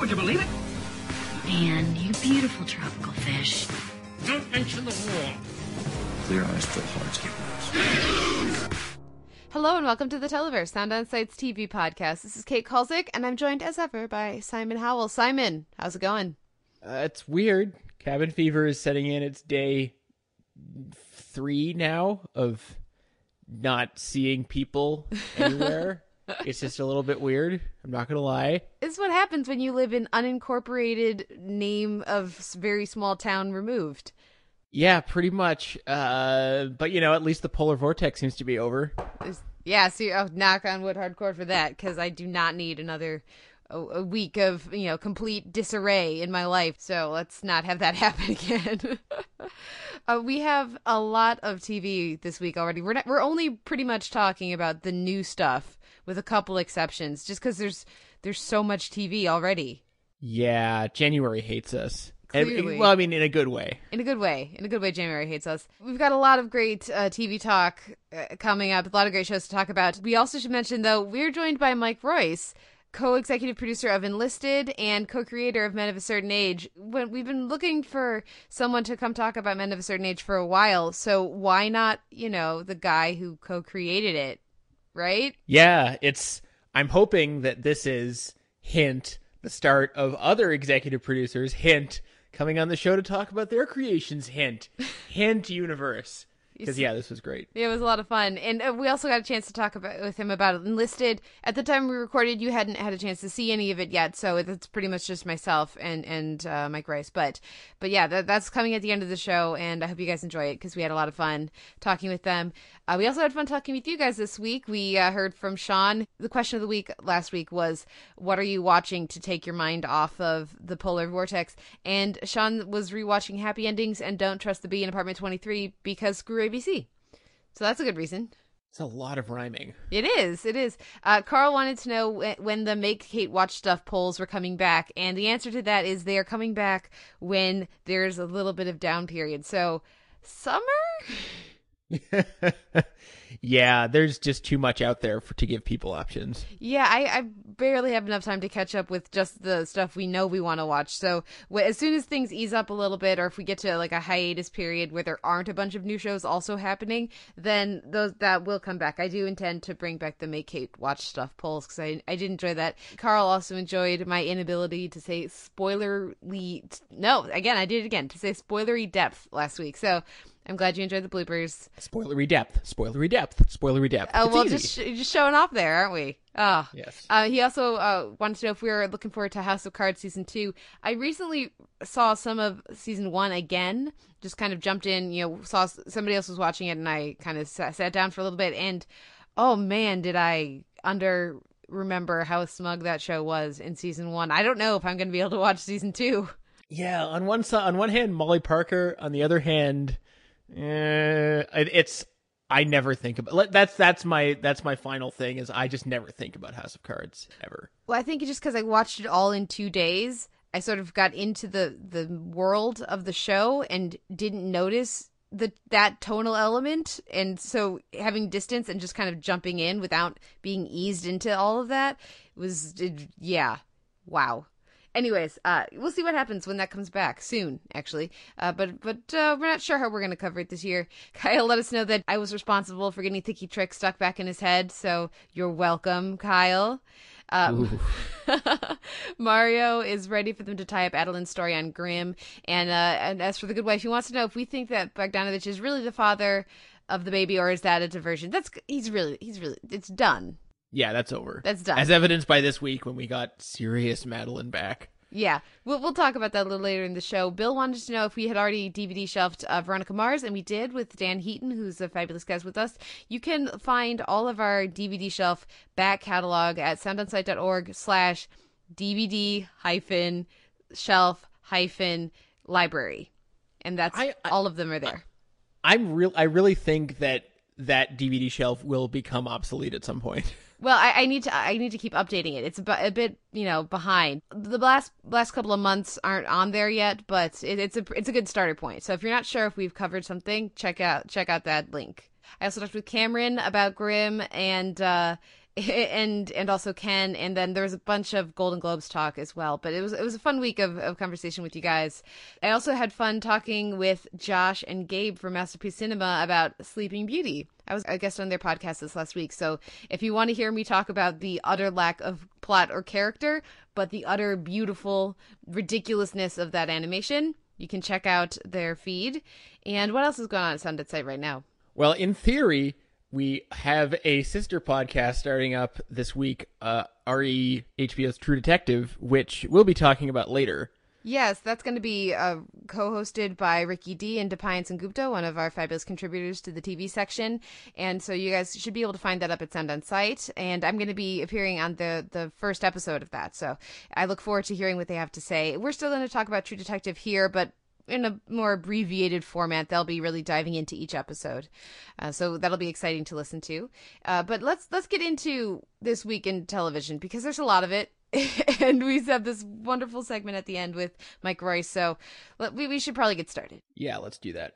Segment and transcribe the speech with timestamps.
[0.00, 0.46] Would you believe it?
[1.46, 3.66] Man, you beautiful tropical fish.
[4.26, 5.32] Don't mention the war.
[6.24, 7.32] Clear eyes, full hearts, get
[8.60, 8.72] lost.
[9.50, 12.22] Hello and welcome to the Televerse Sound on Sights TV podcast.
[12.22, 15.08] This is Kate Kulzick, and I'm joined as ever by Simon Howell.
[15.08, 16.36] Simon, how's it going?
[16.86, 17.72] Uh, it's weird.
[17.98, 19.22] Cabin fever is setting in.
[19.22, 19.94] It's day
[21.14, 22.76] three now of
[23.48, 26.02] not seeing people anywhere.
[26.44, 27.60] It's just a little bit weird.
[27.84, 28.62] I'm not gonna lie.
[28.80, 34.12] This is what happens when you live in unincorporated name of very small town removed.
[34.72, 35.78] Yeah, pretty much.
[35.86, 38.92] Uh, but you know, at least the polar vortex seems to be over.
[39.24, 42.78] Is- Yeah, so oh, knock on wood hardcore for that because I do not need
[42.80, 43.22] another
[43.70, 46.76] a, a week of you know complete disarray in my life.
[46.78, 48.98] So let's not have that happen again.
[50.08, 52.82] uh, we have a lot of TV this week already.
[52.82, 57.24] We're not, we're only pretty much talking about the new stuff with a couple exceptions,
[57.24, 57.84] just because there's
[58.22, 59.82] there's so much TV already.
[60.20, 62.12] Yeah, January hates us.
[62.34, 62.78] And- Clearly.
[62.78, 63.78] well, I mean, in a good way.
[63.92, 64.50] In a good way.
[64.58, 65.68] In a good way, January hates us.
[65.80, 67.80] We've got a lot of great uh, TV talk
[68.16, 69.98] uh, coming up, a lot of great shows to talk about.
[70.02, 72.52] We also should mention, though, we're joined by Mike Royce,
[72.92, 76.68] co executive producer of Enlisted and co creator of Men of a Certain Age.
[76.74, 80.22] When We've been looking for someone to come talk about Men of a Certain Age
[80.22, 84.40] for a while, so why not, you know, the guy who co created it,
[84.96, 85.34] right?
[85.46, 86.42] Yeah, it's.
[86.74, 92.00] I'm hoping that this is hint the start of other executive producers hint
[92.32, 94.28] coming on the show to talk about their creations.
[94.28, 94.68] Hint,
[95.08, 96.26] hint universe.
[96.66, 97.48] Because yeah, this was great.
[97.54, 99.76] It was a lot of fun, and uh, we also got a chance to talk
[99.76, 101.20] about with him about Enlisted.
[101.44, 103.90] At the time we recorded, you hadn't had a chance to see any of it
[103.90, 107.10] yet, so it's pretty much just myself and and uh, Mike Royce.
[107.10, 107.40] But
[107.78, 110.06] but yeah, that, that's coming at the end of the show, and I hope you
[110.06, 111.50] guys enjoy it because we had a lot of fun
[111.80, 112.54] talking with them.
[112.88, 114.66] Uh, we also had fun talking with you guys this week.
[114.66, 116.06] We uh, heard from Sean.
[116.18, 117.84] The question of the week last week was,
[118.16, 122.70] "What are you watching to take your mind off of the polar vortex?" And Sean
[122.70, 126.45] was rewatching Happy Endings and Don't Trust the Bee in Apartment Twenty Three because screw
[126.50, 126.86] ABC.
[127.54, 128.30] So that's a good reason.
[128.70, 129.72] It's a lot of rhyming.
[129.90, 130.44] It is.
[130.44, 130.76] It is.
[131.02, 134.58] Uh, Carl wanted to know wh- when the Make Kate Watch Stuff polls were coming
[134.58, 138.52] back, and the answer to that is they are coming back when there's a little
[138.52, 139.46] bit of down period.
[139.46, 139.80] So,
[140.20, 140.62] summer?
[143.40, 146.44] yeah, there's just too much out there for to give people options.
[146.58, 150.06] Yeah, I, I barely have enough time to catch up with just the stuff we
[150.06, 150.96] know we want to watch.
[150.96, 153.76] So, as soon as things ease up a little bit, or if we get to
[153.76, 157.82] like a hiatus period where there aren't a bunch of new shows also happening, then
[157.84, 159.00] those that will come back.
[159.00, 162.16] I do intend to bring back the Make Kate Watch Stuff polls because I I
[162.16, 162.76] did enjoy that.
[162.96, 166.62] Carl also enjoyed my inability to say spoilerly.
[166.90, 169.76] No, again, I did it again to say spoilery depth last week.
[169.76, 170.02] So.
[170.48, 171.68] I'm glad you enjoyed the bloopers.
[171.80, 174.12] Spoilery depth, spoilery depth, spoilery depth.
[174.14, 174.56] Oh It's well, easy.
[174.58, 176.18] just sh- just showing off there, aren't we?
[176.38, 177.04] Oh, Yes.
[177.10, 179.72] Uh, he also uh, wanted to know if we were looking forward to House of
[179.72, 180.54] Cards season two.
[180.82, 181.50] I recently
[181.82, 183.92] saw some of season one again.
[184.20, 186.88] Just kind of jumped in, you know, saw s- somebody else was watching it, and
[186.88, 188.54] I kind of sat, sat down for a little bit.
[188.54, 188.86] And
[189.36, 191.36] oh man, did I under
[191.68, 194.30] remember how smug that show was in season one?
[194.30, 196.28] I don't know if I'm going to be able to watch season two.
[196.68, 198.96] Yeah, on one side, on one hand, Molly Parker.
[198.98, 199.98] On the other hand,
[200.54, 202.04] eh, it's
[202.48, 206.08] I never think about that's that's my that's my final thing is I just never
[206.08, 207.70] think about House of Cards ever.
[207.86, 210.94] Well, I think just because I watched it all in two days, I sort of
[210.94, 217.00] got into the the world of the show and didn't notice the that tonal element,
[217.12, 221.60] and so having distance and just kind of jumping in without being eased into all
[221.60, 221.98] of that
[222.36, 223.58] was, it, yeah,
[224.06, 224.46] wow.
[224.96, 228.10] Anyways, uh, we'll see what happens when that comes back soon, actually.
[228.38, 230.88] Uh, but but uh, we're not sure how we're going to cover it this year.
[231.12, 234.26] Kyle let us know that I was responsible for getting Thicky Trick stuck back in
[234.26, 236.80] his head, so you're welcome, Kyle.
[237.28, 237.78] Um,
[239.18, 242.14] Mario is ready for them to tie up Adalind's story on Grimm.
[242.46, 244.70] And, uh, and as for the good wife, he wants to know if we think
[244.70, 246.46] that Bogdanovich is really the father
[246.88, 248.30] of the baby or is that a diversion?
[248.30, 250.38] That's he's really he's really it's done.
[250.72, 251.40] Yeah, that's over.
[251.44, 251.78] That's done.
[251.78, 254.90] As evidenced by this week when we got serious Madeline back.
[255.16, 257.30] Yeah, we'll we'll talk about that a little later in the show.
[257.30, 260.42] Bill wanted to know if we had already DVD shelved uh, Veronica Mars, and we
[260.42, 262.76] did with Dan Heaton, who's a fabulous guest with us.
[263.08, 268.28] You can find all of our DVD shelf back catalog at soundonsight.org slash
[268.74, 270.26] DVD hyphen
[270.74, 272.10] shelf hyphen
[272.46, 273.10] library,
[273.62, 275.02] and that's I- I- all of them are there.
[275.64, 276.12] I'm real.
[276.14, 277.24] I really think that
[277.56, 280.34] that DVD shelf will become obsolete at some point.
[280.58, 282.44] Well, I, I need to I need to keep updating it.
[282.44, 284.22] It's a, bit you know behind.
[284.30, 288.08] The last last couple of months aren't on there yet, but it, it's a it's
[288.08, 288.82] a good starter point.
[288.82, 292.10] So if you're not sure if we've covered something, check out check out that link.
[292.40, 295.16] I also talked with Cameron about Grimm and uh,
[295.68, 299.34] and and also Ken, and then there was a bunch of Golden Globes talk as
[299.34, 299.56] well.
[299.56, 302.02] But it was it was a fun week of, of conversation with you guys.
[302.42, 307.48] I also had fun talking with Josh and Gabe from Masterpiece Cinema about Sleeping Beauty.
[307.66, 309.58] I was a guest on their podcast this last week, so
[309.88, 313.42] if you want to hear me talk about the utter lack of plot or character,
[313.74, 315.16] but the utter beautiful
[315.46, 319.22] ridiculousness of that animation, you can check out their feed.
[319.64, 321.44] And what else is going on at Sound on Sight right now?
[321.74, 322.76] Well, in theory,
[323.16, 329.46] we have a sister podcast starting up this week, uh, RE HBO's True Detective, which
[329.48, 330.70] we'll be talking about later.
[331.02, 335.38] Yes, that's going to be uh, co-hosted by Ricky D and Deepayan Sengupta, one of
[335.38, 337.40] our fabulous contributors to the TV section.
[337.74, 340.28] And so you guys should be able to find that up at Sound on Sight.
[340.36, 343.34] And I'm going to be appearing on the the first episode of that.
[343.34, 343.56] So
[343.94, 345.56] I look forward to hearing what they have to say.
[345.56, 347.52] We're still going to talk about True Detective here, but
[347.88, 349.68] in a more abbreviated format.
[349.68, 351.48] They'll be really diving into each episode,
[351.98, 353.70] uh, so that'll be exciting to listen to.
[354.04, 357.72] Uh, but let's let's get into this week in television because there's a lot of
[357.72, 357.92] it.
[358.60, 361.68] and we have this wonderful segment at the end with Mike Royce.
[361.68, 361.98] So
[362.54, 363.62] we, we should probably get started.
[363.74, 364.54] Yeah, let's do that.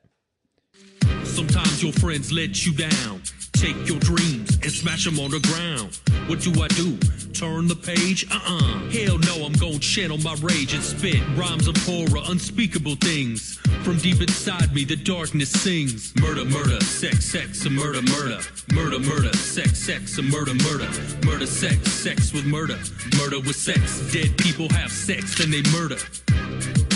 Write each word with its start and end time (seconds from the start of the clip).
Sometimes 1.31 1.83
your 1.83 1.93
friends 1.93 2.33
let 2.33 2.67
you 2.67 2.73
down. 2.73 3.23
Take 3.53 3.89
your 3.89 3.99
dreams 4.01 4.57
and 4.63 4.73
smash 4.73 5.05
them 5.05 5.21
on 5.21 5.31
the 5.31 5.39
ground. 5.41 5.99
What 6.29 6.41
do 6.41 6.51
I 6.61 6.69
do? 6.69 6.97
Turn 7.33 7.69
the 7.69 7.77
page? 7.77 8.27
Uh-uh. 8.31 8.91
Hell 8.91 9.19
no, 9.19 9.47
I'm 9.47 9.53
gonna 9.53 9.79
channel 9.79 10.19
my 10.19 10.35
rage 10.43 10.75
and 10.75 10.83
spit 10.83 11.21
rhymes 11.37 11.69
of 11.69 11.77
horror, 11.79 12.23
unspeakable 12.29 12.97
things. 12.97 13.57
From 13.85 13.99
deep 13.99 14.21
inside 14.21 14.75
me, 14.75 14.85
the 14.85 14.97
darkness 14.97 15.51
sings. 15.51 16.15
Murder, 16.21 16.45
murder, 16.45 16.81
sex, 16.81 17.25
sex, 17.25 17.65
and 17.65 17.77
murder, 17.77 18.03
murder. 18.03 18.41
Murder, 18.73 18.99
murder, 18.99 19.33
sex, 19.37 19.79
sex, 19.79 20.19
and 20.19 20.29
murder, 20.31 20.55
murder. 20.55 20.89
Murder, 21.25 21.47
sex, 21.47 21.91
sex 21.93 22.33
with 22.33 22.45
murder. 22.45 22.79
Murder 23.19 23.41
with 23.41 23.57
sex. 23.57 24.01
Dead 24.13 24.37
people 24.37 24.69
have 24.71 24.91
sex, 24.91 25.39
then 25.39 25.51
they 25.51 25.63
murder. 25.71 26.90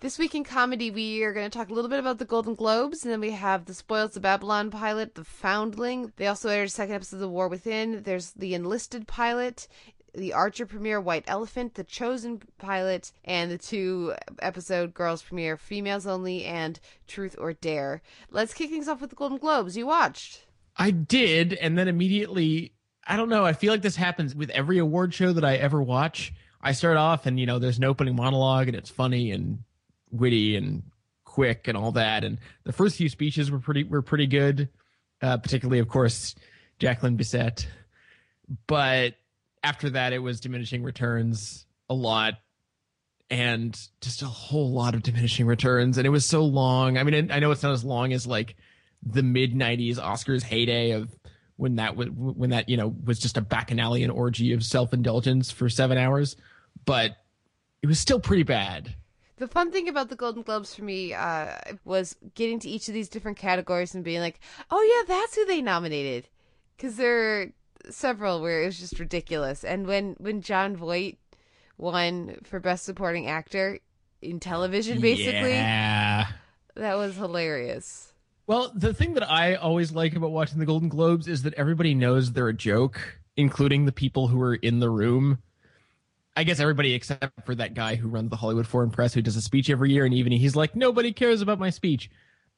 This 0.00 0.16
week 0.16 0.36
in 0.36 0.44
comedy, 0.44 0.92
we 0.92 1.24
are 1.24 1.32
going 1.32 1.50
to 1.50 1.58
talk 1.58 1.70
a 1.70 1.74
little 1.74 1.90
bit 1.90 1.98
about 1.98 2.18
the 2.18 2.24
Golden 2.24 2.54
Globes, 2.54 3.02
and 3.04 3.12
then 3.12 3.18
we 3.20 3.32
have 3.32 3.64
the 3.64 3.74
Spoils 3.74 4.14
of 4.14 4.22
Babylon 4.22 4.70
pilot, 4.70 5.16
The 5.16 5.24
Foundling. 5.24 6.12
They 6.14 6.28
also 6.28 6.50
aired 6.50 6.68
a 6.68 6.70
second 6.70 6.94
episode 6.94 7.16
of 7.16 7.20
The 7.22 7.28
War 7.28 7.48
Within. 7.48 8.04
There's 8.04 8.30
the 8.30 8.54
Enlisted 8.54 9.08
pilot, 9.08 9.66
the 10.14 10.32
Archer 10.34 10.66
premiere, 10.66 11.00
White 11.00 11.24
Elephant, 11.26 11.74
the 11.74 11.82
Chozen 11.82 12.42
pilot, 12.58 13.10
and 13.24 13.50
the 13.50 13.58
two 13.58 14.14
episode 14.38 14.94
girls 14.94 15.20
premiere, 15.20 15.56
Females 15.56 16.06
Only 16.06 16.44
and 16.44 16.78
Truth 17.08 17.34
or 17.36 17.52
Dare. 17.52 18.00
Let's 18.30 18.54
kick 18.54 18.70
things 18.70 18.86
off 18.86 19.00
with 19.00 19.10
the 19.10 19.16
Golden 19.16 19.38
Globes. 19.38 19.76
You 19.76 19.88
watched. 19.88 20.46
I 20.76 20.92
did, 20.92 21.54
and 21.54 21.76
then 21.76 21.88
immediately, 21.88 22.72
I 23.04 23.16
don't 23.16 23.28
know. 23.28 23.44
I 23.44 23.52
feel 23.52 23.72
like 23.72 23.82
this 23.82 23.96
happens 23.96 24.32
with 24.32 24.50
every 24.50 24.78
award 24.78 25.12
show 25.12 25.32
that 25.32 25.44
I 25.44 25.56
ever 25.56 25.82
watch. 25.82 26.32
I 26.62 26.70
start 26.70 26.96
off, 26.96 27.26
and 27.26 27.40
you 27.40 27.46
know, 27.46 27.58
there's 27.58 27.78
an 27.78 27.84
opening 27.84 28.14
monologue, 28.14 28.68
and 28.68 28.76
it's 28.76 28.90
funny 28.90 29.32
and 29.32 29.64
witty 30.10 30.56
and 30.56 30.82
quick 31.24 31.68
and 31.68 31.76
all 31.76 31.92
that. 31.92 32.24
And 32.24 32.38
the 32.64 32.72
first 32.72 32.96
few 32.96 33.08
speeches 33.08 33.50
were 33.50 33.58
pretty 33.60 33.84
were 33.84 34.02
pretty 34.02 34.26
good, 34.26 34.68
uh, 35.22 35.36
particularly, 35.38 35.78
of 35.78 35.88
course, 35.88 36.34
Jacqueline 36.78 37.16
Bisset. 37.16 37.66
But 38.66 39.14
after 39.62 39.90
that, 39.90 40.12
it 40.12 40.18
was 40.18 40.40
diminishing 40.40 40.82
returns 40.82 41.66
a 41.90 41.94
lot, 41.94 42.34
and 43.30 43.78
just 44.00 44.22
a 44.22 44.26
whole 44.26 44.72
lot 44.72 44.94
of 44.94 45.02
diminishing 45.02 45.46
returns. 45.46 45.98
And 45.98 46.06
it 46.06 46.10
was 46.10 46.24
so 46.26 46.44
long. 46.44 46.98
I 46.98 47.04
mean, 47.04 47.30
I 47.30 47.38
know 47.38 47.50
it's 47.50 47.62
not 47.62 47.72
as 47.72 47.84
long 47.84 48.12
as 48.12 48.26
like 48.26 48.56
the 49.02 49.22
mid 49.22 49.54
'90s 49.54 49.96
Oscars 49.96 50.42
heyday 50.42 50.92
of 50.92 51.14
when 51.56 51.76
that 51.76 51.96
was 51.96 52.08
when 52.10 52.50
that 52.50 52.68
you 52.68 52.76
know 52.76 52.94
was 53.04 53.18
just 53.18 53.36
a 53.36 53.42
bacchanalian 53.42 54.10
orgy 54.10 54.52
of 54.52 54.64
self 54.64 54.92
indulgence 54.92 55.50
for 55.50 55.68
seven 55.68 55.98
hours, 55.98 56.36
but 56.84 57.16
it 57.82 57.86
was 57.86 58.00
still 58.00 58.20
pretty 58.20 58.44
bad. 58.44 58.94
The 59.38 59.48
fun 59.48 59.70
thing 59.70 59.88
about 59.88 60.08
the 60.08 60.16
Golden 60.16 60.42
Globes 60.42 60.74
for 60.74 60.82
me 60.82 61.14
uh, 61.14 61.54
was 61.84 62.16
getting 62.34 62.58
to 62.60 62.68
each 62.68 62.88
of 62.88 62.94
these 62.94 63.08
different 63.08 63.38
categories 63.38 63.94
and 63.94 64.02
being 64.04 64.20
like, 64.20 64.40
"Oh 64.70 64.82
yeah, 64.82 65.14
that's 65.14 65.36
who 65.36 65.46
they 65.46 65.62
nominated," 65.62 66.28
because 66.76 66.96
there 66.96 67.40
are 67.42 67.46
several 67.88 68.40
where 68.42 68.62
it 68.62 68.66
was 68.66 68.78
just 68.78 68.98
ridiculous. 68.98 69.62
And 69.64 69.86
when 69.86 70.16
when 70.18 70.40
Jon 70.42 70.76
Voight 70.76 71.18
won 71.76 72.38
for 72.42 72.58
Best 72.58 72.84
Supporting 72.84 73.28
Actor 73.28 73.78
in 74.20 74.40
television, 74.40 75.00
basically, 75.00 75.52
Yeah. 75.52 76.26
that 76.74 76.96
was 76.96 77.14
hilarious. 77.16 78.12
Well, 78.48 78.72
the 78.74 78.92
thing 78.94 79.14
that 79.14 79.30
I 79.30 79.54
always 79.54 79.92
like 79.92 80.16
about 80.16 80.30
watching 80.32 80.58
the 80.58 80.66
Golden 80.66 80.88
Globes 80.88 81.28
is 81.28 81.42
that 81.42 81.54
everybody 81.54 81.94
knows 81.94 82.32
they're 82.32 82.48
a 82.48 82.54
joke, 82.54 83.20
including 83.36 83.84
the 83.84 83.92
people 83.92 84.28
who 84.28 84.40
are 84.40 84.54
in 84.56 84.80
the 84.80 84.90
room. 84.90 85.38
I 86.38 86.44
guess 86.44 86.60
everybody 86.60 86.94
except 86.94 87.32
for 87.44 87.56
that 87.56 87.74
guy 87.74 87.96
who 87.96 88.06
runs 88.06 88.30
the 88.30 88.36
Hollywood 88.36 88.64
Foreign 88.64 88.90
Press 88.92 89.12
who 89.12 89.20
does 89.20 89.34
a 89.34 89.42
speech 89.42 89.68
every 89.70 89.90
year, 89.90 90.04
and 90.04 90.14
even 90.14 90.30
he's 90.30 90.54
like, 90.54 90.76
nobody 90.76 91.12
cares 91.12 91.40
about 91.40 91.58
my 91.58 91.68
speech, 91.70 92.08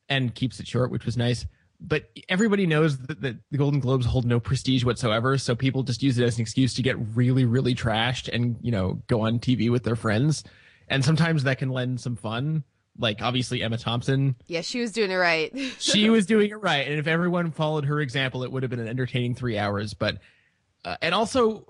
and 0.06 0.34
keeps 0.34 0.60
it 0.60 0.68
short, 0.68 0.90
which 0.90 1.06
was 1.06 1.16
nice. 1.16 1.46
But 1.80 2.10
everybody 2.28 2.66
knows 2.66 2.98
that, 2.98 3.22
that 3.22 3.36
the 3.50 3.56
Golden 3.56 3.80
Globes 3.80 4.04
hold 4.04 4.26
no 4.26 4.38
prestige 4.38 4.84
whatsoever, 4.84 5.38
so 5.38 5.54
people 5.54 5.82
just 5.82 6.02
use 6.02 6.18
it 6.18 6.24
as 6.24 6.36
an 6.36 6.42
excuse 6.42 6.74
to 6.74 6.82
get 6.82 6.96
really, 7.16 7.46
really 7.46 7.74
trashed 7.74 8.28
and 8.30 8.58
you 8.60 8.70
know 8.70 9.00
go 9.06 9.22
on 9.22 9.38
TV 9.38 9.70
with 9.70 9.82
their 9.84 9.96
friends, 9.96 10.44
and 10.86 11.02
sometimes 11.02 11.44
that 11.44 11.56
can 11.56 11.70
lend 11.70 12.02
some 12.02 12.16
fun. 12.16 12.64
Like 12.98 13.22
obviously 13.22 13.62
Emma 13.62 13.78
Thompson, 13.78 14.36
Yeah, 14.46 14.60
she 14.60 14.82
was 14.82 14.92
doing 14.92 15.10
it 15.10 15.16
right. 15.16 15.54
she 15.78 16.10
was 16.10 16.26
doing 16.26 16.50
it 16.50 16.60
right, 16.60 16.86
and 16.86 16.98
if 16.98 17.06
everyone 17.06 17.50
followed 17.50 17.86
her 17.86 17.98
example, 18.02 18.44
it 18.44 18.52
would 18.52 18.62
have 18.62 18.68
been 18.68 18.78
an 18.80 18.88
entertaining 18.88 19.34
three 19.34 19.56
hours. 19.56 19.94
But 19.94 20.18
uh, 20.84 20.96
and 21.02 21.14
also 21.14 21.64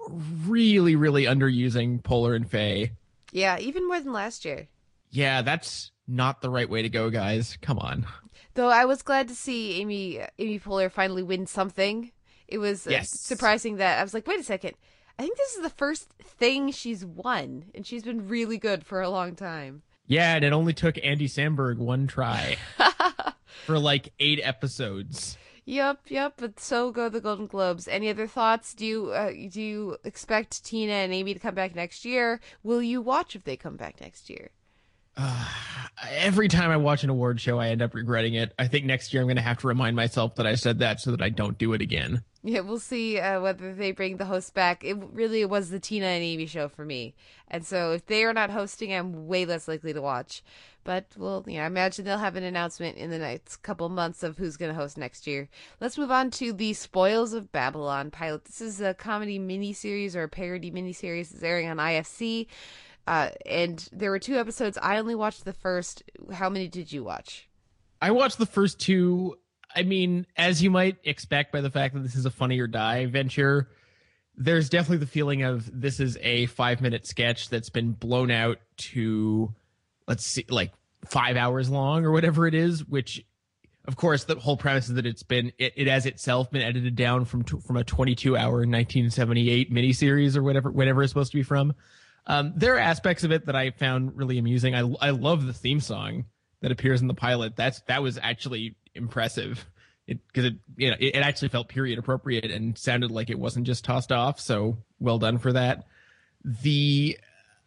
really, 0.47 0.97
really 0.97 1.25
underusing 1.25 2.03
Poehler 2.03 2.35
and 2.37 2.49
Fey. 2.51 2.93
yeah, 3.33 3.59
even 3.59 3.87
more 3.87 4.01
than 4.01 4.13
last 4.13 4.45
year. 4.45 4.69
Yeah, 5.11 5.43
that's 5.43 5.91
not 6.07 6.41
the 6.43 6.51
right 6.51 6.69
way 6.69 6.83
to 6.83 6.89
go, 6.89 7.11
guys. 7.11 7.59
Come 7.61 7.79
on. 7.79 8.07
Though 8.55 8.69
I 8.69 8.85
was 8.85 9.03
glad 9.03 9.29
to 9.29 9.35
see 9.35 9.81
Amy 9.81 10.21
Amy 10.39 10.59
Poehler 10.61 10.91
finally 10.91 11.23
win 11.23 11.47
something. 11.47 12.11
It 12.49 12.59
was 12.59 12.87
uh, 12.87 12.91
Yes. 12.91 13.11
surprising 13.11 13.77
that 13.77 13.99
I 13.99 14.03
was 14.03 14.13
like, 14.15 14.27
wait 14.27 14.41
a 14.41 14.45
second. 14.45 14.75
I 15.19 15.23
think 15.23 15.37
this 15.37 15.55
is 15.55 15.63
the 15.63 15.71
first 15.71 16.11
thing 16.23 16.71
she's 16.73 17.05
won, 17.05 17.67
and 17.75 17.87
she's 17.87 18.03
been 18.03 18.27
really 18.29 18.57
good 18.59 18.85
for 18.87 19.01
a 19.03 19.11
long 19.11 19.37
time. 19.37 19.83
Yeah, 20.07 20.35
and 20.35 20.45
it 20.45 20.53
only 20.53 20.73
took 20.73 20.99
Andy 21.05 21.29
Samberg 21.29 21.77
one 21.77 22.07
try 22.07 22.57
for 23.67 23.79
like 23.79 24.13
eight 24.19 24.41
episodes. 24.43 25.37
Yep, 25.65 26.11
yep. 26.11 26.35
But 26.37 26.61
so 26.61 26.91
go 26.91 27.09
the 27.09 27.21
Golden 27.21 27.47
Globes. 27.47 27.89
Any 27.89 28.09
other 28.11 28.27
thoughts? 28.27 28.75
Do 28.75 28.85
you 28.85 29.11
uh, 29.13 29.31
do 29.31 29.61
you 29.63 29.97
expect 30.05 30.65
Tina 30.65 30.93
and 30.93 31.13
Amy 31.13 31.35
to 31.35 31.41
come 31.41 31.55
back 31.55 31.75
next 31.75 32.05
year? 32.05 32.41
Will 32.63 32.83
you 32.83 33.01
watch 33.01 33.35
if 33.37 33.45
they 33.45 33.57
come 33.57 33.77
back 33.77 34.01
next 34.01 34.29
year? 34.29 34.51
Every 36.11 36.49
time 36.49 36.71
I 36.71 36.77
watch 36.77 37.05
an 37.05 37.11
award 37.11 37.41
show, 37.41 37.59
I 37.59 37.69
end 37.69 37.83
up 37.83 37.95
regretting 37.95 38.35
it. 38.35 38.55
I 38.59 38.69
think 38.69 38.87
next 38.87 39.13
year 39.13 39.23
I'm 39.23 39.27
going 39.27 39.37
to 39.37 39.43
have 39.43 39.59
to 39.59 39.67
remind 39.67 39.97
myself 39.97 40.37
that 40.37 40.47
I 40.47 40.55
said 40.55 40.79
that 40.79 41.01
so 41.01 41.11
that 41.11 41.23
I 41.23 41.29
don't 41.29 41.59
do 41.59 41.73
it 41.73 41.83
again. 41.83 42.23
Yeah, 42.43 42.61
we'll 42.61 42.79
see 42.79 43.19
uh, 43.19 43.41
whether 43.43 43.75
they 43.75 43.93
bring 43.93 44.17
the 44.17 44.25
host 44.25 44.55
back. 44.55 44.83
It 44.83 44.97
really 45.13 45.45
was 45.45 45.69
the 45.69 45.79
Tina 45.79 46.07
and 46.07 46.25
Amy 46.25 46.47
show 46.47 46.69
for 46.69 46.87
me, 46.87 47.15
and 47.49 47.67
so 47.67 47.93
if 47.93 48.07
they 48.07 48.25
are 48.25 48.33
not 48.33 48.49
hosting, 48.49 48.95
I'm 48.95 49.27
way 49.27 49.45
less 49.45 49.69
likely 49.69 49.93
to 49.93 50.01
watch. 50.01 50.43
But 50.83 51.05
well, 51.19 51.45
yeah, 51.47 51.65
I 51.65 51.67
imagine 51.67 52.07
they'll 52.07 52.17
have 52.17 52.37
an 52.37 52.43
announcement 52.43 52.97
in 52.97 53.11
the 53.11 53.19
next 53.19 53.59
couple 53.59 53.91
months 53.91 54.23
of 54.23 54.39
who's 54.39 54.57
going 54.57 54.73
to 54.73 54.81
host 54.81 54.97
next 54.97 55.27
year. 55.27 55.51
Let's 55.81 55.99
move 55.99 56.11
on 56.11 56.31
to 56.33 56.55
the 56.55 56.73
Spoils 56.73 57.35
of 57.35 57.53
Babylon 57.53 58.11
pilot. 58.11 58.47
This 58.47 58.63
is 58.63 58.81
a 58.81 58.95
comedy 58.95 59.39
miniseries 59.39 60.17
or 60.17 60.23
a 60.23 60.29
parody 60.29 60.71
miniseries. 60.71 61.35
It's 61.35 61.43
airing 61.43 61.69
on 61.69 61.77
IFC. 61.77 62.47
Uh, 63.11 63.29
and 63.45 63.89
there 63.91 64.13
were 64.13 64.21
two 64.21 64.37
episodes. 64.37 64.79
I 64.81 64.99
only 64.99 65.17
watched 65.17 65.45
the 65.45 65.53
first. 65.53 66.05
How 66.33 66.49
many 66.49 66.69
did 66.69 66.93
you 66.93 67.03
watch? 67.03 67.49
I 68.01 68.13
watched 68.13 68.39
the 68.39 68.47
first 68.47 68.79
two. 68.79 69.37
I 69.75 69.83
mean, 69.83 70.29
as 70.37 70.63
you 70.63 70.71
might 70.71 70.99
expect 71.03 71.51
by 71.51 71.61
the 71.61 71.71
fact 71.71 71.95
that 71.95 72.05
this 72.05 72.15
is 72.15 72.25
a 72.25 72.31
funny 72.31 72.61
or 72.61 72.69
die 72.69 73.07
venture, 73.07 73.69
there's 74.37 74.69
definitely 74.69 74.99
the 74.99 75.11
feeling 75.11 75.43
of 75.43 75.69
this 75.73 75.99
is 75.99 76.19
a 76.23 76.47
five 76.47 76.81
minute 76.81 77.05
sketch 77.05 77.49
that's 77.49 77.69
been 77.69 77.91
blown 77.91 78.31
out 78.31 78.59
to, 78.77 79.53
let's 80.07 80.25
see, 80.25 80.47
like 80.49 80.73
five 81.05 81.37
hours 81.37 81.69
long 81.69 82.05
or 82.05 82.13
whatever 82.13 82.47
it 82.47 82.55
is, 82.55 82.87
which 82.87 83.25
of 83.89 83.97
course, 83.97 84.23
the 84.23 84.37
whole 84.37 84.57
premise 84.57 84.89
is 84.89 84.95
that 84.95 85.07
it's 85.07 85.25
been 85.25 85.51
it, 85.59 85.73
it 85.75 85.89
has 85.89 86.07
itself 86.07 86.49
been 86.53 86.63
edited 86.63 86.95
down 86.95 87.25
from 87.25 87.43
from 87.43 87.77
a 87.77 87.83
22 87.83 88.37
hour 88.37 88.59
1978 88.59 89.73
miniseries 89.73 90.37
or 90.37 90.45
whatever 90.45 90.71
whatever 90.71 91.03
it's 91.03 91.11
supposed 91.11 91.33
to 91.33 91.39
be 91.39 91.43
from. 91.43 91.75
Um, 92.27 92.53
there 92.57 92.77
are 92.77 92.79
aspects 92.79 93.25
of 93.25 93.33
it 93.33 93.47
that 93.47 93.57
I 93.57 93.71
found 93.71 94.17
really 94.17 94.39
amusing. 94.39 94.75
I 94.75 94.81
I 95.01 95.11
love 95.11 95.47
the 95.47 95.53
theme 95.53 95.81
song 95.81 96.27
that 96.61 96.73
appears 96.73 97.01
in 97.01 97.09
the 97.09 97.15
pilot. 97.15 97.57
That's 97.57 97.81
that 97.83 98.03
was 98.03 98.19
actually 98.19 98.77
impressive. 98.95 99.67
Because 100.07 100.45
it, 100.45 100.55
it, 100.55 100.59
you 100.77 100.91
know 100.91 100.97
it, 100.99 101.17
it 101.17 101.23
actually 101.23 101.49
felt 101.49 101.69
period 101.69 101.99
appropriate 101.99 102.51
and 102.51 102.77
sounded 102.77 103.11
like 103.11 103.31
it 103.31 103.39
wasn't 103.39 103.67
just 103.67 103.85
tossed 103.85 104.13
off. 104.13 104.41
So 104.41 104.79
well 104.99 105.19
done 105.19 105.39
for 105.39 105.53
that. 105.53 105.87
The 106.45 107.19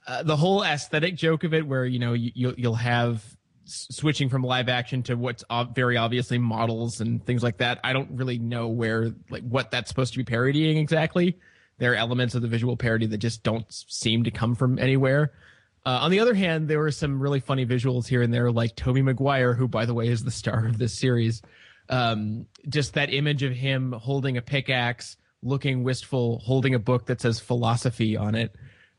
uh, 0.05 0.23
the 0.23 0.35
whole 0.35 0.63
aesthetic 0.63 1.15
joke 1.15 1.43
of 1.43 1.53
it, 1.53 1.65
where 1.65 1.85
you 1.85 1.99
know 1.99 2.13
you, 2.13 2.31
you'll 2.35 2.53
you'll 2.55 2.75
have 2.75 3.23
switching 3.65 4.27
from 4.27 4.43
live 4.43 4.67
action 4.67 5.03
to 5.03 5.15
what's 5.15 5.43
ob- 5.49 5.73
very 5.73 5.95
obviously 5.95 6.37
models 6.37 6.99
and 6.99 7.25
things 7.25 7.41
like 7.41 7.57
that. 7.57 7.79
I 7.83 7.93
don't 7.93 8.11
really 8.11 8.37
know 8.37 8.67
where 8.67 9.13
like 9.29 9.43
what 9.43 9.71
that's 9.71 9.87
supposed 9.87 10.13
to 10.13 10.19
be 10.19 10.25
parodying 10.25 10.77
exactly 10.77 11.37
there 11.77 11.93
are 11.93 11.95
elements 11.95 12.35
of 12.35 12.41
the 12.41 12.47
visual 12.47 12.77
parody 12.77 13.05
that 13.07 13.17
just 13.17 13.43
don't 13.43 13.65
seem 13.69 14.23
to 14.23 14.31
come 14.31 14.55
from 14.55 14.79
anywhere. 14.79 15.33
Uh, 15.85 15.99
on 16.01 16.11
the 16.11 16.19
other 16.19 16.33
hand, 16.33 16.67
there 16.67 16.79
were 16.79 16.91
some 16.91 17.21
really 17.21 17.39
funny 17.39 17.65
visuals 17.65 18.07
here 18.07 18.21
and 18.21 18.33
there, 18.33 18.51
like 18.51 18.75
Tobey 18.75 19.01
Maguire, 19.01 19.53
who, 19.53 19.67
by 19.67 19.85
the 19.85 19.93
way, 19.93 20.07
is 20.07 20.23
the 20.23 20.31
star 20.31 20.65
of 20.65 20.77
this 20.77 20.97
series. 20.97 21.41
Um, 21.89 22.45
just 22.69 22.93
that 22.93 23.13
image 23.13 23.43
of 23.43 23.51
him 23.51 23.91
holding 23.91 24.37
a 24.37 24.41
pickaxe, 24.41 25.17
looking 25.41 25.83
wistful, 25.83 26.39
holding 26.39 26.73
a 26.73 26.79
book 26.79 27.07
that 27.07 27.19
says 27.19 27.39
philosophy 27.39 28.15
on 28.15 28.35
it. 28.35 28.55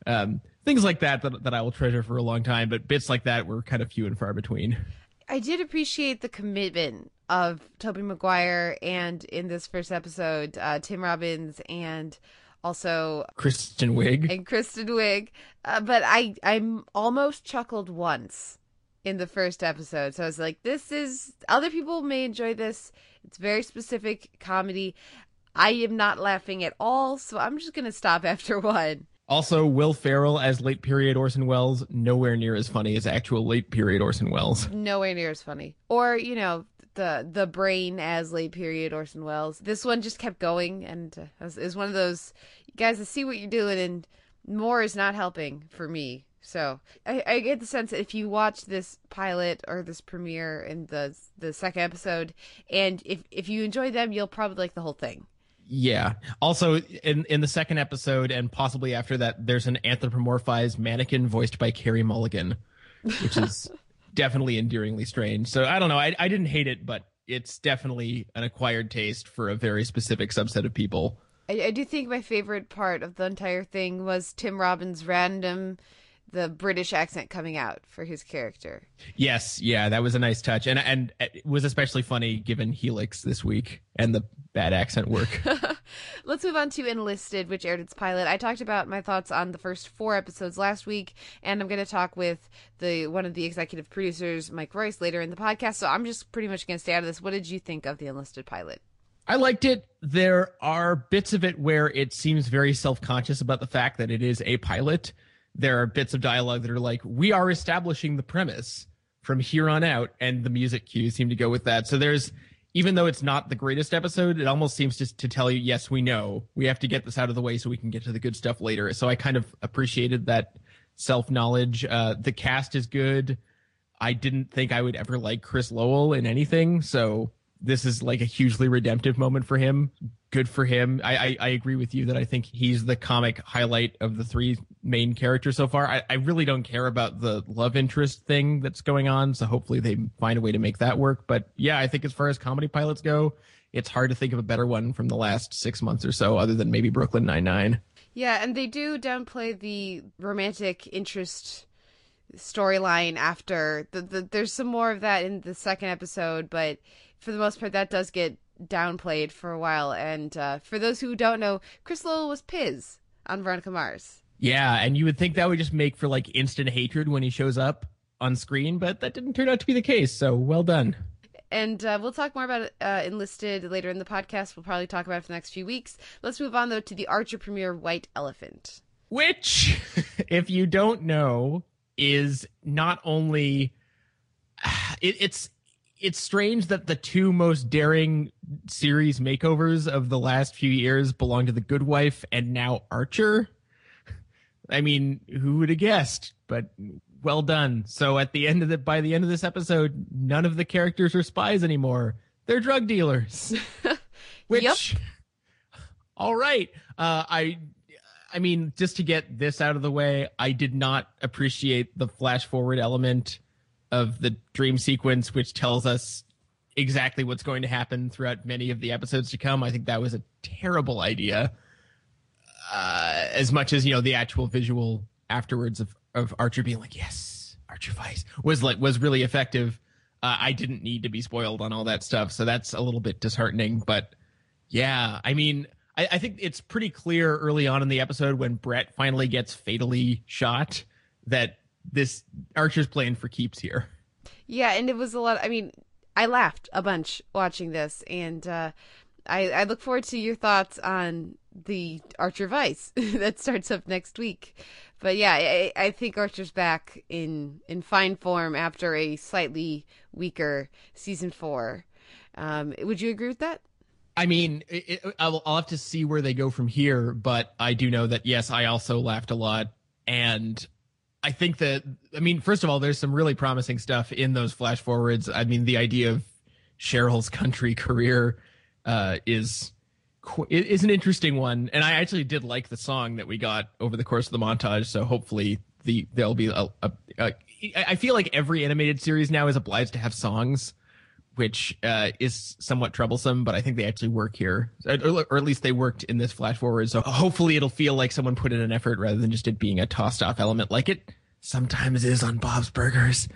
Um, 0.06 0.42
things 0.66 0.84
like 0.84 1.00
that, 1.00 1.22
that 1.22 1.42
that 1.44 1.54
I 1.54 1.62
will 1.62 1.72
treasure 1.72 2.02
for 2.02 2.18
a 2.18 2.22
long 2.22 2.42
time. 2.42 2.68
But 2.68 2.86
bits 2.86 3.08
like 3.08 3.24
that 3.24 3.46
were 3.46 3.62
kind 3.62 3.80
of 3.80 3.90
few 3.90 4.06
and 4.06 4.18
far 4.18 4.34
between. 4.34 4.76
I 5.26 5.38
did 5.38 5.62
appreciate 5.62 6.20
the 6.20 6.28
commitment 6.28 7.10
of 7.30 7.66
Tobey 7.78 8.02
Maguire 8.02 8.76
and 8.82 9.24
in 9.24 9.48
this 9.48 9.66
first 9.66 9.90
episode, 9.90 10.58
uh, 10.58 10.80
Tim 10.80 11.02
Robbins 11.02 11.62
and 11.68 12.18
also 12.64 13.24
Kristen 13.36 13.94
Wiig 13.94 14.28
and 14.32 14.44
Kristen 14.44 14.88
Wiig. 14.88 15.28
Uh, 15.64 15.80
but 15.80 16.02
I 16.04 16.34
I'm 16.42 16.84
almost 16.94 17.44
chuckled 17.44 17.88
once 17.88 18.58
in 19.04 19.18
the 19.18 19.26
first 19.26 19.62
episode, 19.62 20.14
so 20.14 20.22
I 20.22 20.26
was 20.26 20.38
like, 20.38 20.62
this 20.62 20.90
is 20.90 21.34
other 21.48 21.70
people 21.70 22.02
may 22.02 22.24
enjoy 22.24 22.54
this. 22.54 22.90
It's 23.22 23.36
very 23.36 23.62
specific 23.62 24.30
comedy. 24.40 24.94
I 25.54 25.70
am 25.70 25.96
not 25.96 26.18
laughing 26.18 26.64
at 26.64 26.74
all, 26.80 27.18
so 27.18 27.38
I'm 27.38 27.58
just 27.58 27.74
gonna 27.74 27.92
stop 27.92 28.24
after 28.34 28.58
one. 28.58 29.06
Also, 29.26 29.64
Will 29.64 29.94
Ferrell 29.94 30.38
as 30.38 30.60
late 30.60 30.82
period 30.82 31.16
Orson 31.16 31.46
Welles, 31.46 31.86
nowhere 31.88 32.36
near 32.36 32.54
as 32.54 32.68
funny 32.68 32.94
as 32.94 33.06
actual 33.06 33.46
late 33.46 33.70
period 33.70 34.02
Orson 34.02 34.30
Welles. 34.30 34.68
Nowhere 34.68 35.14
near 35.14 35.30
as 35.30 35.42
funny. 35.42 35.76
Or, 35.88 36.14
you 36.14 36.34
know, 36.34 36.66
the 36.94 37.28
the 37.30 37.46
brain 37.46 38.00
as 38.00 38.32
late 38.32 38.52
period 38.52 38.92
Orson 38.92 39.24
Welles. 39.24 39.58
This 39.58 39.84
one 39.84 40.02
just 40.02 40.18
kept 40.18 40.38
going, 40.38 40.84
and 40.84 41.28
uh, 41.40 41.44
is 41.44 41.76
one 41.76 41.88
of 41.88 41.94
those 41.94 42.32
guys. 42.76 43.00
I 43.00 43.04
see 43.04 43.24
what 43.24 43.38
you're 43.38 43.50
doing, 43.50 43.78
and 43.78 44.06
more 44.46 44.82
is 44.82 44.96
not 44.96 45.14
helping 45.14 45.64
for 45.70 45.88
me. 45.88 46.24
So 46.40 46.80
I, 47.06 47.22
I 47.26 47.40
get 47.40 47.60
the 47.60 47.66
sense 47.66 47.90
that 47.90 48.00
if 48.00 48.14
you 48.14 48.28
watch 48.28 48.66
this 48.66 48.98
pilot 49.08 49.64
or 49.66 49.82
this 49.82 50.00
premiere 50.00 50.62
in 50.62 50.86
the 50.86 51.16
the 51.38 51.52
second 51.52 51.82
episode, 51.82 52.34
and 52.70 53.02
if 53.04 53.22
if 53.30 53.48
you 53.48 53.64
enjoy 53.64 53.90
them, 53.90 54.12
you'll 54.12 54.26
probably 54.26 54.56
like 54.56 54.74
the 54.74 54.82
whole 54.82 54.92
thing. 54.92 55.26
Yeah. 55.66 56.14
Also, 56.42 56.80
in 56.80 57.24
in 57.30 57.40
the 57.40 57.48
second 57.48 57.78
episode, 57.78 58.30
and 58.30 58.52
possibly 58.52 58.94
after 58.94 59.16
that, 59.16 59.46
there's 59.46 59.66
an 59.66 59.78
anthropomorphized 59.84 60.78
mannequin 60.78 61.26
voiced 61.26 61.58
by 61.58 61.70
Carey 61.70 62.02
Mulligan, 62.02 62.56
which 63.02 63.38
is 63.38 63.70
definitely 64.14 64.58
endearingly 64.58 65.04
strange. 65.04 65.48
So 65.48 65.64
I 65.64 65.78
don't 65.78 65.88
know. 65.88 65.98
I, 65.98 66.14
I 66.18 66.28
didn't 66.28 66.46
hate 66.46 66.66
it, 66.66 66.86
but 66.86 67.04
it's 67.26 67.58
definitely 67.58 68.26
an 68.34 68.44
acquired 68.44 68.90
taste 68.90 69.28
for 69.28 69.48
a 69.48 69.54
very 69.54 69.84
specific 69.84 70.30
subset 70.30 70.64
of 70.64 70.74
people. 70.74 71.18
I, 71.48 71.64
I 71.64 71.70
do 71.70 71.84
think 71.84 72.08
my 72.08 72.22
favorite 72.22 72.68
part 72.68 73.02
of 73.02 73.16
the 73.16 73.24
entire 73.24 73.64
thing 73.64 74.04
was 74.04 74.32
Tim 74.32 74.60
Robbins' 74.60 75.06
random 75.06 75.78
the 76.34 76.48
British 76.48 76.92
accent 76.92 77.30
coming 77.30 77.56
out 77.56 77.80
for 77.88 78.04
his 78.04 78.22
character. 78.22 78.82
Yes, 79.16 79.62
yeah, 79.62 79.88
that 79.88 80.02
was 80.02 80.14
a 80.14 80.18
nice 80.18 80.42
touch, 80.42 80.66
and 80.66 80.78
and 80.78 81.12
it 81.20 81.46
was 81.46 81.64
especially 81.64 82.02
funny 82.02 82.38
given 82.38 82.72
Helix 82.72 83.22
this 83.22 83.42
week 83.44 83.82
and 83.96 84.14
the 84.14 84.24
bad 84.52 84.72
accent 84.72 85.08
work. 85.08 85.40
Let's 86.24 86.44
move 86.44 86.56
on 86.56 86.70
to 86.70 86.86
Enlisted, 86.86 87.48
which 87.48 87.64
aired 87.64 87.80
its 87.80 87.94
pilot. 87.94 88.28
I 88.28 88.36
talked 88.36 88.60
about 88.60 88.88
my 88.88 89.00
thoughts 89.00 89.30
on 89.30 89.52
the 89.52 89.58
first 89.58 89.88
four 89.88 90.16
episodes 90.16 90.58
last 90.58 90.86
week, 90.86 91.14
and 91.42 91.60
I'm 91.60 91.68
going 91.68 91.84
to 91.84 91.90
talk 91.90 92.16
with 92.16 92.48
the 92.78 93.06
one 93.06 93.26
of 93.26 93.34
the 93.34 93.44
executive 93.44 93.90
producers, 93.90 94.50
Mike 94.50 94.74
Royce, 94.74 95.00
later 95.00 95.20
in 95.20 95.30
the 95.30 95.36
podcast. 95.36 95.74
So 95.74 95.86
I'm 95.86 96.04
just 96.04 96.32
pretty 96.32 96.48
much 96.48 96.66
going 96.66 96.76
to 96.78 96.82
stay 96.82 96.94
out 96.94 97.02
of 97.02 97.06
this. 97.06 97.20
What 97.20 97.30
did 97.30 97.48
you 97.48 97.58
think 97.58 97.86
of 97.86 97.98
the 97.98 98.06
Enlisted 98.06 98.46
pilot? 98.46 98.80
I 99.26 99.36
liked 99.36 99.64
it. 99.64 99.86
There 100.02 100.50
are 100.60 100.96
bits 100.96 101.32
of 101.32 101.44
it 101.44 101.58
where 101.58 101.88
it 101.88 102.12
seems 102.12 102.48
very 102.48 102.74
self 102.74 103.00
conscious 103.00 103.40
about 103.40 103.60
the 103.60 103.66
fact 103.66 103.98
that 103.98 104.10
it 104.10 104.22
is 104.22 104.42
a 104.44 104.58
pilot 104.58 105.12
there 105.54 105.80
are 105.80 105.86
bits 105.86 106.14
of 106.14 106.20
dialogue 106.20 106.62
that 106.62 106.70
are 106.70 106.80
like, 106.80 107.02
we 107.04 107.32
are 107.32 107.50
establishing 107.50 108.16
the 108.16 108.22
premise 108.22 108.86
from 109.22 109.40
here 109.40 109.70
on 109.70 109.84
out, 109.84 110.10
and 110.20 110.44
the 110.44 110.50
music 110.50 110.86
cues 110.86 111.14
seem 111.14 111.28
to 111.28 111.36
go 111.36 111.48
with 111.48 111.64
that. 111.64 111.86
So 111.86 111.96
there's, 111.96 112.32
even 112.74 112.96
though 112.96 113.06
it's 113.06 113.22
not 113.22 113.48
the 113.48 113.54
greatest 113.54 113.94
episode, 113.94 114.40
it 114.40 114.48
almost 114.48 114.76
seems 114.76 114.98
just 114.98 115.16
to 115.18 115.28
tell 115.28 115.48
you, 115.48 115.58
yes, 115.58 115.90
we 115.90 116.02
know 116.02 116.42
we 116.56 116.66
have 116.66 116.80
to 116.80 116.88
get 116.88 117.04
this 117.04 117.16
out 117.16 117.28
of 117.28 117.36
the 117.36 117.40
way 117.40 117.56
so 117.56 117.70
we 117.70 117.76
can 117.76 117.90
get 117.90 118.02
to 118.02 118.12
the 118.12 118.18
good 118.18 118.34
stuff 118.34 118.60
later. 118.60 118.92
So 118.92 119.08
I 119.08 119.14
kind 119.14 119.36
of 119.36 119.46
appreciated 119.62 120.26
that 120.26 120.54
self 120.96 121.30
knowledge. 121.30 121.84
Uh, 121.84 122.16
the 122.20 122.32
cast 122.32 122.74
is 122.74 122.86
good. 122.86 123.38
I 124.00 124.12
didn't 124.12 124.50
think 124.50 124.72
I 124.72 124.82
would 124.82 124.96
ever 124.96 125.16
like 125.18 125.40
Chris 125.40 125.70
Lowell 125.70 126.12
in 126.14 126.26
anything, 126.26 126.82
so 126.82 127.30
this 127.64 127.84
is 127.84 128.02
like 128.02 128.20
a 128.20 128.26
hugely 128.26 128.68
redemptive 128.68 129.16
moment 129.16 129.46
for 129.46 129.56
him. 129.56 129.90
Good 130.30 130.48
for 130.48 130.64
him. 130.64 131.00
I, 131.02 131.16
I, 131.16 131.36
I, 131.40 131.48
agree 131.48 131.76
with 131.76 131.94
you 131.94 132.06
that 132.06 132.16
I 132.16 132.24
think 132.24 132.44
he's 132.44 132.84
the 132.84 132.96
comic 132.96 133.40
highlight 133.44 133.96
of 134.00 134.16
the 134.16 134.24
three 134.24 134.58
main 134.82 135.14
characters 135.14 135.56
so 135.56 135.68
far. 135.68 135.86
I, 135.88 136.02
I 136.10 136.14
really 136.14 136.44
don't 136.44 136.64
care 136.64 136.86
about 136.86 137.20
the 137.20 137.42
love 137.46 137.76
interest 137.76 138.26
thing 138.26 138.60
that's 138.60 138.80
going 138.80 139.08
on, 139.08 139.34
so 139.34 139.46
hopefully 139.46 139.80
they 139.80 139.96
find 140.18 140.38
a 140.38 140.42
way 140.42 140.52
to 140.52 140.58
make 140.58 140.78
that 140.78 140.98
work. 140.98 141.26
But 141.26 141.50
yeah, 141.56 141.78
I 141.78 141.86
think 141.86 142.04
as 142.04 142.12
far 142.12 142.28
as 142.28 142.36
comedy 142.36 142.68
pilots 142.68 143.00
go, 143.00 143.34
it's 143.72 143.88
hard 143.88 144.10
to 144.10 144.16
think 144.16 144.32
of 144.32 144.38
a 144.38 144.42
better 144.42 144.66
one 144.66 144.92
from 144.92 145.08
the 145.08 145.16
last 145.16 145.54
six 145.54 145.80
months 145.80 146.04
or 146.04 146.12
so, 146.12 146.36
other 146.36 146.54
than 146.54 146.70
maybe 146.70 146.90
Brooklyn 146.90 147.24
Nine 147.24 147.44
Nine. 147.44 147.80
Yeah, 148.12 148.42
and 148.42 148.54
they 148.54 148.66
do 148.66 148.98
downplay 148.98 149.58
the 149.58 150.02
romantic 150.18 150.88
interest 150.92 151.66
storyline 152.36 153.16
after 153.16 153.88
the, 153.92 154.02
the 154.02 154.22
there's 154.22 154.52
some 154.52 154.66
more 154.66 154.90
of 154.90 155.00
that 155.00 155.24
in 155.24 155.40
the 155.42 155.54
second 155.54 155.88
episode 155.88 156.50
but 156.50 156.78
for 157.24 157.32
the 157.32 157.38
most 157.38 157.58
part, 157.58 157.72
that 157.72 157.90
does 157.90 158.10
get 158.10 158.36
downplayed 158.62 159.32
for 159.32 159.50
a 159.50 159.58
while. 159.58 159.92
And 159.92 160.36
uh, 160.36 160.58
for 160.60 160.78
those 160.78 161.00
who 161.00 161.16
don't 161.16 161.40
know, 161.40 161.60
Chris 161.82 162.04
Lowell 162.04 162.28
was 162.28 162.42
Piz 162.42 162.98
on 163.26 163.42
Veronica 163.42 163.70
Mars. 163.70 164.22
Yeah, 164.38 164.74
and 164.82 164.96
you 164.96 165.04
would 165.04 165.18
think 165.18 165.34
that 165.34 165.48
would 165.48 165.58
just 165.58 165.72
make 165.72 165.96
for 165.96 166.08
like 166.08 166.34
instant 166.36 166.68
hatred 166.68 167.08
when 167.08 167.22
he 167.22 167.30
shows 167.30 167.56
up 167.56 167.86
on 168.20 168.36
screen, 168.36 168.78
but 168.78 169.00
that 169.00 169.14
didn't 169.14 169.34
turn 169.34 169.48
out 169.48 169.60
to 169.60 169.66
be 169.66 169.72
the 169.72 169.82
case. 169.82 170.12
So 170.12 170.34
well 170.34 170.62
done. 170.62 170.96
And 171.50 171.84
uh, 171.84 171.98
we'll 172.02 172.12
talk 172.12 172.34
more 172.34 172.44
about 172.44 172.70
uh, 172.80 173.02
Enlisted 173.04 173.70
later 173.70 173.88
in 173.88 173.98
the 173.98 174.04
podcast. 174.04 174.56
We'll 174.56 174.64
probably 174.64 174.88
talk 174.88 175.06
about 175.06 175.18
it 175.18 175.20
for 175.22 175.26
the 175.28 175.34
next 175.34 175.50
few 175.50 175.64
weeks. 175.64 175.96
Let's 176.22 176.40
move 176.40 176.54
on, 176.54 176.68
though, 176.68 176.80
to 176.80 176.94
the 176.94 177.06
Archer 177.06 177.38
premiere 177.38 177.74
White 177.74 178.08
Elephant. 178.16 178.80
Which, 179.08 179.80
if 180.28 180.50
you 180.50 180.66
don't 180.66 181.02
know, 181.02 181.62
is 181.96 182.46
not 182.64 183.00
only. 183.04 183.72
It, 185.00 185.16
it's 185.20 185.50
it's 186.04 186.20
strange 186.20 186.66
that 186.66 186.86
the 186.86 186.94
two 186.94 187.32
most 187.32 187.70
daring 187.70 188.30
series 188.68 189.20
makeovers 189.20 189.88
of 189.88 190.10
the 190.10 190.18
last 190.18 190.54
few 190.54 190.70
years 190.70 191.14
belong 191.14 191.46
to 191.46 191.52
The 191.52 191.62
Good 191.62 191.82
Wife 191.82 192.26
and 192.30 192.52
now 192.52 192.82
Archer. 192.90 193.48
I 194.68 194.82
mean, 194.82 195.20
who 195.40 195.56
would 195.58 195.70
have 195.70 195.78
guessed? 195.78 196.34
But 196.46 196.66
well 197.22 197.40
done. 197.40 197.84
So 197.86 198.18
at 198.18 198.32
the 198.32 198.46
end 198.46 198.62
of 198.62 198.68
the 198.68 198.76
by 198.76 199.00
the 199.00 199.14
end 199.14 199.24
of 199.24 199.30
this 199.30 199.44
episode, 199.44 200.06
none 200.14 200.44
of 200.44 200.56
the 200.56 200.64
characters 200.66 201.14
are 201.14 201.22
spies 201.22 201.64
anymore. 201.64 202.16
They're 202.44 202.60
drug 202.60 202.86
dealers. 202.86 203.54
Which 204.48 204.92
Yep. 204.92 205.00
all 206.18 206.36
right. 206.36 206.68
Uh 206.98 207.24
I 207.28 207.58
I 208.32 208.40
mean, 208.40 208.74
just 208.76 208.96
to 208.96 209.02
get 209.02 209.38
this 209.38 209.62
out 209.62 209.74
of 209.76 209.80
the 209.80 209.90
way, 209.90 210.28
I 210.38 210.52
did 210.52 210.74
not 210.74 211.08
appreciate 211.22 211.96
the 211.96 212.08
flash 212.08 212.44
forward 212.44 212.78
element 212.78 213.38
of 213.94 214.20
the 214.20 214.36
dream 214.52 214.76
sequence, 214.76 215.32
which 215.32 215.54
tells 215.54 215.86
us 215.86 216.24
exactly 216.76 217.22
what's 217.22 217.44
going 217.44 217.62
to 217.62 217.68
happen 217.68 218.10
throughout 218.10 218.44
many 218.44 218.70
of 218.70 218.80
the 218.80 218.90
episodes 218.90 219.30
to 219.30 219.38
come. 219.38 219.62
I 219.62 219.70
think 219.70 219.86
that 219.86 220.00
was 220.02 220.14
a 220.14 220.22
terrible 220.42 221.00
idea. 221.00 221.52
Uh, 222.72 223.28
as 223.32 223.52
much 223.52 223.72
as 223.72 223.86
you 223.86 223.94
know, 223.94 224.00
the 224.00 224.14
actual 224.14 224.48
visual 224.48 225.04
afterwards 225.30 225.78
of 225.78 225.94
of 226.12 226.34
Archer 226.38 226.64
being 226.64 226.80
like, 226.80 226.96
"Yes, 226.96 227.56
Archer 227.68 227.92
Vice" 227.92 228.24
was 228.42 228.64
like 228.64 228.78
was 228.78 228.98
really 228.98 229.22
effective. 229.22 229.78
Uh, 230.22 230.38
I 230.40 230.52
didn't 230.52 230.82
need 230.82 231.04
to 231.04 231.08
be 231.08 231.20
spoiled 231.20 231.60
on 231.60 231.72
all 231.72 231.84
that 231.84 232.02
stuff, 232.02 232.32
so 232.32 232.44
that's 232.44 232.72
a 232.72 232.80
little 232.80 233.00
bit 233.00 233.20
disheartening. 233.20 233.80
But 233.86 234.14
yeah, 234.70 235.20
I 235.22 235.34
mean, 235.34 235.68
I, 235.96 236.08
I 236.12 236.18
think 236.18 236.38
it's 236.40 236.60
pretty 236.60 236.90
clear 236.90 237.36
early 237.36 237.68
on 237.68 237.82
in 237.82 237.88
the 237.88 238.00
episode 238.00 238.38
when 238.38 238.54
Brett 238.54 238.94
finally 238.96 239.28
gets 239.28 239.54
fatally 239.54 240.24
shot 240.26 240.82
that 241.28 241.58
this 241.90 242.24
Archer's 242.56 242.86
playing 242.86 243.16
for 243.16 243.28
keeps 243.28 243.58
here. 243.60 243.88
Yeah, 244.46 244.72
and 244.72 244.90
it 244.90 244.96
was 244.96 245.14
a 245.14 245.20
lot. 245.20 245.38
I 245.42 245.48
mean, 245.48 245.72
I 246.16 246.26
laughed 246.26 246.68
a 246.72 246.82
bunch 246.82 247.22
watching 247.34 247.70
this, 247.70 248.02
and 248.08 248.46
uh, 248.46 248.72
I, 249.26 249.50
I 249.50 249.64
look 249.64 249.80
forward 249.80 250.04
to 250.04 250.18
your 250.18 250.34
thoughts 250.34 250.78
on 250.78 251.36
the 251.64 252.00
Archer 252.18 252.48
Vice 252.48 252.92
that 252.96 253.40
starts 253.40 253.70
up 253.70 253.86
next 253.88 254.18
week. 254.18 254.56
But 255.00 255.16
yeah, 255.16 255.34
I, 255.34 255.72
I 255.76 255.90
think 255.90 256.16
Archer's 256.16 256.50
back 256.50 257.04
in 257.08 257.60
in 257.68 257.82
fine 257.82 258.16
form 258.16 258.54
after 258.54 258.94
a 258.94 259.16
slightly 259.16 259.86
weaker 260.12 260.70
season 260.94 261.30
four. 261.30 261.84
Um, 262.36 262.74
would 262.82 263.00
you 263.00 263.10
agree 263.10 263.28
with 263.28 263.38
that? 263.40 263.60
I 264.16 264.26
mean, 264.26 264.62
it, 264.68 265.02
it, 265.04 265.14
I'll, 265.18 265.42
I'll 265.44 265.56
have 265.56 265.66
to 265.66 265.78
see 265.78 266.04
where 266.04 266.22
they 266.22 266.34
go 266.34 266.48
from 266.50 266.68
here, 266.68 267.12
but 267.12 267.54
I 267.58 267.74
do 267.74 267.90
know 267.90 268.06
that 268.06 268.26
yes, 268.26 268.50
I 268.50 268.66
also 268.66 269.00
laughed 269.00 269.30
a 269.30 269.34
lot, 269.34 269.72
and 270.06 270.64
I 271.24 271.32
think 271.32 271.56
that 271.58 271.82
I 272.14 272.20
mean, 272.20 272.40
first 272.40 272.64
of 272.64 272.70
all, 272.70 272.80
there's 272.80 272.98
some 272.98 273.14
really 273.14 273.34
promising 273.34 273.78
stuff 273.78 274.12
in 274.12 274.34
those 274.34 274.52
flash 274.52 274.82
forwards. 274.82 275.30
I 275.30 275.44
mean, 275.44 275.64
the 275.64 275.78
idea 275.78 276.10
of 276.10 276.22
Cheryl's 276.78 277.30
country 277.30 277.74
career 277.86 278.36
uh, 278.84 279.18
is 279.24 279.72
is 280.50 280.84
an 280.84 280.90
interesting 280.90 281.36
one, 281.36 281.70
and 281.72 281.82
I 281.82 281.92
actually 281.92 282.24
did 282.24 282.44
like 282.44 282.68
the 282.68 282.76
song 282.76 283.16
that 283.16 283.26
we 283.26 283.38
got 283.38 283.70
over 283.80 283.96
the 283.96 284.04
course 284.04 284.26
of 284.26 284.32
the 284.32 284.38
montage. 284.38 284.86
So 284.86 285.04
hopefully, 285.04 285.60
the 285.84 286.06
there'll 286.12 286.34
be 286.34 286.48
a. 286.48 286.68
a, 286.82 286.92
a 287.18 287.34
I 287.74 287.94
feel 287.94 288.12
like 288.12 288.28
every 288.34 288.62
animated 288.62 289.00
series 289.00 289.30
now 289.30 289.46
is 289.46 289.56
obliged 289.56 289.94
to 289.94 289.98
have 289.98 290.12
songs 290.12 290.74
which 291.36 291.76
uh, 291.82 292.10
is 292.20 292.56
somewhat 292.58 292.92
troublesome, 292.92 293.44
but 293.44 293.54
I 293.54 293.60
think 293.60 293.76
they 293.76 293.84
actually 293.84 294.08
work 294.08 294.36
here, 294.36 294.72
or, 294.86 295.26
or 295.30 295.36
at 295.36 295.44
least 295.44 295.62
they 295.62 295.72
worked 295.72 296.04
in 296.04 296.18
this 296.18 296.32
flash 296.32 296.58
forward. 296.58 296.90
So 296.90 297.00
hopefully 297.00 297.56
it'll 297.56 297.68
feel 297.68 297.94
like 297.94 298.12
someone 298.12 298.36
put 298.36 298.52
in 298.52 298.60
an 298.60 298.72
effort 298.72 298.98
rather 298.98 299.18
than 299.18 299.30
just 299.30 299.48
it 299.48 299.58
being 299.58 299.80
a 299.80 299.86
tossed 299.86 300.22
off 300.22 300.40
element 300.40 300.70
like 300.70 300.88
it 300.88 301.10
sometimes 301.40 302.04
is 302.04 302.22
on 302.22 302.38
Bob's 302.38 302.70
Burgers. 302.70 303.28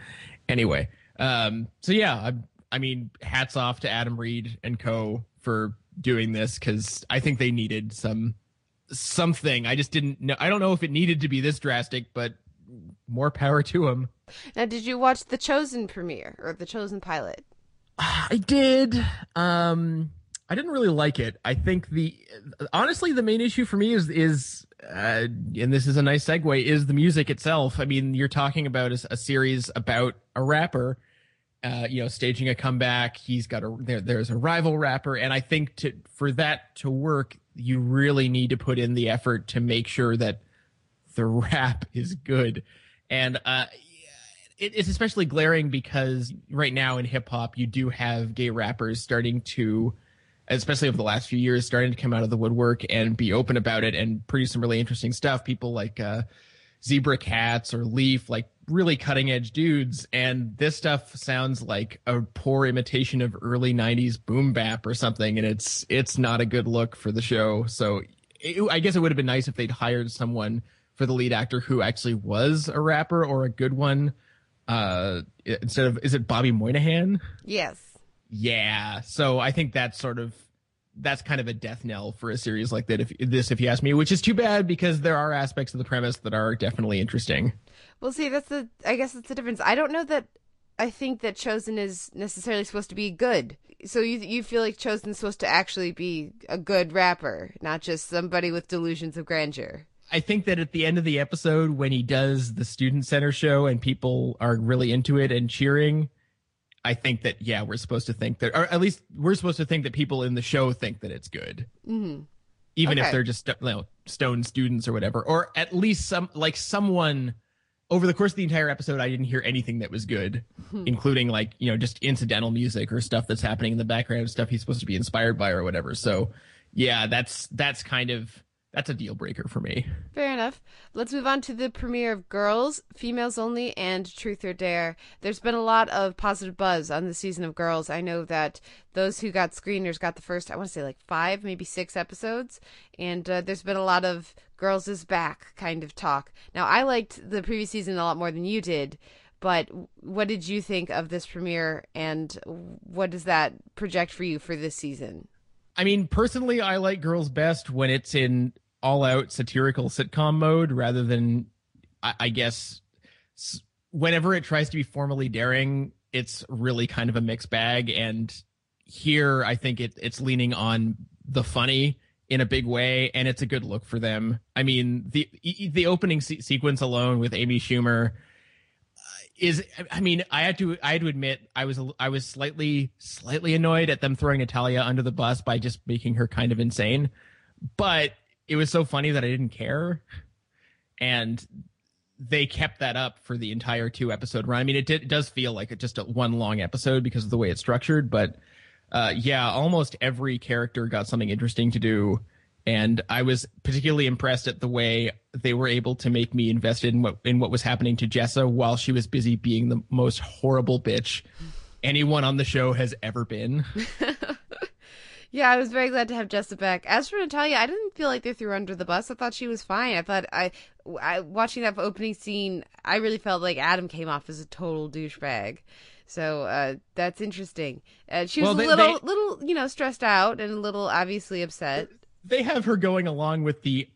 Anyway, 0.48 0.88
um, 1.18 1.68
so 1.80 1.92
yeah, 1.92 2.14
I, 2.14 2.32
I 2.72 2.78
mean, 2.78 3.10
hats 3.20 3.56
off 3.56 3.80
to 3.80 3.90
Adam 3.90 4.18
Reed 4.18 4.58
and 4.62 4.78
co 4.78 5.24
for 5.40 5.74
doing 6.00 6.32
this 6.32 6.58
because 6.58 7.04
I 7.10 7.20
think 7.20 7.38
they 7.38 7.50
needed 7.50 7.92
some 7.92 8.34
something. 8.90 9.66
I 9.66 9.74
just 9.74 9.90
didn't 9.90 10.20
know. 10.20 10.36
I 10.38 10.48
don't 10.48 10.60
know 10.60 10.72
if 10.72 10.82
it 10.82 10.90
needed 10.90 11.22
to 11.22 11.28
be 11.28 11.40
this 11.40 11.58
drastic, 11.58 12.14
but 12.14 12.34
more 13.08 13.30
power 13.30 13.62
to 13.62 13.86
them. 13.86 14.08
Now, 14.54 14.66
did 14.66 14.84
you 14.84 14.98
watch 14.98 15.24
the 15.24 15.38
Chozen 15.38 15.88
premiere 15.88 16.36
or 16.38 16.52
the 16.52 16.66
Chozen 16.66 17.00
pilot? 17.00 17.44
I 18.30 18.40
did. 18.46 19.04
Um, 19.34 20.10
I 20.48 20.54
didn't 20.54 20.70
really 20.70 20.88
like 20.88 21.18
it. 21.18 21.36
I 21.44 21.54
think 21.54 21.88
the 21.90 22.16
honestly 22.72 23.12
the 23.12 23.22
main 23.22 23.40
issue 23.40 23.64
for 23.64 23.76
me 23.76 23.92
is 23.92 24.08
is 24.08 24.66
uh, 24.88 25.26
and 25.60 25.72
this 25.72 25.86
is 25.86 25.96
a 25.96 26.02
nice 26.02 26.24
segue 26.24 26.62
is 26.62 26.86
the 26.86 26.94
music 26.94 27.28
itself. 27.30 27.78
I 27.80 27.84
mean, 27.84 28.14
you're 28.14 28.28
talking 28.28 28.66
about 28.66 28.92
a, 28.92 29.06
a 29.10 29.16
series 29.16 29.70
about 29.76 30.14
a 30.34 30.42
rapper, 30.42 30.98
uh, 31.62 31.86
you 31.90 32.00
know, 32.00 32.08
staging 32.08 32.48
a 32.48 32.54
comeback. 32.54 33.16
He's 33.16 33.46
got 33.46 33.62
a 33.62 33.76
there. 33.78 34.00
There's 34.00 34.30
a 34.30 34.36
rival 34.36 34.78
rapper, 34.78 35.16
and 35.16 35.32
I 35.32 35.40
think 35.40 35.76
to 35.76 35.92
for 36.14 36.32
that 36.32 36.76
to 36.76 36.90
work, 36.90 37.36
you 37.54 37.80
really 37.80 38.28
need 38.28 38.50
to 38.50 38.56
put 38.56 38.78
in 38.78 38.94
the 38.94 39.10
effort 39.10 39.48
to 39.48 39.60
make 39.60 39.86
sure 39.86 40.16
that 40.16 40.40
the 41.14 41.26
rap 41.26 41.84
is 41.92 42.14
good. 42.14 42.62
And 43.10 43.40
uh, 43.44 43.66
it, 44.58 44.72
it's 44.74 44.88
especially 44.88 45.24
glaring 45.24 45.70
because 45.70 46.32
right 46.50 46.72
now 46.72 46.98
in 46.98 47.04
hip 47.04 47.28
hop, 47.28 47.56
you 47.56 47.66
do 47.66 47.88
have 47.88 48.34
gay 48.34 48.50
rappers 48.50 49.00
starting 49.00 49.40
to, 49.42 49.94
especially 50.48 50.88
over 50.88 50.96
the 50.96 51.02
last 51.02 51.28
few 51.28 51.38
years, 51.38 51.66
starting 51.66 51.92
to 51.92 52.00
come 52.00 52.12
out 52.12 52.22
of 52.22 52.30
the 52.30 52.36
woodwork 52.36 52.82
and 52.90 53.16
be 53.16 53.32
open 53.32 53.56
about 53.56 53.84
it 53.84 53.94
and 53.94 54.26
produce 54.26 54.52
some 54.52 54.62
really 54.62 54.80
interesting 54.80 55.12
stuff. 55.12 55.44
People 55.44 55.72
like 55.72 56.00
uh, 56.00 56.22
Zebra 56.84 57.18
Katz 57.18 57.72
or 57.72 57.84
Le1f, 57.84 58.28
like 58.28 58.48
really 58.68 58.96
cutting 58.96 59.30
edge 59.30 59.52
dudes. 59.52 60.06
And 60.12 60.56
this 60.58 60.76
stuff 60.76 61.14
sounds 61.14 61.62
like 61.62 62.00
a 62.06 62.20
poor 62.20 62.66
imitation 62.66 63.22
of 63.22 63.36
early 63.40 63.72
'90s 63.72 64.18
boom 64.24 64.52
bap 64.52 64.86
or 64.86 64.94
something, 64.94 65.38
and 65.38 65.46
it's 65.46 65.86
it's 65.88 66.18
not 66.18 66.40
a 66.40 66.46
good 66.46 66.66
look 66.66 66.96
for 66.96 67.12
the 67.12 67.22
show. 67.22 67.64
So 67.66 68.02
it, 68.40 68.60
I 68.70 68.80
guess 68.80 68.96
it 68.96 69.00
would 69.00 69.12
have 69.12 69.16
been 69.16 69.26
nice 69.26 69.46
if 69.46 69.54
they'd 69.54 69.70
hired 69.70 70.10
someone 70.10 70.62
for 70.96 71.06
the 71.06 71.12
lead 71.12 71.32
actor 71.32 71.60
who 71.60 71.80
actually 71.80 72.14
was 72.14 72.68
a 72.68 72.80
rapper 72.80 73.24
or 73.24 73.44
a 73.44 73.48
good 73.48 73.72
one 73.72 74.12
uh 74.68 75.22
instead 75.44 75.86
of 75.86 75.98
is 76.02 76.14
it 76.14 76.26
Bobby 76.26 76.52
Moynihan? 76.52 77.20
Yes. 77.44 77.78
Yeah. 78.30 79.00
So 79.00 79.38
I 79.38 79.50
think 79.50 79.72
that's 79.72 79.98
sort 79.98 80.18
of 80.18 80.34
that's 81.00 81.22
kind 81.22 81.40
of 81.40 81.48
a 81.48 81.52
death 81.52 81.84
knell 81.84 82.12
for 82.12 82.30
a 82.30 82.36
series 82.36 82.72
like 82.72 82.88
that 82.88 83.00
if 83.00 83.12
this 83.18 83.50
if 83.50 83.60
you 83.60 83.68
ask 83.68 83.82
me, 83.82 83.94
which 83.94 84.12
is 84.12 84.20
too 84.20 84.34
bad 84.34 84.66
because 84.66 85.00
there 85.00 85.16
are 85.16 85.32
aspects 85.32 85.72
of 85.74 85.78
the 85.78 85.84
premise 85.84 86.16
that 86.18 86.34
are 86.34 86.54
definitely 86.54 87.00
interesting. 87.00 87.52
Well, 88.00 88.12
see, 88.12 88.28
that's 88.28 88.48
the 88.48 88.68
I 88.84 88.96
guess 88.96 89.12
that's 89.12 89.28
the 89.28 89.34
difference. 89.34 89.60
I 89.60 89.74
don't 89.74 89.92
know 89.92 90.04
that 90.04 90.26
I 90.78 90.90
think 90.90 91.20
that 91.22 91.36
Chozen 91.36 91.78
is 91.78 92.10
necessarily 92.14 92.64
supposed 92.64 92.90
to 92.90 92.94
be 92.94 93.10
good. 93.10 93.56
So 93.84 94.00
you 94.00 94.18
you 94.18 94.42
feel 94.42 94.62
like 94.62 94.76
Chozen's 94.76 95.18
supposed 95.18 95.40
to 95.40 95.46
actually 95.46 95.92
be 95.92 96.32
a 96.48 96.58
good 96.58 96.92
rapper, 96.92 97.54
not 97.62 97.80
just 97.80 98.08
somebody 98.08 98.50
with 98.50 98.68
delusions 98.68 99.16
of 99.16 99.24
grandeur. 99.24 99.86
I 100.10 100.20
think 100.20 100.46
that 100.46 100.58
at 100.58 100.72
the 100.72 100.86
end 100.86 100.98
of 100.98 101.04
the 101.04 101.20
episode, 101.20 101.70
when 101.70 101.92
he 101.92 102.02
does 102.02 102.54
the 102.54 102.64
student 102.64 103.06
center 103.06 103.32
show 103.32 103.66
and 103.66 103.80
people 103.80 104.36
are 104.40 104.56
really 104.56 104.92
into 104.92 105.18
it 105.18 105.30
and 105.30 105.50
cheering, 105.50 106.08
I 106.84 106.94
think 106.94 107.22
that 107.22 107.42
yeah, 107.42 107.62
we're 107.62 107.76
supposed 107.76 108.06
to 108.06 108.12
think 108.12 108.38
that, 108.38 108.54
or 108.54 108.64
at 108.66 108.80
least 108.80 109.02
we're 109.14 109.34
supposed 109.34 109.58
to 109.58 109.64
think 109.66 109.84
that 109.84 109.92
people 109.92 110.22
in 110.22 110.34
the 110.34 110.42
show 110.42 110.72
think 110.72 111.00
that 111.00 111.10
it's 111.10 111.28
good, 111.28 111.66
Mm-hmm. 111.86 112.22
even 112.76 112.98
if 112.98 113.10
they're 113.12 113.22
just 113.22 113.46
you 113.48 113.54
know, 113.60 113.86
stone 114.06 114.42
students 114.44 114.88
or 114.88 114.92
whatever, 114.92 115.22
or 115.22 115.50
at 115.56 115.74
least 115.74 116.06
some 116.08 116.28
like 116.34 116.56
someone. 116.56 117.34
Over 117.90 118.06
the 118.06 118.12
course 118.12 118.32
of 118.32 118.36
the 118.36 118.42
entire 118.42 118.68
episode, 118.68 119.00
I 119.00 119.08
didn't 119.08 119.24
hear 119.24 119.42
anything 119.46 119.78
that 119.78 119.90
was 119.90 120.04
good, 120.04 120.44
including 120.84 121.28
like 121.28 121.52
you 121.58 121.70
know 121.70 121.78
just 121.78 121.98
incidental 122.00 122.50
music 122.50 122.92
or 122.92 123.00
stuff 123.00 123.26
that's 123.26 123.40
happening 123.40 123.72
in 123.72 123.78
the 123.78 123.84
background, 123.86 124.28
stuff 124.28 124.50
he's 124.50 124.60
supposed 124.60 124.80
to 124.80 124.86
be 124.86 124.94
inspired 124.94 125.38
by 125.38 125.50
or 125.52 125.64
whatever. 125.64 125.94
So, 125.94 126.30
yeah, 126.74 127.06
that's 127.06 127.46
that's 127.46 127.82
kind 127.82 128.10
of 128.10 128.30
that's 128.78 128.90
a 128.90 128.94
deal 128.94 129.16
breaker 129.16 129.48
for 129.48 129.58
me. 129.58 129.84
Fair 130.14 130.32
enough. 130.32 130.62
Let's 130.94 131.12
move 131.12 131.26
on 131.26 131.40
to 131.40 131.52
the 131.52 131.68
premiere 131.68 132.12
of 132.12 132.28
Girls, 132.28 132.80
Females 132.94 133.36
Only, 133.36 133.76
and 133.76 134.14
Truth 134.14 134.44
or 134.44 134.52
Dare. 134.52 134.96
There's 135.20 135.40
been 135.40 135.56
a 135.56 135.62
lot 135.62 135.88
of 135.88 136.16
positive 136.16 136.56
buzz 136.56 136.88
on 136.88 137.04
the 137.04 137.12
season 137.12 137.42
of 137.42 137.56
Girls. 137.56 137.90
I 137.90 138.00
know 138.00 138.24
that 138.26 138.60
those 138.92 139.18
who 139.18 139.32
got 139.32 139.50
screeners 139.50 139.98
got 139.98 140.14
the 140.14 140.22
first, 140.22 140.48
I 140.48 140.54
want 140.54 140.68
to 140.68 140.72
say 140.72 140.84
like 140.84 140.98
five, 141.08 141.42
maybe 141.42 141.64
six 141.64 141.96
episodes. 141.96 142.60
And 143.00 143.28
uh, 143.28 143.40
there's 143.40 143.64
been 143.64 143.76
a 143.76 143.82
lot 143.82 144.04
of 144.04 144.32
Girls 144.56 144.86
is 144.86 145.04
back 145.04 145.56
kind 145.56 145.82
of 145.82 145.96
talk. 145.96 146.30
Now, 146.54 146.64
I 146.64 146.84
liked 146.84 147.28
the 147.28 147.42
previous 147.42 147.70
season 147.70 147.98
a 147.98 148.04
lot 148.04 148.16
more 148.16 148.30
than 148.30 148.44
you 148.44 148.60
did. 148.60 148.96
But 149.40 149.70
what 150.00 150.28
did 150.28 150.46
you 150.46 150.62
think 150.62 150.88
of 150.88 151.08
this 151.08 151.26
premiere, 151.26 151.84
and 151.96 152.36
what 152.44 153.10
does 153.10 153.24
that 153.24 153.54
project 153.74 154.12
for 154.12 154.22
you 154.22 154.38
for 154.38 154.54
this 154.54 154.76
season? 154.76 155.26
I 155.76 155.84
mean, 155.84 156.08
personally, 156.08 156.60
I 156.60 156.78
like 156.78 157.00
Girls 157.00 157.28
Best 157.28 157.70
when 157.70 157.88
it's 157.88 158.16
in 158.16 158.52
all 158.82 159.04
out 159.04 159.32
satirical 159.32 159.88
sitcom 159.88 160.36
mode 160.36 160.72
rather 160.72 161.02
than, 161.02 161.46
I, 162.02 162.14
I 162.20 162.28
guess, 162.28 162.80
whenever 163.90 164.34
it 164.34 164.44
tries 164.44 164.70
to 164.70 164.76
be 164.76 164.82
formally 164.82 165.28
daring, 165.28 165.92
it's 166.12 166.44
really 166.48 166.86
kind 166.86 167.10
of 167.10 167.16
a 167.16 167.20
mixed 167.20 167.50
bag. 167.50 167.90
And 167.90 168.32
here, 168.84 169.44
I 169.44 169.56
think 169.56 169.80
it, 169.80 169.94
it's 170.00 170.20
leaning 170.20 170.54
on 170.54 170.96
the 171.26 171.44
funny 171.44 171.98
in 172.28 172.40
a 172.40 172.46
big 172.46 172.66
way, 172.66 173.10
and 173.14 173.26
it's 173.26 173.42
a 173.42 173.46
good 173.46 173.64
look 173.64 173.84
for 173.84 173.98
them. 173.98 174.40
I 174.54 174.62
mean, 174.62 175.06
the 175.08 175.28
the 175.72 175.86
opening 175.86 176.20
se- 176.20 176.40
sequence 176.40 176.80
alone 176.80 177.18
with 177.18 177.32
Amy 177.32 177.58
Schumer 177.58 178.10
uh, 178.10 179.00
is 179.38 179.64
I 179.90 180.00
mean 180.00 180.24
I 180.30 180.42
had 180.42 180.58
to 180.58 180.76
I 180.82 180.92
had 180.92 181.00
to 181.00 181.08
admit 181.08 181.40
I 181.56 181.64
was 181.64 181.80
I 181.98 182.10
was 182.10 182.26
slightly 182.26 182.92
slightly 182.98 183.54
annoyed 183.54 183.88
at 183.88 184.00
them 184.00 184.14
throwing 184.14 184.40
Natalia 184.40 184.82
under 184.82 185.02
the 185.02 185.12
bus 185.12 185.40
by 185.40 185.58
just 185.58 185.80
making 185.86 186.14
her 186.14 186.28
kind 186.28 186.52
of 186.52 186.60
insane, 186.60 187.10
but 187.76 188.12
it 188.48 188.56
was 188.56 188.70
so 188.70 188.84
funny 188.84 189.12
that 189.12 189.24
I 189.24 189.28
didn't 189.28 189.50
care, 189.50 190.02
and 191.00 191.46
they 192.18 192.46
kept 192.46 192.80
that 192.80 192.96
up 192.96 193.20
for 193.20 193.36
the 193.36 193.52
entire 193.52 193.90
two 193.90 194.10
episode 194.10 194.48
run. 194.48 194.60
I 194.60 194.64
mean, 194.64 194.76
it, 194.76 194.86
did, 194.86 195.02
it 195.02 195.08
does 195.08 195.28
feel 195.28 195.52
like 195.52 195.70
it 195.70 195.78
just 195.78 195.98
a 195.98 196.04
one 196.04 196.32
long 196.32 196.60
episode 196.60 197.04
because 197.04 197.24
of 197.24 197.30
the 197.30 197.38
way 197.38 197.50
it's 197.50 197.60
structured, 197.60 198.10
but 198.10 198.36
uh, 198.90 199.12
yeah, 199.16 199.48
almost 199.50 199.96
every 200.00 200.38
character 200.38 200.86
got 200.86 201.06
something 201.06 201.28
interesting 201.28 201.70
to 201.72 201.78
do. 201.78 202.20
And 202.66 203.00
I 203.08 203.22
was 203.22 203.46
particularly 203.62 204.06
impressed 204.06 204.46
at 204.46 204.60
the 204.60 204.68
way 204.68 205.12
they 205.32 205.54
were 205.54 205.68
able 205.68 205.94
to 205.96 206.10
make 206.10 206.34
me 206.34 206.50
invested 206.50 206.92
in 206.92 207.00
what 207.00 207.18
in 207.24 207.38
what 207.38 207.50
was 207.50 207.62
happening 207.62 207.96
to 207.98 208.06
Jessa 208.06 208.46
while 208.46 208.76
she 208.76 208.92
was 208.92 209.06
busy 209.06 209.36
being 209.36 209.68
the 209.68 209.82
most 209.88 210.18
horrible 210.18 210.80
bitch 210.80 211.22
anyone 211.82 212.24
on 212.24 212.36
the 212.36 212.44
show 212.44 212.72
has 212.72 212.94
ever 213.02 213.24
been. 213.24 213.64
Yeah, 215.30 215.50
I 215.50 215.56
was 215.58 215.70
very 215.70 215.90
glad 215.90 216.08
to 216.08 216.14
have 216.14 216.28
Jessa 216.28 216.56
back. 216.58 216.86
As 216.86 217.08
for 217.10 217.18
Natalia, 217.18 217.56
I 217.56 217.66
didn't 217.66 217.94
feel 217.94 218.08
like 218.08 218.22
they 218.22 218.32
threw 218.32 218.48
her 218.48 218.54
under 218.54 218.74
the 218.74 218.84
bus. 218.86 219.10
I 219.10 219.14
thought 219.14 219.34
she 219.34 219.46
was 219.46 219.62
fine. 219.62 219.96
I 219.96 220.02
thought 220.02 220.24
I, 220.32 220.52
I 221.02 221.20
watching 221.20 221.62
that 221.64 221.76
opening 221.78 222.14
scene, 222.14 222.64
I 222.84 222.96
really 222.96 223.18
felt 223.18 223.42
like 223.42 223.58
Adam 223.58 223.88
came 223.88 224.08
off 224.08 224.30
as 224.30 224.40
a 224.40 224.46
total 224.46 224.88
douchebag. 224.90 225.58
So 226.06 226.44
uh, 226.44 226.74
that's 226.94 227.20
interesting. 227.20 227.82
Uh, 228.10 228.24
she 228.24 228.40
was 228.40 228.48
Well, 228.48 228.54
they- 228.56 228.64
a 228.64 228.68
little, 228.68 228.98
they- 229.00 229.06
little, 229.06 229.38
you 229.46 229.54
know, 229.54 229.66
stressed 229.66 230.02
out 230.02 230.40
and 230.40 230.50
a 230.52 230.56
little 230.60 230.88
obviously 230.88 231.42
upset. 231.42 231.88
They 232.24 232.42
have 232.42 232.64
her 232.64 232.76
going 232.78 233.06
along 233.06 233.42
with 233.44 233.62
the 233.62 233.88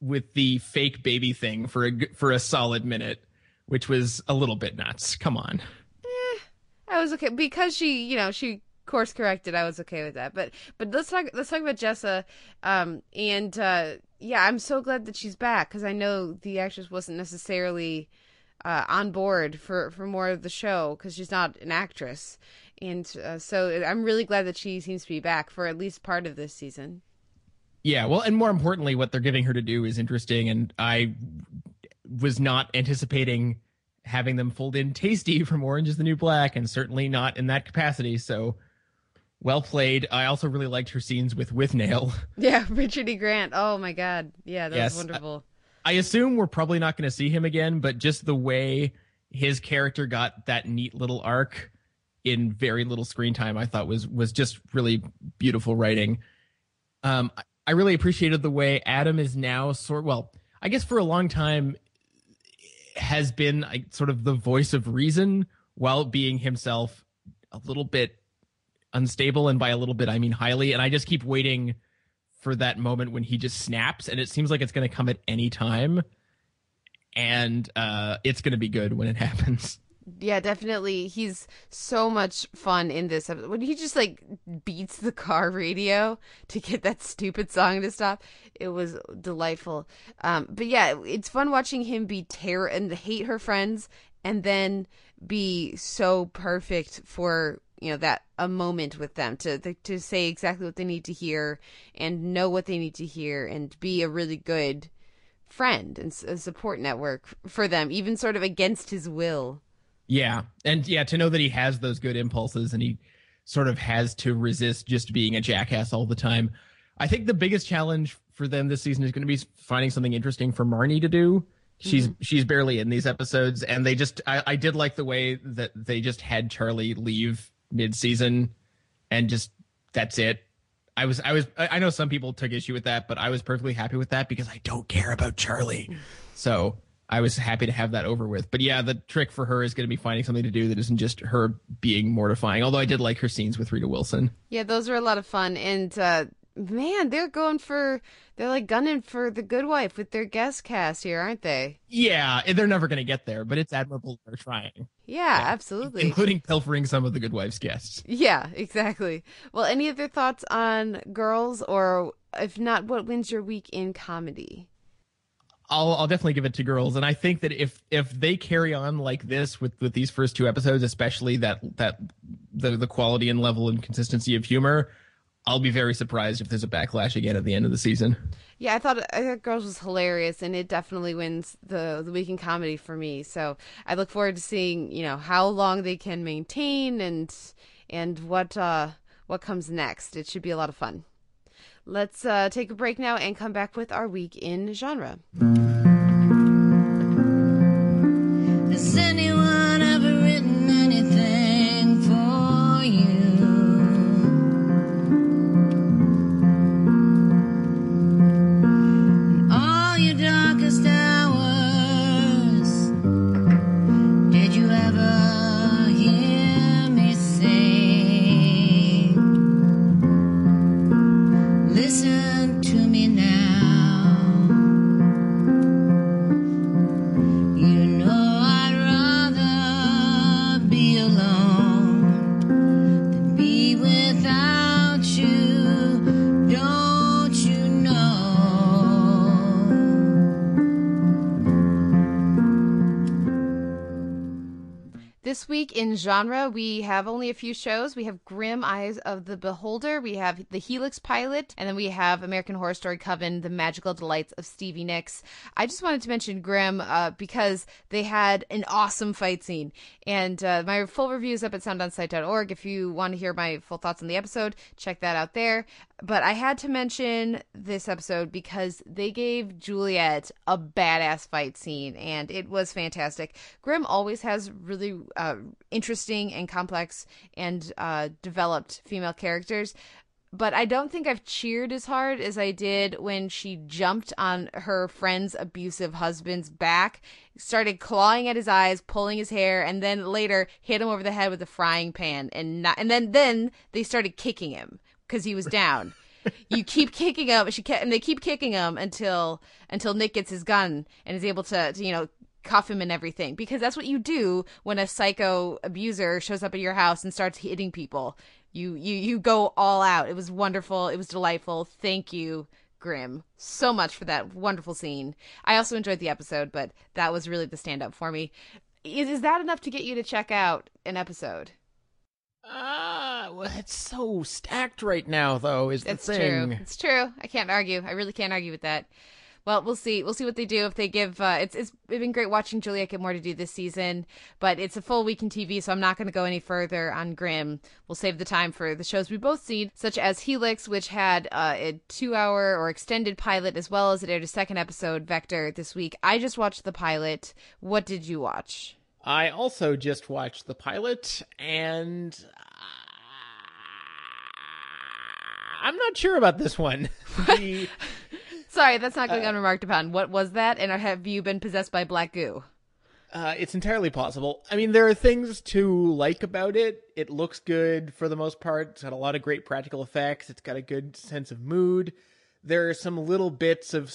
with 0.00 0.32
the 0.34 0.58
fake 0.58 1.02
baby 1.02 1.32
thing 1.32 1.66
for 1.66 1.86
a 1.86 1.92
for 2.14 2.30
a 2.30 2.38
solid 2.38 2.84
minute, 2.84 3.24
which 3.66 3.88
was 3.88 4.22
a 4.28 4.34
little 4.34 4.54
bit 4.56 4.76
nuts. 4.76 5.16
Come 5.16 5.36
on. 5.36 5.60
I 6.88 7.00
was 7.00 7.12
okay 7.14 7.28
because 7.30 7.76
she, 7.76 8.04
you 8.04 8.16
know, 8.16 8.30
she 8.30 8.60
course 8.86 9.12
corrected. 9.12 9.54
I 9.54 9.64
was 9.64 9.80
okay 9.80 10.04
with 10.04 10.14
that. 10.14 10.34
But 10.34 10.50
but 10.78 10.90
let's 10.90 11.10
talk 11.10 11.26
let's 11.32 11.50
talk 11.50 11.60
about 11.60 11.76
Jessa. 11.76 12.24
Um, 12.62 13.02
and 13.14 13.58
uh, 13.58 13.94
yeah, 14.18 14.44
I'm 14.44 14.58
so 14.58 14.80
glad 14.80 15.06
that 15.06 15.16
she's 15.16 15.36
back 15.36 15.68
because 15.68 15.84
I 15.84 15.92
know 15.92 16.32
the 16.32 16.58
actress 16.58 16.90
wasn't 16.90 17.18
necessarily 17.18 18.08
uh, 18.64 18.84
on 18.88 19.10
board 19.10 19.60
for 19.60 19.90
for 19.90 20.06
more 20.06 20.28
of 20.28 20.42
the 20.42 20.48
show 20.48 20.96
because 20.98 21.14
she's 21.14 21.30
not 21.30 21.56
an 21.56 21.72
actress. 21.72 22.38
And 22.80 23.10
uh, 23.24 23.38
so 23.38 23.82
I'm 23.86 24.02
really 24.02 24.24
glad 24.24 24.46
that 24.46 24.56
she 24.56 24.80
seems 24.80 25.02
to 25.02 25.08
be 25.08 25.20
back 25.20 25.50
for 25.50 25.66
at 25.66 25.78
least 25.78 26.02
part 26.02 26.26
of 26.26 26.36
this 26.36 26.52
season. 26.52 27.02
Yeah, 27.82 28.06
well, 28.06 28.20
and 28.20 28.36
more 28.36 28.50
importantly, 28.50 28.96
what 28.96 29.12
they're 29.12 29.20
giving 29.20 29.44
her 29.44 29.52
to 29.52 29.62
do 29.62 29.84
is 29.84 29.96
interesting, 29.96 30.48
and 30.48 30.74
I 30.76 31.14
was 32.20 32.40
not 32.40 32.68
anticipating 32.74 33.60
having 34.04 34.36
them 34.36 34.50
fold 34.50 34.74
in 34.76 34.92
Taystee 34.92 35.46
from 35.46 35.62
Orange 35.62 35.88
is 35.88 35.96
the 35.96 36.02
New 36.02 36.16
Black, 36.16 36.56
and 36.56 36.68
certainly 36.68 37.08
not 37.08 37.36
in 37.36 37.46
that 37.46 37.64
capacity. 37.64 38.18
So, 38.18 38.56
well 39.42 39.62
played. 39.62 40.06
I 40.10 40.26
also 40.26 40.48
really 40.48 40.66
liked 40.66 40.90
her 40.90 41.00
scenes 41.00 41.34
with 41.34 41.52
with 41.52 41.74
Nail. 41.74 42.12
Yeah, 42.36 42.64
Richard 42.68 43.08
E. 43.08 43.16
Grant. 43.16 43.52
Oh 43.54 43.78
my 43.78 43.92
God. 43.92 44.32
Yeah, 44.44 44.68
that 44.68 44.76
Yes, 44.76 44.92
was 44.96 45.04
wonderful. 45.06 45.44
I 45.84 45.92
assume 45.92 46.36
we're 46.36 46.46
probably 46.46 46.78
not 46.78 46.96
going 46.96 47.04
to 47.06 47.10
see 47.14 47.28
him 47.30 47.44
again, 47.44 47.78
but 47.80 47.98
just 47.98 48.26
the 48.26 48.34
way 48.34 48.92
his 49.30 49.60
character 49.60 50.06
got 50.06 50.46
that 50.46 50.66
neat 50.68 50.94
little 50.94 51.20
arc 51.22 51.70
in 52.24 52.50
very 52.52 52.84
little 52.84 53.04
screen 53.04 53.34
time, 53.34 53.56
I 53.56 53.66
thought 53.66 53.86
was 53.86 54.06
was 54.08 54.32
just 54.32 54.58
really 54.72 55.02
beautiful 55.38 55.76
writing. 55.76 56.18
Um, 57.02 57.30
I- 57.36 57.42
I 57.68 57.72
really 57.72 57.94
appreciated 57.94 58.42
the 58.42 58.50
way 58.50 58.80
Adam 58.86 59.18
is 59.18 59.36
now 59.36 59.72
sort. 59.72 60.04
Well, 60.04 60.30
I 60.62 60.68
guess 60.68 60.84
for 60.84 60.98
a 60.98 61.02
long 61.04 61.28
time 61.28 61.74
has 62.94 63.32
been 63.32 63.62
like, 63.62 63.86
sort 63.92 64.08
of 64.08 64.22
the 64.22 64.34
voice 64.34 64.72
of 64.72 64.86
reason 64.86 65.46
while 65.74 66.04
being 66.04 66.38
himself 66.38 67.04
a 67.50 67.60
little 67.64 67.82
bit 67.82 68.16
unstable, 68.96 69.48
and 69.48 69.58
by 69.58 69.68
a 69.68 69.76
little 69.76 69.94
bit 69.94 70.08
I 70.08 70.18
mean 70.18 70.32
highly. 70.32 70.72
And 70.72 70.82
I 70.82 70.88
just 70.88 71.06
keep 71.06 71.22
waiting 71.22 71.74
for 72.40 72.54
that 72.56 72.78
moment 72.78 73.12
when 73.12 73.22
he 73.22 73.38
just 73.38 73.60
snaps, 73.60 74.08
and 74.08 74.18
it 74.18 74.28
seems 74.28 74.50
like 74.50 74.60
it's 74.60 74.72
going 74.72 74.88
to 74.88 74.94
come 74.94 75.08
at 75.08 75.18
any 75.28 75.50
time, 75.50 76.02
and 77.14 77.68
uh, 77.76 78.18
it's 78.24 78.40
going 78.40 78.52
to 78.52 78.58
be 78.58 78.68
good 78.68 78.92
when 78.92 79.08
it 79.08 79.16
happens. 79.26 79.78
Yeah, 80.20 80.38
definitely. 80.38 81.08
He's 81.08 81.48
so 81.68 82.08
much 82.08 82.46
fun 82.54 82.92
in 82.92 83.08
this 83.08 83.28
episode. 83.28 83.50
When 83.50 83.60
he 83.60 83.74
just 83.74 83.96
like 83.96 84.22
beats 84.64 84.98
the 84.98 85.10
car 85.10 85.50
radio 85.50 86.16
to 86.48 86.60
get 86.60 86.82
that 86.82 87.02
stupid 87.02 87.50
song 87.50 87.82
to 87.82 87.90
stop, 87.90 88.22
it 88.54 88.68
was 88.68 88.96
delightful. 89.20 89.88
Um, 90.20 90.46
but 90.48 90.66
yeah, 90.66 90.94
it's 91.04 91.28
fun 91.28 91.50
watching 91.50 91.82
him 91.82 92.06
be 92.06 92.22
terror 92.22 92.68
and 92.68 92.92
hate 92.92 93.26
her 93.26 93.40
friends, 93.40 93.88
and 94.22 94.44
then 94.44 94.86
be 95.26 95.74
so 95.74 96.26
perfect 96.26 97.00
for 97.04 97.60
you 97.80 97.90
know 97.90 97.96
that 97.96 98.22
a 98.38 98.48
moment 98.48 98.98
with 98.98 99.14
them 99.14 99.36
to 99.36 99.58
to 99.58 99.98
say 99.98 100.28
exactly 100.28 100.66
what 100.66 100.76
they 100.76 100.84
need 100.84 101.04
to 101.04 101.12
hear 101.12 101.60
and 101.94 102.32
know 102.32 102.48
what 102.48 102.66
they 102.66 102.78
need 102.78 102.94
to 102.94 103.06
hear 103.06 103.46
and 103.46 103.78
be 103.80 104.02
a 104.02 104.08
really 104.08 104.36
good 104.36 104.88
friend 105.48 105.98
and 105.98 106.12
support 106.12 106.80
network 106.80 107.28
for 107.46 107.68
them, 107.68 107.90
even 107.90 108.16
sort 108.16 108.36
of 108.36 108.42
against 108.42 108.90
his 108.90 109.08
will. 109.08 109.62
Yeah. 110.06 110.42
And 110.64 110.86
yeah, 110.86 111.04
to 111.04 111.18
know 111.18 111.28
that 111.28 111.40
he 111.40 111.48
has 111.50 111.78
those 111.78 111.98
good 111.98 112.16
impulses 112.16 112.72
and 112.72 112.82
he 112.82 112.98
sort 113.44 113.68
of 113.68 113.78
has 113.78 114.14
to 114.16 114.34
resist 114.34 114.86
just 114.86 115.12
being 115.12 115.36
a 115.36 115.40
jackass 115.40 115.92
all 115.92 116.06
the 116.06 116.14
time. 116.14 116.50
I 116.98 117.06
think 117.06 117.26
the 117.26 117.34
biggest 117.34 117.66
challenge 117.66 118.16
for 118.34 118.48
them 118.48 118.68
this 118.68 118.82
season 118.82 119.04
is 119.04 119.12
going 119.12 119.22
to 119.22 119.26
be 119.26 119.40
finding 119.56 119.90
something 119.90 120.12
interesting 120.12 120.52
for 120.52 120.64
Marnie 120.64 121.00
to 121.00 121.08
do. 121.08 121.44
She's 121.78 122.08
mm-hmm. 122.08 122.22
she's 122.22 122.44
barely 122.44 122.78
in 122.78 122.88
these 122.88 123.06
episodes, 123.06 123.62
and 123.62 123.84
they 123.84 123.94
just 123.94 124.22
I, 124.26 124.42
I 124.46 124.56
did 124.56 124.74
like 124.74 124.96
the 124.96 125.04
way 125.04 125.34
that 125.44 125.72
they 125.74 126.00
just 126.00 126.22
had 126.22 126.50
Charlie 126.50 126.94
leave 126.94 127.50
mid 127.70 127.94
season, 127.94 128.54
and 129.10 129.28
just 129.28 129.50
that's 129.92 130.18
it. 130.18 130.42
I 130.96 131.06
was 131.06 131.20
I 131.20 131.32
was 131.32 131.46
I 131.58 131.68
I 131.72 131.78
know 131.78 131.90
some 131.90 132.08
people 132.08 132.32
took 132.32 132.52
issue 132.52 132.72
with 132.72 132.84
that, 132.84 133.06
but 133.08 133.18
I 133.18 133.30
was 133.30 133.42
perfectly 133.42 133.74
happy 133.74 133.96
with 133.96 134.10
that 134.10 134.28
because 134.28 134.48
I 134.48 134.60
don't 134.64 134.88
care 134.88 135.12
about 135.12 135.36
Charlie. 135.36 135.94
So 136.34 136.78
I 137.08 137.20
was 137.20 137.36
happy 137.36 137.66
to 137.66 137.72
have 137.72 137.92
that 137.92 138.04
over 138.04 138.26
with. 138.26 138.50
But 138.50 138.60
yeah, 138.60 138.82
the 138.82 138.94
trick 138.94 139.30
for 139.30 139.44
her 139.44 139.62
is 139.62 139.74
going 139.74 139.84
to 139.84 139.88
be 139.88 139.96
finding 139.96 140.24
something 140.24 140.42
to 140.42 140.50
do 140.50 140.68
that 140.68 140.78
isn't 140.78 140.96
just 140.96 141.20
her 141.20 141.54
being 141.80 142.10
mortifying. 142.10 142.62
Although 142.62 142.78
I 142.78 142.84
did 142.84 143.00
like 143.00 143.18
her 143.18 143.28
scenes 143.28 143.58
with 143.58 143.70
Rita 143.72 143.86
Wilson. 143.86 144.30
Yeah, 144.48 144.64
those 144.64 144.88
were 144.88 144.96
a 144.96 145.00
lot 145.00 145.18
of 145.18 145.26
fun. 145.26 145.56
And 145.56 145.96
uh 145.98 146.26
man, 146.56 147.10
they're 147.10 147.28
going 147.28 147.58
for 147.58 148.00
they're 148.36 148.48
like 148.48 148.66
gunning 148.66 149.02
for 149.02 149.30
the 149.30 149.42
good 149.42 149.66
wife 149.66 149.96
with 149.96 150.10
their 150.10 150.24
guest 150.24 150.64
cast 150.64 151.02
here, 151.04 151.20
aren't 151.20 151.42
they? 151.42 151.78
Yeah, 151.88 152.42
eh, 152.46 152.52
they're 152.52 152.66
never 152.66 152.88
going 152.88 152.98
to 152.98 153.04
get 153.04 153.26
there, 153.26 153.44
but 153.44 153.58
it's 153.58 153.72
admirable 153.72 154.18
they're 154.26 154.36
trying, 154.36 154.88
Yeah, 155.06 155.40
absolutely. 155.46 156.02
including 156.02 156.40
pilfering 156.40 156.86
some 156.86 157.04
of 157.04 157.12
the 157.12 157.20
Good 157.20 157.32
Wife's 157.32 157.58
guests. 157.58 158.02
yeah, 158.06 158.48
exactly. 158.54 159.24
Well, 159.52 159.64
any 159.64 159.88
other 159.88 160.08
thoughts 160.08 160.44
on 160.50 161.00
girls 161.12 161.62
or 161.62 162.12
if 162.38 162.58
not, 162.58 162.84
what 162.84 163.06
wins 163.06 163.30
your 163.30 163.42
week 163.42 163.68
in 163.70 163.92
comedy? 163.92 164.68
I'll 165.68 165.94
I'll 165.94 166.06
definitely 166.06 166.34
give 166.34 166.44
it 166.44 166.54
to 166.54 166.62
girls, 166.62 166.94
and 166.94 167.04
I 167.04 167.12
think 167.12 167.40
that 167.40 167.50
if 167.50 167.82
if 167.90 168.10
they 168.12 168.36
carry 168.36 168.72
on 168.72 168.98
like 168.98 169.26
this 169.26 169.60
with 169.60 169.72
with 169.80 169.94
these 169.94 170.10
first 170.10 170.36
two 170.36 170.46
episodes, 170.46 170.84
especially 170.84 171.38
that 171.38 171.58
that 171.76 171.98
the 172.52 172.76
the 172.76 172.86
quality 172.86 173.28
and 173.28 173.40
level 173.40 173.68
and 173.68 173.82
consistency 173.82 174.36
of 174.36 174.44
humor, 174.44 174.90
I'll 175.46 175.60
be 175.60 175.70
very 175.70 175.94
surprised 175.94 176.40
if 176.40 176.48
there's 176.48 176.64
a 176.64 176.68
backlash 176.68 177.14
again 177.14 177.36
at 177.36 177.44
the 177.44 177.54
end 177.54 177.64
of 177.64 177.70
the 177.70 177.78
season. 177.78 178.16
Yeah, 178.58 178.74
I 178.74 178.78
thought 178.78 178.98
I 179.12 179.22
thought 179.22 179.42
Girls 179.42 179.64
was 179.64 179.78
hilarious, 179.78 180.42
and 180.42 180.56
it 180.56 180.66
definitely 180.66 181.14
wins 181.14 181.56
the 181.64 182.02
the 182.04 182.10
week 182.10 182.28
in 182.28 182.36
comedy 182.36 182.76
for 182.76 182.96
me. 182.96 183.22
So 183.22 183.56
I 183.86 183.94
look 183.94 184.10
forward 184.10 184.36
to 184.36 184.42
seeing 184.42 184.90
you 184.90 185.02
know 185.02 185.16
how 185.16 185.46
long 185.46 185.82
they 185.82 185.96
can 185.96 186.24
maintain 186.24 187.00
and 187.00 187.34
and 187.88 188.18
what 188.20 188.56
uh 188.56 188.90
what 189.26 189.40
comes 189.40 189.70
next. 189.70 190.16
It 190.16 190.26
should 190.26 190.42
be 190.42 190.50
a 190.50 190.56
lot 190.56 190.68
of 190.68 190.76
fun. 190.76 191.04
Let's 191.84 192.24
uh, 192.24 192.48
take 192.48 192.72
a 192.72 192.74
break 192.74 192.98
now 192.98 193.16
and 193.16 193.36
come 193.36 193.52
back 193.52 193.76
with 193.76 193.92
our 193.92 194.08
week 194.08 194.36
in 194.36 194.72
genre. 194.72 195.20
Genre, 245.96 246.50
we 246.50 246.82
have 246.82 247.08
only 247.08 247.30
a 247.30 247.34
few 247.34 247.54
shows. 247.54 247.96
We 247.96 248.04
have 248.04 248.24
Grimm 248.24 248.62
Eyes 248.64 248.98
of 248.98 249.24
the 249.24 249.36
Beholder, 249.36 250.00
we 250.00 250.16
have 250.16 250.44
the 250.50 250.58
Helix 250.58 250.98
pilot, 250.98 251.54
and 251.56 251.68
then 251.68 251.76
we 251.76 251.86
have 251.86 252.22
American 252.22 252.54
Horror 252.54 252.74
Story 252.74 252.98
Coven, 252.98 253.40
The 253.40 253.50
Magical 253.50 253.94
Delights 253.94 254.32
of 254.32 254.46
Stevie 254.46 254.84
Nicks. 254.84 255.22
I 255.56 255.66
just 255.66 255.82
wanted 255.82 256.02
to 256.02 256.08
mention 256.08 256.40
Grimm 256.40 256.80
uh, 256.80 257.10
because 257.10 257.66
they 257.88 258.02
had 258.02 258.44
an 258.50 258.64
awesome 258.68 259.12
fight 259.12 259.42
scene. 259.42 259.72
And 260.06 260.42
uh, 260.44 260.62
my 260.66 260.86
full 260.86 261.10
review 261.10 261.34
is 261.34 261.42
up 261.42 261.54
at 261.54 261.62
soundonsight.org. 261.62 262.52
If 262.52 262.64
you 262.64 262.92
want 262.92 263.12
to 263.12 263.18
hear 263.18 263.32
my 263.32 263.58
full 263.58 263.78
thoughts 263.78 264.02
on 264.02 264.08
the 264.08 264.16
episode, 264.16 264.54
check 264.76 265.00
that 265.00 265.16
out 265.16 265.34
there. 265.34 265.66
But 266.02 266.22
I 266.22 266.32
had 266.32 266.58
to 266.58 266.68
mention 266.68 267.42
this 267.54 267.88
episode 267.88 268.30
because 268.30 268.82
they 268.84 269.10
gave 269.10 269.58
Juliet 269.58 270.30
a 270.46 270.58
badass 270.58 271.26
fight 271.26 271.56
scene, 271.56 271.96
and 271.96 272.30
it 272.30 272.50
was 272.50 272.72
fantastic. 272.72 273.34
Grimm 273.62 273.86
always 273.86 274.20
has 274.20 274.50
really 274.50 275.00
uh, 275.16 275.36
interesting 275.70 276.34
and 276.34 276.48
complex 276.48 277.06
and 277.34 277.72
uh, 277.78 278.10
developed 278.20 278.82
female 278.84 279.14
characters, 279.14 279.72
but 280.34 280.52
I 280.52 280.66
don't 280.66 280.92
think 280.92 281.06
I've 281.06 281.24
cheered 281.24 281.72
as 281.72 281.86
hard 281.86 282.20
as 282.20 282.36
I 282.36 282.50
did 282.50 282.98
when 282.98 283.30
she 283.30 283.56
jumped 283.56 284.12
on 284.18 284.50
her 284.52 284.88
friend's 284.88 285.34
abusive 285.38 285.94
husband's 285.94 286.50
back, 286.50 287.00
started 287.38 287.80
clawing 287.80 288.28
at 288.28 288.36
his 288.36 288.48
eyes, 288.48 288.82
pulling 288.82 289.16
his 289.16 289.30
hair, 289.30 289.64
and 289.64 289.82
then 289.82 290.04
later 290.04 290.46
hit 290.60 290.82
him 290.82 290.88
over 290.88 291.02
the 291.02 291.12
head 291.12 291.30
with 291.30 291.40
a 291.40 291.46
frying 291.46 291.90
pan, 291.90 292.28
and 292.32 292.60
not, 292.60 292.76
and 292.76 292.90
then 292.90 293.12
then 293.12 293.50
they 293.72 293.82
started 293.82 294.18
kicking 294.18 294.50
him 294.50 294.78
because 295.06 295.24
he 295.24 295.34
was 295.34 295.46
down. 295.46 295.92
you 296.50 296.64
keep 296.64 296.92
kicking 296.92 297.28
him. 297.28 297.50
She 297.50 297.62
kept, 297.62 297.82
and 297.82 297.92
they 297.92 298.00
keep 298.00 298.20
kicking 298.20 298.52
him 298.52 298.76
until 298.76 299.42
until 299.70 299.94
Nick 299.94 300.14
gets 300.14 300.30
his 300.30 300.44
gun 300.44 300.86
and 301.04 301.16
is 301.16 301.24
able 301.24 301.42
to, 301.44 301.72
to 301.72 301.84
you 301.84 301.92
know 301.92 302.08
cuff 302.42 302.70
him 302.70 302.80
and 302.80 302.92
everything 302.92 303.34
because 303.34 303.60
that's 303.60 303.76
what 303.76 303.86
you 303.86 303.98
do 303.98 304.44
when 304.62 304.78
a 304.78 304.86
psycho 304.86 305.58
abuser 305.64 306.20
shows 306.20 306.44
up 306.44 306.54
at 306.54 306.60
your 306.60 306.74
house 306.74 307.02
and 307.02 307.12
starts 307.12 307.38
hitting 307.38 307.72
people. 307.72 308.16
You 308.52 308.74
you 308.74 308.94
you 308.94 309.18
go 309.18 309.52
all 309.56 309.82
out. 309.82 310.08
It 310.08 310.16
was 310.16 310.30
wonderful. 310.30 310.88
It 310.88 310.96
was 310.96 311.08
delightful. 311.08 311.64
Thank 311.64 312.12
you, 312.12 312.46
Grimm, 312.78 313.22
so 313.36 313.72
much 313.72 313.94
for 313.94 314.04
that 314.06 314.34
wonderful 314.34 314.74
scene. 314.74 315.14
I 315.44 315.56
also 315.56 315.76
enjoyed 315.76 315.98
the 315.98 316.08
episode, 316.08 316.52
but 316.52 316.70
that 316.94 317.12
was 317.12 317.28
really 317.28 317.46
the 317.46 317.56
stand 317.56 317.82
up 317.82 317.94
for 317.94 318.10
me. 318.10 318.30
Is, 318.84 319.08
is 319.08 319.20
that 319.22 319.40
enough 319.40 319.60
to 319.62 319.70
get 319.70 319.84
you 319.84 319.94
to 319.96 320.02
check 320.02 320.30
out 320.30 320.70
an 320.84 320.96
episode? 320.96 321.50
Ah, 322.48 323.30
well, 323.32 323.50
it's 323.56 323.74
so 323.74 324.22
stacked 324.22 324.82
right 324.82 325.06
now, 325.06 325.38
though. 325.38 325.70
Is 325.70 325.84
the 325.84 325.90
it's 325.92 326.06
thing? 326.06 326.48
true. 326.48 326.56
It's 326.60 326.76
true. 326.76 327.12
I 327.20 327.26
can't 327.26 327.50
argue. 327.50 327.82
I 327.84 327.92
really 327.92 328.12
can't 328.12 328.32
argue 328.32 328.52
with 328.52 328.62
that. 328.62 328.86
Well, 329.44 329.62
we'll 329.62 329.76
see. 329.76 330.02
We'll 330.02 330.14
see 330.14 330.24
what 330.24 330.34
they 330.34 330.44
do 330.44 330.66
if 330.66 330.74
they 330.74 330.88
give. 330.88 331.20
Uh, 331.20 331.38
it's 331.40 331.54
it's 331.54 331.70
been 331.86 332.10
great 332.10 332.30
watching 332.30 332.60
Juliet 332.60 332.88
get 332.88 333.00
more 333.00 333.12
to 333.12 333.20
do 333.20 333.32
this 333.32 333.52
season, 333.52 334.04
but 334.40 334.58
it's 334.58 334.76
a 334.76 334.82
full 334.82 335.04
week 335.04 335.22
in 335.22 335.28
TV, 335.28 335.62
so 335.62 335.70
I'm 335.70 335.78
not 335.78 335.96
going 335.96 336.06
to 336.06 336.12
go 336.12 336.24
any 336.24 336.40
further 336.40 336.92
on 336.92 337.14
Grimm. 337.14 337.60
We'll 337.86 337.94
save 337.94 338.18
the 338.18 338.24
time 338.24 338.50
for 338.50 338.74
the 338.74 338.82
shows 338.82 339.08
we 339.08 339.18
both 339.18 339.44
seen, 339.44 339.70
such 339.72 339.98
as 339.98 340.18
Helix, 340.20 340.68
which 340.68 340.88
had 340.88 341.28
uh, 341.30 341.54
a 341.56 341.80
two-hour 341.86 342.56
or 342.58 342.68
extended 342.68 343.16
pilot, 343.16 343.56
as 343.56 343.70
well 343.70 343.92
as 343.92 344.02
it 344.02 344.10
aired 344.10 344.24
a 344.24 344.26
second 344.26 344.56
episode, 344.56 345.06
Vector, 345.06 345.52
this 345.52 345.76
week. 345.76 345.94
I 346.02 346.18
just 346.18 346.38
watched 346.38 346.64
the 346.64 346.72
pilot. 346.72 347.32
What 347.60 347.86
did 347.86 348.04
you 348.04 348.18
watch? 348.18 348.75
I 349.06 349.30
also 349.30 349.76
just 349.76 350.10
watched 350.10 350.46
the 350.48 350.54
pilot, 350.54 351.22
and 351.38 352.18
I'm 355.62 355.76
not 355.76 355.96
sure 355.96 356.16
about 356.16 356.38
this 356.38 356.58
one. 356.58 356.88
The- 357.26 357.68
Sorry, 358.48 358.78
that's 358.78 358.96
not 358.96 359.08
going 359.10 359.24
unremarked 359.24 359.64
upon. 359.64 359.92
What 359.92 360.10
was 360.10 360.32
that? 360.32 360.58
And 360.58 360.72
have 360.72 361.06
you 361.06 361.22
been 361.22 361.40
possessed 361.40 361.70
by 361.72 361.84
black 361.84 362.12
goo? 362.12 362.42
Uh, 363.12 363.34
it's 363.38 363.54
entirely 363.54 363.90
possible. 363.90 364.42
I 364.50 364.56
mean, 364.56 364.72
there 364.72 364.86
are 364.88 364.94
things 364.94 365.40
to 365.42 365.92
like 365.92 366.22
about 366.22 366.56
it. 366.56 366.82
It 366.96 367.10
looks 367.10 367.38
good 367.38 367.92
for 367.94 368.08
the 368.08 368.16
most 368.16 368.40
part. 368.40 368.70
It's 368.70 368.82
got 368.82 368.92
a 368.92 368.96
lot 368.96 369.14
of 369.14 369.22
great 369.22 369.44
practical 369.44 369.82
effects. 369.82 370.30
It's 370.30 370.40
got 370.40 370.56
a 370.56 370.62
good 370.62 370.96
sense 370.96 371.30
of 371.30 371.40
mood. 371.40 371.92
There 372.42 372.68
are 372.68 372.74
some 372.74 372.98
little 373.06 373.30
bits 373.30 373.74
of 373.74 373.92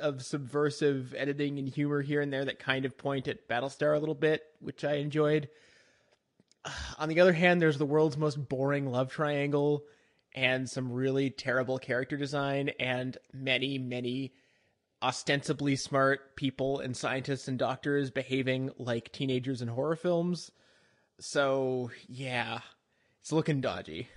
of 0.00 0.22
subversive 0.22 1.14
editing 1.16 1.58
and 1.58 1.68
humor 1.68 2.02
here 2.02 2.20
and 2.20 2.32
there 2.32 2.44
that 2.44 2.58
kind 2.58 2.84
of 2.84 2.98
point 2.98 3.28
at 3.28 3.48
Battlestar 3.48 3.96
a 3.96 3.98
little 3.98 4.14
bit, 4.14 4.42
which 4.60 4.84
I 4.84 4.94
enjoyed. 4.94 5.48
On 6.98 7.08
the 7.08 7.20
other 7.20 7.32
hand, 7.32 7.60
there's 7.60 7.78
the 7.78 7.86
world's 7.86 8.16
most 8.16 8.48
boring 8.48 8.90
love 8.90 9.10
triangle 9.10 9.84
and 10.34 10.68
some 10.68 10.92
really 10.92 11.30
terrible 11.30 11.78
character 11.78 12.16
design 12.16 12.70
and 12.78 13.16
many, 13.32 13.78
many 13.78 14.32
ostensibly 15.02 15.76
smart 15.76 16.36
people 16.36 16.80
and 16.80 16.96
scientists 16.96 17.48
and 17.48 17.58
doctors 17.58 18.10
behaving 18.10 18.70
like 18.78 19.12
teenagers 19.12 19.62
in 19.62 19.68
horror 19.68 19.96
films. 19.96 20.50
So, 21.20 21.90
yeah, 22.08 22.60
it's 23.20 23.32
looking 23.32 23.60
dodgy. 23.60 24.08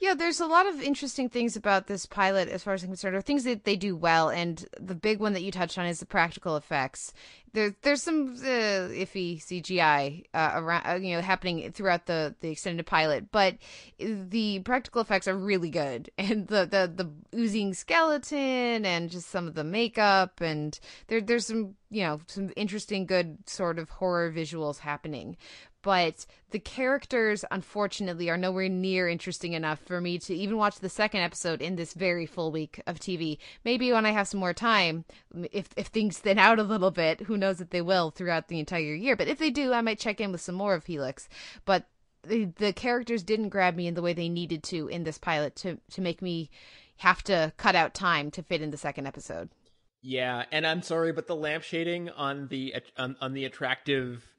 Yeah, 0.00 0.14
there's 0.14 0.40
a 0.40 0.46
lot 0.46 0.66
of 0.66 0.82
interesting 0.82 1.28
things 1.28 1.56
about 1.56 1.86
this 1.86 2.04
pilot 2.04 2.48
as 2.48 2.64
far 2.64 2.74
as 2.74 2.82
I'm 2.82 2.90
concerned, 2.90 3.14
or 3.14 3.22
things 3.22 3.44
that 3.44 3.64
they 3.64 3.76
do 3.76 3.96
well. 3.96 4.28
And 4.28 4.64
the 4.78 4.94
big 4.94 5.20
one 5.20 5.34
that 5.34 5.42
you 5.42 5.52
touched 5.52 5.78
on 5.78 5.86
is 5.86 6.00
the 6.00 6.06
practical 6.06 6.56
effects. 6.56 7.12
There, 7.52 7.74
there's 7.82 8.02
some 8.02 8.34
uh, 8.40 8.90
iffy 8.90 9.40
CGI 9.40 10.24
uh, 10.34 10.52
around, 10.56 10.86
uh, 10.86 10.94
you 10.94 11.14
know, 11.14 11.22
happening 11.22 11.70
throughout 11.70 12.06
the 12.06 12.34
the 12.40 12.50
extended 12.50 12.84
pilot, 12.84 13.30
but 13.30 13.56
the 13.98 14.58
practical 14.60 15.00
effects 15.00 15.28
are 15.28 15.38
really 15.38 15.70
good, 15.70 16.10
and 16.18 16.48
the 16.48 16.66
the 16.66 16.92
the 16.94 17.38
oozing 17.38 17.72
skeleton 17.72 18.84
and 18.84 19.10
just 19.10 19.30
some 19.30 19.46
of 19.46 19.54
the 19.54 19.64
makeup, 19.64 20.40
and 20.40 20.80
there 21.06 21.20
there's 21.20 21.46
some 21.46 21.76
you 21.90 22.02
know 22.02 22.20
some 22.26 22.50
interesting, 22.56 23.06
good 23.06 23.38
sort 23.48 23.78
of 23.78 23.88
horror 23.88 24.32
visuals 24.32 24.78
happening 24.78 25.36
but 25.84 26.24
the 26.50 26.58
characters 26.58 27.44
unfortunately 27.50 28.30
are 28.30 28.38
nowhere 28.38 28.70
near 28.70 29.06
interesting 29.06 29.52
enough 29.52 29.78
for 29.80 30.00
me 30.00 30.18
to 30.18 30.34
even 30.34 30.56
watch 30.56 30.80
the 30.80 30.88
second 30.88 31.20
episode 31.20 31.60
in 31.60 31.76
this 31.76 31.92
very 31.92 32.24
full 32.24 32.50
week 32.50 32.80
of 32.86 32.98
TV. 32.98 33.36
Maybe 33.66 33.92
when 33.92 34.06
I 34.06 34.12
have 34.12 34.26
some 34.26 34.40
more 34.40 34.54
time, 34.54 35.04
if 35.52 35.68
if 35.76 35.88
things 35.88 36.18
thin 36.18 36.38
out 36.38 36.58
a 36.58 36.62
little 36.62 36.90
bit, 36.90 37.20
who 37.20 37.36
knows 37.36 37.58
that 37.58 37.70
they 37.70 37.82
will 37.82 38.10
throughout 38.10 38.48
the 38.48 38.58
entire 38.58 38.94
year. 38.94 39.14
But 39.14 39.28
if 39.28 39.38
they 39.38 39.50
do, 39.50 39.74
I 39.74 39.82
might 39.82 39.98
check 39.98 40.22
in 40.22 40.32
with 40.32 40.40
some 40.40 40.54
more 40.54 40.74
of 40.74 40.86
Helix. 40.86 41.28
But 41.66 41.84
the, 42.22 42.46
the 42.56 42.72
characters 42.72 43.22
didn't 43.22 43.50
grab 43.50 43.76
me 43.76 43.86
in 43.86 43.92
the 43.92 44.00
way 44.00 44.14
they 44.14 44.30
needed 44.30 44.62
to 44.64 44.88
in 44.88 45.04
this 45.04 45.18
pilot 45.18 45.54
to 45.56 45.78
to 45.90 46.00
make 46.00 46.22
me 46.22 46.48
have 46.98 47.22
to 47.24 47.52
cut 47.58 47.74
out 47.74 47.92
time 47.92 48.30
to 48.30 48.42
fit 48.42 48.62
in 48.62 48.70
the 48.70 48.78
second 48.78 49.06
episode. 49.06 49.50
Yeah, 50.00 50.44
and 50.50 50.66
I'm 50.66 50.80
sorry, 50.80 51.12
but 51.12 51.26
the 51.26 51.36
lamp 51.36 51.62
shading 51.62 52.08
on 52.08 52.48
the 52.48 52.74
on, 52.96 53.16
on 53.20 53.34
the 53.34 53.44
attractive 53.44 54.33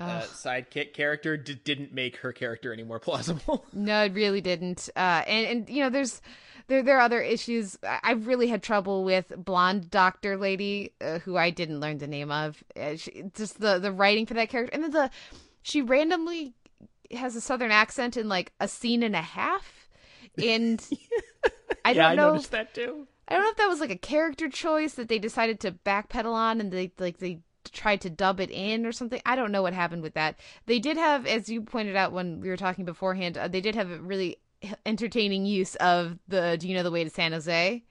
uh, 0.00 0.22
sidekick 0.22 0.92
character 0.94 1.36
d- 1.36 1.54
didn't 1.62 1.92
make 1.92 2.16
her 2.18 2.32
character 2.32 2.72
any 2.72 2.82
more 2.82 2.98
plausible. 3.00 3.66
no, 3.72 4.04
it 4.04 4.12
really 4.14 4.40
didn't. 4.40 4.88
Uh, 4.96 5.22
and 5.26 5.46
and 5.46 5.68
you 5.70 5.82
know, 5.82 5.90
there's 5.90 6.20
there 6.68 6.82
there 6.82 6.96
are 6.98 7.02
other 7.02 7.20
issues. 7.20 7.78
I, 7.82 7.98
I 8.02 8.12
really 8.12 8.46
had 8.48 8.62
trouble 8.62 9.04
with 9.04 9.32
blonde 9.36 9.90
doctor 9.90 10.36
lady, 10.36 10.92
uh, 11.00 11.18
who 11.20 11.36
I 11.36 11.50
didn't 11.50 11.80
learn 11.80 11.98
the 11.98 12.06
name 12.06 12.30
of. 12.30 12.62
Uh, 12.80 12.96
she, 12.96 13.24
just 13.34 13.60
the 13.60 13.78
the 13.78 13.92
writing 13.92 14.26
for 14.26 14.34
that 14.34 14.48
character, 14.48 14.72
and 14.74 14.82
then 14.84 14.90
the 14.92 15.10
she 15.62 15.82
randomly 15.82 16.54
has 17.10 17.34
a 17.36 17.40
southern 17.40 17.70
accent 17.72 18.16
in 18.16 18.28
like 18.28 18.52
a 18.60 18.68
scene 18.68 19.02
and 19.02 19.16
a 19.16 19.20
half, 19.22 19.88
and 20.42 20.84
I 21.84 21.90
yeah, 21.90 21.94
don't 21.94 22.04
I 22.04 22.14
know. 22.14 22.28
noticed 22.30 22.52
that 22.52 22.72
too. 22.74 23.06
I 23.28 23.34
don't 23.34 23.42
know 23.44 23.50
if 23.50 23.56
that 23.58 23.68
was 23.68 23.80
like 23.80 23.90
a 23.90 23.96
character 23.98 24.48
choice 24.48 24.94
that 24.94 25.08
they 25.08 25.18
decided 25.20 25.60
to 25.60 25.72
backpedal 25.72 26.32
on, 26.32 26.60
and 26.60 26.72
they 26.72 26.90
like 26.98 27.18
they 27.18 27.40
tried 27.72 28.00
to 28.02 28.10
dub 28.10 28.40
it 28.40 28.50
in 28.50 28.86
or 28.86 28.92
something. 28.92 29.20
I 29.26 29.36
don't 29.36 29.52
know 29.52 29.62
what 29.62 29.74
happened 29.74 30.02
with 30.02 30.14
that. 30.14 30.38
They 30.66 30.78
did 30.78 30.96
have, 30.96 31.26
as 31.26 31.48
you 31.48 31.62
pointed 31.62 31.96
out 31.96 32.12
when 32.12 32.40
we 32.40 32.48
were 32.48 32.56
talking 32.56 32.84
beforehand, 32.84 33.36
uh, 33.36 33.48
they 33.48 33.60
did 33.60 33.74
have 33.74 33.90
a 33.90 33.98
really 33.98 34.38
entertaining 34.84 35.46
use 35.46 35.74
of 35.76 36.18
the 36.28 36.56
"Do 36.58 36.68
you 36.68 36.74
know 36.74 36.82
the 36.82 36.90
way 36.90 37.04
to 37.04 37.10
San 37.10 37.32
Jose?" 37.32 37.84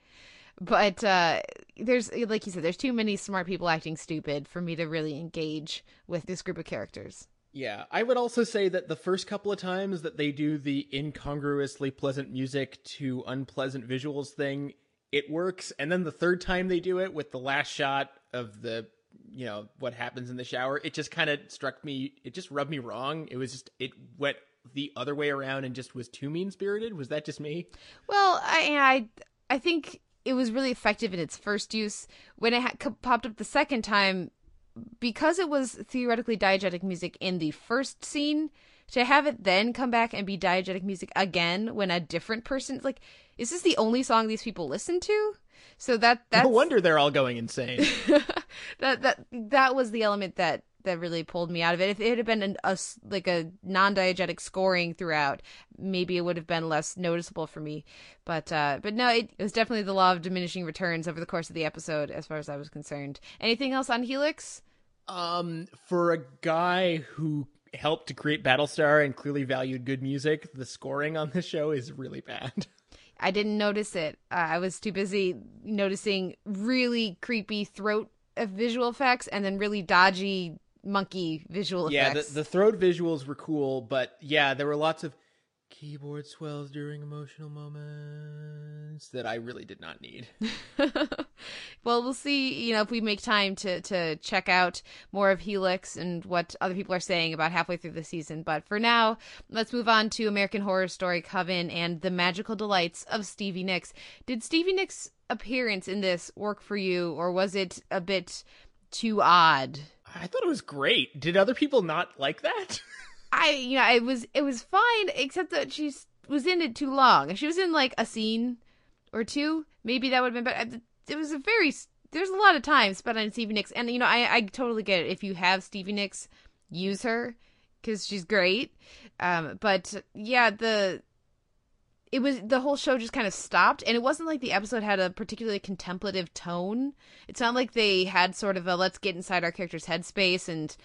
But 0.60 1.02
uh, 1.02 1.40
there's, 1.78 2.12
like 2.12 2.44
you 2.44 2.52
said, 2.52 2.62
there's 2.62 2.76
too 2.76 2.92
many 2.92 3.16
smart 3.16 3.46
people 3.46 3.68
acting 3.68 3.96
stupid 3.96 4.46
for 4.46 4.60
me 4.60 4.76
to 4.76 4.84
really 4.84 5.18
engage 5.18 5.82
with 6.06 6.26
this 6.26 6.42
group 6.42 6.58
of 6.58 6.66
characters. 6.66 7.28
Yeah, 7.52 7.84
I 7.90 8.02
would 8.02 8.16
also 8.16 8.44
say 8.44 8.68
that 8.68 8.86
the 8.86 8.94
first 8.94 9.26
couple 9.26 9.50
of 9.50 9.58
times 9.58 10.02
that 10.02 10.16
they 10.16 10.30
do 10.30 10.58
the 10.58 10.86
incongruously 10.92 11.90
pleasant 11.90 12.30
music 12.30 12.82
to 12.84 13.24
unpleasant 13.26 13.88
visuals 13.88 14.28
thing, 14.28 14.74
it 15.10 15.30
works. 15.30 15.72
And 15.78 15.90
then 15.90 16.04
the 16.04 16.12
third 16.12 16.40
time 16.40 16.68
they 16.68 16.78
do 16.78 17.00
it 17.00 17.12
with 17.12 17.32
the 17.32 17.40
last 17.40 17.72
shot 17.72 18.10
of 18.32 18.60
the 18.62 18.86
you 19.32 19.46
know 19.46 19.66
what 19.78 19.94
happens 19.94 20.28
in 20.30 20.36
the 20.36 20.44
shower 20.44 20.80
it 20.82 20.92
just 20.92 21.10
kind 21.10 21.30
of 21.30 21.38
struck 21.48 21.84
me 21.84 22.14
it 22.24 22.34
just 22.34 22.50
rubbed 22.50 22.70
me 22.70 22.78
wrong. 22.78 23.28
It 23.30 23.36
was 23.36 23.52
just 23.52 23.70
it 23.78 23.92
went 24.18 24.36
the 24.74 24.92
other 24.96 25.14
way 25.14 25.30
around 25.30 25.64
and 25.64 25.74
just 25.74 25.94
was 25.94 26.08
too 26.08 26.28
mean 26.28 26.50
spirited 26.50 26.96
was 26.96 27.08
that 27.08 27.24
just 27.24 27.40
me? 27.40 27.66
Well 28.08 28.40
i 28.42 29.08
i 29.50 29.54
i 29.54 29.58
think 29.58 30.00
it 30.24 30.34
was 30.34 30.50
really 30.50 30.70
effective 30.70 31.14
in 31.14 31.20
its 31.20 31.36
first 31.36 31.72
use. 31.72 32.06
When 32.36 32.52
it 32.52 32.62
ha- 32.62 32.90
popped 33.02 33.26
up 33.26 33.36
the 33.36 33.44
second 33.44 33.82
time 33.82 34.30
because 35.00 35.38
it 35.38 35.48
was 35.48 35.72
theoretically 35.72 36.36
diegetic 36.36 36.82
music 36.82 37.16
in 37.20 37.38
the 37.38 37.50
first 37.50 38.04
scene 38.04 38.50
to 38.90 39.04
have 39.04 39.26
it 39.26 39.44
then 39.44 39.72
come 39.72 39.90
back 39.90 40.12
and 40.12 40.26
be 40.26 40.38
diegetic 40.38 40.82
music 40.82 41.10
again 41.16 41.74
when 41.74 41.90
a 41.90 42.00
different 42.00 42.44
person 42.44 42.80
like 42.82 43.00
is 43.38 43.50
this 43.50 43.62
the 43.62 43.76
only 43.76 44.02
song 44.02 44.26
these 44.26 44.42
people 44.42 44.68
listen 44.68 45.00
to 45.00 45.34
so 45.78 45.96
that 45.96 46.22
that's 46.30 46.44
no 46.44 46.50
wonder 46.50 46.80
they're 46.80 46.98
all 46.98 47.10
going 47.10 47.36
insane 47.36 47.86
that 48.78 49.02
that 49.02 49.24
that 49.32 49.74
was 49.74 49.90
the 49.90 50.02
element 50.02 50.36
that 50.36 50.64
that 50.84 50.98
really 50.98 51.22
pulled 51.22 51.50
me 51.50 51.62
out 51.62 51.74
of 51.74 51.80
it. 51.80 51.90
If 51.90 52.00
it 52.00 52.16
had 52.16 52.26
been 52.26 52.42
an, 52.42 52.56
a 52.64 52.78
like 53.08 53.28
a 53.28 53.50
non-diegetic 53.62 54.40
scoring 54.40 54.94
throughout, 54.94 55.42
maybe 55.78 56.16
it 56.16 56.22
would 56.22 56.36
have 56.36 56.46
been 56.46 56.68
less 56.68 56.96
noticeable 56.96 57.46
for 57.46 57.60
me. 57.60 57.84
But 58.24 58.52
uh, 58.52 58.78
but 58.82 58.94
no, 58.94 59.08
it, 59.08 59.30
it 59.38 59.42
was 59.42 59.52
definitely 59.52 59.82
the 59.82 59.92
law 59.92 60.12
of 60.12 60.22
diminishing 60.22 60.64
returns 60.64 61.08
over 61.08 61.20
the 61.20 61.26
course 61.26 61.50
of 61.50 61.54
the 61.54 61.64
episode, 61.64 62.10
as 62.10 62.26
far 62.26 62.38
as 62.38 62.48
I 62.48 62.56
was 62.56 62.68
concerned. 62.68 63.20
Anything 63.40 63.72
else 63.72 63.90
on 63.90 64.02
Helix? 64.02 64.62
Um, 65.08 65.66
for 65.86 66.12
a 66.12 66.24
guy 66.40 66.98
who 66.98 67.46
helped 67.74 68.08
to 68.08 68.14
create 68.14 68.44
Battlestar 68.44 69.04
and 69.04 69.14
clearly 69.14 69.44
valued 69.44 69.84
good 69.84 70.02
music, 70.02 70.52
the 70.54 70.66
scoring 70.66 71.16
on 71.16 71.30
this 71.30 71.44
show 71.44 71.70
is 71.70 71.92
really 71.92 72.20
bad. 72.20 72.52
I 73.20 73.30
didn't 73.30 73.58
notice 73.58 73.94
it. 73.94 74.18
Uh, 74.30 74.34
I 74.34 74.58
was 74.58 74.80
too 74.80 74.92
busy 74.92 75.36
noticing 75.62 76.36
really 76.44 77.18
creepy 77.20 77.64
throat 77.64 78.10
visual 78.36 78.88
effects 78.88 79.26
and 79.28 79.44
then 79.44 79.58
really 79.58 79.82
dodgy 79.82 80.58
monkey 80.82 81.44
visual 81.48 81.92
yeah, 81.92 82.10
effects. 82.10 82.28
the, 82.28 82.34
the 82.34 82.44
throat 82.44 82.80
visuals 82.80 83.26
were 83.26 83.34
cool, 83.34 83.82
but 83.82 84.16
yeah, 84.20 84.54
there 84.54 84.66
were 84.66 84.76
lots 84.76 85.04
of 85.04 85.14
keyboard 85.68 86.26
swells 86.26 86.70
during 86.70 87.02
emotional 87.02 87.48
moments 87.48 89.08
that 89.08 89.26
I 89.26 89.34
really 89.36 89.64
did 89.64 89.80
not 89.80 90.00
need. 90.00 90.26
well, 91.84 92.02
we'll 92.02 92.14
see. 92.14 92.52
You 92.66 92.74
know, 92.74 92.82
if 92.82 92.90
we 92.90 93.00
make 93.00 93.22
time 93.22 93.54
to 93.56 93.80
to 93.82 94.16
check 94.16 94.48
out 94.48 94.82
more 95.12 95.30
of 95.30 95.40
Helix 95.40 95.96
and 95.96 96.24
what 96.24 96.54
other 96.60 96.74
people 96.74 96.94
are 96.94 97.00
saying 97.00 97.32
about 97.34 97.52
halfway 97.52 97.76
through 97.76 97.92
the 97.92 98.04
season. 98.04 98.42
But 98.42 98.64
for 98.66 98.78
now, 98.78 99.18
let's 99.48 99.72
move 99.72 99.88
on 99.88 100.10
to 100.10 100.28
American 100.28 100.62
Horror 100.62 100.88
Story 100.88 101.22
Coven 101.22 101.70
and 101.70 102.00
the 102.00 102.10
magical 102.10 102.56
delights 102.56 103.04
of 103.10 103.26
Stevie 103.26 103.64
Nicks. 103.64 103.92
Did 104.26 104.42
Stevie 104.42 104.72
Nicks' 104.72 105.10
appearance 105.28 105.88
in 105.88 106.00
this 106.00 106.30
work 106.36 106.60
for 106.60 106.76
you, 106.76 107.12
or 107.12 107.32
was 107.32 107.54
it 107.54 107.82
a 107.90 108.00
bit 108.00 108.44
too 108.90 109.22
odd? 109.22 109.78
I 110.14 110.26
thought 110.26 110.42
it 110.42 110.48
was 110.48 110.60
great. 110.60 111.18
Did 111.18 111.36
other 111.36 111.54
people 111.54 111.82
not 111.82 112.18
like 112.18 112.42
that? 112.42 112.80
I, 113.32 113.50
you 113.50 113.78
know, 113.78 113.88
it 113.90 114.02
was 114.02 114.26
it 114.34 114.42
was 114.42 114.62
fine, 114.62 115.10
except 115.14 115.50
that 115.50 115.72
she 115.72 115.92
was 116.28 116.46
in 116.46 116.60
it 116.60 116.74
too 116.74 116.92
long. 116.92 117.30
If 117.30 117.38
she 117.38 117.46
was 117.46 117.58
in 117.58 117.72
like 117.72 117.94
a 117.96 118.04
scene 118.04 118.58
or 119.12 119.24
two, 119.24 119.66
maybe 119.84 120.10
that 120.10 120.22
would 120.22 120.34
have 120.34 120.44
been 120.44 120.52
better. 120.52 120.80
It 121.10 121.16
was 121.16 121.32
a 121.32 121.38
very 121.38 121.72
there's 122.12 122.30
a 122.30 122.36
lot 122.36 122.56
of 122.56 122.62
time 122.62 122.94
spent 122.94 123.18
on 123.18 123.30
Stevie 123.30 123.54
Nicks, 123.54 123.72
and 123.72 123.90
you 123.90 123.98
know, 123.98 124.06
I 124.06 124.36
I 124.36 124.40
totally 124.42 124.82
get 124.82 125.00
it. 125.00 125.10
If 125.10 125.22
you 125.22 125.34
have 125.34 125.62
Stevie 125.62 125.92
Nicks, 125.92 126.28
use 126.70 127.02
her 127.02 127.36
because 127.80 128.06
she's 128.06 128.24
great. 128.24 128.74
Um, 129.18 129.58
but 129.60 130.02
yeah, 130.14 130.50
the 130.50 131.02
it 132.12 132.20
was 132.20 132.40
the 132.40 132.60
whole 132.60 132.76
show 132.76 132.98
just 132.98 133.12
kind 133.12 133.26
of 133.26 133.32
stopped 133.32 133.84
and 133.86 133.94
it 133.94 134.02
wasn't 134.02 134.28
like 134.28 134.40
the 134.40 134.52
episode 134.52 134.82
had 134.82 134.98
a 134.98 135.10
particularly 135.10 135.58
contemplative 135.58 136.32
tone 136.34 136.92
it's 137.28 137.40
not 137.40 137.54
like 137.54 137.72
they 137.72 138.04
had 138.04 138.34
sort 138.34 138.56
of 138.56 138.66
a 138.66 138.74
let's 138.74 138.98
get 138.98 139.14
inside 139.14 139.44
our 139.44 139.52
character's 139.52 139.86
headspace 139.86 140.48
and 140.48 140.76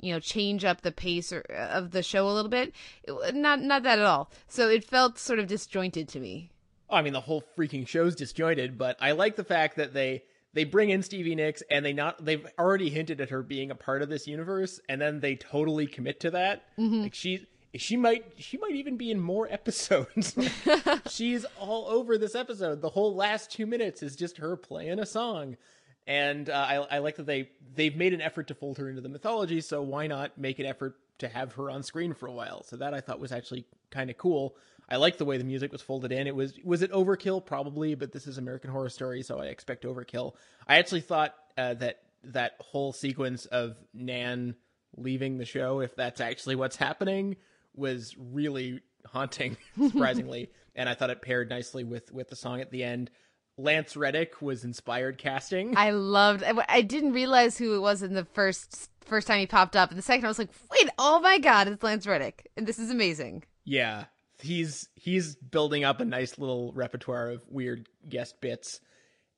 you 0.00 0.12
know 0.12 0.20
change 0.20 0.64
up 0.64 0.80
the 0.80 0.92
pace 0.92 1.32
or, 1.32 1.40
of 1.50 1.90
the 1.90 2.02
show 2.02 2.26
a 2.26 2.32
little 2.32 2.50
bit 2.50 2.72
it, 3.04 3.34
not 3.34 3.60
not 3.60 3.82
that 3.82 3.98
at 3.98 4.04
all 4.06 4.30
so 4.48 4.68
it 4.68 4.84
felt 4.84 5.18
sort 5.18 5.38
of 5.38 5.46
disjointed 5.46 6.08
to 6.08 6.18
me 6.18 6.50
I 6.90 7.02
mean, 7.02 7.12
the 7.12 7.20
whole 7.20 7.44
freaking 7.56 7.86
show's 7.86 8.14
disjointed, 8.16 8.76
but 8.78 8.96
I 9.00 9.12
like 9.12 9.36
the 9.36 9.44
fact 9.44 9.76
that 9.76 9.94
they 9.94 10.22
they 10.52 10.64
bring 10.64 10.90
in 10.90 11.02
Stevie 11.02 11.34
Nicks 11.36 11.62
and 11.70 11.84
they 11.84 11.92
not 11.92 12.24
they've 12.24 12.46
already 12.58 12.90
hinted 12.90 13.20
at 13.20 13.30
her 13.30 13.42
being 13.42 13.70
a 13.70 13.74
part 13.74 14.02
of 14.02 14.08
this 14.08 14.26
universe, 14.26 14.80
and 14.88 15.00
then 15.00 15.20
they 15.20 15.36
totally 15.36 15.86
commit 15.86 16.20
to 16.20 16.30
that. 16.32 16.64
Mhm. 16.78 17.02
Like 17.02 17.14
she 17.14 17.46
she 17.76 17.96
might 17.96 18.24
she 18.38 18.58
might 18.58 18.74
even 18.74 18.96
be 18.96 19.10
in 19.10 19.20
more 19.20 19.46
episodes. 19.50 20.34
She's 21.08 21.44
all 21.58 21.86
over 21.88 22.18
this 22.18 22.34
episode. 22.34 22.80
The 22.82 22.90
whole 22.90 23.14
last 23.14 23.52
two 23.52 23.66
minutes 23.66 24.02
is 24.02 24.16
just 24.16 24.38
her 24.38 24.56
playing 24.56 24.98
a 24.98 25.06
song. 25.06 25.56
And 26.06 26.50
uh, 26.50 26.54
I, 26.54 26.96
I 26.96 26.98
like 26.98 27.16
that 27.16 27.26
they 27.26 27.50
they've 27.74 27.94
made 27.94 28.12
an 28.12 28.20
effort 28.20 28.48
to 28.48 28.54
fold 28.54 28.78
her 28.78 28.88
into 28.88 29.00
the 29.00 29.08
mythology. 29.08 29.60
So 29.60 29.82
why 29.82 30.06
not 30.08 30.36
make 30.36 30.58
an 30.58 30.66
effort 30.66 30.96
to 31.18 31.28
have 31.28 31.52
her 31.52 31.70
on 31.70 31.82
screen 31.84 32.14
for 32.14 32.26
a 32.26 32.32
while? 32.32 32.64
So 32.64 32.76
that 32.78 32.92
I 32.94 33.00
thought 33.00 33.20
was 33.20 33.30
actually 33.30 33.66
kind 33.90 34.10
of 34.10 34.16
cool. 34.18 34.56
I 34.90 34.96
like 34.96 35.18
the 35.18 35.24
way 35.24 35.38
the 35.38 35.44
music 35.44 35.70
was 35.70 35.82
folded 35.82 36.10
in. 36.12 36.26
It 36.26 36.34
was 36.34 36.54
was 36.64 36.82
it 36.82 36.90
overkill 36.92 37.44
probably, 37.44 37.94
but 37.94 38.12
this 38.12 38.26
is 38.26 38.38
American 38.38 38.70
Horror 38.70 38.88
Story, 38.88 39.22
so 39.22 39.38
I 39.38 39.46
expect 39.46 39.84
overkill. 39.84 40.34
I 40.66 40.78
actually 40.78 41.02
thought 41.02 41.34
uh, 41.56 41.74
that 41.74 42.00
that 42.24 42.52
whole 42.60 42.92
sequence 42.92 43.46
of 43.46 43.76
Nan 43.94 44.56
leaving 44.96 45.38
the 45.38 45.44
show, 45.44 45.80
if 45.80 45.94
that's 45.94 46.20
actually 46.20 46.56
what's 46.56 46.76
happening, 46.76 47.36
was 47.74 48.14
really 48.18 48.80
haunting, 49.06 49.56
surprisingly. 49.80 50.50
and 50.74 50.88
I 50.88 50.94
thought 50.94 51.10
it 51.10 51.22
paired 51.22 51.48
nicely 51.50 51.84
with 51.84 52.12
with 52.12 52.28
the 52.28 52.36
song 52.36 52.60
at 52.60 52.70
the 52.70 52.82
end. 52.82 53.10
Lance 53.56 53.96
Reddick 53.96 54.40
was 54.40 54.64
inspired 54.64 55.18
casting. 55.18 55.76
i 55.76 55.90
loved 55.90 56.42
I, 56.42 56.52
I 56.68 56.80
didn't 56.80 57.12
realize 57.12 57.58
who 57.58 57.74
it 57.74 57.80
was 57.80 58.02
in 58.02 58.14
the 58.14 58.24
first 58.24 58.88
first 59.04 59.26
time 59.26 59.38
he 59.38 59.46
popped 59.46 59.76
up 59.76 59.90
and 59.90 59.98
the 59.98 60.02
second 60.02 60.24
i 60.24 60.28
was 60.28 60.38
like 60.38 60.48
wait 60.70 60.88
oh 60.98 61.20
my 61.20 61.38
god 61.38 61.68
it's 61.68 61.82
lance 61.82 62.06
reddick 62.06 62.48
and 62.56 62.66
this 62.66 62.78
is 62.78 62.90
amazing 62.90 63.44
Yeah, 63.64 64.04
he's 64.40 64.88
he's 64.94 65.36
building 65.36 65.84
up 65.84 66.00
a 66.00 66.04
nice 66.04 66.38
little 66.38 66.72
repertoire 66.72 67.30
of 67.30 67.44
weird 67.48 67.88
guest 68.08 68.40
bits, 68.40 68.80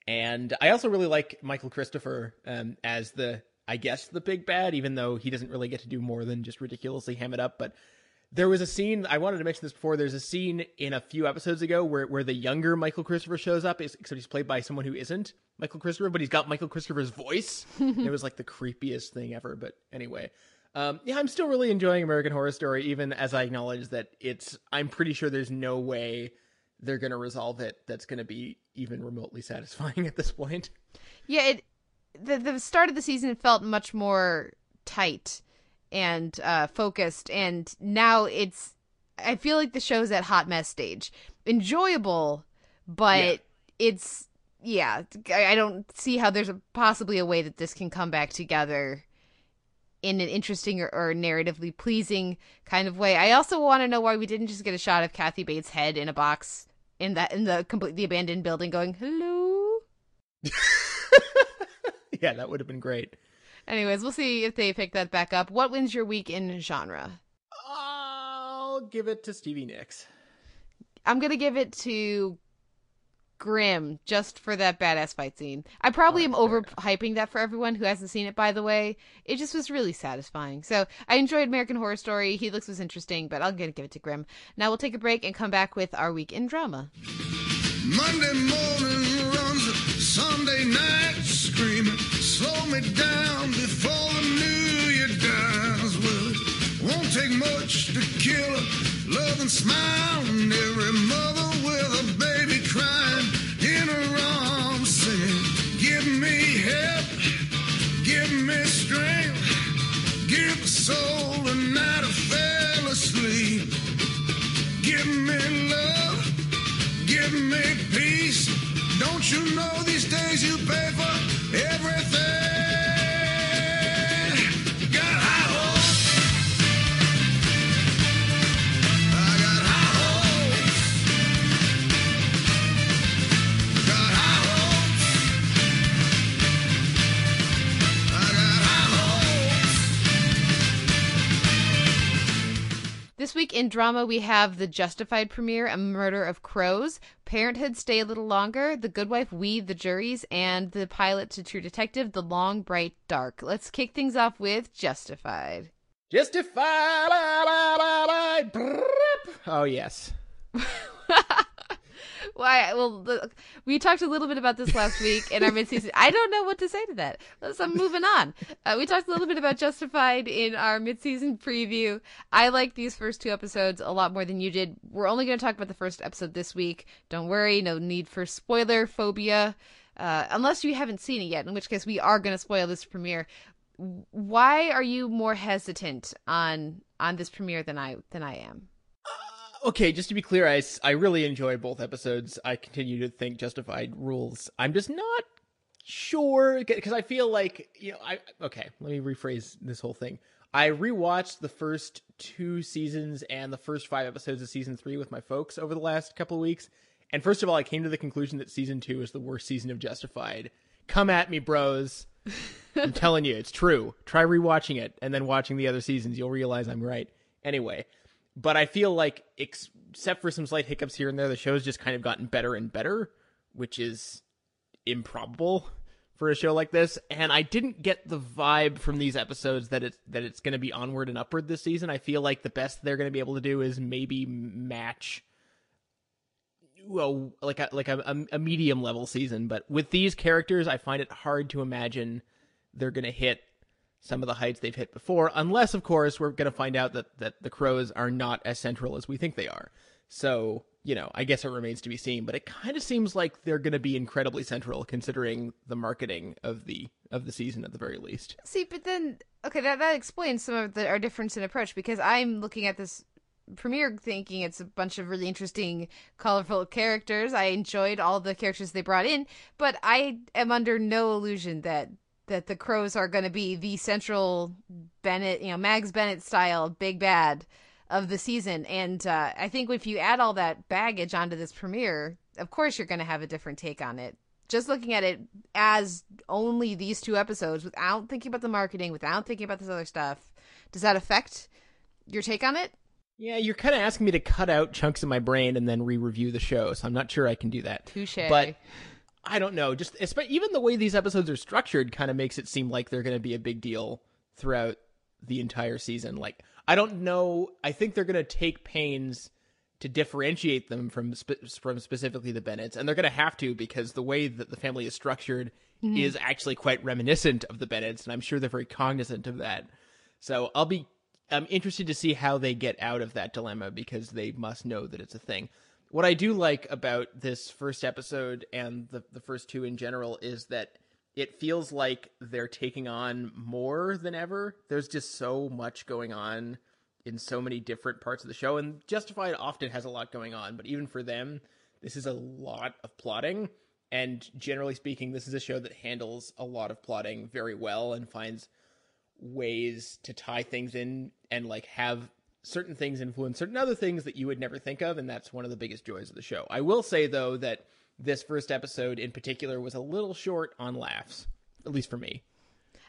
and 0.07 0.55
I 0.61 0.71
also 0.71 0.89
really 0.89 1.07
like 1.07 1.39
Michael 1.43 1.71
Christopher 1.71 2.35
um, 2.47 2.77
as 2.83 3.13
the 3.13 3.43
I 3.69 3.77
guess 3.77 4.09
the 4.09 4.21
big 4.21 4.47
bad, 4.47 4.75
even 4.75 4.95
though 4.95 5.17
he 5.17 5.31
doesn't 5.31 5.51
really 5.51 5.69
get 5.69 5.81
to 5.81 5.89
do 5.89 6.01
more 6.01 6.25
than 6.25 6.43
just 6.43 6.61
ridiculously 6.61 7.15
ham 7.15 7.35
it 7.35 7.41
up. 7.41 7.59
But 7.59 7.75
there 8.33 8.49
was 8.49 8.61
a 8.61 8.67
scene 8.67 9.07
I 9.09 9.19
wanted 9.19 9.39
to 9.39 9.45
mention 9.45 9.61
this 9.63 9.73
before. 9.73 9.97
There's 9.97 10.15
a 10.15 10.21
scene 10.21 10.65
in 10.79 10.95
a 10.95 11.01
few 11.01 11.27
episodes 11.27 11.63
ago 11.63 11.85
where 11.85 12.07
where 12.07 12.25
the 12.25 12.35
younger 12.35 12.77
Michael 12.77 13.05
Christopher 13.05 13.39
shows 13.39 13.65
up, 13.65 13.81
except 13.81 14.15
he's 14.15 14.27
played 14.27 14.49
by 14.49 14.61
someone 14.61 14.85
who 14.85 14.95
isn't 14.95 15.35
Michael 15.59 15.81
Christopher, 15.81 16.11
but 16.11 16.21
he's 16.21 16.31
got 16.31 16.49
Michael 16.49 16.69
Christopher's 16.69 17.11
voice. 17.11 17.67
it 17.79 18.11
was 18.11 18.23
like 18.23 18.37
the 18.37 18.45
creepiest 18.45 19.11
thing 19.11 19.35
ever. 19.35 19.57
But 19.57 19.75
anyway. 19.93 20.31
Um, 20.75 21.01
yeah, 21.05 21.19
I'm 21.19 21.29
still 21.29 21.49
really 21.49 21.71
enjoying 21.71 22.03
American 22.03 22.33
Horror 22.33 22.53
Story, 22.53 22.85
even 22.85 23.13
as 23.13 23.35
I 23.35 23.43
acknowledge 23.43 23.89
that 23.89 24.09
it's. 24.21 24.59
I'm 24.73 24.89
pretty 24.89 25.13
sure 25.13 25.29
there's 25.29 25.51
no 25.51 25.79
way 25.79 26.33
they're 26.81 26.99
going 26.99 27.11
to 27.11 27.17
resolve 27.17 27.61
it 27.61 27.77
that's 27.87 28.07
going 28.07 28.19
to 28.19 28.25
be 28.25 28.59
even 28.75 29.05
remotely 29.05 29.41
satisfying 29.43 30.07
at 30.07 30.17
this 30.17 30.33
point. 30.33 30.71
Yeah, 31.27 31.49
it 31.49 31.65
the 32.21 32.39
the 32.39 32.59
start 32.59 32.89
of 32.89 32.95
the 32.95 33.03
season 33.03 33.35
felt 33.37 33.63
much 33.63 33.95
more 33.95 34.53
tight 34.85 35.43
and 35.93 36.39
uh 36.43 36.67
focused 36.67 37.31
and 37.31 37.73
now 37.79 38.25
it's 38.25 38.75
I 39.19 39.37
feel 39.37 39.57
like 39.57 39.73
the 39.75 39.81
show's 39.81 40.11
at 40.11 40.25
hot 40.25 40.49
mess 40.49 40.69
stage. 40.69 41.13
Enjoyable, 41.47 42.45
but 42.89 43.19
Yeah. 43.25 43.37
it's 43.79 44.29
yeah, 44.63 45.03
I 45.31 45.47
I 45.47 45.55
don't 45.55 45.91
see 45.97 46.17
how 46.17 46.31
there's 46.31 46.49
a, 46.49 46.61
possibly 46.73 47.19
a 47.19 47.27
way 47.27 47.43
that 47.43 47.57
this 47.59 47.75
can 47.75 47.91
come 47.91 48.11
back 48.11 48.31
together 48.31 49.05
in 50.03 50.21
an 50.21 50.29
interesting 50.29 50.81
or, 50.81 50.91
or 50.93 51.15
narratively 51.15 51.77
pleasing 51.77 52.37
kind 52.65 52.89
of 52.89 52.99
way. 52.99 53.17
I 53.17 53.33
also 53.33 53.61
want 53.61 53.83
to 53.83 53.89
know 53.89 54.01
why 54.01 54.17
we 54.17 54.27
didn't 54.27 54.49
just 54.49 54.65
get 54.65 54.75
a 54.75 54.79
shot 54.79 55.05
of 55.05 55.13
Kathy 55.13 55.45
Bates' 55.45 55.71
head 55.71 55.97
in 55.97 56.09
a 56.09 56.13
box 56.13 56.67
in 56.99 57.15
that 57.15 57.33
in 57.33 57.45
the 57.45 57.65
completely 57.69 58.05
abandoned 58.05 58.43
building 58.43 58.71
going, 58.71 58.95
"Hello." 58.95 59.79
yeah, 62.21 62.33
that 62.33 62.49
would 62.51 62.61
have 62.61 62.67
been 62.67 62.81
great. 62.81 63.17
Anyways, 63.67 64.03
we'll 64.03 64.13
see 64.13 64.45
if 64.45 64.57
they 64.57 64.73
pick 64.73 64.93
that 64.93 65.11
back 65.11 65.33
up. 65.33 65.51
What 65.51 65.71
wins 65.71 65.95
your 65.95 66.05
week 66.05 66.29
in 66.29 66.61
genre? 66.61 67.21
I'll 67.69 68.81
give 68.81 69.07
it 69.07 69.23
to 69.25 69.35
Stevie 69.35 69.67
Nicks. 69.67 70.07
I'm 71.07 71.19
gonna 71.19 71.37
give 71.37 71.57
it 71.57 71.73
to 71.73 72.39
Grimm 73.43 73.99
just 74.05 74.39
for 74.39 74.55
that 74.55 74.79
badass 74.79 75.17
fight 75.17 75.37
scene. 75.37 75.65
I 75.81 75.91
probably 75.91 76.23
oh, 76.23 76.27
am 76.27 76.33
overhyping 76.33 77.17
that 77.17 77.29
for 77.29 77.41
everyone 77.41 77.75
who 77.75 77.85
hasn't 77.85 78.11
seen 78.11 78.29
it, 78.29 78.37
by 78.37 78.53
the 78.53 78.63
way. 78.63 78.97
It 79.25 79.35
just 79.35 79.53
was 79.53 79.69
really 79.69 79.93
satisfying. 79.93 80.63
So 80.63 80.87
I 81.09 81.17
enjoyed 81.17 81.49
American 81.49 81.75
Horror 81.75 81.97
Story. 81.97 82.37
Helix 82.37 82.69
was 82.69 82.79
interesting, 82.79 83.27
but 83.27 83.43
I'm 83.43 83.57
gonna 83.57 83.73
give 83.73 83.85
it 83.85 83.91
to 83.91 83.99
Grimm. 83.99 84.27
Now 84.57 84.71
we'll 84.71 84.79
take 84.79 84.95
a 84.95 84.99
break 84.99 85.25
and 85.25 85.35
come 85.35 85.51
back 85.51 85.75
with 85.75 85.93
our 85.93 86.13
week 86.13 86.33
in 86.33 86.47
drama. 86.47 86.93
Monday 87.85 88.33
morning 88.33 89.33
runs, 89.35 89.75
Sunday 89.99 90.65
night 90.65 91.17
screaming. 91.25 91.99
Slow 91.99 92.67
me 92.67 92.81
down 92.95 93.51
before 93.51 93.91
the 93.91 94.29
new 94.39 94.93
year 94.95 95.09
dies. 95.09 95.99
Well, 95.99 96.31
it 96.31 96.83
won't 96.85 97.13
take 97.13 97.37
much 97.37 97.87
to 97.87 98.01
kill 98.21 98.55
a 98.55 98.63
loving 99.11 99.49
smile. 99.49 100.27
And 100.27 100.53
every 100.53 100.93
mother 101.09 101.42
days 120.33 120.45
you 120.45 120.57
pay 120.67 120.91
for 120.93 121.57
everything. 121.57 122.33
This 143.19 143.37
week 143.37 143.53
in 143.53 143.69
drama, 143.69 144.05
we 144.05 144.19
have 144.19 144.59
the 144.59 144.67
Justified 144.67 145.31
premiere, 145.31 145.69
A 145.69 145.77
Murder 145.77 146.25
of 146.25 146.43
Crowes, 146.43 146.99
Parenthood, 147.33 147.79
Stay 147.79 148.01
a 148.01 148.05
Little 148.05 148.27
Longer, 148.27 148.77
The 148.77 148.91
Good 148.91 149.09
Wife, 149.09 149.33
We, 149.33 149.61
The 149.61 149.73
Juries, 149.73 150.27
and 150.31 150.71
the 150.73 150.87
pilot 150.87 151.31
to 151.31 151.43
True 151.43 151.63
Detective, 151.63 152.13
The 152.13 152.21
Long, 152.21 152.61
Bright, 152.61 152.93
Dark. 153.09 153.41
Let's 153.41 153.71
kick 153.71 153.95
things 153.95 154.17
off 154.17 154.39
with 154.39 154.75
Justified. 154.75 155.71
Justified. 156.11 157.09
Oh 159.47 159.65
yes. 159.65 160.13
Why? 162.35 162.73
Well, 162.73 163.29
we 163.65 163.79
talked 163.79 164.03
a 164.03 164.07
little 164.07 164.29
bit 164.29 164.39
about 164.39 164.57
this 164.57 164.75
last 164.75 165.01
week 165.01 165.31
in 165.31 165.43
our 165.43 165.51
midseason. 165.51 165.91
I 165.95 166.11
don't 166.11 166.31
know 166.31 166.45
what 166.45 166.59
to 166.59 166.69
say 166.69 166.85
to 166.87 166.95
that. 166.95 167.21
So 167.53 167.65
I'm 167.65 167.75
moving 167.77 168.05
on. 168.05 168.35
Uh, 168.65 168.77
we 168.79 168.87
talked 168.87 169.09
a 169.09 169.11
little 169.11 169.27
bit 169.27 169.39
about 169.39 169.59
Justified 169.59 170.29
in 170.29 170.55
our 170.55 170.81
midseason 170.81 171.39
preview. 171.39 172.01
I 172.33 172.49
like 172.49 172.75
these 172.75 172.95
first 172.95 173.21
two 173.21 173.31
episodes 173.31 173.81
a 173.81 173.91
lot 173.91 174.13
more 174.13 174.25
than 174.25 174.41
you 174.41 174.51
did. 174.51 174.77
We're 174.91 175.09
only 175.09 175.27
going 175.27 175.39
to 175.39 175.45
talk 175.45 175.57
about 175.57 175.69
the 175.69 175.75
first 175.75 176.01
episode 176.03 176.35
this 176.35 176.55
week. 176.55 176.87
Don't 177.09 177.29
worry, 177.29 177.61
no 177.61 177.79
need 177.79 178.09
for 178.09 178.25
spoiler 178.25 178.87
phobia, 178.87 179.55
uh, 179.97 180.27
unless 180.31 180.65
you 180.65 180.75
haven't 180.75 181.01
seen 181.01 181.21
it 181.21 181.27
yet. 181.27 181.47
In 181.47 181.55
which 181.55 181.69
case, 181.69 181.85
we 181.85 182.01
are 182.01 182.19
going 182.19 182.35
to 182.35 182.39
spoil 182.39 182.67
this 182.67 182.85
premiere. 182.85 183.27
Why 183.77 184.71
are 184.71 184.83
you 184.83 185.09
more 185.09 185.35
hesitant 185.35 186.15
on 186.27 186.83
on 187.01 187.17
this 187.17 187.31
premiere 187.31 187.63
than 187.63 187.79
I 187.79 187.97
than 188.11 188.23
I 188.23 188.37
am? 188.37 188.69
Okay, 189.65 189.93
just 189.93 190.09
to 190.09 190.15
be 190.15 190.23
clear, 190.23 190.47
I, 190.47 190.63
I 190.83 190.91
really 190.91 191.25
enjoy 191.25 191.57
both 191.57 191.81
episodes. 191.81 192.39
I 192.45 192.57
continue 192.57 192.99
to 193.01 193.09
think 193.09 193.39
Justified 193.39 193.95
rules. 193.97 194.51
I'm 194.59 194.73
just 194.73 194.91
not 194.91 195.25
sure 195.85 196.63
because 196.65 196.93
I 196.93 197.03
feel 197.03 197.29
like 197.29 197.69
you 197.79 197.93
know 197.93 197.99
I 198.05 198.19
okay. 198.41 198.69
Let 198.81 198.91
me 198.91 199.01
rephrase 199.01 199.57
this 199.61 199.81
whole 199.81 199.95
thing. 199.95 200.19
I 200.55 200.69
rewatched 200.69 201.41
the 201.41 201.49
first 201.49 202.03
two 202.19 202.63
seasons 202.63 203.23
and 203.31 203.53
the 203.53 203.59
first 203.59 203.89
five 203.89 204.07
episodes 204.07 204.43
of 204.43 204.49
season 204.49 204.77
three 204.77 204.99
with 204.99 205.11
my 205.11 205.21
folks 205.21 205.59
over 205.59 205.75
the 205.75 205.81
last 205.81 206.15
couple 206.15 206.37
of 206.37 206.43
weeks. 206.43 206.69
And 207.11 207.23
first 207.23 207.43
of 207.43 207.49
all, 207.49 207.55
I 207.55 207.63
came 207.63 207.83
to 207.83 207.89
the 207.89 207.97
conclusion 207.97 208.39
that 208.39 208.51
season 208.51 208.81
two 208.81 209.03
is 209.03 209.13
the 209.13 209.21
worst 209.21 209.47
season 209.47 209.71
of 209.71 209.79
Justified. 209.79 210.51
Come 210.89 211.09
at 211.11 211.31
me, 211.31 211.39
bros. 211.39 212.07
I'm 212.77 212.93
telling 212.95 213.25
you, 213.25 213.35
it's 213.35 213.51
true. 213.51 213.95
Try 214.05 214.25
rewatching 214.25 214.81
it 214.81 214.99
and 215.01 215.13
then 215.13 215.27
watching 215.27 215.57
the 215.57 215.69
other 215.69 215.81
seasons. 215.81 216.19
You'll 216.19 216.31
realize 216.31 216.69
I'm 216.69 216.83
right. 216.83 217.09
Anyway, 217.45 217.87
but 218.37 218.57
I 218.57 218.67
feel 218.67 218.95
like, 218.95 219.25
ex- 219.39 219.71
except 219.91 220.23
for 220.23 220.31
some 220.31 220.47
slight 220.47 220.67
hiccups 220.67 220.95
here 220.95 221.09
and 221.09 221.19
there, 221.19 221.29
the 221.29 221.37
show's 221.37 221.65
just 221.65 221.79
kind 221.79 221.95
of 221.97 222.03
gotten 222.03 222.27
better 222.27 222.55
and 222.55 222.73
better, 222.73 223.11
which 223.53 223.79
is 223.79 224.23
improbable 224.87 225.69
for 226.17 226.31
a 226.31 226.35
show 226.35 226.55
like 226.55 226.71
this. 226.71 226.99
And 227.11 227.33
I 227.33 227.43
didn't 227.43 227.83
get 227.83 228.09
the 228.09 228.19
vibe 228.19 228.79
from 228.79 228.99
these 228.99 229.17
episodes 229.17 229.69
that 229.69 229.83
it's 229.83 229.99
that 230.09 230.23
it's 230.23 230.41
going 230.41 230.53
to 230.53 230.59
be 230.59 230.73
onward 230.73 231.09
and 231.09 231.19
upward 231.19 231.49
this 231.49 231.63
season. 231.63 231.91
I 231.91 231.99
feel 231.99 232.23
like 232.23 232.43
the 232.43 232.51
best 232.51 232.83
they're 232.83 232.97
going 232.97 233.09
to 233.09 233.13
be 233.13 233.19
able 233.19 233.35
to 233.35 233.41
do 233.41 233.61
is 233.61 233.79
maybe 233.81 234.25
match. 234.25 235.25
Well, 236.87 237.33
like 237.43 237.61
a 237.61 237.69
like 237.73 237.89
a, 237.89 238.27
a 238.33 238.39
medium 238.39 238.83
level 238.83 239.07
season, 239.07 239.47
but 239.47 239.71
with 239.71 239.91
these 239.91 240.15
characters, 240.15 240.69
I 240.69 240.79
find 240.79 241.03
it 241.03 241.13
hard 241.13 241.51
to 241.51 241.61
imagine 241.61 242.23
they're 242.75 242.91
going 242.91 243.05
to 243.05 243.11
hit 243.11 243.41
some 244.03 244.23
of 244.23 244.27
the 244.27 244.35
heights 244.35 244.61
they've 244.61 244.75
hit 244.75 244.93
before, 244.93 245.31
unless, 245.35 245.75
of 245.75 245.85
course, 245.85 246.19
we're 246.19 246.31
going 246.31 246.51
to 246.51 246.57
find 246.57 246.75
out 246.75 246.93
that, 246.93 247.07
that 247.19 247.35
the 247.41 247.49
Crowes 247.49 247.93
are 247.93 248.11
not 248.11 248.43
as 248.45 248.59
central 248.59 248.97
as 248.97 249.07
we 249.07 249.17
think 249.17 249.37
they 249.37 249.47
are. 249.47 249.71
So, 250.09 250.65
you 250.83 250.97
know, 250.97 251.11
I 251.15 251.23
guess 251.23 251.45
it 251.45 251.51
remains 251.51 251.81
to 251.83 251.89
be 251.89 251.97
seen, 251.97 252.25
but 252.25 252.35
it 252.35 252.45
kind 252.45 252.77
of 252.77 252.83
seems 252.83 253.15
like 253.15 253.45
they're 253.45 253.61
going 253.61 253.73
to 253.73 253.79
be 253.79 253.97
incredibly 253.97 254.43
central 254.43 254.85
considering 254.85 255.53
the 255.69 255.77
marketing 255.77 256.35
of 256.43 256.67
the 256.67 256.89
of 257.13 257.27
the 257.27 257.33
season 257.33 257.65
at 257.65 257.73
the 257.73 257.79
very 257.79 257.97
least. 257.97 258.37
See, 258.45 258.65
but 258.65 258.83
then 258.85 259.19
okay, 259.45 259.61
that 259.61 259.79
that 259.79 259.95
explains 259.95 260.43
some 260.43 260.57
of 260.57 260.75
the 260.75 260.89
our 260.89 260.99
difference 260.99 261.37
in 261.37 261.45
approach 261.45 261.75
because 261.75 262.01
I'm 262.01 262.41
looking 262.41 262.67
at 262.67 262.77
this 262.77 263.05
premiere 263.57 263.97
thinking 264.01 264.43
it's 264.43 264.61
a 264.61 264.65
bunch 264.65 264.99
of 264.99 265.09
really 265.09 265.29
interesting, 265.29 265.89
colorful 266.19 266.67
characters. 266.67 267.33
I 267.33 267.45
enjoyed 267.45 268.01
all 268.01 268.21
the 268.21 268.35
characters 268.35 268.73
they 268.73 268.83
brought 268.83 269.07
in, 269.07 269.27
but 269.59 269.79
I 269.83 270.19
am 270.35 270.51
under 270.51 270.79
no 270.79 271.13
illusion 271.13 271.63
that 271.63 271.91
that 272.27 272.47
the 272.47 272.57
Crowes 272.57 272.97
are 272.97 273.09
going 273.09 273.25
to 273.25 273.31
be 273.31 273.57
the 273.57 273.77
central 273.77 274.55
Bennett, 275.03 275.43
you 275.43 275.51
know, 275.51 275.57
Mags 275.57 275.93
Bennett 275.93 276.23
style 276.23 276.71
big 276.71 276.99
bad 276.99 277.47
of 277.91 278.09
the 278.09 278.19
season. 278.19 278.65
And 278.67 279.07
uh, 279.07 279.33
I 279.37 279.49
think 279.49 279.71
if 279.71 279.87
you 279.87 279.99
add 279.99 280.21
all 280.21 280.35
that 280.35 280.69
baggage 280.69 281.15
onto 281.15 281.37
this 281.37 281.53
premiere, 281.53 282.17
of 282.39 282.51
course 282.51 282.79
you're 282.79 282.87
going 282.87 283.01
to 283.01 283.05
have 283.05 283.23
a 283.23 283.27
different 283.27 283.59
take 283.59 283.83
on 283.83 283.99
it. 283.99 284.17
Just 284.49 284.69
looking 284.69 284.93
at 284.93 285.05
it 285.05 285.21
as 285.55 286.05
only 286.29 286.75
these 286.75 287.01
two 287.01 287.17
episodes 287.17 287.65
without 287.65 288.09
thinking 288.09 288.31
about 288.31 288.43
the 288.43 288.49
marketing, 288.49 288.93
without 288.93 289.27
thinking 289.27 289.45
about 289.45 289.59
this 289.59 289.69
other 289.69 289.85
stuff, 289.85 290.33
does 290.73 290.83
that 290.83 290.97
affect 290.97 291.49
your 292.07 292.23
take 292.23 292.43
on 292.43 292.57
it? 292.57 292.73
Yeah, 293.19 293.37
you're 293.37 293.55
kind 293.55 293.75
of 293.75 293.81
asking 293.81 294.07
me 294.07 294.13
to 294.13 294.21
cut 294.21 294.51
out 294.51 294.73
chunks 294.73 295.03
of 295.03 295.09
my 295.09 295.21
brain 295.21 295.57
and 295.57 295.69
then 295.69 295.83
re-review 295.83 296.33
the 296.33 296.41
show, 296.41 296.73
so 296.73 296.87
I'm 296.87 296.93
not 296.93 297.11
sure 297.11 297.29
I 297.29 297.35
can 297.35 297.51
do 297.51 297.63
that. 297.63 297.87
Touche. 297.87 298.19
But 298.29 298.57
I 299.25 299.39
don't 299.39 299.55
know. 299.55 299.75
Just 299.75 299.97
even 300.01 300.53
the 300.53 300.61
way 300.61 300.77
these 300.77 300.95
episodes 300.95 301.31
are 301.31 301.37
structured 301.37 301.93
kind 301.93 302.11
of 302.11 302.17
makes 302.17 302.39
it 302.39 302.49
seem 302.49 302.69
like 302.71 302.91
they're 302.91 303.03
going 303.03 303.17
to 303.17 303.21
be 303.21 303.35
a 303.35 303.39
big 303.39 303.61
deal 303.61 304.03
throughout 304.37 304.77
the 305.23 305.41
entire 305.41 305.79
season. 305.79 306.17
Like 306.17 306.43
I 306.67 306.75
don't 306.75 307.03
know. 307.03 307.51
I 307.63 307.73
think 307.73 307.95
they're 307.95 308.05
going 308.05 308.15
to 308.17 308.25
take 308.25 308.65
pains 308.65 309.31
to 309.81 309.89
differentiate 309.89 310.69
them 310.69 310.91
from 310.91 311.15
spe- 311.15 311.47
from 311.61 311.79
specifically 311.81 312.33
the 312.33 312.41
Bennetts, 312.41 312.77
and 312.77 312.87
they're 312.89 312.95
going 312.95 313.05
to 313.05 313.11
have 313.11 313.37
to 313.39 313.55
because 313.55 313.93
the 313.93 314.03
way 314.03 314.29
that 314.29 314.51
the 314.51 314.57
family 314.57 314.87
is 314.87 314.95
structured 314.95 315.51
Mhm. 315.83 316.01
is 316.01 316.17
actually 316.21 316.55
quite 316.55 316.83
reminiscent 316.85 317.43
of 317.47 317.59
the 317.59 317.67
Bennetts, 317.67 318.05
and 318.05 318.13
I'm 318.13 318.21
sure 318.21 318.39
they're 318.39 318.49
very 318.49 318.65
cognizant 318.65 319.27
of 319.27 319.39
that. 319.39 319.69
So 320.21 320.51
I'll 320.55 320.67
be 320.67 320.87
I'm 321.31 321.47
interested 321.49 321.87
to 321.87 321.95
see 321.95 322.13
how 322.13 322.39
they 322.39 322.55
get 322.55 322.77
out 322.81 323.01
of 323.01 323.15
that 323.15 323.33
dilemma 323.33 323.71
because 323.71 324.11
they 324.11 324.33
must 324.33 324.65
know 324.67 324.87
that 324.87 325.01
it's 325.01 325.15
a 325.15 325.19
thing. 325.19 325.49
What 325.93 326.07
I 326.07 326.15
do 326.15 326.33
like 326.33 326.67
about 326.71 327.09
this 327.21 327.51
first 327.51 327.85
episode 327.85 328.47
and 328.51 328.89
the 328.91 329.05
the 329.13 329.21
first 329.21 329.51
two 329.51 329.65
in 329.65 329.77
general 329.77 330.19
is 330.23 330.47
that 330.47 330.79
it 331.17 331.39
feels 331.39 331.71
like 331.71 332.11
they're 332.19 332.49
taking 332.49 332.89
on 332.89 333.31
more 333.37 333.99
than 333.99 334.15
ever. 334.15 334.57
There's 334.71 334.89
just 334.89 335.19
so 335.19 335.51
much 335.51 335.85
going 335.85 336.15
on 336.15 336.57
in 337.05 337.19
so 337.19 337.43
many 337.43 337.61
different 337.61 338.01
parts 338.01 338.25
of 338.25 338.29
the 338.29 338.35
show 338.35 338.57
and 338.57 338.81
Justified 338.87 339.35
often 339.39 339.69
has 339.69 339.85
a 339.85 339.91
lot 339.91 340.13
going 340.13 340.33
on, 340.33 340.57
but 340.57 340.65
even 340.65 340.87
for 340.87 341.03
them, 341.03 341.43
this 341.83 341.97
is 341.97 342.07
a 342.07 342.15
lot 342.15 342.75
of 342.83 342.97
plotting 342.97 343.51
and 343.91 344.27
generally 344.39 344.75
speaking, 344.75 345.13
this 345.13 345.29
is 345.29 345.35
a 345.35 345.41
show 345.41 345.59
that 345.59 345.75
handles 345.75 346.33
a 346.39 346.45
lot 346.45 346.71
of 346.71 346.83
plotting 346.83 347.29
very 347.31 347.55
well 347.55 347.93
and 347.93 348.09
finds 348.09 348.49
ways 349.21 349.99
to 350.05 350.15
tie 350.15 350.43
things 350.43 350.75
in 350.75 351.11
and 351.31 351.45
like 351.45 351.67
have 351.67 352.09
certain 352.43 352.75
things 352.75 353.01
influence 353.01 353.39
certain 353.39 353.57
other 353.57 353.75
things 353.75 354.05
that 354.05 354.17
you 354.17 354.27
would 354.27 354.41
never 354.41 354.59
think 354.59 354.81
of 354.83 354.99
and 354.99 355.09
that's 355.09 355.33
one 355.33 355.45
of 355.45 355.51
the 355.51 355.57
biggest 355.57 355.85
joys 355.85 356.11
of 356.11 356.17
the 356.17 356.23
show. 356.23 356.47
I 356.51 356.61
will 356.61 356.83
say 356.83 357.07
though 357.07 357.37
that 357.37 357.67
this 357.99 358.23
first 358.23 358.51
episode 358.51 358.99
in 358.99 359.13
particular 359.13 359.61
was 359.61 359.75
a 359.75 359.81
little 359.81 360.15
short 360.15 360.55
on 360.59 360.75
laughs, 360.75 361.27
at 361.65 361.73
least 361.73 361.91
for 361.91 361.97
me. 361.97 362.23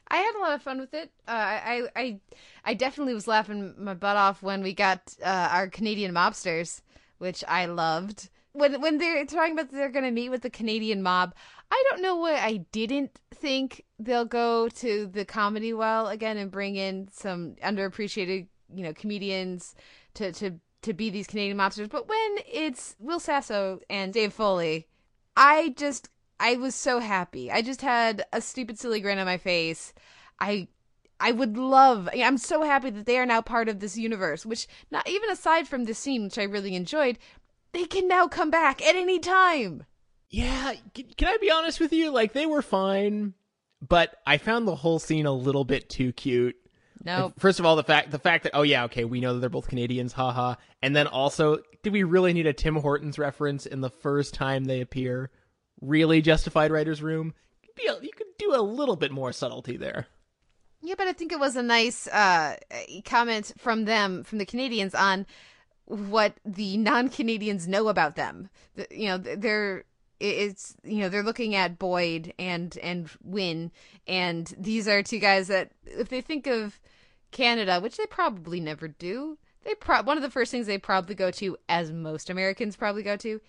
I 0.08 0.18
had 0.18 0.36
a 0.36 0.40
lot 0.40 0.54
of 0.54 0.62
fun 0.62 0.80
with 0.80 0.94
it. 0.94 1.12
Uh, 1.28 1.32
I, 1.32 1.88
I, 1.96 2.20
I 2.66 2.74
definitely 2.74 3.14
was 3.14 3.28
laughing 3.28 3.74
my 3.78 3.94
butt 3.94 4.18
off 4.18 4.44
when 4.44 4.62
we 4.62 4.74
got 4.74 5.02
uh, 5.24 5.50
our 5.52 5.68
Canadian 5.68 6.14
mobsters, 6.14 6.82
which 7.20 7.44
I 7.48 7.68
loved. 7.68 8.30
When 8.52 8.82
when 8.82 9.00
they're 9.00 9.26
talking 9.26 9.54
about 9.54 9.72
they're 9.72 9.90
going 9.90 10.06
to 10.06 10.12
meet 10.12 10.30
with 10.30 10.44
the 10.44 10.50
Canadian 10.50 11.02
mob, 11.02 11.34
I 11.72 11.84
don't 11.90 12.04
know 12.04 12.18
what 12.18 12.36
I 12.36 12.58
didn't 12.72 13.20
think 13.34 13.84
they'll 13.98 14.26
go 14.26 14.70
to 14.70 15.08
the 15.08 15.26
comedy 15.26 15.74
well 15.74 16.08
again 16.08 16.38
and 16.38 16.52
bring 16.52 16.76
in 16.76 17.10
some 17.12 17.56
underappreciated, 17.64 18.48
you 18.74 18.84
know, 18.84 18.94
comedians 18.94 19.76
to 20.16 20.32
to 20.34 20.60
to 20.84 20.94
be 20.94 21.10
these 21.10 21.28
Canadian 21.28 21.58
mobsters. 21.58 21.90
But 21.90 22.08
when 22.08 22.38
it's 22.52 22.96
Will 23.00 23.20
Sasso 23.20 23.80
and 23.90 24.14
Dave 24.14 24.34
Foley, 24.34 24.88
I 25.36 25.74
just 25.78 26.10
I 26.40 26.58
was 26.58 26.76
so 26.76 27.00
happy. 27.00 27.52
I 27.52 27.62
just 27.62 27.82
had 27.82 28.26
a 28.34 28.42
stupid 28.42 28.80
silly 28.80 29.00
grin 29.00 29.18
on 29.20 29.26
my 29.26 29.38
face. 29.38 29.94
I 30.40 30.68
I 31.20 31.32
would 31.32 31.58
love 31.58 32.10
I'm 32.14 32.38
so 32.38 32.64
happy 32.64 32.90
that 32.90 33.06
they 33.06 33.18
are 33.18 33.26
now 33.26 33.42
part 33.42 33.70
of 33.70 33.80
this 33.80 33.98
universe, 33.98 34.46
which 34.46 34.68
not 34.92 35.08
even 35.10 35.30
aside 35.30 35.68
from 35.68 35.86
this 35.86 36.00
scene 36.00 36.24
which 36.24 36.38
I 36.38 36.44
really 36.44 36.76
enjoyed, 36.76 37.18
they 37.72 37.86
can 37.86 38.08
now 38.08 38.28
come 38.28 38.52
back 38.52 38.82
at 38.82 38.96
any 38.96 39.20
time. 39.20 39.86
Yeah, 40.30 40.74
can, 40.94 41.06
can 41.16 41.28
I 41.28 41.38
be 41.38 41.52
honest 41.52 41.80
with 41.80 41.94
you? 41.94 42.12
Like 42.12 42.34
they 42.34 42.46
were 42.46 42.62
fine, 42.62 43.36
but 43.88 44.16
I 44.26 44.38
found 44.38 44.68
the 44.68 44.76
whole 44.76 45.00
scene 45.00 45.26
a 45.26 45.32
little 45.32 45.64
bit 45.64 45.90
too 45.90 46.12
cute. 46.12 46.56
No. 47.06 47.26
Like, 47.26 47.40
first 47.40 47.60
of 47.60 47.66
all, 47.66 47.76
the 47.76 47.84
fact 47.84 48.12
the 48.12 48.20
fact 48.20 48.44
that 48.44 48.52
oh 48.56 48.62
yeah, 48.62 48.86
okay, 48.86 49.04
we 49.06 49.20
know 49.20 49.34
that 49.34 49.40
they're 49.40 49.50
both 49.50 49.68
Canadians, 49.68 50.14
haha. 50.14 50.56
And 50.82 50.96
then 50.96 51.08
also, 51.08 51.60
did 51.82 51.92
we 51.94 52.04
really 52.04 52.34
need 52.34 52.48
a 52.48 52.54
Tim 52.54 52.76
Hortons 52.76 53.20
reference 53.20 53.66
in 53.66 53.82
the 53.82 53.90
first 53.90 54.34
time 54.34 54.66
they 54.66 54.82
appear? 54.82 55.30
Really 55.82 56.22
justified 56.22 56.72
writer's 56.72 57.02
room? 57.02 57.34
You 57.78 58.12
could 58.16 58.28
do 58.38 58.54
a 58.56 58.62
little 58.62 58.96
bit 58.96 59.12
more 59.12 59.32
subtlety 59.34 59.78
there. 59.78 60.08
Yeah, 60.82 60.96
but 60.98 61.08
I 61.08 61.14
think 61.14 61.32
it 61.32 61.40
was 61.40 61.56
a 61.56 61.64
nice 61.64 62.08
uh, 62.08 62.58
comment 63.06 63.54
from 63.58 63.86
them, 63.86 64.24
from 64.24 64.38
the 64.38 64.46
Canadians, 64.46 64.94
on 64.94 65.26
what 65.86 66.34
the 66.46 66.78
non-Canadians 66.78 67.68
know 67.68 67.88
about 67.88 68.16
them. 68.16 68.50
The- 68.76 68.88
You 68.92 69.08
know, 69.08 69.18
they're 69.18 69.86
it's 70.20 70.76
you 70.84 71.00
know 71.00 71.10
they're 71.10 71.24
looking 71.24 71.56
at 71.56 71.78
Boyd 71.80 72.34
and 72.40 72.78
and 72.82 73.10
Wynn, 73.24 73.72
and 74.08 74.54
these 74.58 74.88
are 74.88 75.04
two 75.04 75.20
guys 75.20 75.48
that 75.48 75.72
if 75.86 76.10
they 76.10 76.22
think 76.22 76.48
of 76.48 76.80
Canada, 77.34 77.82
which 77.82 77.98
they 77.98 78.06
probably 78.06 78.62
never 78.62 78.88
do, 78.88 79.38
they 79.66 79.76
pro- 79.76 80.04
one 80.04 80.18
of 80.18 80.24
the 80.24 80.30
first 80.30 80.52
things 80.52 80.68
they 80.68 80.78
probably 80.78 81.16
go 81.16 81.32
to, 81.32 81.58
as 81.68 81.92
most 81.92 82.30
Americans 82.30 82.76
probably 82.76 83.04
go 83.04 83.18
to, 83.18 83.42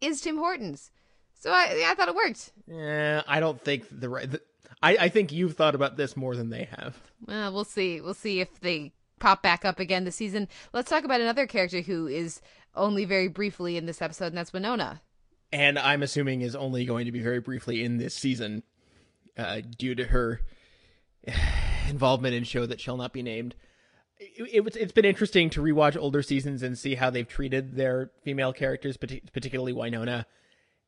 is 0.00 0.20
Tim 0.20 0.36
Hortons. 0.36 0.90
So 1.34 1.50
I, 1.50 1.74
yeah, 1.78 1.90
I 1.90 1.94
thought 1.94 2.08
it 2.08 2.14
worked. 2.14 2.52
Yeah, 2.66 3.22
I 3.26 3.40
don't 3.40 3.60
think 3.60 3.86
the 3.90 4.08
right. 4.08 4.30
The, 4.30 4.40
I 4.82 4.96
I 4.96 5.08
think 5.08 5.32
you've 5.32 5.56
thought 5.56 5.74
about 5.74 5.96
this 5.96 6.16
more 6.16 6.36
than 6.36 6.50
they 6.50 6.68
have. 6.76 6.96
Well, 7.26 7.52
we'll 7.52 7.64
see. 7.64 8.00
We'll 8.00 8.14
see 8.14 8.40
if 8.40 8.60
they 8.60 8.92
pop 9.18 9.42
back 9.42 9.64
up 9.64 9.80
again 9.80 10.04
this 10.04 10.16
season. 10.16 10.48
Let's 10.72 10.90
talk 10.90 11.04
about 11.04 11.20
another 11.20 11.46
character 11.46 11.80
who 11.80 12.06
is 12.06 12.40
only 12.74 13.04
very 13.04 13.28
briefly 13.28 13.76
in 13.76 13.86
this 13.86 14.02
episode, 14.02 14.26
and 14.26 14.36
that's 14.36 14.52
Winona. 14.52 15.00
And 15.52 15.78
I'm 15.78 16.02
assuming 16.02 16.42
is 16.42 16.54
only 16.54 16.84
going 16.84 17.06
to 17.06 17.12
be 17.12 17.20
very 17.20 17.40
briefly 17.40 17.82
in 17.82 17.98
this 17.98 18.14
season, 18.14 18.62
uh, 19.36 19.62
due 19.78 19.94
to 19.94 20.04
her 20.04 20.40
involvement 21.90 22.34
in 22.34 22.44
show 22.44 22.66
that 22.66 22.80
shall 22.80 22.96
not 22.96 23.12
be 23.12 23.22
named. 23.22 23.54
It, 24.18 24.66
it, 24.66 24.76
it's 24.76 24.92
been 24.92 25.04
interesting 25.04 25.50
to 25.50 25.62
rewatch 25.62 25.96
older 25.96 26.22
seasons 26.22 26.62
and 26.62 26.78
see 26.78 26.94
how 26.94 27.10
they've 27.10 27.26
treated 27.28 27.74
their 27.76 28.10
female 28.22 28.52
characters, 28.52 28.96
particularly 28.96 29.72
Winona. 29.72 30.26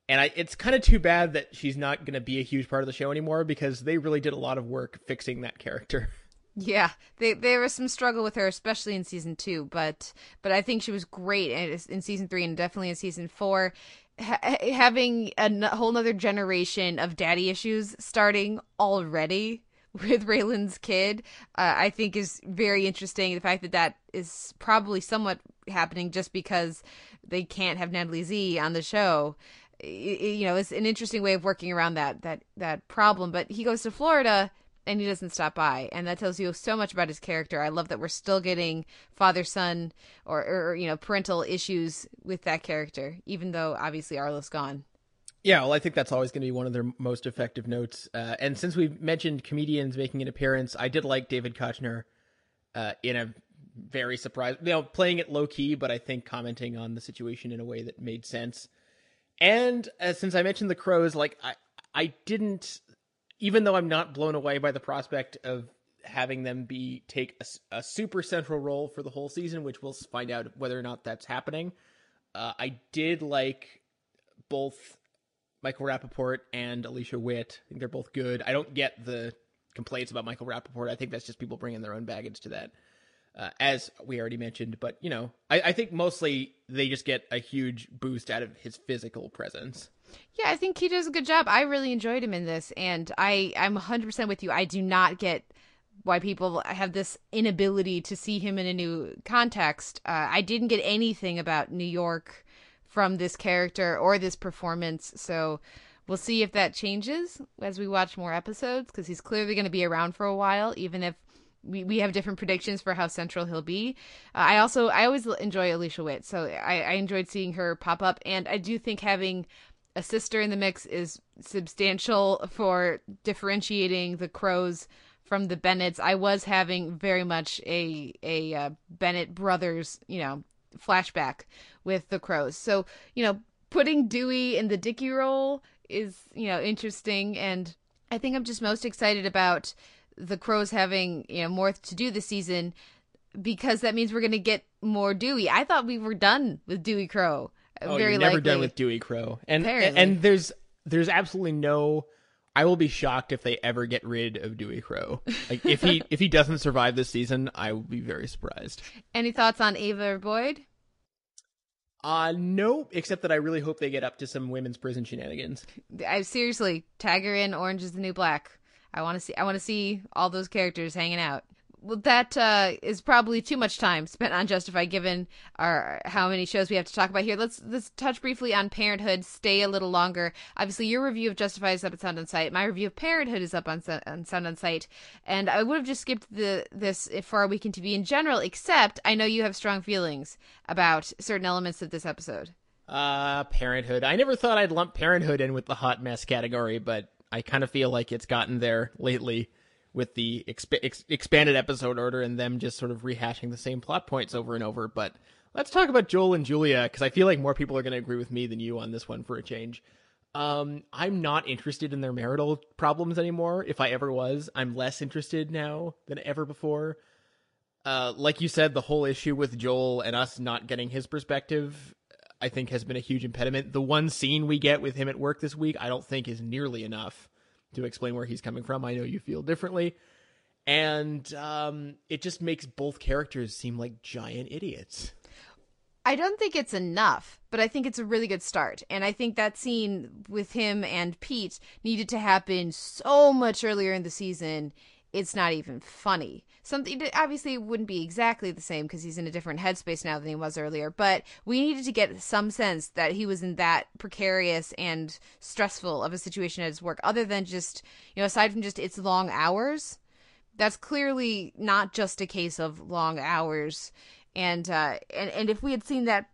And 0.08 0.20
I, 0.20 0.32
it's 0.36 0.54
kind 0.54 0.74
of 0.74 0.82
too 0.82 0.98
bad 0.98 1.32
that 1.34 1.54
she's 1.54 1.76
not 1.76 2.04
going 2.04 2.14
to 2.14 2.20
be 2.20 2.38
a 2.38 2.42
huge 2.42 2.68
part 2.68 2.82
of 2.82 2.86
the 2.86 2.92
show 2.92 3.10
anymore 3.10 3.44
because 3.44 3.80
they 3.80 3.98
really 3.98 4.20
did 4.20 4.32
a 4.32 4.38
lot 4.38 4.58
of 4.58 4.66
work 4.66 5.00
fixing 5.06 5.42
that 5.42 5.58
character. 5.58 6.10
Yeah, 6.54 6.90
they, 7.16 7.32
there 7.32 7.60
was 7.60 7.72
some 7.72 7.88
struggle 7.88 8.22
with 8.22 8.34
her, 8.34 8.46
especially 8.46 8.94
in 8.94 9.04
season 9.04 9.36
two, 9.36 9.68
but 9.70 10.12
but 10.42 10.52
I 10.52 10.60
think 10.60 10.82
she 10.82 10.90
was 10.90 11.06
great 11.06 11.50
in 11.88 12.02
season 12.02 12.28
three 12.28 12.44
and 12.44 12.56
definitely 12.56 12.90
in 12.90 12.94
season 12.94 13.26
four. 13.26 13.72
Ha- 14.20 14.58
having 14.60 15.28
a 15.38 15.44
n- 15.44 15.62
whole 15.62 15.96
other 15.96 16.12
generation 16.12 16.98
of 16.98 17.16
daddy 17.16 17.48
issues 17.48 17.96
starting 17.98 18.60
already 18.78 19.62
with 19.92 20.26
Raylan's 20.26 20.78
kid, 20.78 21.22
uh, 21.56 21.74
I 21.76 21.90
think 21.90 22.16
is 22.16 22.40
very 22.44 22.86
interesting. 22.86 23.34
The 23.34 23.40
fact 23.40 23.62
that 23.62 23.72
that 23.72 23.96
is 24.12 24.54
probably 24.58 25.00
somewhat 25.00 25.38
happening 25.68 26.10
just 26.10 26.32
because 26.32 26.82
they 27.26 27.44
can't 27.44 27.78
have 27.78 27.92
Natalie 27.92 28.24
Zea 28.24 28.58
on 28.58 28.72
the 28.72 28.82
show. 28.82 29.36
You 29.82 30.46
know, 30.46 30.56
it's 30.56 30.72
an 30.72 30.86
interesting 30.86 31.22
way 31.22 31.34
of 31.34 31.44
working 31.44 31.72
around 31.72 31.94
that 31.94 32.22
that 32.22 32.42
that 32.56 32.86
problem. 32.88 33.32
But 33.32 33.50
he 33.50 33.64
goes 33.64 33.82
to 33.82 33.90
Florida 33.90 34.50
and 34.86 35.00
he 35.00 35.06
doesn't 35.06 35.30
stop 35.30 35.54
by 35.54 35.88
and 35.92 36.06
that 36.06 36.18
tells 36.18 36.40
you 36.40 36.52
so 36.52 36.76
much 36.76 36.92
about 36.92 37.08
his 37.08 37.20
character 37.20 37.62
i 37.62 37.68
love 37.68 37.88
that 37.88 38.00
we're 38.00 38.08
still 38.08 38.40
getting 38.40 38.84
father 39.14 39.44
son 39.44 39.92
or, 40.26 40.44
or 40.44 40.74
you 40.74 40.86
know 40.86 40.96
parental 40.96 41.42
issues 41.42 42.06
with 42.24 42.42
that 42.42 42.62
character 42.62 43.16
even 43.26 43.52
though 43.52 43.76
obviously 43.78 44.18
arlo's 44.18 44.48
gone 44.48 44.84
yeah 45.42 45.60
well 45.60 45.72
i 45.72 45.78
think 45.78 45.94
that's 45.94 46.12
always 46.12 46.30
going 46.30 46.40
to 46.40 46.46
be 46.46 46.52
one 46.52 46.66
of 46.66 46.72
their 46.72 46.86
most 46.98 47.26
effective 47.26 47.66
notes 47.66 48.08
uh, 48.14 48.36
and 48.40 48.56
since 48.56 48.76
we've 48.76 49.00
mentioned 49.00 49.44
comedians 49.44 49.96
making 49.96 50.22
an 50.22 50.28
appearance 50.28 50.76
i 50.78 50.88
did 50.88 51.04
like 51.04 51.28
david 51.28 51.54
koechner 51.54 52.04
uh, 52.74 52.92
in 53.02 53.16
a 53.16 53.34
very 53.76 54.16
surprised 54.16 54.58
you 54.62 54.72
know 54.72 54.82
playing 54.82 55.18
it 55.18 55.30
low 55.30 55.46
key 55.46 55.74
but 55.74 55.90
i 55.90 55.98
think 55.98 56.24
commenting 56.24 56.76
on 56.76 56.94
the 56.94 57.00
situation 57.00 57.52
in 57.52 57.60
a 57.60 57.64
way 57.64 57.82
that 57.82 58.00
made 58.00 58.24
sense 58.24 58.68
and 59.40 59.88
uh, 60.00 60.12
since 60.12 60.34
i 60.34 60.42
mentioned 60.42 60.70
the 60.70 60.74
Crowes 60.74 61.14
like 61.14 61.38
i 61.42 61.54
i 61.94 62.12
didn't 62.26 62.80
even 63.42 63.64
though 63.64 63.74
I'm 63.74 63.88
not 63.88 64.14
blown 64.14 64.36
away 64.36 64.58
by 64.58 64.70
the 64.70 64.78
prospect 64.78 65.36
of 65.42 65.68
having 66.04 66.44
them 66.44 66.64
be 66.64 67.02
take 67.08 67.34
a, 67.40 67.78
a, 67.78 67.82
super 67.82 68.22
central 68.22 68.60
role 68.60 68.86
for 68.88 69.02
the 69.02 69.10
whole 69.10 69.28
season, 69.28 69.64
which 69.64 69.82
we'll 69.82 69.92
find 69.92 70.30
out 70.30 70.46
whether 70.56 70.78
or 70.78 70.82
not 70.82 71.02
that's 71.02 71.26
happening. 71.26 71.72
Uh, 72.36 72.52
I 72.56 72.78
did 72.92 73.20
like 73.20 73.82
both 74.48 74.96
Michael 75.62 75.86
Rapaport 75.86 76.38
and 76.52 76.84
Alicia 76.84 77.18
Witt. 77.18 77.60
I 77.64 77.68
think 77.68 77.78
they're 77.78 77.88
both 77.88 78.12
good. 78.12 78.42
I 78.44 78.52
don't 78.52 78.72
get 78.74 79.04
the 79.04 79.32
complaints 79.74 80.10
about 80.10 80.24
Michael 80.24 80.46
Rapaport. 80.46 80.90
I 80.90 80.96
think 80.96 81.10
that's 81.10 81.26
just 81.26 81.38
people 81.38 81.56
bringing 81.56 81.82
their 81.82 81.94
own 81.94 82.04
baggage 82.04 82.40
to 82.40 82.50
that. 82.50 82.72
Uh, 83.34 83.48
as 83.60 83.90
we 84.04 84.20
already 84.20 84.36
mentioned, 84.36 84.78
but 84.78 84.98
you 85.00 85.08
know, 85.08 85.30
I, 85.48 85.62
I 85.62 85.72
think 85.72 85.90
mostly 85.90 86.52
they 86.68 86.90
just 86.90 87.06
get 87.06 87.24
a 87.30 87.38
huge 87.38 87.88
boost 87.90 88.30
out 88.30 88.42
of 88.42 88.54
his 88.58 88.76
physical 88.76 89.30
presence. 89.30 89.88
Yeah, 90.34 90.50
I 90.50 90.56
think 90.56 90.76
he 90.76 90.86
does 90.90 91.06
a 91.06 91.10
good 91.10 91.24
job. 91.24 91.46
I 91.48 91.62
really 91.62 91.92
enjoyed 91.92 92.22
him 92.22 92.34
in 92.34 92.44
this, 92.44 92.74
and 92.76 93.10
I 93.16 93.54
I'm 93.56 93.74
100% 93.78 94.28
with 94.28 94.42
you. 94.42 94.50
I 94.50 94.66
do 94.66 94.82
not 94.82 95.16
get 95.16 95.50
why 96.04 96.18
people 96.18 96.62
have 96.66 96.92
this 96.92 97.16
inability 97.32 98.02
to 98.02 98.16
see 98.16 98.38
him 98.38 98.58
in 98.58 98.66
a 98.66 98.74
new 98.74 99.14
context. 99.24 100.02
Uh, 100.04 100.28
I 100.30 100.42
didn't 100.42 100.68
get 100.68 100.80
anything 100.84 101.38
about 101.38 101.72
New 101.72 101.84
York 101.84 102.44
from 102.92 103.16
this 103.16 103.36
character 103.36 103.98
or 103.98 104.18
this 104.18 104.36
performance, 104.36 105.14
so 105.16 105.60
we'll 106.06 106.18
see 106.18 106.42
if 106.42 106.52
that 106.52 106.74
changes 106.74 107.40
as 107.62 107.78
we 107.78 107.88
watch 107.88 108.18
more 108.18 108.34
episodes 108.34 108.88
because 108.88 109.06
he's 109.06 109.22
clearly 109.22 109.54
going 109.54 109.64
to 109.64 109.70
be 109.70 109.84
around 109.84 110.14
for 110.14 110.26
a 110.26 110.36
while, 110.36 110.74
even 110.76 111.02
if 111.02 111.14
we, 111.64 111.84
we 111.84 112.00
have 112.00 112.12
different 112.12 112.38
predictions 112.38 112.82
for 112.82 112.92
how 112.92 113.06
central 113.06 113.46
he'll 113.46 113.62
be. 113.62 113.96
Uh, 114.34 114.38
I 114.38 114.58
also 114.58 114.88
I 114.88 115.06
always 115.06 115.26
enjoy 115.26 115.74
Alicia 115.74 116.04
Witt, 116.04 116.26
so 116.26 116.44
I, 116.44 116.82
I 116.82 116.92
enjoyed 116.92 117.28
seeing 117.28 117.54
her 117.54 117.76
pop 117.76 118.02
up, 118.02 118.20
and 118.26 118.46
I 118.46 118.58
do 118.58 118.78
think 118.78 119.00
having 119.00 119.46
a 119.96 120.02
sister 120.02 120.42
in 120.42 120.50
the 120.50 120.56
mix 120.56 120.84
is 120.84 121.18
substantial 121.40 122.46
for 122.50 123.00
differentiating 123.24 124.16
the 124.18 124.28
Crowes 124.28 124.86
from 125.24 125.46
the 125.46 125.56
Bennetts. 125.56 125.98
I 125.98 126.16
was 126.16 126.44
having 126.44 126.98
very 126.98 127.24
much 127.24 127.58
a 127.64 128.12
a 128.22 128.54
uh, 128.54 128.70
Bennett 128.90 129.34
brothers, 129.34 129.98
you 130.08 130.18
know, 130.18 130.44
flashback 130.78 131.42
with 131.84 132.08
the 132.08 132.18
Crowes. 132.18 132.56
So, 132.56 132.86
you 133.14 133.24
know, 133.24 133.40
putting 133.70 134.08
Dewey 134.08 134.56
in 134.56 134.68
the 134.68 134.76
Dickie 134.76 135.10
role 135.10 135.62
is, 135.88 136.18
you 136.34 136.48
know, 136.48 136.60
interesting 136.60 137.38
and 137.38 137.74
I 138.10 138.18
think 138.18 138.36
I'm 138.36 138.44
just 138.44 138.60
most 138.60 138.84
excited 138.84 139.24
about 139.24 139.74
the 140.16 140.36
Crowes 140.36 140.70
having, 140.70 141.24
you 141.28 141.42
know, 141.42 141.48
more 141.48 141.72
to 141.72 141.94
do 141.94 142.10
this 142.10 142.26
season 142.26 142.74
because 143.40 143.80
that 143.80 143.94
means 143.94 144.12
we're 144.12 144.20
going 144.20 144.32
to 144.32 144.38
get 144.38 144.64
more 144.82 145.14
Dewey. 145.14 145.48
I 145.48 145.64
thought 145.64 145.86
we 145.86 145.98
were 145.98 146.14
done 146.14 146.60
with 146.66 146.82
Dewey 146.82 147.08
Crowe 147.08 147.50
oh, 147.86 147.96
very 147.96 148.12
you're 148.12 148.20
never 148.20 148.34
likely. 148.34 148.50
done 148.50 148.60
with 148.60 148.74
Dewey 148.74 148.98
Crowe, 148.98 149.38
and 149.46 149.64
Apparently. 149.64 150.00
and 150.00 150.22
there's 150.22 150.52
there's 150.86 151.08
absolutely 151.08 151.52
no. 151.52 152.06
I 152.54 152.64
will 152.66 152.76
be 152.76 152.88
shocked 152.88 153.32
if 153.32 153.42
they 153.42 153.58
ever 153.62 153.86
get 153.86 154.04
rid 154.04 154.36
of 154.36 154.56
Dewey 154.56 154.80
Crowe. 154.80 155.22
Like 155.48 155.64
if 155.64 155.82
he 155.82 156.02
if 156.10 156.20
he 156.20 156.28
doesn't 156.28 156.58
survive 156.58 156.96
this 156.96 157.08
season, 157.08 157.50
I 157.54 157.72
will 157.72 157.80
be 157.80 158.00
very 158.00 158.28
surprised. 158.28 158.82
Any 159.14 159.32
thoughts 159.32 159.60
on 159.60 159.76
Ava 159.76 160.18
Boyd? 160.18 160.60
Uh 162.04 162.32
no, 162.36 162.88
except 162.90 163.22
that 163.22 163.32
I 163.32 163.36
really 163.36 163.60
hope 163.60 163.78
they 163.78 163.90
get 163.90 164.04
up 164.04 164.18
to 164.18 164.26
some 164.26 164.50
women's 164.50 164.76
prison 164.76 165.04
shenanigans. 165.04 165.64
I 166.06 166.22
seriously 166.22 166.84
tag 166.98 167.24
her 167.24 167.34
in 167.34 167.54
Orange 167.54 167.82
is 167.82 167.92
the 167.92 168.00
New 168.00 168.12
Black. 168.12 168.58
I 168.92 169.02
want 169.02 169.16
to 169.16 169.20
see. 169.20 169.34
I 169.36 169.44
want 169.44 169.54
to 169.54 169.60
see 169.60 170.02
all 170.12 170.28
those 170.28 170.48
characters 170.48 170.94
hanging 170.94 171.18
out 171.20 171.44
well, 171.82 171.96
that 171.98 172.36
uh, 172.36 172.72
is 172.82 173.00
probably 173.00 173.42
too 173.42 173.56
much 173.56 173.78
time 173.78 174.06
spent 174.06 174.32
on 174.32 174.46
Justified, 174.46 174.90
given 174.90 175.26
our 175.56 176.00
how 176.04 176.28
many 176.28 176.46
shows 176.46 176.70
we 176.70 176.76
have 176.76 176.86
to 176.86 176.94
talk 176.94 177.10
about 177.10 177.24
here. 177.24 177.36
Let's 177.36 177.60
let's 177.66 177.90
touch 177.90 178.20
briefly 178.20 178.54
on 178.54 178.70
Parenthood. 178.70 179.24
Stay 179.24 179.62
a 179.62 179.68
little 179.68 179.90
longer. 179.90 180.32
Obviously, 180.56 180.86
your 180.86 181.04
review 181.04 181.30
of 181.30 181.36
Justified 181.36 181.74
is 181.74 181.84
up 181.84 181.92
at 181.92 182.00
Sound 182.00 182.18
on 182.18 182.26
Sight. 182.26 182.52
My 182.52 182.64
review 182.64 182.86
of 182.86 182.96
Parenthood 182.96 183.42
is 183.42 183.52
up 183.52 183.68
on, 183.68 183.82
on 184.06 184.24
Sound 184.24 184.46
on 184.46 184.56
Sight, 184.56 184.86
and 185.26 185.50
I 185.50 185.62
would 185.62 185.76
have 185.76 185.86
just 185.86 186.02
skipped 186.02 186.32
the 186.32 186.64
this 186.70 187.08
for 187.22 187.40
our 187.40 187.48
weekend 187.48 187.74
TV 187.74 187.94
in 187.94 188.04
general. 188.04 188.38
Except 188.38 189.00
I 189.04 189.14
know 189.14 189.24
you 189.24 189.42
have 189.42 189.56
strong 189.56 189.82
feelings 189.82 190.38
about 190.68 191.12
certain 191.18 191.46
elements 191.46 191.82
of 191.82 191.90
this 191.90 192.06
episode. 192.06 192.50
Uh, 192.88 193.44
Parenthood. 193.44 194.04
I 194.04 194.16
never 194.16 194.36
thought 194.36 194.58
I'd 194.58 194.72
lump 194.72 194.94
Parenthood 194.94 195.40
in 195.40 195.52
with 195.52 195.66
the 195.66 195.74
hot 195.74 196.02
mess 196.02 196.24
category, 196.24 196.78
but 196.78 197.08
I 197.32 197.42
kind 197.42 197.64
of 197.64 197.70
feel 197.70 197.90
like 197.90 198.12
it's 198.12 198.26
gotten 198.26 198.60
there 198.60 198.92
lately 198.98 199.48
with 199.94 200.14
the 200.14 200.44
exp- 200.48 200.78
ex- 200.82 201.04
expanded 201.08 201.56
episode 201.56 201.98
order 201.98 202.22
and 202.22 202.38
them 202.38 202.58
just 202.58 202.78
sort 202.78 202.90
of 202.90 203.02
rehashing 203.02 203.50
the 203.50 203.56
same 203.56 203.80
plot 203.80 204.06
points 204.06 204.34
over 204.34 204.54
and 204.54 204.64
over. 204.64 204.88
But 204.88 205.14
let's 205.54 205.70
talk 205.70 205.88
about 205.88 206.08
Joel 206.08 206.34
and 206.34 206.46
Julia 206.46 206.84
because 206.84 207.02
I 207.02 207.10
feel 207.10 207.26
like 207.26 207.38
more 207.38 207.54
people 207.54 207.76
are 207.76 207.82
going 207.82 207.92
to 207.92 207.98
agree 207.98 208.16
with 208.16 208.30
me 208.30 208.46
than 208.46 208.60
you 208.60 208.78
on 208.78 208.90
this 208.90 209.08
one 209.08 209.24
for 209.24 209.36
a 209.36 209.42
change. 209.42 209.82
Um, 210.34 210.84
I'm 210.92 211.20
not 211.20 211.46
interested 211.46 211.92
in 211.92 212.00
their 212.00 212.12
marital 212.12 212.60
problems 212.78 213.18
anymore. 213.18 213.64
If 213.64 213.80
I 213.80 213.90
ever 213.90 214.10
was, 214.10 214.48
I'm 214.54 214.74
less 214.74 215.02
interested 215.02 215.50
now 215.50 215.94
than 216.06 216.18
ever 216.24 216.46
before. 216.46 216.96
Uh, 217.84 218.14
like 218.16 218.40
you 218.40 218.48
said, 218.48 218.72
the 218.72 218.80
whole 218.80 219.04
issue 219.04 219.34
with 219.34 219.58
Joel 219.58 220.00
and 220.00 220.16
us 220.16 220.38
not 220.38 220.66
getting 220.66 220.88
his 220.88 221.06
perspective, 221.06 221.94
I 222.40 222.48
think, 222.48 222.70
has 222.70 222.84
been 222.84 222.96
a 222.96 223.00
huge 223.00 223.24
impediment. 223.24 223.74
The 223.74 223.82
one 223.82 224.08
scene 224.08 224.46
we 224.46 224.58
get 224.58 224.80
with 224.80 224.94
him 224.94 225.08
at 225.08 225.18
work 225.18 225.40
this 225.40 225.54
week, 225.54 225.76
I 225.78 225.88
don't 225.88 226.04
think 226.04 226.28
is 226.28 226.40
nearly 226.40 226.84
enough 226.84 227.28
to 227.74 227.84
explain 227.84 228.14
where 228.14 228.26
he's 228.26 228.40
coming 228.40 228.62
from. 228.62 228.84
I 228.84 228.94
know 228.94 229.02
you 229.02 229.20
feel 229.20 229.42
differently. 229.42 229.96
And 230.66 231.32
um, 231.34 231.94
it 232.08 232.22
just 232.22 232.40
makes 232.40 232.66
both 232.66 233.00
characters 233.00 233.56
seem 233.56 233.78
like 233.78 234.02
giant 234.02 234.48
idiots. 234.50 235.12
I 236.04 236.16
don't 236.16 236.38
think 236.38 236.56
it's 236.56 236.74
enough, 236.74 237.38
but 237.50 237.60
I 237.60 237.68
think 237.68 237.86
it's 237.86 237.98
a 237.98 238.04
really 238.04 238.26
good 238.26 238.42
start. 238.42 238.82
And 238.90 239.04
I 239.04 239.12
think 239.12 239.36
that 239.36 239.56
scene 239.56 240.24
with 240.28 240.52
him 240.52 240.82
and 240.82 241.18
Pete 241.20 241.60
needed 241.84 242.08
to 242.10 242.18
happen 242.18 242.72
so 242.72 243.32
much 243.32 243.62
earlier 243.62 243.92
in 243.92 244.02
the 244.02 244.10
season. 244.10 244.72
It's 245.12 245.36
not 245.36 245.52
even 245.52 245.80
funny. 245.80 246.44
Something 246.62 247.02
obviously 247.14 247.58
wouldn't 247.58 247.88
be 247.88 248.02
exactly 248.02 248.50
the 248.50 248.62
same 248.62 248.86
because 248.86 249.02
he's 249.02 249.18
in 249.18 249.26
a 249.26 249.30
different 249.30 249.60
headspace 249.60 250.04
now 250.04 250.18
than 250.18 250.28
he 250.28 250.34
was 250.34 250.56
earlier. 250.56 250.90
But 250.90 251.22
we 251.44 251.60
needed 251.60 251.84
to 251.84 251.92
get 251.92 252.22
some 252.22 252.50
sense 252.50 252.88
that 252.88 253.12
he 253.12 253.26
was 253.26 253.42
in 253.42 253.56
that 253.56 253.86
precarious 253.98 254.72
and 254.78 255.18
stressful 255.40 256.02
of 256.02 256.12
a 256.12 256.18
situation 256.18 256.64
at 256.64 256.68
his 256.68 256.80
work, 256.80 256.98
other 257.04 257.24
than 257.24 257.44
just 257.44 257.82
you 258.14 258.22
know, 258.22 258.26
aside 258.26 258.52
from 258.52 258.62
just 258.62 258.78
it's 258.78 258.98
long 258.98 259.28
hours. 259.30 259.98
That's 260.56 260.76
clearly 260.76 261.52
not 261.56 261.92
just 261.92 262.20
a 262.20 262.26
case 262.26 262.60
of 262.60 262.78
long 262.80 263.18
hours 263.18 263.92
and 264.34 264.68
uh, 264.68 264.98
and 265.14 265.30
and 265.30 265.50
if 265.50 265.62
we 265.62 265.72
had 265.72 265.84
seen 265.84 266.06
that 266.06 266.30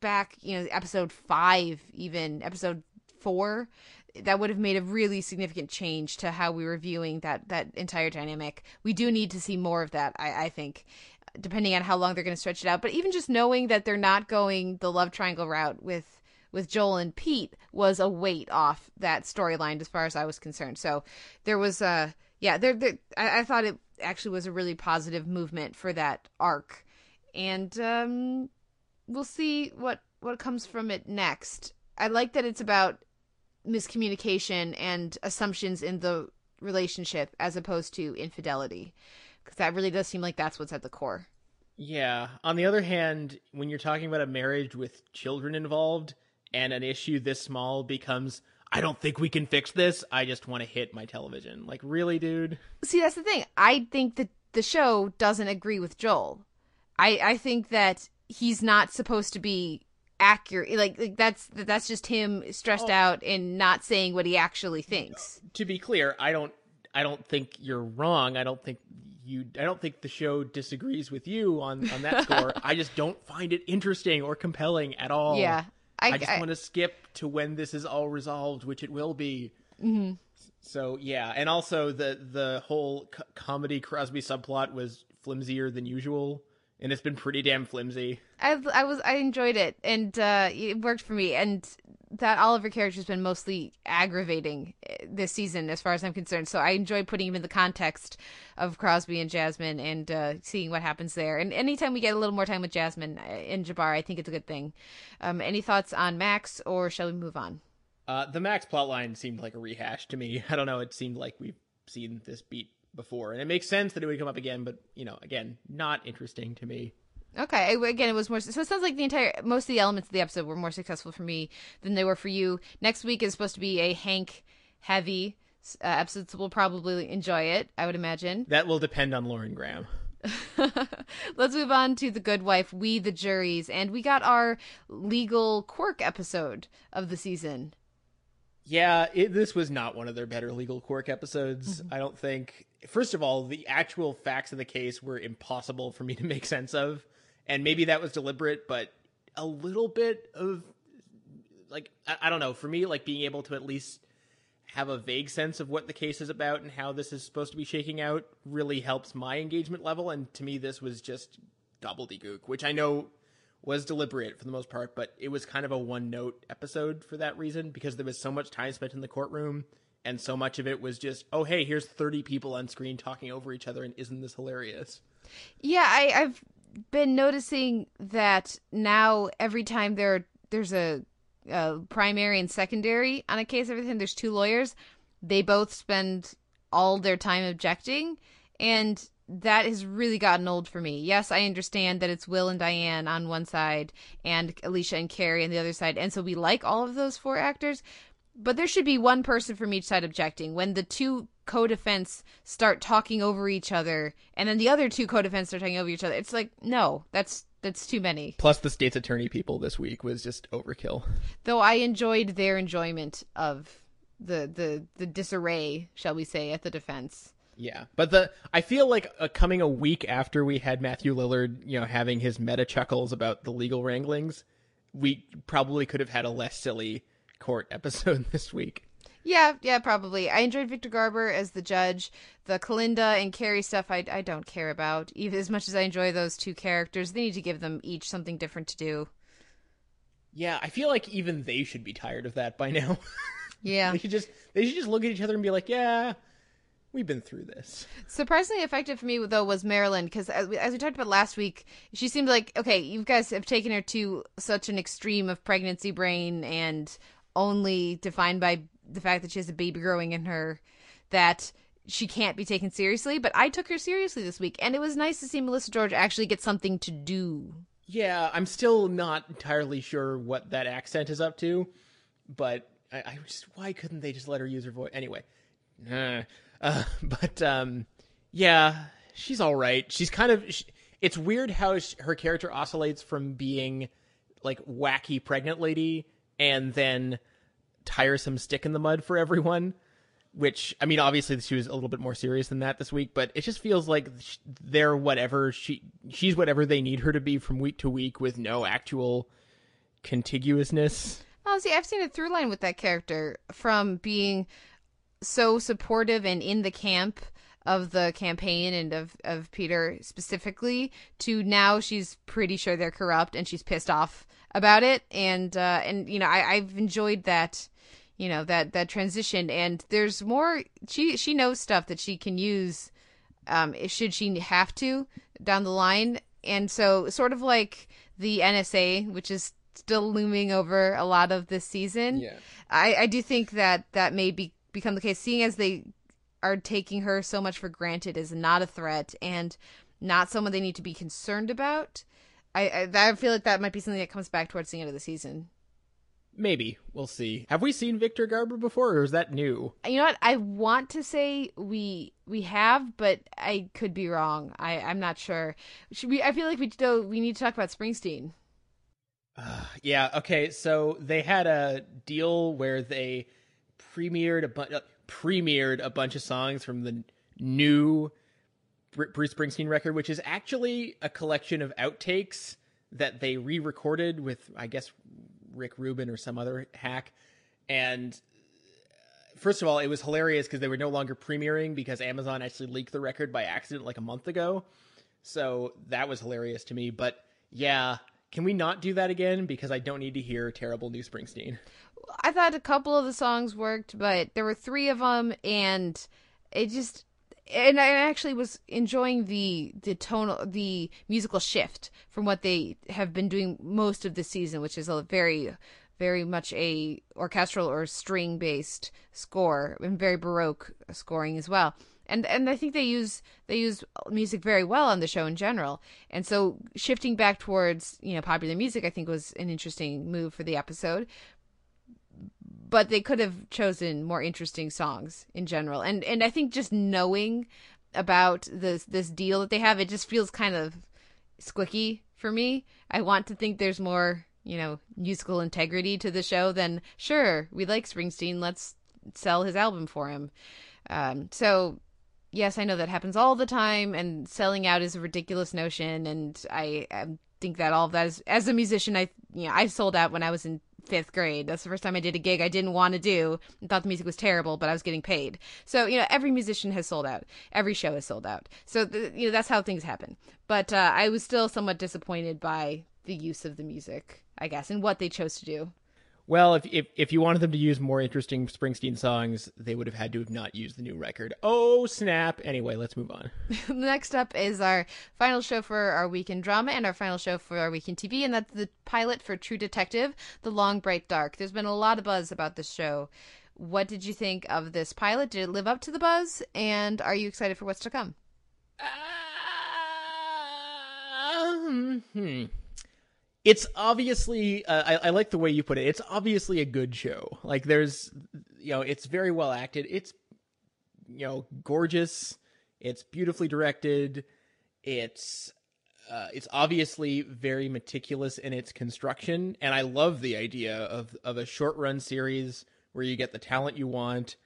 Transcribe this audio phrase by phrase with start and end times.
[0.00, 2.82] back, you know, episode five, even episode
[3.20, 3.68] four,
[4.24, 7.68] that would have made a really significant change to how we were viewing that that
[7.74, 8.62] entire dynamic.
[8.82, 10.84] We do need to see more of that, I, I think,
[11.40, 12.82] depending on how long they're going to stretch it out.
[12.82, 16.96] But even just knowing that they're not going the love triangle route with with Joel
[16.96, 20.78] and Pete was a weight off that storyline as far as I was concerned.
[20.78, 21.04] So
[21.44, 25.26] there was a yeah, there, there I, I thought it actually was a really positive
[25.26, 26.84] movement for that arc.
[27.34, 28.48] And um
[29.06, 31.74] we'll see what what comes from it next.
[31.96, 32.98] I like that it's about
[33.68, 36.28] miscommunication and assumptions in the
[36.60, 38.92] relationship as opposed to infidelity
[39.44, 41.26] because that really does seem like that's what's at the core.
[41.76, 42.28] Yeah.
[42.42, 46.14] On the other hand, when you're talking about a marriage with children involved
[46.52, 50.04] and an issue this small becomes I don't think we can fix this.
[50.12, 51.64] I just want to hit my television.
[51.64, 52.58] Like, really, dude?
[52.84, 53.44] See, that's the thing.
[53.56, 56.44] I think that the show doesn't agree with Joel.
[56.98, 59.82] I I think that he's not supposed to be
[60.20, 60.70] accurate.
[60.76, 62.92] Like, like that's that's just him stressed Oh.
[62.92, 65.40] out and not saying what he actually thinks.
[65.54, 66.52] To be clear, I don't
[66.94, 68.36] I don't think you're wrong.
[68.36, 68.78] I don't think
[69.24, 72.52] you I don't think the show disagrees with you on on that score.
[72.62, 75.38] I just don't find it interesting or compelling at all.
[75.38, 75.64] Yeah.
[76.00, 79.14] I- I, just want to skip to when this is all resolved, which it will
[79.14, 79.50] be.
[79.80, 80.12] hmm
[80.60, 86.40] So yeah, and also the the whole co- comedy Crosby subplot was flimsier than usual,
[86.80, 88.20] and it's been pretty damn flimsy.
[88.40, 91.68] I I was I enjoyed it and uh it worked for me and
[92.10, 96.48] that Oliver character's been mostly aggravating eh, this season as far as I'm concerned.
[96.48, 98.18] So I enjoyed putting him in the context
[98.56, 101.38] of Crosby and Jasmine and uh seeing what happens there.
[101.38, 104.18] And anytime we get a little more time with Jasmine eh, and Jabbar, I think
[104.18, 104.72] it's a good thing.
[105.20, 107.60] Um any thoughts on Max or shall we move on?
[108.06, 110.42] Uh, the Max plotline seemed like a rehash to me.
[110.48, 110.80] I don't know.
[110.80, 114.18] It seemed like we've seen this beat before, and it makes sense that it would
[114.18, 114.64] come up again.
[114.64, 116.92] But you know, again, not interesting to me.
[117.38, 118.40] Okay, again, it was more.
[118.40, 120.70] So it sounds like the entire most of the elements of the episode were more
[120.70, 121.48] successful for me
[121.82, 122.60] than they were for you.
[122.80, 124.44] Next week is supposed to be a Hank
[124.80, 125.36] heavy
[125.82, 127.70] uh, episode, so we'll probably enjoy it.
[127.78, 128.44] I would imagine.
[128.48, 129.86] That will depend on Lauren Graham.
[131.36, 135.62] Let's move on to the Good Wife, We the Juries, and we got our legal
[135.62, 137.74] quirk episode of the season.
[138.64, 141.82] Yeah, it, this was not one of their better legal quirk episodes.
[141.90, 142.66] I don't think.
[142.86, 146.46] First of all, the actual facts of the case were impossible for me to make
[146.46, 147.04] sense of,
[147.46, 148.92] and maybe that was deliberate, but
[149.36, 150.62] a little bit of
[151.70, 152.52] like I, I don't know.
[152.52, 154.00] For me, like being able to at least
[154.74, 157.52] have a vague sense of what the case is about and how this is supposed
[157.52, 160.10] to be shaking out really helps my engagement level.
[160.10, 161.38] And to me, this was just
[161.80, 163.06] gobbledygook, which I know
[163.62, 167.04] was deliberate for the most part, but it was kind of a one note episode
[167.04, 169.64] for that reason because there was so much time spent in the courtroom
[170.04, 173.30] and so much of it was just, oh, hey, here's 30 people on screen talking
[173.30, 175.00] over each other and isn't this hilarious?
[175.60, 176.44] Yeah, I, I've
[176.90, 181.02] been noticing that now every time there there's a,
[181.50, 184.74] a primary and secondary on a case, everything there's two lawyers.
[185.22, 186.34] They both spend
[186.72, 188.18] all their time objecting,
[188.60, 191.00] and that has really gotten old for me.
[191.00, 193.92] Yes, I understand that it's Will and Diane on one side
[194.24, 197.18] and Alicia and Cary on the other side, and so we like all of those
[197.18, 197.82] four actors.
[198.40, 200.54] But there should be one person from each side objecting.
[200.54, 205.48] When the two co-defense start talking over each other, and then the other two co-defense
[205.48, 208.36] start talking over each other, it's like no, that's that's too many.
[208.38, 211.02] Plus, the state's attorney people this week was just overkill.
[211.44, 213.82] Though I enjoyed their enjoyment of
[214.20, 217.32] the the the disarray, shall we say, at the defense.
[217.56, 221.58] Yeah, but the I feel like uh, coming a week after we had Matthew Lillard,
[221.64, 224.44] you know, having his meta chuckles about the legal wranglings,
[224.92, 227.04] we probably could have had a less silly
[227.38, 228.84] court episode this week.
[229.24, 230.30] Yeah, yeah, probably.
[230.30, 232.10] I enjoyed Victor Garber as the judge.
[232.46, 235.12] The Kalinda and Cary stuff, I, I don't care about.
[235.14, 238.08] Even as much as I enjoy those two characters, they need to give them each
[238.08, 239.08] something different to do.
[240.32, 242.98] Yeah, I feel like even they should be tired of that by now.
[243.60, 243.90] Yeah.
[243.90, 246.12] they should just they should just look at each other and be like, "Yeah,
[246.92, 250.78] we've been through this." Surprisingly effective for me though was Marilyn because as as we
[250.78, 254.68] talked about last week, she seemed like okay, you guys have taken her to such
[254.68, 256.96] an extreme of pregnancy brain and
[257.36, 260.60] only defined by the fact that she has a baby growing in her
[261.10, 261.52] that
[261.86, 263.18] she can't be taken seriously.
[263.18, 265.92] But I took her seriously this week, and it was nice to see Melissa George
[265.92, 267.54] actually get something to do.
[267.86, 271.66] Yeah, I'm still not entirely sure what that accent is up to,
[272.36, 275.22] but I, I just why couldn't they just let her use her voice anyway?
[275.90, 276.22] Uh,
[277.02, 277.86] but um,
[278.32, 279.90] yeah, she's all right.
[279.90, 280.44] She's kind of.
[280.52, 280.64] She,
[281.00, 283.88] it's weird how sh her character oscillates from being
[284.42, 286.06] like wacky pregnant lady
[286.38, 287.18] and then
[287.84, 289.74] tiresome stick in the mud for everyone.
[290.34, 293.12] which I mean, obviously she was a little bit more serious than that this week,
[293.14, 294.10] but it just feels like
[294.62, 298.38] they're whatever she she's whatever they need her to be from week to week with
[298.38, 299.28] no actual
[300.02, 301.24] contiguousness.
[301.46, 304.46] Oh, see, I've seen a through line with that character from being
[305.22, 307.20] so supportive and in the camp
[307.66, 313.34] of the campaign and of, of Peter specifically to now she's pretty sure they're corrupt
[313.34, 315.02] and she's pissed off about it.
[315.10, 317.68] And uh and you know I, I've enjoyed that
[318.16, 319.50] you know that that transition.
[319.50, 322.90] And there's more she she knows stuff that she can use
[323.46, 325.06] um should she have to
[325.42, 326.20] down the line.
[326.44, 327.88] And so sort of like
[328.18, 332.34] the NSA which is still looming over a lot of this season Yeah.
[332.70, 335.18] I I do think that that may be become the case.
[335.18, 335.84] Seeing as they
[336.42, 339.56] are taking her so much for granted as not a threat and
[340.00, 342.04] not someone they need to be concerned about
[342.58, 344.88] I, I I feel like that might be something that comes back towards the end
[344.88, 345.48] of the season
[346.40, 347.46] Maybe we'll see.
[347.48, 349.72] Have we seen Victor Garber before, or is that new?
[349.84, 354.52] you know what i want to say we we have but i could be wrong
[354.58, 355.56] i i'm not sure
[355.90, 358.32] should we i feel like we do we need to talk about springsteen
[359.82, 360.10] Yeah.
[360.16, 360.50] Okay.
[360.50, 363.26] So they had a deal where they
[363.94, 367.04] premiered a bunch, uh, premiered a bunch of songs from the
[367.38, 368.10] new
[368.94, 372.56] Bruce Springsteen record, which is actually a collection of outtakes
[372.92, 374.90] that they re-recorded with, I guess,
[375.54, 377.12] Rick Rubin or some other hack.
[377.68, 382.00] And uh, first of all, it was hilarious because they were no longer premiering because
[382.00, 384.64] Amazon actually leaked the record by accident like a month ago.
[385.22, 386.90] So that was hilarious to me.
[386.90, 387.98] But yeah,
[388.32, 389.46] can we not do that again?
[389.46, 391.58] Because I don't need to hear terrible new Springsteen.
[392.22, 396.06] i thought a couple of the songs worked but there were three of them and
[396.52, 397.04] it just
[397.50, 403.12] and I actually was enjoying the the tonal the musical shift from what they have
[403.12, 405.56] been doing most of the season, which is a very
[405.98, 411.74] very much a orchestral or string based score and very baroque scoring as well.
[412.06, 415.36] And and I think they use they use music very well on the show in
[415.36, 415.82] general.
[416.10, 420.34] And so shifting back towards, you know, popular music I think was an interesting move
[420.34, 421.06] for the episode
[422.68, 425.80] but they could have chosen more interesting songs in general.
[425.80, 427.46] And and I think just knowing
[427.94, 430.74] about this this deal that they have, it just feels kind of
[431.40, 432.64] squicky for me.
[432.90, 437.48] I want to think there's more, you know, musical integrity to the show than sure,
[437.52, 438.74] we like Springsteen, let's
[439.14, 440.30] sell his album for him.
[440.90, 441.80] Um so
[442.32, 446.06] yes, I know that happens all the time and selling out is a ridiculous notion
[446.06, 447.06] and I, I
[447.40, 450.12] think that all of that is as a musician I you know, I sold out
[450.12, 451.46] when I was in fifth grade.
[451.46, 453.82] That's the first time I did a gig I didn't want to do I thought
[453.82, 455.38] the music was terrible, but I was getting paid.
[455.64, 457.24] So, you know, every musician has sold out.
[457.52, 458.48] Every show has sold out.
[458.66, 460.16] So, the, you know, that's how things happen.
[460.46, 464.70] But uh, I was still somewhat disappointed by the use of the music, I guess,
[464.70, 465.72] and what they chose to do.
[466.28, 469.86] Well, if, if if you wanted them to use more interesting Springsteen songs, they would
[469.86, 471.32] have had to have not used the new record.
[471.42, 472.42] Oh snap!
[472.44, 473.30] Anyway, let's move on.
[473.70, 474.84] Next up is our
[475.18, 477.96] final show for our week in drama and our final show for our week in
[477.96, 481.38] TV, and that's the pilot for True Detective, The Long Bright Dark.
[481.38, 483.08] There's been a lot of buzz about this show.
[483.54, 485.30] What did you think of this pilot?
[485.30, 486.42] Did it live up to the buzz?
[486.54, 488.14] And are you excited for what's to come?
[491.32, 492.44] Um, hmm.
[493.44, 495.86] It's obviously, uh, I, I like the way you put it.
[495.86, 497.38] It's obviously a good show.
[497.42, 498.10] Like, there's,
[498.58, 499.86] you know, it's very well acted.
[499.88, 500.12] It's,
[501.08, 502.36] you know, gorgeous.
[502.80, 504.24] It's beautifully directed.
[504.82, 505.52] It's,
[506.10, 511.36] uh, it's obviously very meticulous in its construction, and I love the idea of of
[511.36, 514.36] a short run series where you get the talent you want,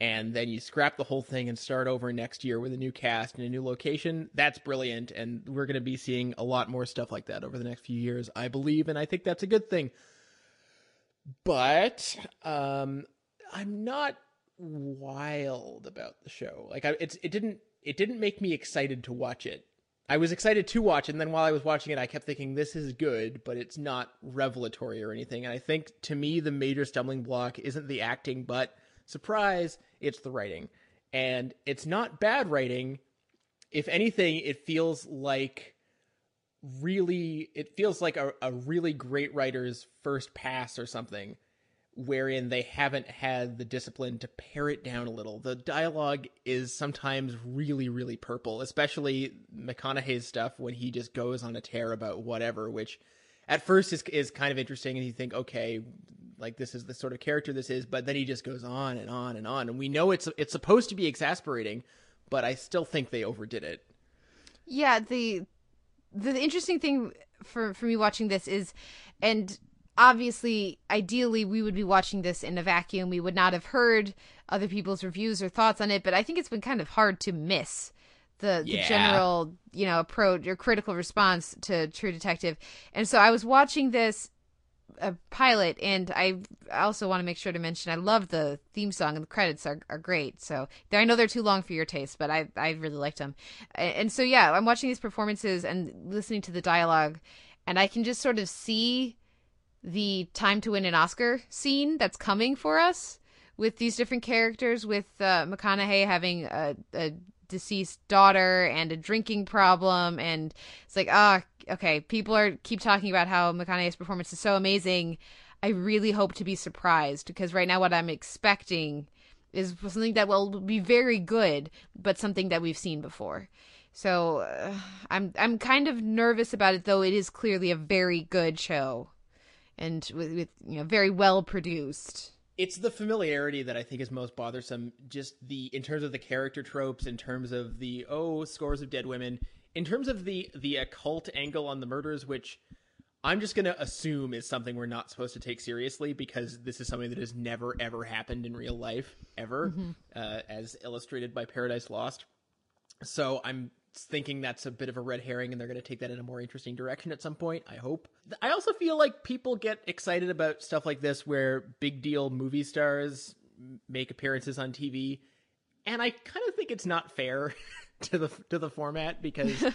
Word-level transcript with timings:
and 0.00 0.32
then 0.32 0.48
you 0.48 0.60
scrap 0.60 0.96
the 0.96 1.04
whole 1.04 1.22
thing 1.22 1.48
and 1.48 1.58
start 1.58 1.86
over 1.86 2.12
next 2.12 2.42
year 2.42 2.58
with 2.58 2.72
a 2.72 2.76
new 2.76 2.90
cast 2.90 3.36
and 3.36 3.44
a 3.44 3.50
new 3.50 3.62
location. 3.62 4.30
That's 4.34 4.58
brilliant, 4.58 5.10
and 5.10 5.42
we're 5.46 5.66
going 5.66 5.74
to 5.74 5.80
be 5.80 5.96
seeing 5.96 6.34
a 6.38 6.44
lot 6.44 6.70
more 6.70 6.86
stuff 6.86 7.12
like 7.12 7.26
that 7.26 7.44
over 7.44 7.58
the 7.58 7.64
next 7.64 7.84
few 7.84 8.00
years, 8.00 8.30
I 8.34 8.48
believe, 8.48 8.88
and 8.88 8.98
I 8.98 9.04
think 9.04 9.24
that's 9.24 9.42
a 9.42 9.46
good 9.46 9.68
thing. 9.68 9.90
But 11.44 12.16
um, 12.44 13.04
I'm 13.52 13.84
not 13.84 14.16
wild 14.58 15.86
about 15.86 16.22
the 16.22 16.30
show. 16.30 16.66
Like, 16.70 16.86
I, 16.86 16.96
it's 16.98 17.18
it 17.22 17.30
didn't 17.30 17.58
it 17.82 17.96
didn't 17.98 18.20
make 18.20 18.40
me 18.40 18.52
excited 18.52 19.04
to 19.04 19.12
watch 19.12 19.44
it. 19.44 19.66
I 20.08 20.16
was 20.16 20.32
excited 20.32 20.66
to 20.68 20.82
watch, 20.82 21.08
and 21.08 21.20
then 21.20 21.30
while 21.30 21.44
I 21.44 21.52
was 21.52 21.64
watching 21.64 21.92
it, 21.92 21.98
I 21.98 22.06
kept 22.06 22.24
thinking 22.24 22.54
this 22.54 22.74
is 22.74 22.94
good, 22.94 23.42
but 23.44 23.56
it's 23.56 23.78
not 23.78 24.10
revelatory 24.22 25.04
or 25.04 25.12
anything. 25.12 25.44
And 25.44 25.52
I 25.52 25.58
think 25.58 25.92
to 26.02 26.14
me, 26.14 26.40
the 26.40 26.50
major 26.50 26.84
stumbling 26.84 27.22
block 27.22 27.58
isn't 27.58 27.86
the 27.86 28.00
acting, 28.00 28.42
but 28.42 28.74
surprise, 29.10 29.78
it's 30.00 30.20
the 30.20 30.30
writing. 30.30 30.68
And 31.12 31.52
it's 31.66 31.86
not 31.86 32.20
bad 32.20 32.50
writing. 32.50 32.98
If 33.70 33.88
anything, 33.88 34.36
it 34.36 34.64
feels 34.66 35.06
like 35.06 35.74
really, 36.80 37.50
it 37.54 37.76
feels 37.76 38.00
like 38.00 38.16
a, 38.16 38.32
a 38.42 38.52
really 38.52 38.92
great 38.92 39.34
writer's 39.34 39.86
first 40.02 40.34
pass 40.34 40.78
or 40.78 40.86
something, 40.86 41.36
wherein 41.94 42.48
they 42.48 42.62
haven't 42.62 43.08
had 43.08 43.58
the 43.58 43.64
discipline 43.64 44.18
to 44.18 44.28
pare 44.28 44.68
it 44.68 44.84
down 44.84 45.06
a 45.06 45.10
little. 45.10 45.38
The 45.38 45.56
dialogue 45.56 46.28
is 46.44 46.76
sometimes 46.76 47.36
really, 47.44 47.88
really 47.88 48.16
purple, 48.16 48.60
especially 48.60 49.32
McConaughey's 49.54 50.26
stuff 50.26 50.52
when 50.58 50.74
he 50.74 50.90
just 50.90 51.12
goes 51.14 51.42
on 51.42 51.56
a 51.56 51.60
tear 51.60 51.92
about 51.92 52.22
whatever, 52.22 52.70
which 52.70 52.98
at 53.50 53.66
first 53.66 53.92
is 53.92 54.02
is 54.04 54.30
kind 54.30 54.52
of 54.52 54.58
interesting, 54.58 54.96
and 54.96 55.04
you 55.04 55.12
think, 55.12 55.34
okay, 55.34 55.80
like 56.38 56.56
this 56.56 56.74
is 56.74 56.84
the 56.84 56.94
sort 56.94 57.12
of 57.12 57.20
character 57.20 57.52
this 57.52 57.68
is, 57.68 57.84
but 57.84 58.06
then 58.06 58.16
he 58.16 58.24
just 58.24 58.44
goes 58.44 58.64
on 58.64 58.96
and 58.96 59.10
on 59.10 59.36
and 59.36 59.46
on, 59.46 59.68
and 59.68 59.78
we 59.78 59.90
know 59.90 60.12
it's 60.12 60.28
it's 60.38 60.52
supposed 60.52 60.88
to 60.88 60.94
be 60.94 61.06
exasperating, 61.06 61.82
but 62.30 62.44
I 62.44 62.54
still 62.54 62.86
think 62.86 63.10
they 63.10 63.24
overdid 63.24 63.64
it. 63.64 63.84
Yeah, 64.64 65.00
the 65.00 65.42
the 66.14 66.40
interesting 66.40 66.78
thing 66.78 67.12
for 67.42 67.74
for 67.74 67.86
me 67.86 67.96
watching 67.96 68.28
this 68.28 68.46
is, 68.46 68.72
and 69.20 69.58
obviously, 69.98 70.78
ideally, 70.88 71.44
we 71.44 71.60
would 71.60 71.74
be 71.74 71.84
watching 71.84 72.22
this 72.22 72.44
in 72.44 72.56
a 72.56 72.62
vacuum. 72.62 73.10
We 73.10 73.20
would 73.20 73.34
not 73.34 73.52
have 73.52 73.66
heard 73.66 74.14
other 74.48 74.68
people's 74.68 75.02
reviews 75.02 75.42
or 75.42 75.48
thoughts 75.48 75.80
on 75.80 75.90
it, 75.90 76.04
but 76.04 76.14
I 76.14 76.22
think 76.22 76.38
it's 76.38 76.48
been 76.48 76.60
kind 76.60 76.80
of 76.80 76.90
hard 76.90 77.18
to 77.20 77.32
miss 77.32 77.92
the, 78.40 78.62
the 78.66 78.82
general, 78.88 79.54
you 79.72 79.86
know, 79.86 80.00
approach 80.00 80.46
or 80.46 80.56
critical 80.56 80.94
response 80.94 81.54
to 81.62 81.88
True 81.88 82.12
Detective. 82.12 82.56
And 82.92 83.08
so 83.08 83.18
I 83.18 83.30
was 83.30 83.44
watching 83.44 83.90
this 83.90 84.30
a 85.00 85.14
pilot 85.30 85.78
and 85.82 86.10
I 86.10 86.38
also 86.72 87.08
want 87.08 87.20
to 87.20 87.24
make 87.24 87.36
sure 87.36 87.52
to 87.52 87.58
mention 87.58 87.90
I 87.90 87.96
love 87.96 88.28
the 88.28 88.58
theme 88.74 88.92
song 88.92 89.16
and 89.16 89.22
the 89.22 89.26
credits 89.26 89.66
are, 89.66 89.80
are 89.88 89.98
great. 89.98 90.42
So 90.42 90.68
I 90.92 91.04
know 91.04 91.16
they're 91.16 91.26
too 91.26 91.42
long 91.42 91.62
for 91.62 91.72
your 91.72 91.84
taste, 91.84 92.18
but 92.18 92.30
I 92.30 92.48
I 92.56 92.70
really 92.72 92.96
liked 92.96 93.18
them. 93.18 93.34
And, 93.74 93.94
and 93.94 94.12
so 94.12 94.22
yeah, 94.22 94.52
I'm 94.52 94.64
watching 94.64 94.90
these 94.90 95.00
performances 95.00 95.64
and 95.64 96.12
listening 96.12 96.42
to 96.42 96.52
the 96.52 96.60
dialogue 96.60 97.18
and 97.66 97.78
I 97.78 97.86
can 97.86 98.04
just 98.04 98.20
sort 98.20 98.38
of 98.38 98.48
see 98.48 99.16
the 99.82 100.28
time 100.34 100.60
to 100.62 100.72
win 100.72 100.84
an 100.84 100.94
Oscar 100.94 101.42
scene 101.48 101.96
that's 101.96 102.16
coming 102.16 102.54
for 102.54 102.78
us 102.78 103.18
with 103.56 103.76
these 103.76 103.96
different 103.96 104.22
characters 104.22 104.86
with 104.86 105.06
uh, 105.20 105.46
McConaughey 105.46 106.06
having 106.06 106.44
a, 106.46 106.76
a 106.94 107.12
deceased 107.50 108.00
daughter 108.08 108.64
and 108.64 108.90
a 108.90 108.96
drinking 108.96 109.44
problem. 109.44 110.18
And 110.18 110.54
it's 110.86 110.96
like 110.96 111.08
ah 111.10 111.42
okay 111.70 112.00
people 112.00 112.34
are 112.34 112.52
keep 112.62 112.80
talking 112.80 113.10
about 113.10 113.28
how 113.28 113.52
McConaughey's 113.52 113.96
performance 113.96 114.32
is 114.32 114.40
so 114.40 114.56
amazing. 114.56 115.18
I 115.62 115.68
really 115.68 116.12
hope 116.12 116.32
to 116.34 116.44
be 116.44 116.54
surprised 116.54 117.26
because 117.26 117.52
right 117.52 117.68
now 117.68 117.80
what 117.80 117.92
I'm 117.92 118.08
expecting 118.08 119.08
is 119.52 119.74
something 119.80 120.14
that 120.14 120.28
will 120.28 120.60
be 120.60 120.78
very 120.78 121.18
good 121.18 121.70
but 121.94 122.18
something 122.18 122.48
that 122.48 122.62
we've 122.62 122.78
seen 122.78 123.00
before. 123.02 123.48
So 123.92 124.38
uh, 124.38 124.74
I'm 125.10 125.32
I'm 125.38 125.58
kind 125.58 125.88
of 125.88 126.00
nervous 126.00 126.54
about 126.54 126.74
it 126.74 126.84
though 126.84 127.02
it 127.02 127.12
is 127.12 127.28
clearly 127.28 127.70
a 127.70 127.76
very 127.76 128.22
good 128.22 128.58
show 128.58 129.10
and 129.76 130.08
with, 130.14 130.32
with 130.34 130.48
you 130.66 130.78
know 130.78 130.84
very 130.84 131.10
well 131.10 131.42
produced 131.42 132.32
it's 132.60 132.76
the 132.76 132.90
familiarity 132.90 133.62
that 133.62 133.76
I 133.76 133.82
think 133.82 134.00
is 134.02 134.10
most 134.10 134.36
bothersome. 134.36 134.92
Just 135.08 135.34
the 135.48 135.66
in 135.72 135.82
terms 135.82 136.02
of 136.02 136.12
the 136.12 136.18
character 136.18 136.62
tropes, 136.62 137.06
in 137.06 137.16
terms 137.16 137.52
of 137.52 137.78
the 137.78 138.06
oh 138.08 138.44
scores 138.44 138.82
of 138.82 138.90
dead 138.90 139.06
women, 139.06 139.38
in 139.74 139.84
terms 139.84 140.08
of 140.08 140.24
the 140.24 140.50
the 140.54 140.76
occult 140.76 141.28
angle 141.34 141.66
on 141.66 141.80
the 141.80 141.86
murders, 141.86 142.26
which 142.26 142.60
I'm 143.24 143.40
just 143.40 143.54
gonna 143.54 143.74
assume 143.78 144.34
is 144.34 144.46
something 144.48 144.76
we're 144.76 144.86
not 144.86 145.10
supposed 145.10 145.34
to 145.34 145.40
take 145.40 145.60
seriously 145.60 146.12
because 146.12 146.62
this 146.62 146.80
is 146.80 146.86
something 146.88 147.10
that 147.10 147.18
has 147.18 147.34
never 147.34 147.74
ever 147.80 148.04
happened 148.04 148.44
in 148.46 148.54
real 148.56 148.76
life 148.78 149.16
ever, 149.38 149.72
Mhm. 149.76 149.94
uh, 150.14 150.42
as 150.48 150.76
illustrated 150.84 151.34
by 151.34 151.44
Paradise 151.46 151.88
Lost. 151.90 152.26
So 153.02 153.40
I'm 153.44 153.70
thinking 153.94 154.40
that's 154.40 154.66
a 154.66 154.70
bit 154.70 154.88
of 154.88 154.96
a 154.96 155.00
red 155.00 155.20
herring 155.20 155.52
and 155.52 155.60
they're 155.60 155.68
going 155.68 155.80
to 155.80 155.82
take 155.82 156.00
that 156.00 156.10
in 156.10 156.18
a 156.18 156.22
more 156.22 156.40
interesting 156.40 156.76
direction 156.76 157.12
at 157.12 157.20
some 157.20 157.34
point 157.34 157.64
i 157.68 157.74
hope. 157.74 158.08
I 158.40 158.50
also 158.50 158.72
feel 158.72 158.96
like 158.96 159.24
people 159.24 159.56
get 159.56 159.80
excited 159.86 160.30
about 160.30 160.62
stuff 160.62 160.86
like 160.86 161.00
this 161.00 161.26
where 161.26 161.74
big 161.80 162.02
deal 162.02 162.30
movie 162.30 162.62
stars 162.62 163.34
make 163.88 164.10
appearances 164.10 164.58
on 164.58 164.72
tv 164.72 165.20
and 165.86 166.00
i 166.00 166.10
kind 166.10 166.48
of 166.48 166.54
think 166.54 166.70
it's 166.70 166.86
not 166.86 167.14
fair 167.16 167.54
to 168.00 168.18
the 168.18 168.28
to 168.48 168.58
the 168.58 168.70
format 168.70 169.22
because 169.22 169.64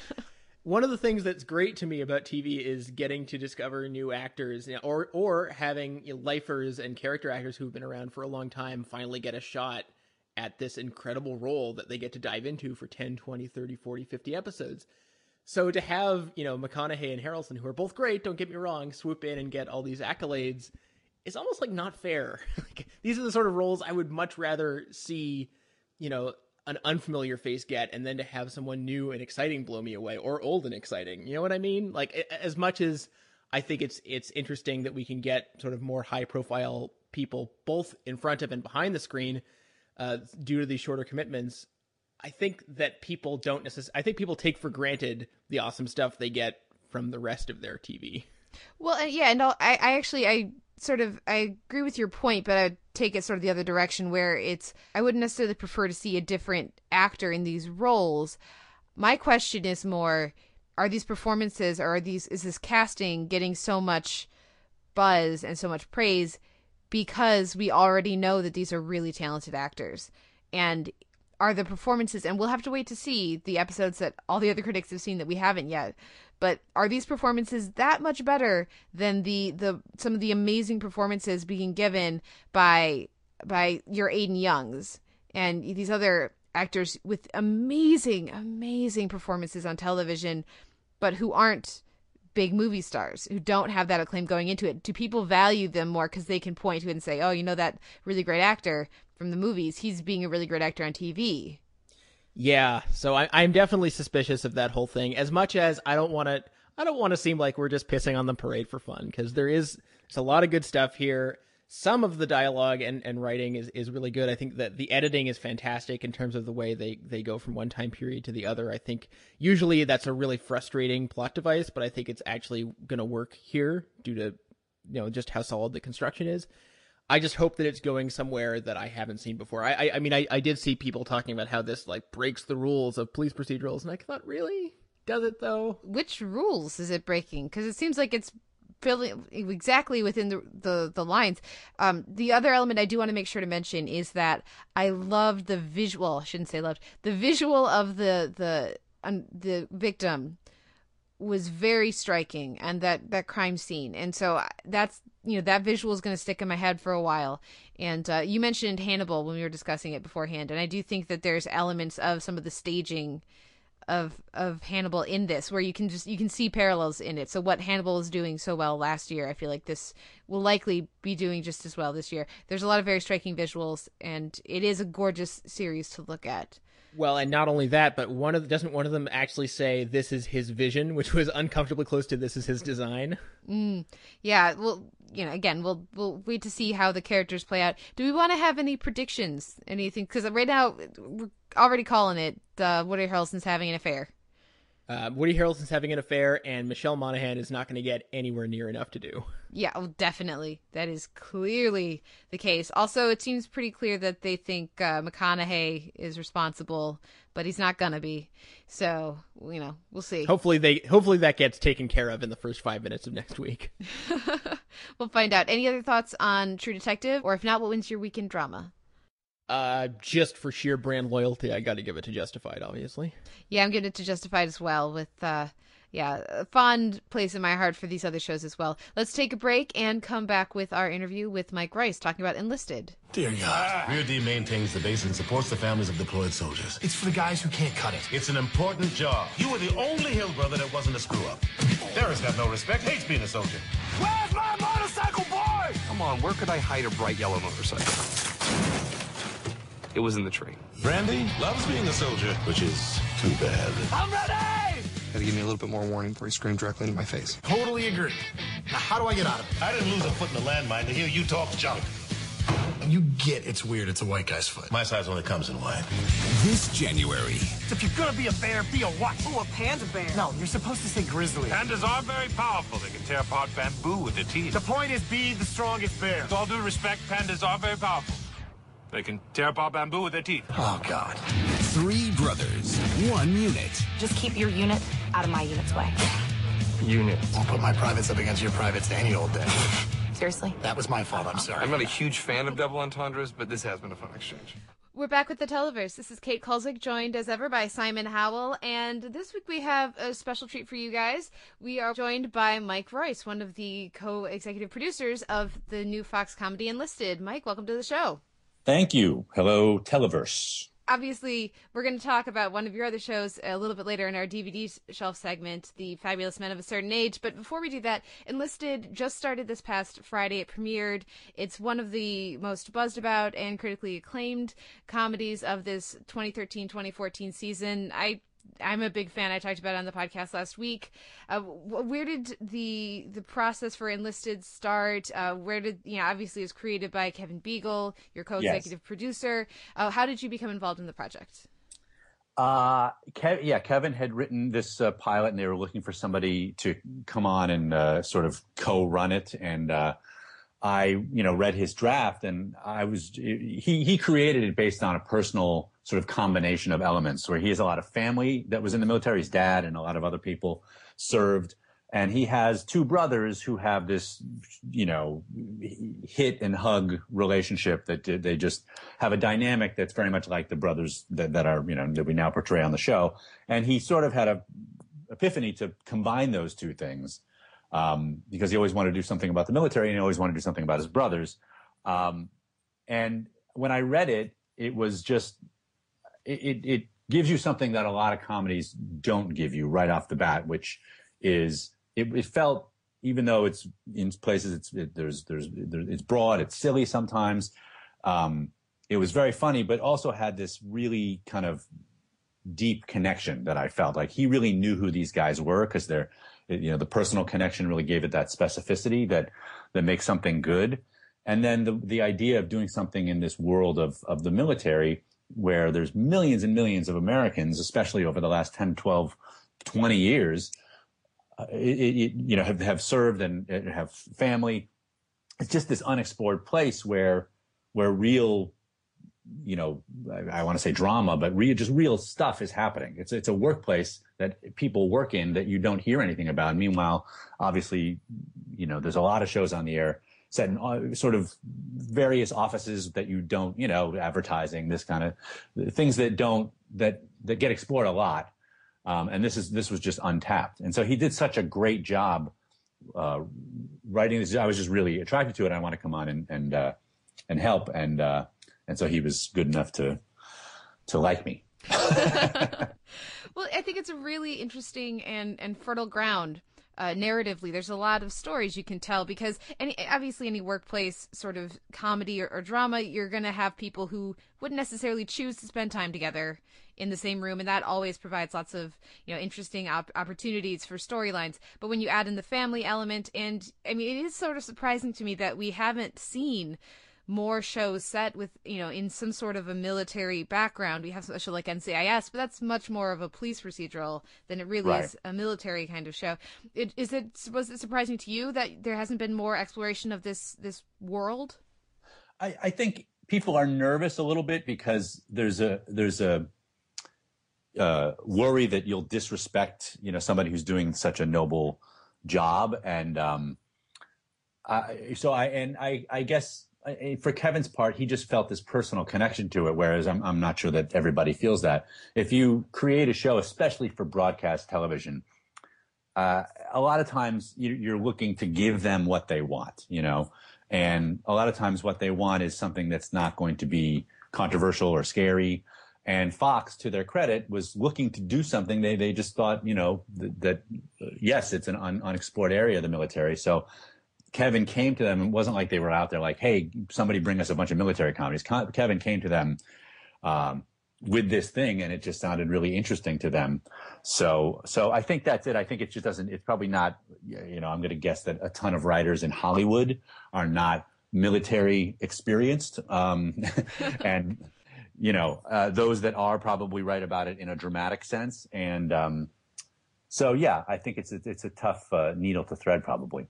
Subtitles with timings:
[0.65, 4.11] one of the things that's great to me about TV is getting to discover new
[4.11, 8.11] actors, you know, or or having you know, lifers and character actors who've been around
[8.11, 9.83] for a long time finally get a shot
[10.37, 14.03] at this incredible role that they get to dive into for 10, 20, 30, 40,
[14.03, 14.87] 50 episodes.
[15.45, 18.55] So to have, you know, McConaughey and Harrelson, who are both great, don't get me
[18.55, 20.71] wrong, swoop in and get all these accolades,
[21.23, 22.39] is almost like not fair.
[22.57, 25.49] like, these are the sort of roles I would much rather see,
[25.99, 26.33] you know,
[26.67, 30.17] an unfamiliar face get, and then to have someone new and exciting blow me away,
[30.17, 31.27] or old and exciting.
[31.27, 31.91] You know what I mean?
[31.91, 32.11] Like
[32.41, 33.07] as much as
[33.53, 37.51] I think it's it's interesting that we can get sort of more high profile people
[37.65, 39.41] both in front of and behind the screen
[39.97, 41.65] uh, due to these shorter commitments.
[42.21, 43.99] I think that people don't necessarily.
[43.99, 47.61] I think people take for granted the awesome stuff they get from the rest of
[47.61, 48.23] their TV.
[48.79, 52.45] Well, yeah, and I'll, I, I actually, I sort of, I agree with your point,
[52.45, 55.87] but I take it sort of the other direction where it's, I wouldn't necessarily prefer
[55.87, 58.37] to see a different actor in these roles.
[58.95, 60.33] My question is more,
[60.77, 64.29] are these performances or are these, is this casting getting so much
[64.93, 66.39] buzz and so much praise
[66.95, 70.11] because we already know that these are really talented actors?
[70.53, 70.89] And
[71.41, 74.49] are the performances, and we'll have to wait to see the episodes that all the
[74.49, 75.93] other critics have seen that we haven't yet.
[76.39, 81.43] But are these performances that much better than the the some of the amazing performances
[81.43, 82.21] being given
[82.53, 83.09] by
[83.45, 85.01] by your Aden Youngs
[85.33, 90.45] and these other actors with amazing amazing performances on television,
[91.01, 91.83] but who aren't
[92.35, 94.83] big movie stars who don't have that acclaim going into it.
[94.83, 97.41] Do people value them more because they can point to it and say, "Oh, you
[97.41, 99.79] know that really great actor from the movies?
[99.79, 101.57] He's being a really great actor on TV."
[102.35, 105.15] Yeah, so I, I'm definitely suspicious of that whole thing.
[105.15, 106.43] As much as I don't want to,
[106.77, 109.33] I don't want to seem like we're just pissing on the parade for fun because
[109.33, 111.39] there is it's a lot of good stuff here.
[111.77, 114.29] Some of the dialogue and, and writing is, is really good.
[114.29, 117.37] I think that the editing is fantastic in terms of the way they, they go
[117.37, 118.71] from one time period to the other.
[118.71, 119.09] I think
[119.39, 123.33] usually that's a really frustrating plot device, but I think it's actually going to work
[123.33, 124.23] here due to
[124.89, 126.47] you know just how solid the construction is.
[127.09, 129.61] I just hope that it's going somewhere that I haven't seen before.
[129.61, 132.45] I, I, I mean, I, I did see people talking about how this like breaks
[132.45, 135.79] the rules of police procedurals, and I thought, really, does it though?
[135.83, 137.47] Which rules is it breaking?
[137.47, 138.31] Because it seems like it's
[138.85, 141.41] filling exactly within the the, the lines.
[141.79, 144.43] Um, the other element I do want to make sure to mention is that
[144.75, 146.19] I loved the visual.
[146.21, 150.37] I shouldn't say loved the visual of the the um, the victim
[151.17, 155.93] was very striking and that that crime scene and so that's you know that visual
[155.93, 157.41] is going to stick in my head for a while
[157.79, 161.07] and uh, you mentioned hannibal when we were discussing it beforehand and i do think
[161.07, 163.21] that there's elements of some of the staging
[163.87, 167.29] of of hannibal in this where you can just you can see parallels in it.
[167.29, 169.93] So what hannibal was doing so well last year i feel like this
[170.27, 172.25] will likely be doing just as well this year.
[172.47, 176.25] There's a lot of very striking visuals and it is a gorgeous series to look
[176.25, 176.59] at
[176.97, 179.83] Well, and not only that, but one of the, doesn't one of them actually say
[179.83, 183.17] this is his vision, which was uncomfortably close to this is his design.
[183.49, 183.85] Mm,
[184.21, 184.83] yeah, well,
[185.13, 187.75] you know, again, we'll we'll wait to see how the characters play out.
[187.95, 189.55] Do we want to have any predictions?
[189.67, 190.05] Anything?
[190.05, 194.09] Because right now we're already calling it uh, Woody Harrelson's having an affair.
[194.87, 198.45] Uh, Woody Harrelson's having an affair, and Michelle Monaghan is not going to get anywhere
[198.45, 199.23] near enough to do.
[199.51, 200.59] Yeah, well, definitely.
[200.73, 202.69] That is clearly the case.
[202.75, 206.99] Also, it seems pretty clear that they think uh, McConaughey is responsible,
[207.33, 208.29] but he's not gonna be.
[208.67, 209.17] So,
[209.49, 210.25] you know, we'll see.
[210.25, 213.39] Hopefully, they hopefully that gets taken care of in the first five minutes of next
[213.39, 213.71] week.
[214.99, 215.49] we'll find out.
[215.49, 218.71] Any other thoughts on True Detective, or if not, what wins your weekend drama?
[219.47, 223.13] Uh, just for sheer brand loyalty, I got to give it to Justified, obviously.
[223.49, 224.91] Yeah, I'm giving it to Justified as well.
[224.91, 225.47] With uh,
[225.91, 228.77] yeah, a fond place in my heart for these other shows as well.
[228.95, 232.35] Let's take a break and come back with our interview with Mike Royce talking about
[232.35, 232.95] Enlisted.
[233.13, 233.89] Dear God.
[233.89, 236.79] Rear D maintains the base and supports the families of deployed soldiers.
[236.81, 238.01] It's for the guys who can't cut it.
[238.11, 239.29] It's an important job.
[239.37, 241.39] You were the only Hill brother that wasn't a screw up.
[241.93, 243.59] Darren's got no respect, hates being a soldier.
[243.99, 245.79] Where's my motorcycle boy?
[245.87, 248.94] Come on, where could I hide a bright yellow motorcycle?
[249.95, 250.55] It was in the tree.
[250.83, 253.71] Randy loves being a soldier, which is too bad.
[253.93, 254.33] I'm ready!
[254.33, 257.05] Had to give me a little bit more warning before he screamed directly into my
[257.05, 257.37] face.
[257.43, 258.11] Totally agree.
[258.69, 259.63] Now, how do I get out of it?
[259.63, 261.81] I didn't lose a foot in the landmine to hear you talk junk.
[262.85, 263.87] You get it's weird.
[263.87, 264.69] It's a white guy's foot.
[264.69, 265.83] My size only comes in white.
[266.43, 267.35] This January.
[267.71, 269.15] If you're gonna be a bear, be a what?
[269.27, 270.05] Oh, a panda bear.
[270.17, 271.49] No, you're supposed to say grizzly.
[271.49, 272.79] Pandas are very powerful.
[272.79, 274.53] They can tear apart bamboo with their teeth.
[274.53, 276.23] The point is, be the strongest bear.
[276.23, 278.13] With all due respect, pandas are very powerful.
[278.95, 280.45] They can tear apart bamboo with their teeth.
[280.51, 281.17] Oh, God.
[281.73, 282.77] Three brothers,
[283.11, 283.85] one unit.
[283.97, 284.81] Just keep your unit
[285.13, 285.93] out of my unit's way.
[286.81, 287.19] Unit.
[287.35, 289.45] I'll put my privates up against your privates any old day.
[290.13, 290.55] Seriously?
[290.61, 291.27] That was my fault.
[291.27, 291.61] I'm sorry.
[291.61, 294.55] I'm not a huge fan of double entendres, but this has been a fun exchange.
[294.93, 295.97] We're back with the Televerse.
[295.97, 299.93] This is Kate Kulzick, joined as ever by Simon Howell, and this week we have
[299.97, 301.31] a special treat for you guys.
[301.59, 306.33] We are joined by Mike Royce, one of the co-executive producers of the new Fox
[306.33, 307.19] comedy Enlisted.
[307.19, 308.21] Mike, welcome to the show.
[308.65, 309.25] Thank you.
[309.35, 310.69] Hello, Televerse.
[310.87, 314.07] Obviously, we're going to talk about one of your other shows a little bit later
[314.07, 317.21] in our DVD shelf segment, The Fabulous Men of a Certain Age.
[317.21, 320.39] But before we do that, Enlisted just started this past Friday.
[320.39, 321.03] It premiered.
[321.35, 324.55] It's one of the most buzzed about and critically acclaimed
[324.87, 327.91] comedies of this 2013 2014 season.
[327.93, 328.21] I
[328.61, 329.31] I'm a big fan.
[329.31, 330.91] I talked about it on the podcast last week.
[331.29, 335.11] Uh, where did the the process for enlisted start?
[335.13, 336.03] Uh, where did you know?
[336.03, 338.87] Obviously, it was created by Kevin Biegel, your co-executive yes.
[338.87, 339.47] producer.
[339.75, 341.47] Uh, how did you become involved in the project?
[342.37, 346.51] Uh, Kev, yeah, Kevin had written this uh, pilot, and they were looking for somebody
[346.57, 346.75] to
[347.05, 349.33] come on and uh, sort of co-run it.
[349.39, 349.93] And uh,
[350.65, 354.95] I, you know, read his draft, and I was he he created it based on
[354.95, 358.63] a personal sort of combination of elements where he has a lot of family that
[358.63, 359.19] was in the military.
[359.19, 360.63] His dad and a lot of other people
[360.97, 361.53] served.
[361.93, 364.23] And he has two brothers who have this,
[364.71, 365.23] you know,
[366.03, 368.65] hit and hug relationship that they just
[368.97, 372.05] have a dynamic that's very much like the brothers that, that are, you know, that
[372.05, 373.15] we now portray on the show.
[373.47, 374.43] And he sort of had a
[375.11, 377.21] epiphany to combine those two things.
[377.75, 380.31] Um, because he always wanted to do something about the military and he always wanted
[380.31, 381.39] to do something about his brothers.
[381.83, 382.29] Um,
[382.87, 385.35] and when I read it, it was just
[386.23, 390.07] it, it gives you something that a lot of comedies don't give you right off
[390.07, 390.79] the bat, which
[391.19, 392.69] is it, it felt
[393.03, 397.51] even though it's in places it's it, there's, there's there's it's broad, it's silly sometimes.
[398.05, 398.49] Um,
[398.89, 401.65] it was very funny, but also had this really kind of
[402.53, 406.09] deep connection that I felt like he really knew who these guys were because they're
[406.47, 409.29] you know the personal connection really gave it that specificity that
[409.73, 410.81] that makes something good.
[411.25, 415.03] And then the the idea of doing something in this world of of the military
[415.33, 419.15] where there's millions and millions of Americans, especially over the last 10, 12,
[419.65, 420.51] 20 years,
[421.37, 424.69] uh, it, it, you know, have, have served and have family.
[425.39, 427.29] It's just this unexplored place where,
[427.73, 428.53] where real,
[429.45, 432.95] you know, I, I want to say drama, but real, just real stuff is happening.
[432.97, 436.55] It's, it's a workplace that people work in that you don't hear anything about.
[436.55, 437.05] Meanwhile,
[437.39, 437.99] obviously,
[438.55, 441.33] you know, there's a lot of shows on the air set in uh, sort of
[441.43, 447.03] various offices that you don't, you know, advertising, this kind of things that don't, that,
[447.23, 448.31] that get explored a lot.
[448.85, 450.59] Um, and this is, this was just untapped.
[450.59, 452.31] And so he did such a great job,
[452.93, 453.21] uh,
[453.89, 454.35] writing this.
[454.35, 455.51] I was just really attracted to it.
[455.51, 456.73] I want to come on and, and, uh,
[457.29, 457.69] and help.
[457.73, 458.25] And, uh,
[458.67, 459.99] and so he was good enough to,
[460.87, 461.43] to like me.
[461.69, 466.41] well, I think it's a really interesting and, and fertile ground
[466.77, 467.51] uh, narratively.
[467.51, 471.57] There's a lot of stories you can tell because any obviously any workplace sort of
[471.71, 475.71] comedy or, or drama, you're going to have people who wouldn't necessarily choose to spend
[475.71, 476.39] time together
[476.77, 480.65] in the same room, and that always provides lots of you know interesting op- opportunities
[480.65, 481.39] for storylines.
[481.59, 484.43] But when you add in the family element, and I mean, it is sort of
[484.43, 486.57] surprising to me that we haven't seen
[487.07, 490.83] more shows set with you know in some sort of a military background.
[490.83, 494.39] We have a show like NCIS, but that's much more of a police procedural than
[494.41, 494.83] it really Right.
[494.85, 496.17] is a military kind of show.
[496.55, 500.03] It, is it was it surprising to you that there hasn't been more exploration of
[500.03, 501.37] this this world?
[502.19, 506.25] I, I think people are nervous a little bit because there's a there's a
[507.59, 511.59] uh, worry that you'll disrespect you know somebody who's doing such a noble
[512.05, 513.37] job and um,
[514.47, 516.44] I, so I and I I guess I-
[517.01, 520.39] for Kevin's part he just felt this personal connection to it whereas I'm I'm not
[520.39, 525.03] sure that everybody feels that if you create a show especially for broadcast television
[525.95, 529.81] uh, a lot of times you, you're looking to give them what they want, you
[529.81, 530.11] know,
[530.49, 533.87] and a lot of times what they want is something that's not going to be
[534.11, 535.43] controversial or scary.
[535.85, 538.61] And Fox, to their credit, was looking to do something.
[538.61, 540.43] They they just thought, you know, that,
[540.81, 543.15] uh, yes, it's an un, unexplored area of the military.
[543.15, 543.45] So
[544.15, 545.01] Kevin came to them.
[545.01, 547.57] It wasn't like they were out there like, hey, somebody bring us a bunch of
[547.57, 548.23] military comedies.
[548.23, 549.35] Kevin came to them
[550.03, 550.43] um,
[550.81, 553.41] with this thing, and it just sounded really interesting to them.
[553.83, 555.35] So, so I think that's it.
[555.35, 556.09] I think it just doesn't.
[556.09, 556.79] It's probably not.
[557.05, 559.81] You know, I'm going to guess that a ton of writers in Hollywood
[560.13, 563.21] are not military experienced, um,
[563.83, 564.17] and
[564.79, 568.27] you know, uh, those that are probably write about it in a dramatic sense.
[568.31, 569.09] And um,
[569.89, 573.07] so, yeah, I think it's a, it's a tough uh, needle to thread, probably.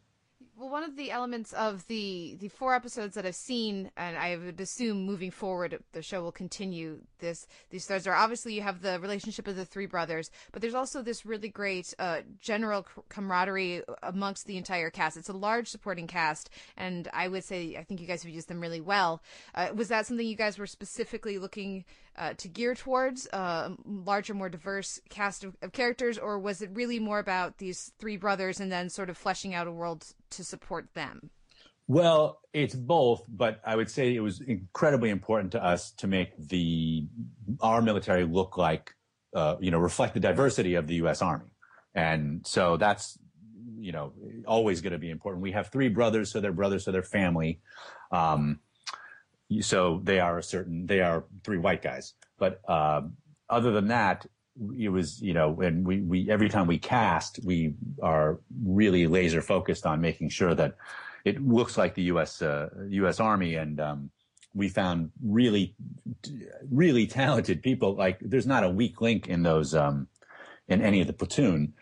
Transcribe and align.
Well, 0.58 0.70
one 0.70 0.86
of 0.86 0.96
the 0.96 1.12
elements 1.12 1.52
of 1.52 1.86
the 1.88 2.38
the 2.40 2.48
four 2.48 2.74
episodes 2.74 3.16
that 3.16 3.26
I've 3.26 3.36
seen, 3.36 3.92
and 3.98 4.16
I 4.16 4.38
would 4.38 4.62
assume 4.62 5.06
moving 5.06 5.30
forward, 5.30 5.84
the 5.92 6.02
show 6.02 6.22
will 6.24 6.32
continue 6.32 7.02
this. 7.20 7.46
These 7.72 7.86
threads 7.88 8.08
are 8.08 8.16
obviously 8.16 8.54
you 8.54 8.62
have 8.62 8.82
the 8.82 8.98
relationship 9.02 9.50
of 9.50 9.58
the 9.58 9.66
three 9.66 9.86
brothers, 9.86 10.32
but 10.54 10.62
there's 10.62 10.74
also 10.74 11.02
this 11.02 11.26
really 11.26 11.50
great 11.50 11.94
uh, 12.00 12.22
general 12.40 12.88
camaraderie 13.10 13.84
amongst 14.02 14.48
the 14.48 14.56
entire 14.56 14.90
cast. 14.90 15.18
It's 15.18 15.28
a 15.28 15.34
large 15.34 15.68
supporting 15.68 16.08
cast, 16.08 16.50
and 16.78 17.10
I 17.12 17.28
would 17.28 17.44
say 17.44 17.76
I 17.76 17.84
think 17.84 18.00
you 18.00 18.08
guys 18.08 18.24
have 18.24 18.32
used 18.32 18.48
them 18.48 18.62
really 18.62 18.82
well. 18.82 19.22
Uh, 19.56 19.72
was 19.76 19.90
that 19.90 20.06
something 20.06 20.26
you 20.26 20.38
guys 20.38 20.58
were 20.58 20.68
specifically 20.68 21.38
looking 21.38 21.84
uh, 22.18 22.34
to 22.38 22.48
gear 22.48 22.76
towards 22.76 23.28
uh, 23.34 23.70
a 23.70 23.76
larger, 23.86 24.34
more 24.34 24.50
diverse 24.50 25.00
cast 25.10 25.44
of, 25.44 25.56
of 25.62 25.72
characters, 25.72 26.18
or 26.18 26.40
was 26.40 26.62
it 26.62 26.70
really 26.74 27.00
more 27.00 27.20
about 27.20 27.58
these 27.58 27.92
three 28.00 28.18
brothers 28.18 28.60
and 28.60 28.72
then 28.72 28.90
sort 28.90 29.10
of 29.10 29.18
fleshing 29.18 29.54
out 29.54 29.68
a 29.68 29.72
world 29.72 30.06
to 30.32 30.44
support 30.44 30.94
them? 30.94 31.30
Well, 31.88 32.40
it's 32.52 32.74
both, 32.74 33.24
but 33.28 33.60
I 33.64 33.76
would 33.76 33.92
say 33.92 34.16
it 34.16 34.20
was 34.20 34.42
incredibly 34.42 35.12
important 35.12 35.52
to 35.52 35.64
us 35.64 35.92
to 35.98 36.08
make 36.08 36.32
the 36.38 37.08
our 37.62 37.82
military 37.82 38.24
look 38.24 38.58
like, 38.58 38.92
uh, 39.36 39.58
you 39.60 39.70
know, 39.70 39.78
reflect 39.78 40.16
the 40.16 40.20
diversity 40.20 40.76
of 40.76 40.88
the 40.88 40.96
U.S. 40.96 41.22
Army, 41.22 41.52
and 41.94 42.46
so 42.48 42.78
that's, 42.78 43.20
you 43.78 43.92
know, 43.92 44.14
always 44.48 44.82
going 44.82 44.94
to 44.94 45.00
be 45.00 45.12
important. 45.12 45.44
We 45.44 45.52
have 45.52 45.68
three 45.68 45.90
brothers, 45.90 46.32
so 46.32 46.42
they're 46.42 46.52
brothers, 46.52 46.86
so 46.86 46.92
they're 46.92 47.04
family. 47.04 47.60
Um, 48.12 48.60
so 49.62 50.02
they 50.04 50.20
are 50.20 50.38
a 50.38 50.44
certain 50.44 50.86
they 50.86 51.02
are 51.02 51.26
three 51.44 51.58
white 51.58 51.82
guys. 51.82 52.14
But 52.38 52.62
uh, 52.68 53.02
other 53.50 53.72
than 53.72 53.88
that 53.88 54.26
it 54.78 54.90
was 54.90 55.22
you 55.22 55.34
know 55.34 55.60
and 55.62 55.86
we 55.86 56.02
we 56.02 56.30
every 56.30 56.50
time 56.50 56.66
we 56.66 56.80
cast 56.80 57.40
we 57.44 57.74
are 58.02 58.40
really 58.64 59.06
laser 59.06 59.42
focused 59.42 59.86
on 59.86 60.00
making 60.00 60.30
sure 60.30 60.56
that 60.56 60.76
it 61.26 61.46
looks 61.46 61.78
like 61.78 61.96
the 61.96 62.04
us 62.04 62.42
uh, 62.42 62.70
us 62.90 63.20
army. 63.20 63.56
And 63.56 63.82
um, 63.82 64.12
we 64.54 64.70
found 64.70 65.12
really 65.22 65.76
really 66.72 67.08
talented 67.08 67.62
people. 67.62 67.96
Like 67.96 68.20
there's 68.22 68.48
not 68.48 68.64
a 68.64 68.70
weak 68.70 69.02
link 69.02 69.28
in 69.28 69.44
those 69.44 69.76
um, 69.76 70.08
in 70.68 70.82
any 70.82 71.02
of 71.02 71.08
the 71.08 71.14
platoon. 71.14 71.74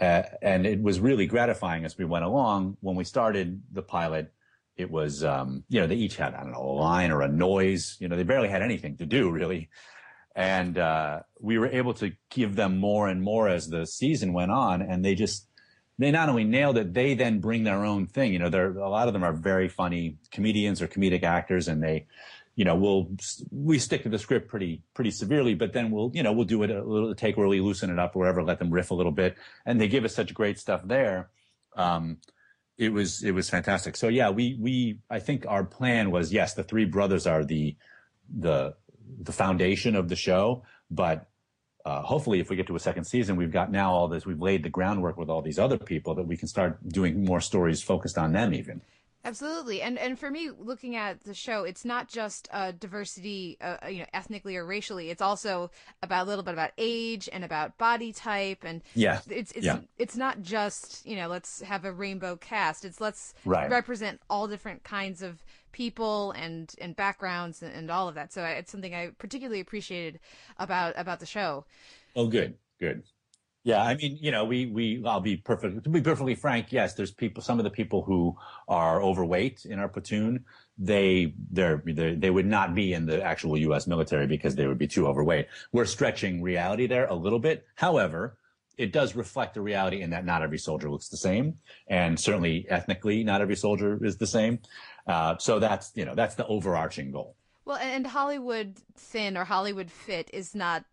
Uh, 0.00 0.22
and 0.42 0.66
it 0.66 0.82
was 0.82 1.00
really 1.00 1.26
gratifying 1.26 1.84
as 1.84 1.96
we 1.96 2.04
went 2.04 2.24
along. 2.24 2.76
When 2.80 2.96
we 2.96 3.04
started 3.04 3.62
the 3.72 3.82
pilot 3.82 4.32
it 4.76 4.90
was 4.90 5.24
um, 5.24 5.64
you 5.68 5.80
know 5.80 5.86
they 5.86 5.94
each 5.94 6.16
had 6.16 6.34
i 6.34 6.42
don't 6.42 6.52
know 6.52 6.62
a 6.62 6.78
line 6.78 7.10
or 7.10 7.22
a 7.22 7.28
noise 7.28 7.96
you 7.98 8.08
know 8.08 8.16
they 8.16 8.22
barely 8.22 8.48
had 8.48 8.62
anything 8.62 8.96
to 8.96 9.06
do 9.06 9.30
really. 9.30 9.68
And 10.38 10.76
uh, 10.76 11.20
we 11.40 11.56
were 11.56 11.68
able 11.68 11.94
to 11.94 12.12
give 12.28 12.56
them 12.56 12.76
more 12.76 13.08
and 13.08 13.22
more 13.22 13.48
as 13.48 13.68
the 13.68 13.86
season 13.86 14.34
went 14.34 14.50
on 14.50 14.82
and 14.82 15.02
they 15.02 15.14
just 15.14 15.48
they 15.98 16.10
not 16.10 16.28
only 16.28 16.44
nailed 16.44 16.76
it 16.76 16.92
they 16.92 17.14
then 17.14 17.40
bring 17.40 17.64
their 17.64 17.86
own 17.86 18.06
thing. 18.06 18.34
You 18.34 18.38
know 18.38 18.50
they're 18.50 18.76
a 18.76 18.90
lot 18.90 19.08
of 19.08 19.14
them 19.14 19.24
are 19.24 19.32
very 19.32 19.68
funny 19.68 20.18
comedians 20.30 20.82
or 20.82 20.88
comedic 20.88 21.22
actors 21.22 21.68
and 21.68 21.82
they 21.82 22.06
you 22.54 22.66
know 22.66 22.74
we'll 22.74 23.08
we 23.50 23.78
stick 23.78 24.02
to 24.02 24.10
the 24.10 24.18
script 24.18 24.48
pretty 24.48 24.82
pretty 24.92 25.10
severely 25.10 25.54
but 25.54 25.72
then 25.72 25.90
we'll 25.90 26.10
you 26.12 26.22
know 26.22 26.32
we'll 26.32 26.44
do 26.44 26.62
it 26.62 26.70
a 26.70 26.82
little 26.84 27.14
take 27.14 27.38
really 27.38 27.60
loosen 27.60 27.90
it 27.90 27.98
up 27.98 28.14
or 28.14 28.18
whatever 28.18 28.42
let 28.42 28.58
them 28.58 28.70
riff 28.70 28.90
a 28.90 28.94
little 28.94 29.12
bit. 29.12 29.36
And 29.64 29.80
they 29.80 29.88
give 29.88 30.04
us 30.04 30.14
such 30.14 30.34
great 30.34 30.58
stuff 30.58 30.82
there. 30.84 31.30
Um, 31.76 32.18
it 32.78 32.92
was 32.92 33.22
it 33.22 33.32
was 33.32 33.48
fantastic. 33.48 33.96
So 33.96 34.08
yeah, 34.08 34.30
we 34.30 34.56
we 34.60 34.98
I 35.10 35.18
think 35.18 35.46
our 35.46 35.64
plan 35.64 36.10
was 36.10 36.32
yes, 36.32 36.54
the 36.54 36.64
three 36.64 36.84
brothers 36.84 37.26
are 37.26 37.44
the 37.44 37.76
the 38.28 38.74
the 39.20 39.32
foundation 39.32 39.94
of 39.96 40.08
the 40.08 40.16
show, 40.16 40.62
but 40.90 41.28
uh, 41.86 42.02
hopefully, 42.02 42.40
if 42.40 42.50
we 42.50 42.56
get 42.56 42.66
to 42.66 42.74
a 42.74 42.80
second 42.80 43.04
season, 43.04 43.36
we've 43.36 43.52
got 43.52 43.70
now 43.70 43.92
all 43.92 44.08
this. 44.08 44.26
We've 44.26 44.42
laid 44.42 44.64
the 44.64 44.68
groundwork 44.68 45.16
with 45.16 45.30
all 45.30 45.40
these 45.40 45.58
other 45.58 45.78
people 45.78 46.16
that 46.16 46.26
we 46.26 46.36
can 46.36 46.48
start 46.48 46.80
doing 46.88 47.24
more 47.24 47.40
stories 47.40 47.80
focused 47.80 48.18
on 48.18 48.32
them, 48.32 48.52
even. 48.52 48.82
Absolutely, 49.26 49.82
and 49.82 49.98
and 49.98 50.16
for 50.16 50.30
me, 50.30 50.50
looking 50.56 50.94
at 50.94 51.24
the 51.24 51.34
show, 51.34 51.64
it's 51.64 51.84
not 51.84 52.08
just 52.08 52.48
uh, 52.52 52.70
diversity, 52.78 53.56
uh, 53.60 53.88
you 53.88 53.98
know, 53.98 54.06
ethnically 54.14 54.54
or 54.56 54.64
racially. 54.64 55.10
It's 55.10 55.20
also 55.20 55.72
about 56.00 56.26
a 56.26 56.28
little 56.28 56.44
bit 56.44 56.54
about 56.54 56.70
age 56.78 57.28
and 57.32 57.42
about 57.44 57.76
body 57.76 58.12
type, 58.12 58.60
and 58.62 58.82
Yeah, 58.94 59.18
it's 59.28 59.50
it's 59.50 59.66
yeah. 59.66 59.80
it's 59.98 60.16
not 60.16 60.42
just 60.42 61.04
you 61.04 61.16
know 61.16 61.26
let's 61.26 61.60
have 61.62 61.84
a 61.84 61.92
rainbow 61.92 62.36
cast. 62.36 62.84
It's 62.84 63.00
let's 63.00 63.34
Right. 63.44 63.68
represent 63.68 64.20
all 64.30 64.46
different 64.46 64.84
kinds 64.84 65.22
of 65.22 65.42
people 65.72 66.30
and 66.30 66.72
and 66.80 66.94
backgrounds 66.94 67.62
and, 67.62 67.74
and 67.74 67.90
all 67.90 68.08
of 68.08 68.14
that. 68.14 68.32
So 68.32 68.44
it's 68.44 68.70
something 68.70 68.94
I 68.94 69.10
particularly 69.18 69.58
appreciated 69.60 70.20
about 70.56 70.94
about 70.96 71.18
the 71.18 71.26
show. 71.26 71.64
Oh, 72.14 72.28
good, 72.28 72.54
good. 72.78 73.02
Yeah, 73.66 73.82
I 73.82 73.96
mean, 73.96 74.16
you 74.20 74.30
know, 74.30 74.44
we 74.44 74.66
we 74.66 75.02
I'll 75.04 75.18
be 75.18 75.38
perfect 75.38 75.82
to 75.82 75.90
be 75.90 76.00
perfectly 76.00 76.36
frank. 76.36 76.70
Yes, 76.70 76.94
there's 76.94 77.10
people. 77.10 77.42
Some 77.42 77.58
of 77.58 77.64
the 77.64 77.70
people 77.70 78.02
who 78.02 78.36
are 78.68 79.02
overweight 79.02 79.64
in 79.64 79.80
our 79.80 79.88
platoon, 79.88 80.44
they 80.78 81.34
they're, 81.50 81.82
they 81.84 82.14
they 82.14 82.30
would 82.30 82.46
not 82.46 82.76
be 82.76 82.92
in 82.92 83.06
the 83.06 83.20
actual 83.20 83.58
U.S. 83.58 83.88
military 83.88 84.28
because 84.28 84.54
they 84.54 84.68
would 84.68 84.78
be 84.78 84.86
too 84.86 85.08
overweight. 85.08 85.48
We're 85.72 85.84
stretching 85.84 86.42
reality 86.42 86.86
there 86.86 87.06
a 87.06 87.14
little 87.14 87.40
bit. 87.40 87.66
However, 87.74 88.38
it 88.78 88.92
does 88.92 89.16
reflect 89.16 89.54
the 89.54 89.62
reality 89.62 90.00
in 90.00 90.10
that 90.10 90.24
not 90.24 90.42
every 90.42 90.58
soldier 90.58 90.88
looks 90.88 91.08
the 91.08 91.16
same, 91.16 91.58
and 91.88 92.20
certainly 92.20 92.66
ethnically, 92.70 93.24
not 93.24 93.40
every 93.40 93.56
soldier 93.56 93.98
is 94.04 94.16
the 94.16 94.28
same. 94.28 94.60
Uh, 95.08 95.38
so 95.38 95.58
that's 95.58 95.90
you 95.96 96.04
know 96.04 96.14
that's 96.14 96.36
the 96.36 96.46
overarching 96.46 97.10
goal. 97.10 97.34
Well, 97.64 97.78
and 97.78 98.06
Hollywood 98.06 98.76
thin 98.94 99.36
or 99.36 99.44
Hollywood 99.44 99.90
fit 99.90 100.30
is 100.32 100.54
not 100.54 100.84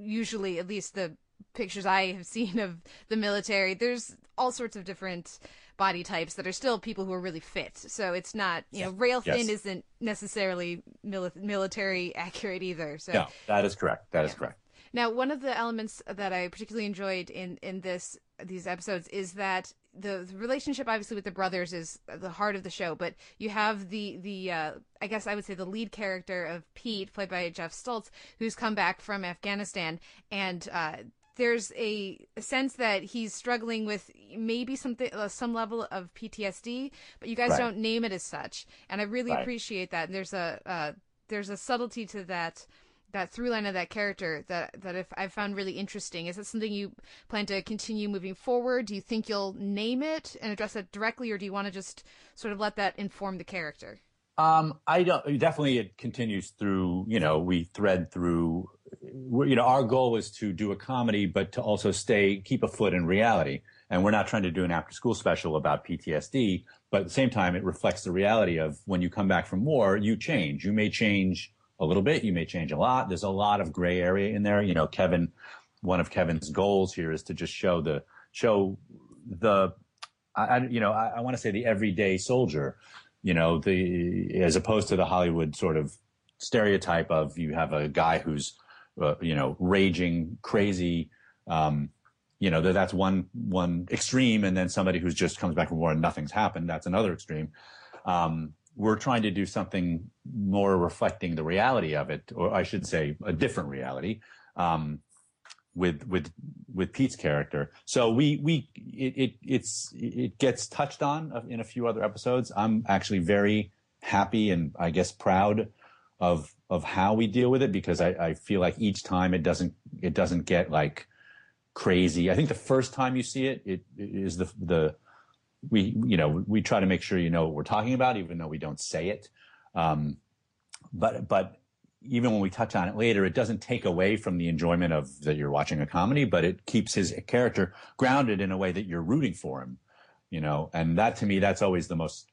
usually, 0.00 0.58
at 0.58 0.66
least 0.66 0.96
the 0.96 1.16
pictures 1.54 1.86
I 1.86 2.12
have 2.12 2.26
seen 2.26 2.58
of 2.58 2.76
the 3.08 3.16
military. 3.16 3.74
There's 3.74 4.16
all 4.36 4.52
sorts 4.52 4.76
of 4.76 4.84
different 4.84 5.38
body 5.76 6.02
types 6.02 6.34
that 6.34 6.46
are 6.46 6.52
still 6.52 6.78
people 6.78 7.04
who 7.04 7.12
are 7.12 7.20
really 7.20 7.40
fit. 7.40 7.76
So 7.76 8.12
it's 8.12 8.34
not, 8.34 8.64
you 8.72 8.84
know, 8.84 8.90
rail 8.90 9.22
Yes. 9.24 9.36
thin 9.36 9.50
isn't 9.50 9.84
necessarily 10.00 10.82
mili- 11.06 11.34
military 11.36 12.14
accurate 12.16 12.62
either. 12.62 12.98
So 12.98 13.12
No, 13.12 13.26
that 13.46 13.64
is 13.64 13.74
correct. 13.76 14.10
That 14.10 14.24
is 14.24 14.34
correct. 14.34 14.58
now, 14.92 15.10
one 15.10 15.30
of 15.30 15.40
the 15.40 15.56
elements 15.56 16.02
that 16.06 16.32
I 16.32 16.48
particularly 16.48 16.86
enjoyed 16.86 17.30
in 17.30 17.58
in 17.62 17.80
this 17.80 18.16
these 18.44 18.66
episodes 18.68 19.08
is 19.08 19.32
that 19.32 19.72
the, 19.94 20.24
the 20.30 20.36
relationship, 20.36 20.86
obviously, 20.88 21.16
with 21.16 21.24
the 21.24 21.30
brothers 21.32 21.72
is 21.72 21.98
the 22.06 22.30
heart 22.30 22.54
of 22.54 22.62
the 22.62 22.70
show. 22.70 22.94
But 22.94 23.14
you 23.38 23.50
have 23.50 23.88
the 23.90 24.16
the 24.18 24.50
uh, 24.52 24.72
I 25.02 25.06
guess 25.08 25.26
I 25.26 25.34
would 25.34 25.44
say 25.44 25.54
the 25.54 25.64
lead 25.64 25.90
character 25.92 26.44
of 26.44 26.72
Pete, 26.74 27.12
played 27.12 27.28
by 27.28 27.48
Geoff 27.50 27.72
Stults, 27.72 28.10
who's 28.38 28.54
come 28.54 28.74
back 28.74 29.00
from 29.00 29.24
Afghanistan, 29.24 29.98
and 30.30 30.68
uh, 30.72 30.96
there's 31.38 31.72
a 31.76 32.18
sense 32.38 32.74
that 32.74 33.02
he's 33.02 33.34
struggling 33.34 33.86
with 33.86 34.10
maybe 34.36 34.76
something 34.76 35.10
uh, 35.12 35.28
some 35.28 35.54
level 35.54 35.86
of 35.90 36.12
PTSD, 36.14 36.90
but 37.20 37.28
you 37.28 37.36
guys 37.36 37.50
Right. 37.50 37.58
don't 37.58 37.78
name 37.78 38.04
it 38.04 38.12
as 38.12 38.22
such, 38.22 38.66
and 38.90 39.00
I 39.00 39.04
really 39.04 39.30
Right. 39.30 39.40
appreciate 39.40 39.90
that. 39.92 40.08
And 40.08 40.14
there's 40.14 40.34
a 40.34 40.60
uh, 40.66 40.92
there's 41.28 41.48
a 41.48 41.56
subtlety 41.56 42.04
to 42.06 42.24
that 42.24 42.66
that 43.12 43.30
through 43.30 43.48
line 43.48 43.64
of 43.64 43.74
that 43.74 43.88
character 43.88 44.44
that 44.48 44.82
that 44.82 44.94
if 44.94 45.06
I've 45.16 45.32
found 45.32 45.56
really 45.56 45.72
interesting. 45.72 46.26
Is 46.26 46.36
that 46.36 46.46
something 46.46 46.72
you 46.72 46.92
plan 47.28 47.46
to 47.46 47.62
continue 47.62 48.08
moving 48.08 48.34
forward? 48.34 48.86
Do 48.86 48.94
you 48.94 49.00
think 49.00 49.28
you'll 49.28 49.54
name 49.58 50.02
it 50.02 50.36
and 50.42 50.52
address 50.52 50.76
it 50.76 50.92
directly, 50.92 51.30
or 51.30 51.38
do 51.38 51.46
you 51.46 51.52
want 51.52 51.66
to 51.66 51.72
just 51.72 52.04
sort 52.34 52.52
of 52.52 52.60
let 52.60 52.76
that 52.76 52.98
inform 52.98 53.38
the 53.38 53.44
character? 53.44 54.00
Um, 54.36 54.78
I 54.86 55.02
don't. 55.02 55.38
Definitely, 55.38 55.78
it 55.78 55.98
continues 55.98 56.50
through. 56.50 57.06
You 57.08 57.18
know, 57.18 57.38
we 57.40 57.64
thread 57.64 58.12
through. 58.12 58.70
You 59.02 59.56
know, 59.56 59.62
our 59.62 59.84
goal 59.84 60.16
is 60.16 60.30
to 60.32 60.52
do 60.52 60.72
a 60.72 60.76
comedy, 60.76 61.26
but 61.26 61.52
to 61.52 61.62
also 61.62 61.92
stay 61.92 62.40
keep 62.44 62.62
a 62.62 62.68
foot 62.68 62.94
in 62.94 63.06
reality. 63.06 63.62
And 63.90 64.04
we're 64.04 64.10
not 64.10 64.26
trying 64.26 64.42
to 64.42 64.50
do 64.50 64.64
an 64.64 64.70
after-school 64.70 65.14
special 65.14 65.56
about 65.56 65.86
PTSD, 65.86 66.64
but 66.90 67.00
at 67.00 67.06
the 67.06 67.12
same 67.12 67.30
time, 67.30 67.56
it 67.56 67.64
reflects 67.64 68.04
the 68.04 68.12
reality 68.12 68.58
of 68.58 68.78
when 68.84 69.00
you 69.00 69.08
come 69.08 69.28
back 69.28 69.46
from 69.46 69.64
war, 69.64 69.96
you 69.96 70.16
change. 70.16 70.64
You 70.64 70.72
may 70.72 70.90
change 70.90 71.54
a 71.80 71.86
little 71.86 72.02
bit. 72.02 72.24
You 72.24 72.32
may 72.32 72.44
change 72.44 72.72
a 72.72 72.76
lot. 72.76 73.08
There's 73.08 73.22
a 73.22 73.30
lot 73.30 73.60
of 73.60 73.72
gray 73.72 74.00
area 74.00 74.34
in 74.34 74.42
there. 74.42 74.62
You 74.62 74.74
know, 74.74 74.86
Kevin. 74.86 75.32
One 75.80 76.00
of 76.00 76.10
Kevin's 76.10 76.50
goals 76.50 76.92
here 76.92 77.12
is 77.12 77.22
to 77.24 77.34
just 77.34 77.52
show 77.52 77.80
the 77.80 78.02
show 78.32 78.78
the 79.28 79.74
I 80.34 80.58
you 80.66 80.80
know, 80.80 80.92
I, 80.92 81.12
I 81.16 81.20
want 81.20 81.36
to 81.36 81.40
say 81.40 81.50
the 81.50 81.66
everyday 81.66 82.18
soldier, 82.18 82.76
you 83.22 83.34
know, 83.34 83.58
the 83.58 84.40
as 84.42 84.56
opposed 84.56 84.88
to 84.88 84.96
the 84.96 85.04
Hollywood 85.04 85.56
sort 85.56 85.76
of 85.76 85.92
stereotype 86.38 87.10
of 87.10 87.36
you 87.36 87.52
have 87.54 87.72
a 87.72 87.88
guy 87.88 88.18
who's, 88.18 88.54
uh, 89.00 89.14
you 89.20 89.34
know, 89.34 89.56
raging, 89.58 90.38
crazy, 90.42 91.10
um, 91.46 91.90
you 92.38 92.50
know, 92.50 92.60
that 92.60 92.72
that's 92.72 92.94
one 92.94 93.26
one 93.32 93.88
extreme, 93.90 94.44
and 94.44 94.56
then 94.56 94.68
somebody 94.68 94.98
who's 94.98 95.14
just 95.14 95.38
comes 95.38 95.54
back 95.54 95.68
from 95.68 95.78
war 95.78 95.90
and 95.90 96.00
nothing's 96.00 96.32
happened. 96.32 96.68
That's 96.68 96.86
another 96.86 97.12
extreme. 97.12 97.50
Um, 98.04 98.54
we're 98.76 98.96
trying 98.96 99.22
to 99.22 99.30
do 99.30 99.44
something 99.44 100.08
more 100.32 100.76
reflecting 100.76 101.34
the 101.34 101.42
reality 101.42 101.96
of 101.96 102.10
it, 102.10 102.30
or 102.34 102.54
I 102.54 102.62
should 102.62 102.86
say, 102.86 103.16
a 103.24 103.32
different 103.32 103.70
reality. 103.70 104.20
Um, 104.56 105.00
with 105.74 106.06
with 106.08 106.32
with 106.74 106.92
Pete's 106.92 107.16
character. 107.16 107.70
So 107.84 108.10
we 108.10 108.36
we 108.42 108.68
it, 108.74 109.14
it 109.16 109.34
it's 109.42 109.92
it 109.94 110.38
gets 110.38 110.66
touched 110.66 111.02
on 111.02 111.32
in 111.48 111.60
a 111.60 111.64
few 111.64 111.86
other 111.86 112.02
episodes. 112.04 112.52
I'm 112.56 112.84
actually 112.88 113.20
very 113.20 113.72
happy 114.02 114.50
and 114.50 114.74
I 114.78 114.90
guess 114.90 115.12
proud 115.12 115.68
of 116.20 116.54
of 116.70 116.84
how 116.84 117.14
we 117.14 117.26
deal 117.26 117.50
with 117.50 117.62
it 117.62 117.72
because 117.72 118.00
I, 118.00 118.08
I 118.08 118.34
feel 118.34 118.60
like 118.60 118.74
each 118.78 119.02
time 119.02 119.34
it 119.34 119.42
doesn't 119.42 119.74
it 120.02 120.14
doesn't 120.14 120.44
get 120.44 120.70
like 120.70 121.06
crazy. 121.74 122.30
I 122.30 122.34
think 122.34 122.48
the 122.48 122.54
first 122.54 122.92
time 122.92 123.16
you 123.16 123.22
see 123.22 123.46
it, 123.46 123.62
it, 123.64 123.80
it 123.96 124.14
is 124.14 124.36
the 124.36 124.52
the 124.60 124.96
we 125.70 125.96
you 126.04 126.16
know 126.16 126.44
we 126.46 126.60
try 126.62 126.80
to 126.80 126.86
make 126.86 127.02
sure 127.02 127.18
you 127.18 127.30
know 127.30 127.44
what 127.44 127.54
we're 127.54 127.62
talking 127.62 127.94
about 127.94 128.16
even 128.16 128.38
though 128.38 128.48
we 128.48 128.58
don't 128.58 128.80
say 128.80 129.08
it. 129.08 129.28
Um, 129.74 130.16
but 130.92 131.28
but 131.28 131.60
even 132.02 132.32
when 132.32 132.40
we 132.40 132.50
touch 132.50 132.74
on 132.76 132.88
it 132.88 132.96
later, 132.96 133.24
it 133.24 133.34
doesn't 133.34 133.60
take 133.60 133.84
away 133.84 134.16
from 134.16 134.38
the 134.38 134.48
enjoyment 134.48 134.92
of 134.92 135.20
that 135.22 135.36
you're 135.36 135.50
watching 135.50 135.80
a 135.80 135.86
comedy, 135.86 136.24
but 136.24 136.44
it 136.44 136.64
keeps 136.64 136.94
his 136.94 137.14
character 137.26 137.74
grounded 137.96 138.40
in 138.40 138.52
a 138.52 138.56
way 138.56 138.70
that 138.72 138.86
you're 138.86 139.02
rooting 139.02 139.34
for 139.34 139.60
him, 139.62 139.78
you 140.30 140.40
know. 140.40 140.70
And 140.72 140.96
that 140.98 141.16
to 141.16 141.26
me, 141.26 141.38
that's 141.38 141.62
always 141.62 141.88
the 141.88 141.96
most 141.96 142.30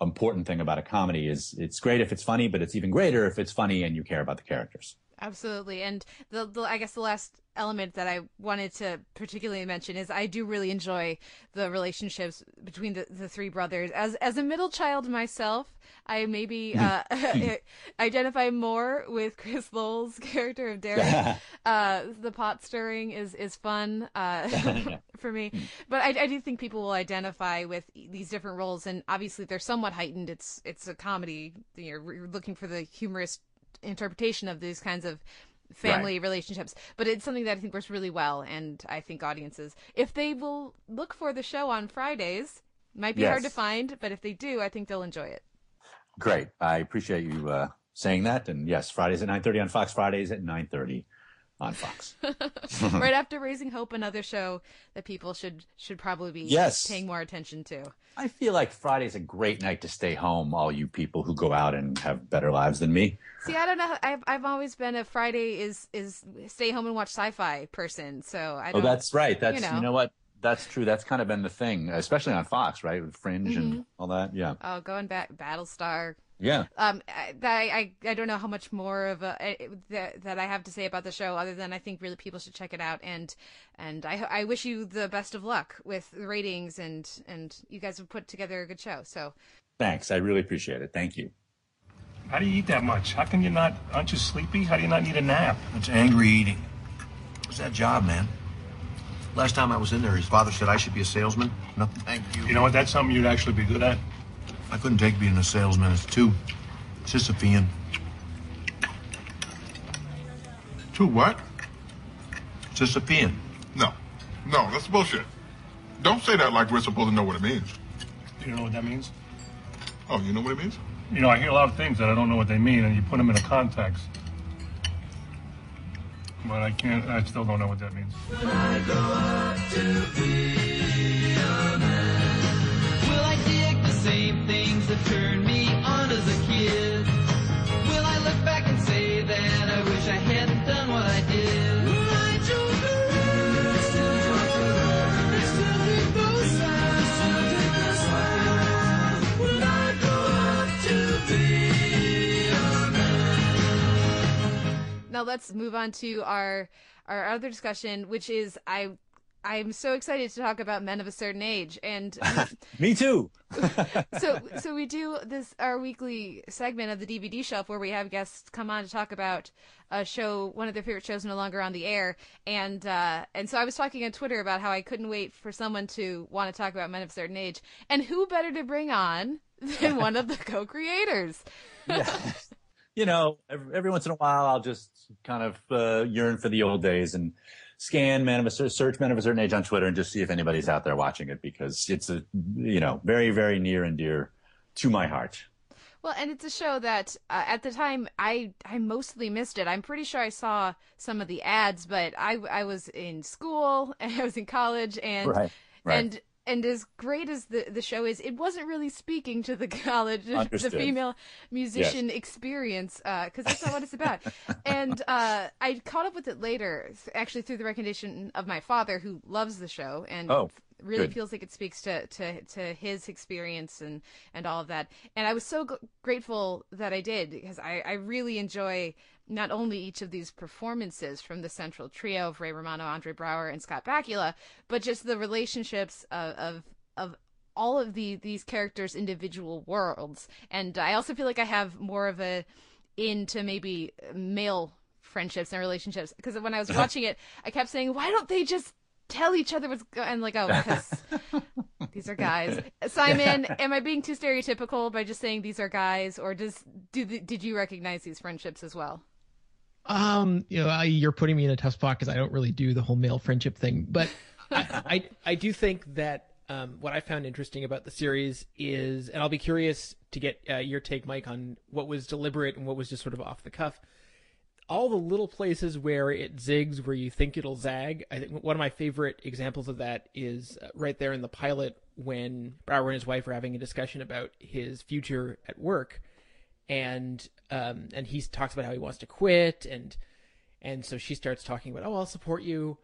important 0.00 0.46
thing 0.46 0.60
about 0.60 0.78
a 0.78 0.82
comedy 0.82 1.28
is 1.28 1.54
it's 1.58 1.80
great 1.80 2.00
if 2.00 2.12
it's 2.12 2.22
funny, 2.22 2.48
but 2.48 2.62
it's 2.62 2.74
even 2.74 2.90
greater 2.90 3.26
if 3.26 3.38
it's 3.38 3.52
funny 3.52 3.82
and 3.82 3.94
you 3.94 4.02
care 4.02 4.20
about 4.20 4.36
the 4.36 4.42
characters. 4.42 4.96
Absolutely. 5.20 5.82
And 5.82 6.04
the, 6.30 6.46
the 6.46 6.62
I 6.62 6.78
guess 6.78 6.92
the 6.92 7.00
last 7.00 7.42
element 7.56 7.94
that 7.94 8.06
I 8.06 8.20
wanted 8.38 8.72
to 8.76 9.00
particularly 9.14 9.64
mention 9.66 9.96
is 9.96 10.08
I 10.10 10.26
do 10.26 10.44
really 10.44 10.70
enjoy 10.70 11.18
the 11.52 11.70
relationships 11.70 12.42
between 12.64 12.94
the, 12.94 13.06
the 13.10 13.28
three 13.28 13.48
brothers. 13.50 13.90
As 13.90 14.14
as 14.16 14.38
a 14.38 14.42
middle 14.42 14.70
child 14.70 15.08
myself, 15.08 15.66
I 16.06 16.26
maybe 16.26 16.74
uh, 16.78 17.02
identify 18.00 18.50
more 18.50 19.04
with 19.08 19.36
Chris 19.36 19.72
Lowell's 19.72 20.18
character 20.20 20.70
of 20.70 20.80
Derek. 20.80 21.36
uh, 21.66 22.02
the 22.20 22.32
pot 22.32 22.64
stirring 22.64 23.10
is 23.10 23.34
is 23.34 23.56
fun 23.56 24.08
uh, 24.14 24.48
for 25.20 25.30
me, 25.32 25.52
but 25.88 26.02
I, 26.02 26.22
I 26.22 26.26
do 26.26 26.40
think 26.40 26.58
people 26.58 26.82
will 26.82 26.92
identify 26.92 27.64
with 27.64 27.84
these 27.94 28.28
different 28.30 28.58
roles, 28.58 28.86
and 28.86 29.02
obviously 29.08 29.44
they're 29.44 29.58
somewhat 29.58 29.92
heightened. 29.92 30.30
It's 30.30 30.60
it's 30.64 30.88
a 30.88 30.94
comedy. 30.94 31.52
You're, 31.76 32.12
you're 32.12 32.28
looking 32.28 32.54
for 32.54 32.66
the 32.66 32.80
humorous 32.82 33.38
interpretation 33.82 34.48
of 34.48 34.60
these 34.60 34.80
kinds 34.80 35.04
of 35.04 35.20
family 35.72 36.14
Right. 36.18 36.22
relationships 36.22 36.74
but 36.96 37.06
it's 37.06 37.24
something 37.24 37.44
that 37.44 37.56
i 37.56 37.60
think 37.60 37.72
works 37.72 37.88
really 37.88 38.10
well 38.10 38.42
and 38.42 38.82
i 38.88 39.00
think 39.00 39.22
audiences 39.22 39.76
if 39.94 40.12
they 40.12 40.34
will 40.34 40.74
look 40.88 41.14
for 41.14 41.32
the 41.32 41.44
show 41.44 41.70
on 41.70 41.86
fridays 41.86 42.60
might 42.92 43.14
be 43.14 43.22
hard 43.22 43.44
to 43.44 43.48
find 43.50 43.96
but 44.00 44.10
if 44.10 44.20
they 44.20 44.32
do 44.32 44.60
i 44.60 44.68
think 44.68 44.88
they'll 44.88 45.04
enjoy 45.04 45.26
it 45.26 45.44
Great. 46.18 46.48
I 46.60 46.78
appreciate 46.78 47.24
you 47.24 47.48
uh, 47.48 47.68
saying 47.94 48.24
that. 48.24 48.48
And 48.48 48.68
yes, 48.68 48.90
Fridays 48.90 49.22
at 49.22 49.28
9.30 49.28 49.62
on 49.62 49.68
Fox, 49.68 49.92
Fridays 49.94 50.30
at 50.32 50.42
9.30 50.42 51.04
on 51.60 51.72
Fox. 51.74 52.14
right 52.92 53.12
after 53.14 53.38
raising 53.38 53.70
hope 53.70 53.92
another 53.92 54.22
show 54.22 54.62
that 54.94 55.04
people 55.04 55.34
should 55.34 55.64
should 55.76 55.98
probably 55.98 56.32
be 56.32 56.42
Yes. 56.42 56.86
paying 56.86 57.06
more 57.06 57.20
attention 57.20 57.64
to 57.64 57.84
I 58.16 58.28
feel 58.28 58.52
like 58.52 58.72
Friday's 58.72 59.14
a 59.14 59.20
great 59.20 59.62
night 59.62 59.80
to 59.82 59.88
stay 59.88 60.14
home, 60.14 60.52
all 60.52 60.70
you 60.72 60.86
people 60.88 61.22
who 61.22 61.34
go 61.34 61.52
out 61.52 61.74
and 61.74 61.96
have 61.98 62.28
better 62.28 62.50
lives 62.50 62.80
than 62.80 62.92
me. 62.92 63.18
see 63.46 63.54
i 63.56 63.64
don't 63.66 63.78
know 63.78 63.96
i've, 64.02 64.22
I've 64.26 64.44
always 64.44 64.74
been 64.74 64.96
a 64.96 65.04
friday 65.04 65.60
is 65.60 65.86
is 65.92 66.22
stay 66.48 66.70
home 66.70 66.86
and 66.86 66.94
watch 66.94 67.08
sci-fi 67.08 67.66
person 67.72 68.22
so 68.22 68.38
i 68.38 68.70
Oh, 68.70 68.72
don't 68.72 68.82
oh, 68.82 68.86
that's 68.86 69.14
right. 69.14 69.38
That's 69.40 69.60
you 69.60 69.66
you 69.66 69.72
know, 69.74 69.80
know. 69.80 69.92
what? 69.92 70.12
That's 70.42 70.66
true. 70.66 70.86
That's 70.86 71.04
kind 71.04 71.20
of 71.20 71.28
been 71.28 71.42
the 71.42 71.50
thing, 71.50 71.90
especially 71.90 72.32
on 72.32 72.46
Fox, 72.46 72.82
right? 72.82 73.02
With 73.04 73.14
Fringe 73.14 73.48
Mhm. 73.54 73.56
and 73.58 73.84
all 73.98 74.06
that. 74.08 74.34
Yeah. 74.34 74.54
oh 74.62 74.80
going 74.80 75.06
back 75.06 75.30
battlestar 75.34 76.14
Yeah. 76.40 76.64
Um, 76.78 77.02
I, 77.08 77.34
I, 77.44 77.92
I 78.08 78.14
don't 78.14 78.26
know 78.26 78.38
how 78.38 78.46
much 78.48 78.72
more 78.72 79.06
of 79.08 79.22
a 79.22 79.36
I- 79.40 79.68
that, 79.90 80.22
that 80.22 80.38
I 80.38 80.44
have 80.46 80.64
to 80.64 80.70
say 80.70 80.86
about 80.86 81.04
the 81.04 81.12
show, 81.12 81.36
other 81.36 81.54
than 81.54 81.72
I 81.72 81.78
think 81.78 82.00
really 82.00 82.16
people 82.16 82.40
should 82.40 82.54
check 82.54 82.72
it 82.72 82.80
out, 82.80 83.00
and 83.02 83.34
and 83.78 84.06
I 84.06 84.26
I 84.30 84.44
wish 84.44 84.64
you 84.64 84.84
the 84.86 85.08
best 85.08 85.34
of 85.34 85.44
luck 85.44 85.76
with 85.84 86.10
the 86.12 86.26
ratings, 86.26 86.78
and 86.78 87.08
and 87.26 87.54
you 87.68 87.78
guys 87.78 87.98
have 87.98 88.08
put 88.08 88.26
together 88.26 88.62
a 88.62 88.66
good 88.66 88.80
show. 88.80 89.00
So 89.04 89.34
Thanks. 89.78 90.10
I 90.10 90.16
really 90.16 90.40
appreciate 90.40 90.82
it. 90.82 90.92
Thank 90.92 91.16
you. 91.16 91.30
How 92.28 92.38
do 92.38 92.46
you 92.46 92.58
eat 92.58 92.66
that 92.68 92.84
much? 92.84 93.14
How 93.14 93.24
can 93.24 93.42
you 93.42 93.50
not? 93.50 93.74
Aren't 93.92 94.12
you 94.12 94.18
sleepy? 94.18 94.62
How 94.62 94.76
do 94.76 94.82
you 94.82 94.88
not 94.88 95.02
need 95.02 95.16
a 95.16 95.20
nap? 95.20 95.56
It's 95.74 95.88
angry 95.88 96.28
eating. 96.28 96.64
It's 97.48 97.58
that 97.58 97.72
job, 97.72 98.06
man. 98.06 98.28
Last 99.34 99.54
time 99.54 99.72
I 99.72 99.76
was 99.76 99.92
in 99.92 100.02
there, 100.02 100.14
his 100.16 100.26
father 100.26 100.50
said 100.52 100.68
I 100.68 100.76
should 100.76 100.94
be 100.94 101.00
a 101.00 101.04
salesman. 101.04 101.50
No, 101.76 101.86
thank 102.04 102.22
you. 102.36 102.44
You 102.44 102.54
know 102.54 102.62
what? 102.62 102.72
That's 102.72 102.90
something 102.90 103.14
you'd 103.14 103.26
actually 103.26 103.54
be 103.54 103.64
good 103.64 103.82
at. 103.82 103.98
I 104.70 104.78
couldn't 104.78 104.98
take 104.98 105.18
being 105.18 105.36
a 105.36 105.44
salesman. 105.44 105.92
It's 105.92 106.06
too 106.06 106.32
Sisyphean. 107.04 107.66
Too 110.94 111.06
what? 111.06 111.38
Sisyphean. 112.74 113.34
No. 113.74 113.92
No, 114.46 114.70
that's 114.70 114.86
bullshit. 114.86 115.26
Don't 116.02 116.22
say 116.22 116.36
that 116.36 116.52
like 116.52 116.70
we're 116.70 116.80
supposed 116.80 117.08
to 117.08 117.14
know 117.14 117.22
what 117.22 117.36
it 117.36 117.42
means. 117.42 117.74
Do 118.42 118.50
you 118.50 118.56
know 118.56 118.62
what 118.62 118.72
that 118.72 118.84
means? 118.84 119.10
Oh, 120.08 120.20
you 120.20 120.32
know 120.32 120.40
what 120.40 120.52
it 120.52 120.58
means? 120.58 120.78
You 121.12 121.20
know, 121.20 121.28
I 121.28 121.38
hear 121.38 121.50
a 121.50 121.54
lot 121.54 121.68
of 121.68 121.74
things 121.76 121.98
that 121.98 122.08
I 122.08 122.14
don't 122.14 122.28
know 122.28 122.36
what 122.36 122.48
they 122.48 122.58
mean, 122.58 122.84
and 122.84 122.94
you 122.94 123.02
put 123.02 123.18
them 123.18 123.28
in 123.30 123.36
a 123.36 123.40
context. 123.40 124.04
But 126.46 126.62
I 126.62 126.70
can't. 126.70 127.04
I 127.08 127.22
still 127.24 127.44
don't 127.44 127.58
know 127.58 127.66
what 127.66 127.78
that 127.80 127.92
means. 127.92 128.14
Same 134.02 134.46
things 134.46 134.86
that 134.86 134.98
turned 135.06 135.44
me 135.44 135.68
on 135.68 136.10
as 136.10 136.26
a 136.26 136.46
kid? 136.46 137.06
Will 137.86 138.04
I 138.04 138.18
look 138.24 138.44
back 138.46 138.66
and 138.66 138.80
say 138.80 139.22
that 139.22 139.68
I 139.68 139.82
wish 139.82 140.08
I 140.08 140.16
hadn't 140.16 140.66
done 140.66 140.88
what 140.90 141.04
I 141.04 141.20
did? 141.30 141.60
Now 155.10 155.24
let's 155.24 155.52
move 155.52 155.74
on 155.74 155.92
to 155.92 156.22
our 156.22 156.70
our 157.06 157.28
other 157.28 157.50
discussion, 157.50 158.08
which 158.08 158.30
is 158.30 158.58
I. 158.66 158.92
I'm 159.44 159.72
so 159.72 159.94
excited 159.94 160.30
to 160.30 160.40
talk 160.40 160.60
about 160.60 160.82
men 160.82 161.00
of 161.00 161.06
a 161.06 161.12
certain 161.12 161.42
age, 161.42 161.78
and 161.82 162.16
Me 162.78 162.94
too. 162.94 163.30
so 164.18 164.40
so 164.58 164.74
we 164.74 164.86
do 164.86 165.16
this 165.24 165.54
our 165.58 165.78
weekly 165.78 166.44
segment 166.48 166.90
of 166.90 167.00
the 167.00 167.06
DVD 167.06 167.44
shelf 167.44 167.68
where 167.68 167.78
we 167.78 167.90
have 167.90 168.10
guests 168.10 168.48
come 168.50 168.70
on 168.70 168.84
to 168.84 168.90
talk 168.90 169.12
about 169.12 169.50
a 169.90 170.04
show 170.04 170.52
one 170.54 170.68
of 170.68 170.74
their 170.74 170.82
favorite 170.82 171.04
shows 171.04 171.24
no 171.24 171.34
longer 171.34 171.60
on 171.60 171.72
the 171.72 171.86
air. 171.86 172.16
And 172.46 172.84
uh 172.86 173.24
and 173.34 173.48
so 173.48 173.58
I 173.58 173.64
was 173.64 173.74
talking 173.74 174.04
on 174.04 174.12
Twitter 174.12 174.40
about 174.40 174.60
how 174.60 174.70
I 174.70 174.82
couldn't 174.82 175.08
wait 175.08 175.34
for 175.34 175.52
someone 175.52 175.86
to 175.88 176.28
want 176.30 176.54
to 176.54 176.56
talk 176.56 176.74
about 176.74 176.90
men 176.90 177.02
of 177.02 177.08
a 177.08 177.12
certain 177.12 177.36
age. 177.36 177.60
And 177.88 178.02
who 178.02 178.26
better 178.26 178.52
to 178.52 178.62
bring 178.62 178.90
on 178.90 179.40
than 179.80 179.96
one 179.96 180.16
of 180.16 180.28
the 180.28 180.36
co-creators? 180.44 181.42
You 182.94 183.06
know, 183.06 183.38
every, 183.48 183.74
every 183.74 183.90
once 183.90 184.04
in 184.04 184.12
a 184.12 184.16
while, 184.16 184.46
I'll 184.46 184.60
just 184.60 184.90
kind 185.24 185.42
of 185.42 185.60
uh, 185.70 186.04
yearn 186.04 186.38
for 186.38 186.48
the 186.48 186.62
old 186.64 186.82
days 186.82 187.14
and 187.14 187.32
scan 187.80 188.26
men 188.26 188.40
of 188.40 188.46
a 188.46 188.50
search 188.50 189.00
men 189.00 189.10
of 189.10 189.16
a 189.16 189.22
certain 189.22 189.38
age 189.38 189.54
on 189.54 189.62
Twitter 189.62 189.86
and 189.86 189.96
just 189.96 190.12
see 190.12 190.20
if 190.20 190.28
anybody's 190.28 190.68
out 190.68 190.84
there 190.84 190.94
watching 190.94 191.30
it 191.30 191.40
because 191.40 191.88
it's 191.88 192.10
a 192.10 192.22
you 192.54 192.78
know 192.78 193.00
very 193.04 193.30
very 193.30 193.58
near 193.58 193.84
and 193.84 193.96
dear 193.96 194.32
to 194.74 194.90
my 194.90 195.06
heart. 195.06 195.42
Well, 196.02 196.14
and 196.18 196.30
it's 196.30 196.44
a 196.44 196.50
show 196.50 196.78
that 196.78 197.16
uh, 197.30 197.44
at 197.46 197.62
the 197.62 197.70
time 197.70 198.06
I 198.18 198.52
I 198.66 198.76
mostly 198.78 199.30
missed 199.30 199.56
it. 199.58 199.66
I'm 199.66 199.80
pretty 199.80 200.04
sure 200.04 200.20
I 200.20 200.28
saw 200.28 200.74
some 200.98 201.22
of 201.22 201.28
the 201.28 201.40
ads, 201.40 201.86
but 201.86 202.12
I 202.18 202.34
I 202.50 202.64
was 202.64 202.88
in 202.88 203.22
school 203.22 203.94
and 204.00 204.12
I 204.20 204.24
was 204.24 204.36
in 204.36 204.44
college 204.44 204.98
and 205.02 205.30
Right, 205.30 205.50
right. 205.84 205.98
and 205.98 206.20
and 206.50 206.64
as 206.66 206.84
great 206.96 207.28
as 207.28 207.46
the 207.46 207.64
the 207.70 207.82
show 207.82 208.04
is, 208.04 208.20
it 208.20 208.36
wasn't 208.36 208.66
really 208.66 208.88
speaking 208.88 209.42
to 209.44 209.56
the 209.56 209.68
college 209.90 210.24
the 210.24 210.70
female 210.70 211.14
musician 211.50 212.10
experience 212.10 212.96
because 212.98 213.44
that's 213.44 213.62
not 213.62 213.72
what 213.72 213.82
it's 213.82 213.94
about. 213.94 214.20
and 214.66 215.00
uh, 215.08 215.48
I 215.60 215.80
caught 215.84 216.06
up 216.06 216.14
with 216.14 216.28
it 216.28 216.40
later, 216.40 216.90
actually 217.14 217.42
through 217.42 217.58
the 217.58 217.64
recommendation 217.64 218.30
of 218.34 218.46
my 218.46 218.60
father, 218.60 218.98
who 218.98 219.20
loves 219.26 219.58
the 219.58 219.68
show 219.68 220.04
and 220.08 220.28
Oh, 220.30 220.50
really 220.82 221.06
good. 221.06 221.14
feels 221.14 221.32
like 221.32 221.42
it 221.42 221.52
speaks 221.52 221.82
to, 221.82 222.06
to, 222.06 222.40
to 222.42 222.60
his 222.74 223.08
experience 223.08 223.80
and, 223.80 224.02
and 224.34 224.46
all 224.46 224.60
of 224.60 224.68
that. 224.68 224.88
And 225.16 225.26
I 225.26 225.34
was 225.34 225.44
so 225.44 225.64
g- 225.66 225.74
grateful 226.02 226.64
that 226.72 226.92
I 226.92 227.00
did 227.00 227.30
because 227.30 227.58
I, 227.58 227.82
I 227.84 227.92
really 227.94 228.38
enjoy 228.38 228.94
not 229.30 229.50
only 229.50 229.78
each 229.78 230.02
of 230.02 230.10
these 230.10 230.30
performances 230.30 231.22
from 231.22 231.40
the 231.40 231.48
central 231.48 231.88
trio 231.88 232.28
of 232.28 232.40
Ray 232.40 232.52
Romano, 232.52 232.84
Andre 232.84 233.12
Braugher, 233.12 233.50
and 233.50 233.62
Scott 233.62 233.84
Bakula, 233.84 234.34
but 234.68 234.82
just 234.82 235.06
the 235.06 235.16
relationships 235.16 236.04
of, 236.10 236.34
of, 236.34 236.62
of 236.96 237.16
all 237.56 237.78
of 237.78 237.94
the, 237.94 238.16
these 238.16 238.44
characters' 238.44 238.94
individual 238.94 239.62
worlds. 239.66 240.28
And 240.50 240.76
I 240.76 240.94
also 240.94 241.14
feel 241.14 241.26
like 241.26 241.38
I 241.38 241.44
have 241.44 241.78
more 241.78 242.08
of 242.08 242.20
a 242.20 242.44
into 242.96 243.42
maybe 243.42 243.92
male 244.14 244.72
friendships 245.00 245.52
and 245.52 245.60
relationships 245.60 246.12
because 246.16 246.38
when 246.38 246.54
I 246.54 246.58
was 246.58 246.70
uh-huh. 246.70 246.80
watching 246.80 247.04
it, 247.04 247.18
I 247.44 247.50
kept 247.50 247.68
saying, 247.70 247.94
"Why 247.94 248.10
don't 248.10 248.28
they 248.28 248.44
just 248.44 248.74
tell 249.08 249.34
each 249.34 249.54
other 249.54 249.68
what's 249.68 249.82
going?" 249.82 250.08
And 250.08 250.22
like, 250.22 250.36
oh, 250.36 250.46
because 250.46 251.42
these 251.92 252.08
are 252.08 252.14
guys. 252.14 252.60
Simon, 252.88 253.44
am 253.58 253.72
I 253.72 253.80
being 253.80 254.02
too 254.02 254.14
stereotypical 254.14 254.92
by 254.92 255.04
just 255.04 255.20
saying 255.20 255.42
these 255.42 255.60
are 255.60 255.68
guys, 255.68 256.18
or 256.18 256.34
does 256.34 256.62
do 256.92 257.04
the, 257.04 257.20
did 257.20 257.42
you 257.42 257.56
recognize 257.56 258.02
these 258.02 258.18
friendships 258.18 258.62
as 258.62 258.74
well? 258.74 259.02
Um, 259.90 260.44
you 260.48 260.62
know, 260.62 260.68
I, 260.68 260.84
you're 260.84 261.10
putting 261.10 261.36
me 261.36 261.44
in 261.44 261.50
a 261.50 261.56
tough 261.56 261.72
spot 261.72 261.98
because 261.98 262.08
I 262.12 262.16
don't 262.16 262.32
really 262.32 262.52
do 262.52 262.72
the 262.72 262.82
whole 262.82 262.94
male 262.94 263.18
friendship 263.18 263.58
thing. 263.58 263.86
But 263.90 264.08
I, 264.50 264.82
I 264.86 265.02
I 265.26 265.34
do 265.34 265.52
think 265.52 265.94
that 265.94 266.28
um, 266.48 266.76
what 266.80 266.92
I 266.92 267.00
found 267.00 267.26
interesting 267.26 267.64
about 267.64 267.84
the 267.84 267.90
series 267.90 268.46
is, 268.56 269.08
and 269.08 269.20
I'll 269.20 269.28
be 269.28 269.38
curious 269.38 269.96
to 270.12 270.20
get 270.20 270.40
uh, 270.48 270.56
your 270.56 270.80
take, 270.80 271.06
Mike, 271.06 271.26
on 271.26 271.56
what 271.70 271.88
was 271.88 272.06
deliberate 272.06 272.56
and 272.56 272.66
what 272.66 272.76
was 272.76 272.88
just 272.88 273.02
sort 273.02 273.14
of 273.14 273.20
off 273.20 273.42
the 273.42 273.50
cuff. 273.50 273.80
All 274.68 274.88
the 274.88 274.96
little 274.96 275.26
places 275.26 275.76
where 275.76 276.12
it 276.12 276.36
zigs, 276.36 276.86
where 276.86 276.94
you 276.94 277.10
think 277.10 277.36
it'll 277.36 277.56
zag. 277.56 278.04
I 278.12 278.20
think 278.20 278.44
one 278.44 278.54
of 278.54 278.60
my 278.60 278.70
favorite 278.70 279.20
examples 279.24 279.66
of 279.66 279.78
that 279.78 280.08
is 280.14 280.56
uh, 280.62 280.68
right 280.76 280.96
there 280.96 281.12
in 281.12 281.22
the 281.22 281.28
pilot 281.28 281.76
when 281.96 282.54
Braugher 282.64 282.86
and 282.86 282.94
his 282.94 283.06
wife 283.06 283.26
are 283.26 283.32
having 283.32 283.56
a 283.56 283.58
discussion 283.58 284.00
about 284.00 284.30
his 284.38 284.82
future 284.82 285.38
at 285.48 285.58
work, 285.58 286.00
and 286.70 287.28
um, 287.50 287.88
and 287.92 288.06
he 288.06 288.22
talks 288.22 288.54
about 288.54 288.64
how 288.64 288.72
he 288.72 288.78
wants 288.78 288.98
to 288.98 289.06
quit, 289.06 289.66
and 289.66 289.94
and 290.62 290.86
so 290.86 290.96
she 290.96 291.14
starts 291.16 291.42
talking 291.42 291.72
about, 291.72 291.84
oh, 291.84 291.96
I'll 291.96 292.06
support 292.06 292.42
you. 292.42 292.78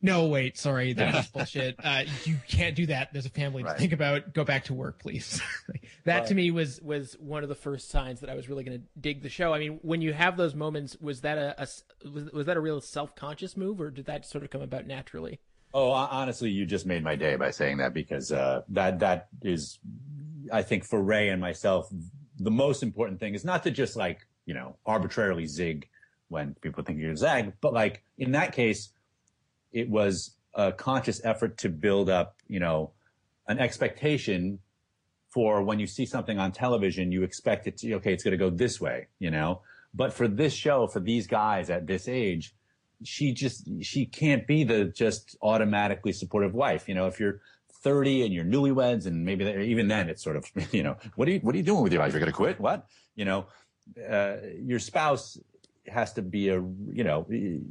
no, 0.00 0.28
wait, 0.28 0.56
sorry, 0.56 0.94
that's 0.94 1.28
bullshit. 1.32 1.76
Uh, 1.82 2.04
you 2.24 2.38
can't 2.48 2.74
do 2.74 2.86
that. 2.86 3.12
There's 3.12 3.26
a 3.26 3.30
family 3.30 3.62
to 3.64 3.74
think 3.74 3.92
about. 3.92 4.32
Go 4.32 4.44
back 4.44 4.64
to 4.64 4.74
work, 4.74 4.98
please. 5.00 5.42
that 6.04 6.26
to 6.28 6.34
me 6.34 6.50
was 6.50 6.80
was 6.80 7.16
one 7.20 7.42
of 7.42 7.50
the 7.50 7.54
first 7.54 7.90
signs 7.90 8.20
that 8.20 8.30
I 8.30 8.34
was 8.34 8.48
really 8.48 8.64
going 8.64 8.78
to 8.78 8.84
dig 8.98 9.22
the 9.22 9.28
show. 9.28 9.52
I 9.52 9.58
mean, 9.58 9.78
when 9.82 10.00
you 10.00 10.14
have 10.14 10.38
those 10.38 10.54
moments, 10.54 10.96
was 10.98 11.20
that 11.20 11.36
a, 11.36 11.54
a 11.58 11.62
s- 11.62 11.82
was, 12.10 12.32
was 12.32 12.46
that 12.46 12.56
a 12.56 12.60
real 12.60 12.80
self 12.80 13.14
conscious 13.14 13.58
move, 13.58 13.78
or 13.78 13.90
did 13.90 14.06
that 14.06 14.24
sort 14.24 14.42
of 14.42 14.48
come 14.48 14.62
about 14.62 14.86
naturally? 14.86 15.38
Oh, 15.74 15.90
honestly, 15.90 16.48
you 16.48 16.64
just 16.64 16.86
made 16.86 17.04
my 17.04 17.14
day 17.14 17.36
by 17.36 17.50
saying 17.50 17.76
that 17.76 17.92
because 17.92 18.32
uh, 18.32 18.62
that 18.70 19.00
that 19.00 19.28
is, 19.42 19.78
I 20.50 20.62
think, 20.62 20.84
for 20.86 21.02
Ray 21.02 21.28
and 21.28 21.42
myself, 21.42 21.92
the 22.38 22.50
most 22.50 22.82
important 22.82 23.20
thing 23.20 23.34
is 23.34 23.44
not 23.44 23.62
to 23.64 23.70
just 23.70 23.96
like 23.96 24.26
you 24.46 24.54
know 24.54 24.76
arbitrarily 24.86 25.46
zig 25.46 25.88
when 26.28 26.54
people 26.60 26.84
think 26.84 26.98
you're 26.98 27.16
zag, 27.16 27.52
but 27.60 27.72
like 27.72 28.02
in 28.18 28.32
that 28.32 28.52
case, 28.52 28.90
it 29.72 29.88
was 29.88 30.36
a 30.54 30.72
conscious 30.72 31.20
effort 31.24 31.58
to 31.58 31.68
build 31.68 32.10
up, 32.10 32.36
you 32.48 32.60
know, 32.60 32.90
an 33.46 33.58
expectation 33.58 34.58
for 35.30 35.62
when 35.62 35.78
you 35.78 35.86
see 35.86 36.06
something 36.06 36.38
on 36.38 36.52
television, 36.52 37.12
you 37.12 37.22
expect 37.22 37.66
it 37.66 37.76
to, 37.78 37.94
okay, 37.94 38.12
it's 38.12 38.24
going 38.24 38.32
to 38.32 38.38
go 38.38 38.50
this 38.50 38.80
way, 38.80 39.06
you 39.18 39.30
know? 39.30 39.60
But 39.94 40.12
for 40.12 40.26
this 40.28 40.52
show, 40.52 40.86
for 40.86 41.00
these 41.00 41.26
guys 41.26 41.70
at 41.70 41.86
this 41.86 42.08
age, 42.08 42.54
she 43.04 43.32
just, 43.32 43.68
she 43.82 44.06
can't 44.06 44.46
be 44.46 44.64
the 44.64 44.86
just 44.86 45.36
automatically 45.40 46.12
supportive 46.12 46.54
wife. 46.54 46.88
You 46.88 46.94
know, 46.94 47.06
if 47.06 47.20
you're 47.20 47.40
30 47.82 48.24
and 48.24 48.34
you're 48.34 48.44
newlyweds 48.44 49.06
and 49.06 49.24
maybe 49.24 49.44
they- 49.44 49.64
even 49.64 49.88
then 49.88 50.08
it's 50.08 50.22
sort 50.22 50.36
of, 50.36 50.44
you 50.72 50.82
know, 50.82 50.96
what 51.16 51.28
are 51.28 51.32
you, 51.32 51.40
what 51.40 51.54
are 51.54 51.58
you 51.58 51.64
doing 51.64 51.82
with 51.82 51.92
your 51.92 52.02
life? 52.02 52.12
You're 52.12 52.20
going 52.20 52.32
to 52.32 52.36
quit? 52.36 52.60
What? 52.60 52.86
You 53.14 53.24
know, 53.24 53.46
uh, 54.08 54.36
your 54.60 54.78
spouse 54.78 55.38
has 55.86 56.12
to 56.14 56.22
be 56.22 56.48
a, 56.50 56.54
you 56.56 57.04
know, 57.04 57.26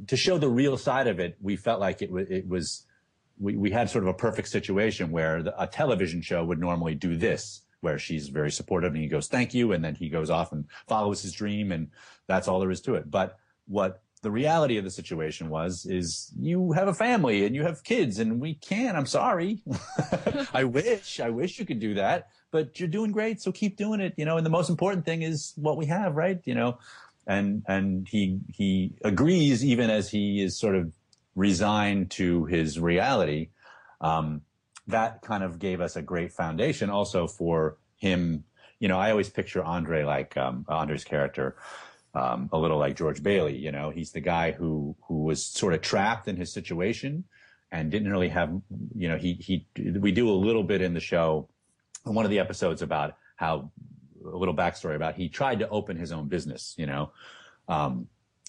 to 0.08 0.16
show 0.16 0.38
the 0.38 0.48
real 0.48 0.76
side 0.76 1.06
of 1.06 1.20
it. 1.20 1.36
We 1.40 1.56
felt 1.56 1.80
like 1.80 2.02
it 2.02 2.10
was, 2.10 2.26
it 2.28 2.48
was, 2.48 2.84
we, 3.38 3.56
we 3.56 3.70
had 3.70 3.88
sort 3.88 4.04
of 4.04 4.08
a 4.08 4.14
perfect 4.14 4.48
situation 4.48 5.10
where 5.12 5.42
the, 5.42 5.62
a 5.62 5.66
television 5.66 6.20
show 6.22 6.44
would 6.44 6.58
normally 6.58 6.94
do 6.96 7.16
this, 7.16 7.62
where 7.80 7.98
she's 7.98 8.28
very 8.28 8.50
supportive 8.50 8.92
and 8.92 9.00
he 9.02 9.08
goes, 9.08 9.28
thank 9.28 9.54
you. 9.54 9.72
And 9.72 9.84
then 9.84 9.94
he 9.94 10.08
goes 10.08 10.30
off 10.30 10.50
and 10.50 10.64
follows 10.88 11.22
his 11.22 11.32
dream. 11.32 11.70
And 11.70 11.90
that's 12.26 12.48
all 12.48 12.58
there 12.58 12.70
is 12.72 12.80
to 12.82 12.96
it. 12.96 13.08
But 13.08 13.38
what 13.68 14.02
the 14.22 14.30
reality 14.30 14.78
of 14.78 14.84
the 14.84 14.90
situation 14.90 15.48
was, 15.48 15.86
is 15.86 16.32
you 16.38 16.72
have 16.72 16.88
a 16.88 16.94
family 16.94 17.44
and 17.44 17.54
you 17.54 17.62
have 17.62 17.84
kids 17.84 18.18
and 18.18 18.40
we 18.40 18.54
can't, 18.54 18.96
I'm 18.96 19.06
sorry. 19.06 19.62
I 20.52 20.64
wish, 20.64 21.20
I 21.20 21.30
wish 21.30 21.58
you 21.58 21.66
could 21.66 21.80
do 21.80 21.94
that, 21.94 22.28
but 22.50 22.78
you're 22.80 22.88
doing 22.88 23.12
great. 23.12 23.40
So 23.40 23.52
keep 23.52 23.76
doing 23.76 24.00
it, 24.00 24.14
you 24.16 24.24
know, 24.24 24.36
and 24.36 24.44
the 24.44 24.50
most 24.50 24.70
important 24.70 25.04
thing 25.04 25.22
is 25.22 25.52
what 25.56 25.76
we 25.76 25.86
have, 25.86 26.16
right? 26.16 26.40
You 26.44 26.54
know, 26.54 26.78
and, 27.26 27.62
and 27.68 28.08
he, 28.08 28.40
he 28.52 28.92
agrees 29.04 29.64
even 29.64 29.90
as 29.90 30.10
he 30.10 30.42
is 30.42 30.58
sort 30.58 30.74
of 30.74 30.92
resigned 31.36 32.10
to 32.12 32.44
his 32.46 32.80
reality. 32.80 33.50
Um, 34.00 34.42
that 34.88 35.22
kind 35.22 35.44
of 35.44 35.58
gave 35.58 35.80
us 35.80 35.96
a 35.96 36.02
great 36.02 36.32
foundation 36.32 36.90
also 36.90 37.26
for 37.26 37.76
him. 37.96 38.44
You 38.80 38.88
know, 38.88 38.98
I 38.98 39.10
always 39.10 39.28
picture 39.28 39.62
Andre 39.62 40.04
like, 40.04 40.36
um, 40.36 40.64
Andre's 40.68 41.04
character, 41.04 41.56
um, 42.14 42.48
a 42.52 42.58
little 42.58 42.78
like 42.78 42.96
George 42.96 43.22
Bailey, 43.22 43.56
you 43.56 43.72
know, 43.72 43.90
he's 43.90 44.12
the 44.12 44.20
guy 44.20 44.52
who, 44.52 44.96
who 45.02 45.24
was 45.24 45.44
sort 45.44 45.74
of 45.74 45.80
trapped 45.80 46.28
in 46.28 46.36
his 46.36 46.52
situation 46.52 47.24
and 47.70 47.90
didn't 47.90 48.10
really 48.10 48.30
have, 48.30 48.50
you 48.94 49.08
know, 49.08 49.16
he, 49.16 49.34
he, 49.34 49.66
we 49.98 50.12
do 50.12 50.28
a 50.30 50.32
little 50.32 50.64
bit 50.64 50.80
in 50.80 50.94
the 50.94 51.00
show, 51.00 51.48
in 52.06 52.14
one 52.14 52.24
of 52.24 52.30
the 52.30 52.38
episodes 52.38 52.82
about 52.82 53.16
how 53.36 53.70
a 54.24 54.36
little 54.36 54.54
backstory 54.54 54.96
about 54.96 55.14
he 55.14 55.28
tried 55.28 55.58
to 55.60 55.68
open 55.68 55.96
his 55.96 56.12
own 56.12 56.28
business, 56.28 56.74
you 56.78 56.86
know, 56.86 57.12
um, 57.68 58.08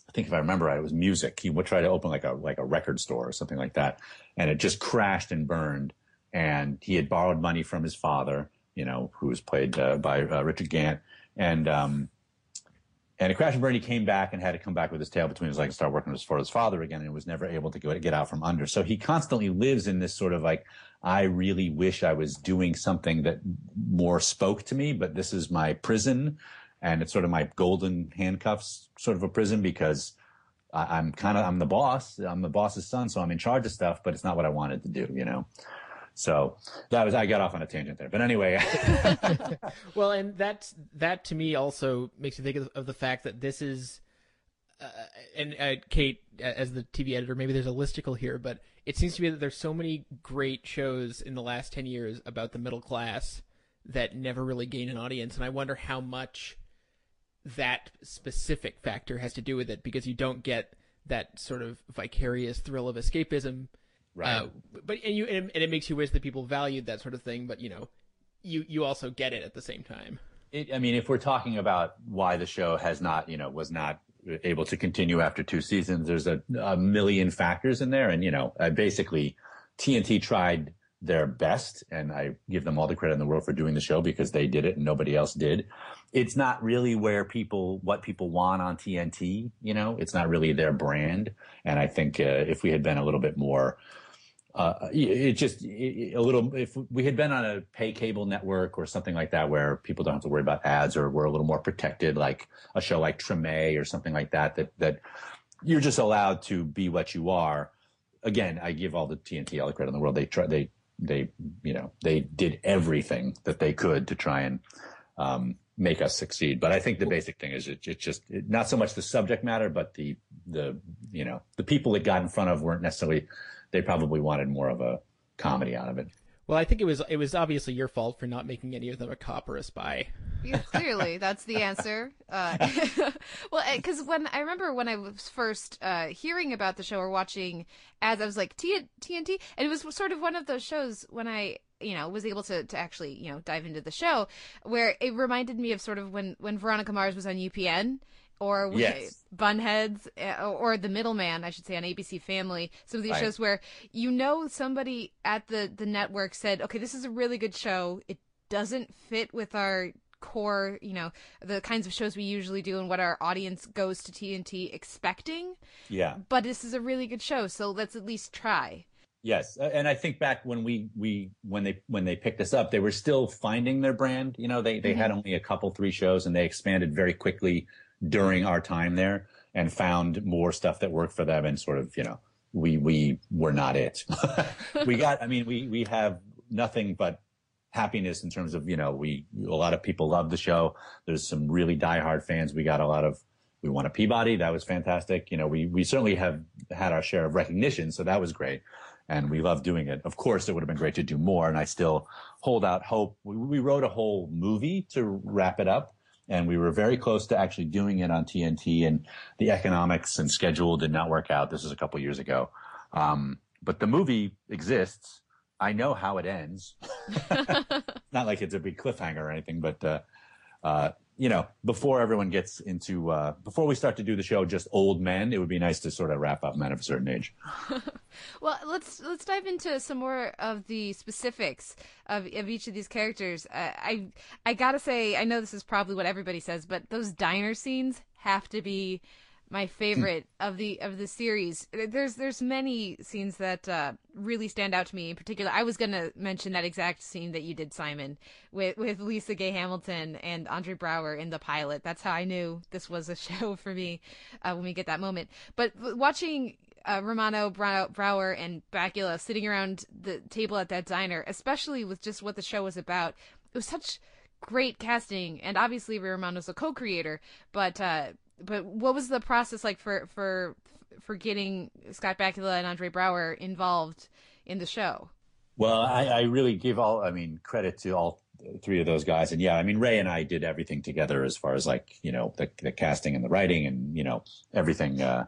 I 0.10 0.12
think 0.12 0.26
if 0.26 0.34
I 0.34 0.40
remember 0.40 0.66
right, 0.66 0.78
it 0.80 0.82
was 0.82 0.92
music. 0.92 1.40
He 1.40 1.52
would 1.52 1.68
try 1.68 1.82
to 1.82 1.88
open 1.88 2.10
like 2.10 2.24
a 2.24 2.32
like 2.32 2.58
a 2.58 2.66
record 2.66 3.00
store 3.00 3.28
or 3.28 3.32
something 3.32 3.60
like 3.60 3.74
that, 3.74 4.00
and 4.36 4.50
it 4.50 4.58
just 4.58 4.80
crashed 4.80 5.32
and 5.32 5.48
burned. 5.48 5.94
And 6.34 6.80
he 6.82 6.96
had 6.96 7.10
borrowed 7.10 7.40
money 7.40 7.62
from 7.62 7.84
his 7.84 7.94
father, 7.94 8.50
you 8.74 8.86
know, 8.86 9.12
who 9.14 9.28
was 9.28 9.40
played 9.40 9.78
uh, 9.78 9.98
by 9.98 10.24
uh, 10.24 10.42
Richard 10.42 10.72
Gant, 10.72 11.02
and 11.38 11.68
um, 11.68 12.10
and 13.20 13.32
it 13.32 13.36
crashed 13.36 13.56
and 13.56 13.62
burned. 13.62 13.76
He 13.76 13.82
came 13.82 14.06
back 14.06 14.34
and 14.34 14.42
had 14.42 14.54
to 14.54 14.60
come 14.60 14.74
back 14.74 14.92
with 14.92 15.02
his 15.02 15.10
tail 15.10 15.28
between 15.28 15.50
his 15.50 15.58
legs 15.58 15.70
and 15.70 15.76
start 15.76 15.92
working 15.92 16.16
for 16.18 16.38
his 16.38 16.50
father 16.50 16.82
again, 16.82 17.02
and 17.02 17.14
was 17.14 17.28
never 17.28 17.46
able 17.46 17.70
to 17.72 17.80
get 17.80 18.14
out 18.14 18.30
from 18.30 18.44
under. 18.44 18.66
So 18.66 18.82
he 18.84 18.98
constantly 18.98 19.50
lives 19.50 19.88
in 19.88 20.00
this 20.00 20.16
sort 20.16 20.34
of 20.34 20.42
like, 20.42 20.66
I 21.04 21.24
really 21.24 21.70
wish 21.70 22.04
I 22.04 22.14
was 22.14 22.36
doing 22.36 22.76
something 22.76 23.24
that 23.24 23.40
more 23.90 24.20
spoke 24.20 24.64
to 24.64 24.76
me, 24.76 24.94
but 24.94 25.16
this 25.16 25.34
is 25.34 25.52
my 25.52 25.74
prison 25.74 26.38
and 26.82 27.02
it's 27.02 27.12
sort 27.12 27.26
of 27.26 27.32
my 27.32 27.50
golden 27.56 28.12
handcuffs 28.16 28.90
sort 28.98 29.18
of 29.18 29.24
a 29.24 29.30
prison 29.30 29.62
because 29.62 30.14
I'm 30.72 31.12
kind 31.12 31.38
of 31.38 31.46
I'm 31.46 31.60
the 31.60 31.66
boss. 31.66 32.20
I'm 32.20 32.42
the 32.42 32.50
boss's 32.50 32.88
son, 32.88 33.10
so 33.10 33.22
I'm 33.22 33.32
in 33.32 33.38
charge 33.38 33.66
of 33.66 33.72
stuff, 33.72 34.02
but 34.04 34.14
it's 34.14 34.24
not 34.24 34.36
what 34.36 34.46
I 34.46 34.50
wanted 34.50 34.84
to 34.84 34.90
do, 34.90 35.08
you 35.14 35.26
know. 35.26 35.46
So 36.20 36.58
that 36.90 37.06
was 37.06 37.14
I 37.14 37.26
got 37.26 37.40
off 37.40 37.54
on 37.54 37.62
a 37.62 37.66
tangent 37.66 37.98
there, 37.98 38.10
but 38.10 38.20
anyway. 38.20 38.60
well, 39.96 40.12
and 40.12 40.38
that 40.38 40.72
that 40.96 41.24
to 41.26 41.36
me 41.36 41.56
also 41.56 42.12
makes 42.20 42.38
me 42.38 42.44
think 42.44 42.58
of, 42.58 42.70
of 42.76 42.86
the 42.86 42.94
fact 42.94 43.24
that 43.24 43.40
this 43.40 43.62
is, 43.62 44.02
uh, 44.82 44.90
and 45.38 45.56
uh, 45.58 45.76
Kate 45.90 46.20
as 46.42 46.74
the 46.74 46.84
TV 46.92 47.16
editor, 47.16 47.36
maybe 47.36 47.54
there's 47.54 47.68
a 47.68 47.70
listicle 47.70 48.18
here, 48.18 48.38
but 48.38 48.60
it 48.86 48.98
seems 48.98 49.16
to 49.16 49.22
me 49.22 49.30
that 49.30 49.40
there's 49.40 49.56
so 49.56 49.74
many 49.74 50.06
great 50.22 50.68
shows 50.68 51.22
in 51.22 51.36
the 51.36 51.42
last 51.42 51.72
ten 51.72 51.86
years 51.86 52.20
about 52.26 52.52
the 52.52 52.60
middle 52.60 52.82
class 52.82 53.42
that 53.86 54.14
never 54.14 54.44
really 54.44 54.66
gain 54.66 54.90
an 54.90 54.98
audience, 54.98 55.36
and 55.36 55.46
I 55.46 55.50
wonder 55.50 55.76
how 55.76 56.02
much 56.02 56.58
that 57.46 57.92
specific 58.04 58.82
factor 58.84 59.20
has 59.20 59.32
to 59.36 59.42
do 59.42 59.56
with 59.56 59.70
it 59.70 59.84
because 59.84 60.06
you 60.06 60.14
don't 60.14 60.44
get 60.44 60.74
that 61.06 61.40
sort 61.40 61.62
of 61.62 61.82
vicarious 61.90 62.60
thrill 62.60 62.90
of 62.90 62.98
escapism. 62.98 63.68
Right. 64.20 64.36
Uh, 64.36 64.48
but 64.86 64.98
and 65.04 65.16
you 65.16 65.26
and, 65.26 65.52
it 65.54 65.70
makes 65.70 65.90
you 65.90 65.96
wish 65.96 66.10
that 66.10 66.22
people 66.22 66.44
valued 66.44 66.88
that 66.88 67.00
sort 67.00 67.14
of 67.14 67.22
thing, 67.22 67.48
but 67.48 67.62
you 67.62 67.70
know, 67.70 67.88
you 68.44 68.66
you 68.68 68.84
also 68.84 69.10
get 69.10 69.34
it 69.34 69.44
at 69.44 69.54
the 69.54 69.62
same 69.62 69.84
time. 69.84 70.20
It, 70.52 70.74
I 70.74 70.80
mean, 70.80 70.96
if 70.96 71.08
we're 71.08 71.20
talking 71.20 71.58
about 71.58 71.96
why 72.08 72.38
the 72.38 72.46
show 72.46 72.76
has 72.78 73.02
not, 73.02 73.30
you 73.30 73.38
know, 73.38 73.50
was 73.50 73.72
not 73.72 74.02
able 74.44 74.66
to 74.66 74.78
continue 74.78 75.22
after 75.22 75.44
two 75.44 75.62
seasons, 75.62 76.08
there's 76.08 76.28
a, 76.28 76.42
a 76.62 76.76
million 76.76 77.32
factors 77.32 77.82
in 77.82 77.90
there. 77.90 78.10
And, 78.10 78.24
you 78.24 78.32
know, 78.32 78.54
I 78.60 78.70
basically, 78.70 79.36
TNT 79.78 80.22
tried 80.22 80.74
their 81.02 81.26
best, 81.28 81.84
and 81.92 82.12
I 82.12 82.36
give 82.50 82.66
them 82.66 82.78
all 82.78 82.88
the 82.88 82.96
credit 82.96 83.14
in 83.14 83.20
the 83.20 83.26
world 83.26 83.46
for 83.46 83.54
doing 83.54 83.74
the 83.74 83.80
show 83.80 84.02
because 84.02 84.32
they 84.32 84.48
did 84.48 84.66
it 84.66 84.76
and 84.76 84.84
nobody 84.84 85.16
else 85.16 85.34
did. 85.34 85.68
It's 86.12 86.36
not 86.36 86.62
really 86.62 86.96
where 86.96 87.24
people, 87.24 87.80
what 87.84 88.02
people 88.02 88.30
want 88.30 88.62
on 88.62 88.76
TNT, 88.76 89.52
you 89.62 89.74
know, 89.74 89.96
it's 89.98 90.14
not 90.14 90.28
really 90.28 90.52
their 90.52 90.74
brand. 90.74 91.32
And 91.64 91.80
I 91.80 91.88
think 91.88 92.20
uh, 92.20 92.24
if 92.24 92.64
we 92.64 92.72
had 92.72 92.84
been 92.84 92.98
a 92.98 93.06
little 93.06 93.22
bit 93.22 93.38
more, 93.38 93.78
uh, 94.60 94.90
it 94.92 95.34
just 95.34 95.64
it, 95.64 96.16
a 96.16 96.22
little. 96.22 96.54
If 96.54 96.76
we 96.92 97.06
had 97.06 97.16
been 97.16 97.32
on 97.32 97.46
a 97.46 97.62
pay 97.72 97.94
cable 97.94 98.26
network 98.26 98.78
or 98.78 98.86
something 98.86 99.16
like 99.16 99.32
that, 99.32 99.50
where 99.50 99.78
people 99.78 100.04
don't 100.04 100.16
have 100.16 100.24
to 100.24 100.28
worry 100.28 100.42
about 100.42 100.66
ads, 100.66 100.98
or 100.98 101.10
we're 101.10 101.24
a 101.24 101.32
little 101.32 101.48
more 101.48 101.60
protected, 101.60 102.18
like 102.18 102.50
a 102.76 102.82
show 102.82 103.00
like 103.00 103.20
Treme 103.20 103.80
or 103.80 103.86
something 103.86 104.12
like 104.14 104.32
that, 104.32 104.58
that 104.58 104.78
that 104.78 105.00
you're 105.64 105.80
just 105.80 105.98
allowed 105.98 106.42
to 106.44 106.66
be 106.66 106.90
what 106.90 107.16
you 107.16 107.30
are. 107.30 107.72
Again, 108.24 108.60
I 108.62 108.74
give 108.74 108.96
all 108.96 109.08
the 109.08 109.16
TNT 109.16 109.62
all 109.62 109.68
the 109.68 109.72
credit 109.72 109.92
in 109.92 109.94
the 109.94 110.02
world. 110.02 110.16
They 110.16 110.26
try, 110.26 110.46
they 110.46 110.72
they 111.00 111.30
you 111.64 111.74
know 111.74 111.94
they 112.04 112.20
did 112.20 112.60
everything 112.66 113.38
that 113.46 113.60
they 113.60 113.72
could 113.72 114.10
to 114.10 114.16
try 114.16 114.42
and 114.42 114.60
um, 115.18 115.56
make 115.78 116.02
us 116.02 116.18
succeed. 116.18 116.60
But 116.60 116.74
I 116.74 116.82
think 116.82 117.00
the 117.00 117.06
basic 117.06 117.40
thing 117.40 117.54
is 117.54 117.70
it, 117.70 117.88
it's 117.88 118.04
just 118.04 118.24
it, 118.30 118.50
not 118.50 118.68
so 118.68 118.76
much 118.76 118.94
the 118.94 119.02
subject 119.02 119.42
matter, 119.42 119.70
but 119.70 119.94
the 119.94 120.18
the 120.48 120.78
you 121.14 121.24
know 121.24 121.44
the 121.56 121.64
people 121.64 121.94
that 121.94 122.04
got 122.04 122.22
in 122.22 122.28
front 122.28 122.50
of 122.50 122.62
weren't 122.62 122.82
necessarily 122.82 123.26
they 123.72 123.82
probably 123.82 124.20
wanted 124.20 124.50
more 124.50 124.70
of 124.70 124.82
a 124.82 125.00
comedy 125.38 125.76
out 125.76 125.90
of 125.90 125.98
it. 125.98 126.08
Well, 126.50 126.58
I 126.58 126.64
think 126.64 126.82
it 126.82 126.86
was 126.86 127.00
it 127.08 127.18
was 127.18 127.36
obviously 127.36 127.76
your 127.76 127.88
fault 127.88 128.20
for 128.20 128.26
not 128.26 128.48
making 128.48 128.76
any 128.76 128.90
of 128.90 128.98
them 128.98 129.12
a 129.12 129.16
cop 129.16 129.48
or 129.48 129.56
a 129.56 129.62
spy. 129.62 130.08
Yeah, 130.44 130.58
clearly, 130.58 131.20
that's 131.20 131.44
the 131.44 131.62
answer. 131.62 132.12
Uh, 132.32 132.56
well, 133.52 133.64
because 133.76 134.04
when 134.04 134.28
I 134.28 134.42
remember 134.42 134.72
when 134.72 134.88
I 134.88 134.96
was 134.96 135.30
first 135.30 135.80
uh, 135.82 136.10
hearing 136.10 136.54
about 136.54 136.78
the 136.78 136.84
show 136.84 137.00
or 137.00 137.10
watching 137.10 137.66
ads, 138.04 138.22
I 138.22 138.26
was 138.26 138.38
like 138.38 138.56
T- 138.56 138.88
TNT, 139.02 139.42
and 139.58 139.66
it 139.66 139.68
was 139.68 139.84
sort 139.96 140.12
of 140.12 140.22
one 140.22 140.36
of 140.36 140.46
those 140.46 140.62
shows 140.62 141.08
when 141.10 141.28
I 141.28 141.58
you 141.80 141.96
know 141.96 142.08
was 142.08 142.28
able 142.28 142.44
to, 142.44 142.64
to 142.66 142.78
actually 142.78 143.14
you 143.14 143.32
know 143.32 143.40
dive 143.40 143.66
into 143.66 143.82
the 143.82 143.90
show 143.90 144.28
where 144.62 144.96
it 145.02 145.16
reminded 145.16 145.58
me 145.58 145.72
of 145.72 145.82
sort 145.82 145.98
of 145.98 146.14
when 146.14 146.36
when 146.40 146.60
Veronica 146.60 146.94
Mars 146.94 147.16
was 147.16 147.26
on 147.26 147.34
UPN 147.34 147.98
or 148.40 148.72
Yes. 148.74 149.24
Bunheads 149.36 150.08
uh, 150.18 150.50
or 150.52 150.78
The 150.78 150.90
Middleman, 150.90 151.44
I 151.44 151.50
should 151.50 151.66
say, 151.66 151.76
on 151.76 151.84
ABC 151.84 152.22
Family. 152.22 152.72
Some 152.86 153.00
of 153.00 153.04
these 153.04 153.14
Right. 153.14 153.22
shows 153.22 153.40
where 153.40 153.60
you 153.92 154.12
know 154.12 154.48
somebody 154.48 155.14
at 155.26 155.48
the 155.48 155.72
the 155.74 155.86
network 155.86 156.34
said, 156.34 156.62
"Okay, 156.62 156.78
this 156.78 156.94
is 156.96 157.06
a 157.06 157.10
really 157.10 157.38
good 157.38 157.56
show. 157.56 158.02
It 158.08 158.18
doesn't 158.50 158.94
fit 158.96 159.34
with 159.34 159.54
our 159.56 159.92
core, 160.22 160.78
you 160.82 160.94
know, 160.94 161.12
the 161.42 161.62
kinds 161.62 161.88
of 161.88 161.94
shows 161.94 162.18
we 162.18 162.24
usually 162.24 162.62
do 162.62 162.78
and 162.80 162.90
what 162.90 163.00
our 163.00 163.18
audience 163.22 163.66
goes 163.66 164.04
to 164.04 164.12
TNT 164.12 164.70
expecting, 164.74 165.56
Yeah. 165.88 166.18
but 166.28 166.44
this 166.44 166.66
is 166.66 166.74
a 166.74 166.82
really 166.82 167.08
good 167.08 167.22
show, 167.22 167.48
so 167.48 167.72
let's 167.72 167.96
at 167.96 168.06
least 168.06 168.34
try." 168.34 168.86
Yes, 169.22 169.58
and 169.58 169.86
I 169.86 169.96
think 169.96 170.18
back 170.18 170.46
when 170.46 170.64
we 170.64 170.90
we 170.98 171.32
when 171.44 171.64
they 171.66 171.82
when 171.88 172.06
they 172.06 172.16
picked 172.16 172.40
us 172.40 172.54
up, 172.54 172.72
they 172.72 172.80
were 172.80 172.92
still 172.92 173.28
finding 173.28 173.82
their 173.82 173.92
brand. 173.94 174.36
You 174.40 174.48
know, 174.48 174.62
they 174.62 174.80
they 174.80 174.94
had 174.94 175.12
only 175.12 175.34
a 175.36 175.40
couple 175.42 175.70
three 175.72 175.92
shows, 175.92 176.26
and 176.26 176.34
they 176.36 176.46
expanded 176.46 176.96
very 176.96 177.14
quickly 177.14 177.68
during 178.08 178.46
our 178.46 178.62
time 178.62 178.96
there, 178.96 179.28
and 179.54 179.72
found 179.72 180.24
more 180.24 180.52
stuff 180.52 180.80
that 180.80 180.92
worked 180.92 181.14
for 181.14 181.26
them. 181.26 181.46
And 181.46 181.60
sort 181.60 181.80
of, 181.80 181.96
you 181.98 182.04
know, 182.04 182.20
we 182.54 182.78
we 182.78 183.20
were 183.32 183.54
not 183.54 183.76
it. 183.76 184.06
we 184.86 184.98
got. 184.98 185.22
I 185.22 185.28
mean, 185.28 185.46
we 185.46 185.68
we 185.68 185.86
have 185.90 186.20
nothing 186.50 186.96
but 186.96 187.22
happiness 187.72 188.24
in 188.24 188.30
terms 188.32 188.56
of 188.56 188.68
you 188.68 188.76
know 188.76 188.92
we 188.92 189.26
a 189.48 189.56
lot 189.56 189.74
of 189.74 189.84
people 189.84 190.10
love 190.10 190.30
the 190.30 190.38
show. 190.38 190.76
There's 191.06 191.28
some 191.28 191.50
really 191.50 191.78
diehard 191.78 192.24
fans. 192.24 192.54
We 192.54 192.64
got 192.64 192.82
a 192.82 192.88
lot 192.88 193.04
of. 193.04 193.20
We 193.62 193.68
won 193.70 193.86
a 193.86 193.90
Peabody. 193.90 194.38
That 194.38 194.54
was 194.54 194.64
fantastic. 194.64 195.32
You 195.32 195.38
know, 195.38 195.48
we 195.48 195.68
we 195.68 195.84
certainly 195.84 196.16
have 196.16 196.42
had 196.72 196.94
our 196.94 197.02
share 197.02 197.26
of 197.26 197.36
recognition, 197.36 197.92
so 197.92 198.04
that 198.04 198.22
was 198.22 198.32
great 198.32 198.62
and 199.10 199.30
we 199.30 199.42
love 199.42 199.64
doing 199.64 199.88
it. 199.88 200.02
Of 200.06 200.16
course, 200.16 200.48
it 200.48 200.54
would 200.54 200.62
have 200.62 200.68
been 200.68 200.78
great 200.78 200.96
to 200.96 201.04
do 201.04 201.18
more, 201.18 201.50
and 201.50 201.58
I 201.58 201.66
still 201.66 202.08
hold 202.42 202.64
out 202.64 202.86
hope. 202.86 203.18
We, 203.24 203.36
we 203.36 203.60
wrote 203.60 203.84
a 203.84 203.90
whole 203.90 204.30
movie 204.32 204.86
to 204.92 205.04
wrap 205.04 205.60
it 205.60 205.68
up, 205.68 205.96
and 206.30 206.48
we 206.48 206.58
were 206.58 206.72
very 206.72 206.98
close 206.98 207.28
to 207.28 207.38
actually 207.38 207.66
doing 207.66 208.00
it 208.00 208.12
on 208.12 208.24
TNT, 208.24 208.88
and 208.88 209.06
the 209.40 209.52
economics 209.52 210.20
and 210.20 210.30
schedule 210.30 210.78
did 210.78 210.92
not 210.92 211.10
work 211.10 211.32
out. 211.32 211.50
This 211.50 211.64
is 211.64 211.72
a 211.72 211.76
couple 211.76 212.00
years 212.00 212.20
ago, 212.20 212.50
um, 212.94 213.40
but 213.62 213.80
the 213.80 213.88
movie 213.88 214.36
exists. 214.50 215.22
I 215.60 215.74
know 215.74 215.94
how 215.94 216.20
it 216.20 216.26
ends. 216.26 216.76
not 218.12 218.26
like 218.26 218.42
it's 218.42 218.54
a 218.54 218.60
big 218.60 218.78
cliffhanger 218.78 219.18
or 219.18 219.32
anything, 219.32 219.60
but 219.60 219.84
uh, 219.84 220.00
uh, 220.64 220.92
you 221.20 221.28
know, 221.28 221.46
before 221.66 222.00
everyone 222.00 222.30
gets 222.30 222.62
into 222.62 223.12
uh, 223.12 223.34
before 223.44 223.68
we 223.68 223.76
start 223.76 223.98
to 223.98 224.04
do 224.04 224.16
the 224.16 224.24
show, 224.24 224.46
just 224.46 224.70
old 224.72 225.02
men, 225.02 225.34
it 225.34 225.38
would 225.38 225.50
be 225.50 225.60
nice 225.60 225.82
to 225.82 225.92
sort 225.92 226.12
of 226.12 226.20
wrap 226.20 226.46
up 226.46 226.56
men 226.56 226.72
of 226.72 226.80
a 226.80 226.84
certain 226.84 227.08
age. 227.08 227.36
Well, 228.42 228.60
let's 228.66 229.00
let's 229.02 229.24
dive 229.24 229.46
into 229.46 229.80
some 229.80 230.00
more 230.00 230.34
of 230.40 230.66
the 230.66 230.94
specifics 230.94 231.76
of 232.08 232.26
of 232.26 232.50
each 232.50 232.68
of 232.68 232.74
these 232.74 232.88
characters. 232.88 233.46
Uh, 233.46 233.72
I 233.78 234.08
I 234.46 234.56
gotta 234.56 234.80
say, 234.80 235.16
I 235.16 235.26
know 235.26 235.40
this 235.40 235.54
is 235.54 235.64
probably 235.64 235.94
what 235.94 236.08
everybody 236.08 236.40
says, 236.40 236.66
but 236.66 236.90
those 236.90 237.12
diner 237.12 237.54
scenes 237.54 238.02
have 238.18 238.50
to 238.50 238.62
be 238.64 239.02
my 239.50 239.66
favorite 239.66 240.28
of 240.40 240.58
the 240.58 240.82
of 240.82 240.98
the 240.98 241.08
series. 241.08 241.68
There's 241.72 242.16
there's 242.16 242.42
many 242.42 242.98
scenes 243.02 243.38
that 243.38 243.68
uh, 243.68 243.94
really 244.14 244.48
stand 244.48 244.76
out 244.76 244.88
to 244.88 244.96
me. 244.96 245.10
In 245.10 245.16
particular, 245.16 245.52
I 245.52 245.64
was 245.64 245.78
gonna 245.78 246.12
mention 246.16 246.54
that 246.54 246.66
exact 246.66 247.02
scene 247.02 247.32
that 247.32 247.42
you 247.42 247.54
did, 247.54 247.74
Simon, 247.74 248.18
with 248.52 248.78
with 248.78 249.00
Lisa 249.00 249.36
Gay 249.36 249.52
Hamilton 249.52 250.18
and 250.18 250.48
Andre 250.48 250.76
Braugher 250.76 251.20
in 251.20 251.30
the 251.30 251.40
pilot. 251.40 251.84
That's 251.84 252.02
how 252.02 252.12
I 252.12 252.26
knew 252.26 252.62
this 252.72 252.90
was 252.90 253.10
a 253.10 253.16
show 253.16 253.56
for 253.56 253.74
me 253.74 254.02
uh, 254.44 254.54
when 254.54 254.64
we 254.64 254.74
get 254.74 254.86
that 254.86 255.00
moment. 255.00 255.30
But 255.56 255.74
watching 255.78 256.58
uh, 256.86 257.02
Romano, 257.04 257.50
Braugher, 257.50 258.38
and 258.38 258.62
Bakula 258.72 259.20
sitting 259.20 259.48
around 259.48 259.86
the 260.02 260.20
table 260.30 260.58
at 260.58 260.70
that 260.70 260.86
diner, 260.86 261.24
especially 261.28 261.84
with 261.84 262.02
just 262.02 262.22
what 262.22 262.36
the 262.36 262.42
show 262.42 262.64
was 262.64 262.78
about, 262.78 263.16
it 263.54 263.58
was 263.58 263.66
such 263.66 264.00
great 264.42 264.80
casting. 264.80 265.42
And 265.42 265.58
obviously, 265.58 266.00
Romano's 266.00 266.50
a 266.50 266.54
co-creator, 266.54 267.20
but 267.52 267.82
uh, 267.82 268.10
but 268.44 268.66
what 268.66 268.94
was 268.94 269.10
the 269.10 269.20
process 269.20 269.64
like 269.64 269.80
for 269.80 270.08
for 270.14 270.56
for 271.02 271.16
getting 271.16 271.72
Scott 271.92 272.18
Bakula 272.18 272.58
and 272.58 272.68
Andre 272.68 272.90
Braugher 272.90 273.38
involved 273.38 274.10
in 274.46 274.60
the 274.60 274.66
show? 274.66 275.10
Well, 275.58 275.82
I, 275.82 276.06
I 276.06 276.22
really 276.22 276.56
give 276.56 276.80
all, 276.80 277.04
I 277.04 277.12
mean, 277.12 277.40
credit 277.44 277.78
to 277.80 277.92
all 277.92 278.22
three 278.62 278.80
of 278.80 278.86
those 278.86 279.04
guys. 279.04 279.34
And 279.34 279.42
yeah, 279.42 279.58
I 279.58 279.64
mean, 279.64 279.78
Ray 279.78 280.00
and 280.00 280.08
I 280.08 280.24
did 280.24 280.44
everything 280.46 280.82
together 280.82 281.26
as 281.26 281.36
far 281.36 281.54
as 281.54 281.68
like, 281.68 281.96
you 282.02 282.14
know, 282.14 282.34
the, 282.38 282.50
the 282.62 282.72
casting 282.72 283.14
and 283.14 283.26
the 283.26 283.28
writing 283.28 283.66
and, 283.66 283.96
you 283.98 284.06
know, 284.06 284.24
everything. 284.54 285.02
Uh, 285.02 285.26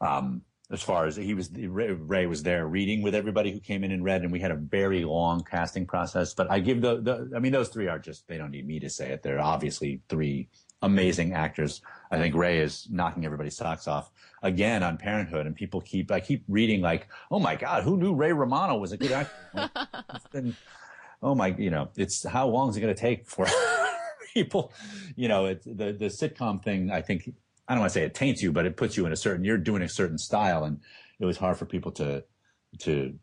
um, 0.00 0.42
as 0.70 0.82
far 0.82 1.06
as 1.06 1.16
he 1.16 1.32
was, 1.32 1.50
Ray, 1.50 2.26
was 2.26 2.42
there 2.42 2.66
reading 2.66 3.00
with 3.00 3.14
everybody 3.14 3.52
who 3.52 3.60
came 3.60 3.84
in 3.84 3.90
and 3.90 4.04
read, 4.04 4.22
and 4.22 4.30
we 4.30 4.40
had 4.40 4.50
a 4.50 4.56
very 4.56 5.02
long 5.02 5.42
casting 5.42 5.86
process. 5.86 6.34
But 6.34 6.50
I 6.50 6.60
give 6.60 6.82
the, 6.82 7.00
the, 7.00 7.32
I 7.34 7.38
mean, 7.38 7.52
those 7.52 7.70
three 7.70 7.88
are 7.88 7.98
just, 7.98 8.28
they 8.28 8.36
don't 8.36 8.50
need 8.50 8.66
me 8.66 8.78
to 8.80 8.90
say 8.90 9.10
it. 9.10 9.22
They're 9.22 9.40
obviously 9.40 10.02
three 10.10 10.48
amazing 10.82 11.32
actors. 11.32 11.80
I 12.10 12.18
think 12.18 12.34
Ray 12.34 12.58
is 12.58 12.86
knocking 12.90 13.24
everybody's 13.24 13.56
socks 13.56 13.88
off 13.88 14.10
again 14.42 14.82
on 14.82 14.98
Parenthood, 14.98 15.46
and 15.46 15.56
people 15.56 15.80
keep, 15.80 16.12
I 16.12 16.20
keep 16.20 16.44
reading 16.48 16.82
like, 16.82 17.08
oh 17.30 17.38
my 17.38 17.56
God, 17.56 17.82
who 17.82 17.96
knew 17.96 18.14
Ray 18.14 18.32
Romano 18.32 18.76
was 18.76 18.92
a 18.92 18.96
good 18.96 19.12
actor? 19.12 19.32
Like, 19.54 19.70
it's 20.14 20.26
been, 20.26 20.54
oh 21.22 21.34
my, 21.34 21.48
you 21.58 21.70
know, 21.70 21.88
it's 21.96 22.26
how 22.26 22.46
long 22.46 22.68
is 22.68 22.76
it 22.76 22.80
going 22.80 22.94
to 22.94 23.00
take 23.00 23.26
for 23.26 23.46
people, 24.34 24.72
you 25.16 25.28
know, 25.28 25.46
it's 25.46 25.64
the, 25.64 25.92
the 25.92 26.06
sitcom 26.06 26.62
thing, 26.62 26.90
I 26.90 27.00
think, 27.00 27.32
I 27.68 27.74
don't 27.74 27.80
want 27.80 27.92
to 27.92 27.98
say 27.98 28.04
it 28.04 28.14
taints 28.14 28.42
you, 28.42 28.50
but 28.50 28.66
it 28.66 28.76
puts 28.76 28.96
you 28.96 29.04
in 29.04 29.12
a 29.12 29.16
certain, 29.16 29.44
you're 29.44 29.58
doing 29.58 29.82
a 29.82 29.88
certain 29.88 30.18
style. 30.18 30.64
And 30.64 30.80
it 31.20 31.26
was 31.26 31.36
hard 31.36 31.58
for 31.58 31.66
people 31.66 31.92
to, 31.92 32.24
to, 32.78 33.14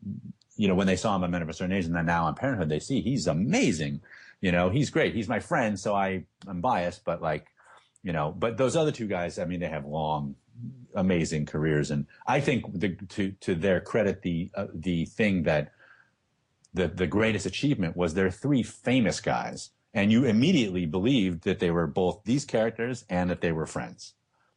you 0.56 0.68
know, 0.68 0.74
when 0.74 0.86
they 0.86 0.96
saw 0.96 1.16
him 1.16 1.24
on 1.24 1.30
Men 1.30 1.42
of 1.42 1.48
a 1.48 1.52
Certain 1.52 1.74
Age 1.74 1.84
and 1.84 1.94
then 1.94 2.06
now 2.06 2.26
on 2.26 2.34
Parenthood, 2.34 2.68
they 2.68 2.78
see 2.78 3.00
he's 3.00 3.26
amazing. 3.26 4.00
You 4.40 4.52
know, 4.52 4.70
he's 4.70 4.90
great. 4.90 5.14
He's 5.14 5.28
my 5.28 5.40
friend. 5.40 5.78
So 5.78 5.94
I, 5.94 6.24
I'm 6.46 6.60
biased, 6.60 7.04
but 7.04 7.20
like, 7.20 7.48
you 8.02 8.12
know, 8.12 8.32
but 8.38 8.56
those 8.56 8.76
other 8.76 8.92
two 8.92 9.08
guys, 9.08 9.38
I 9.38 9.46
mean, 9.46 9.60
they 9.60 9.68
have 9.68 9.84
long, 9.84 10.36
amazing 10.94 11.46
careers. 11.46 11.90
And 11.90 12.06
I 12.26 12.40
think 12.40 12.64
the, 12.72 12.94
to, 13.08 13.32
to 13.32 13.54
their 13.54 13.80
credit, 13.80 14.22
the, 14.22 14.50
uh, 14.54 14.66
the 14.72 15.06
thing 15.06 15.42
that, 15.42 15.72
the, 16.72 16.88
the 16.88 17.06
greatest 17.06 17.46
achievement 17.46 17.96
was 17.96 18.12
they're 18.12 18.30
three 18.30 18.62
famous 18.62 19.18
guys. 19.18 19.70
And 19.94 20.12
you 20.12 20.26
immediately 20.26 20.84
believed 20.84 21.44
that 21.44 21.58
they 21.58 21.70
were 21.70 21.86
both 21.86 22.20
these 22.24 22.44
characters 22.44 23.04
and 23.08 23.30
that 23.30 23.40
they 23.40 23.50
were 23.50 23.66
friends. 23.66 24.12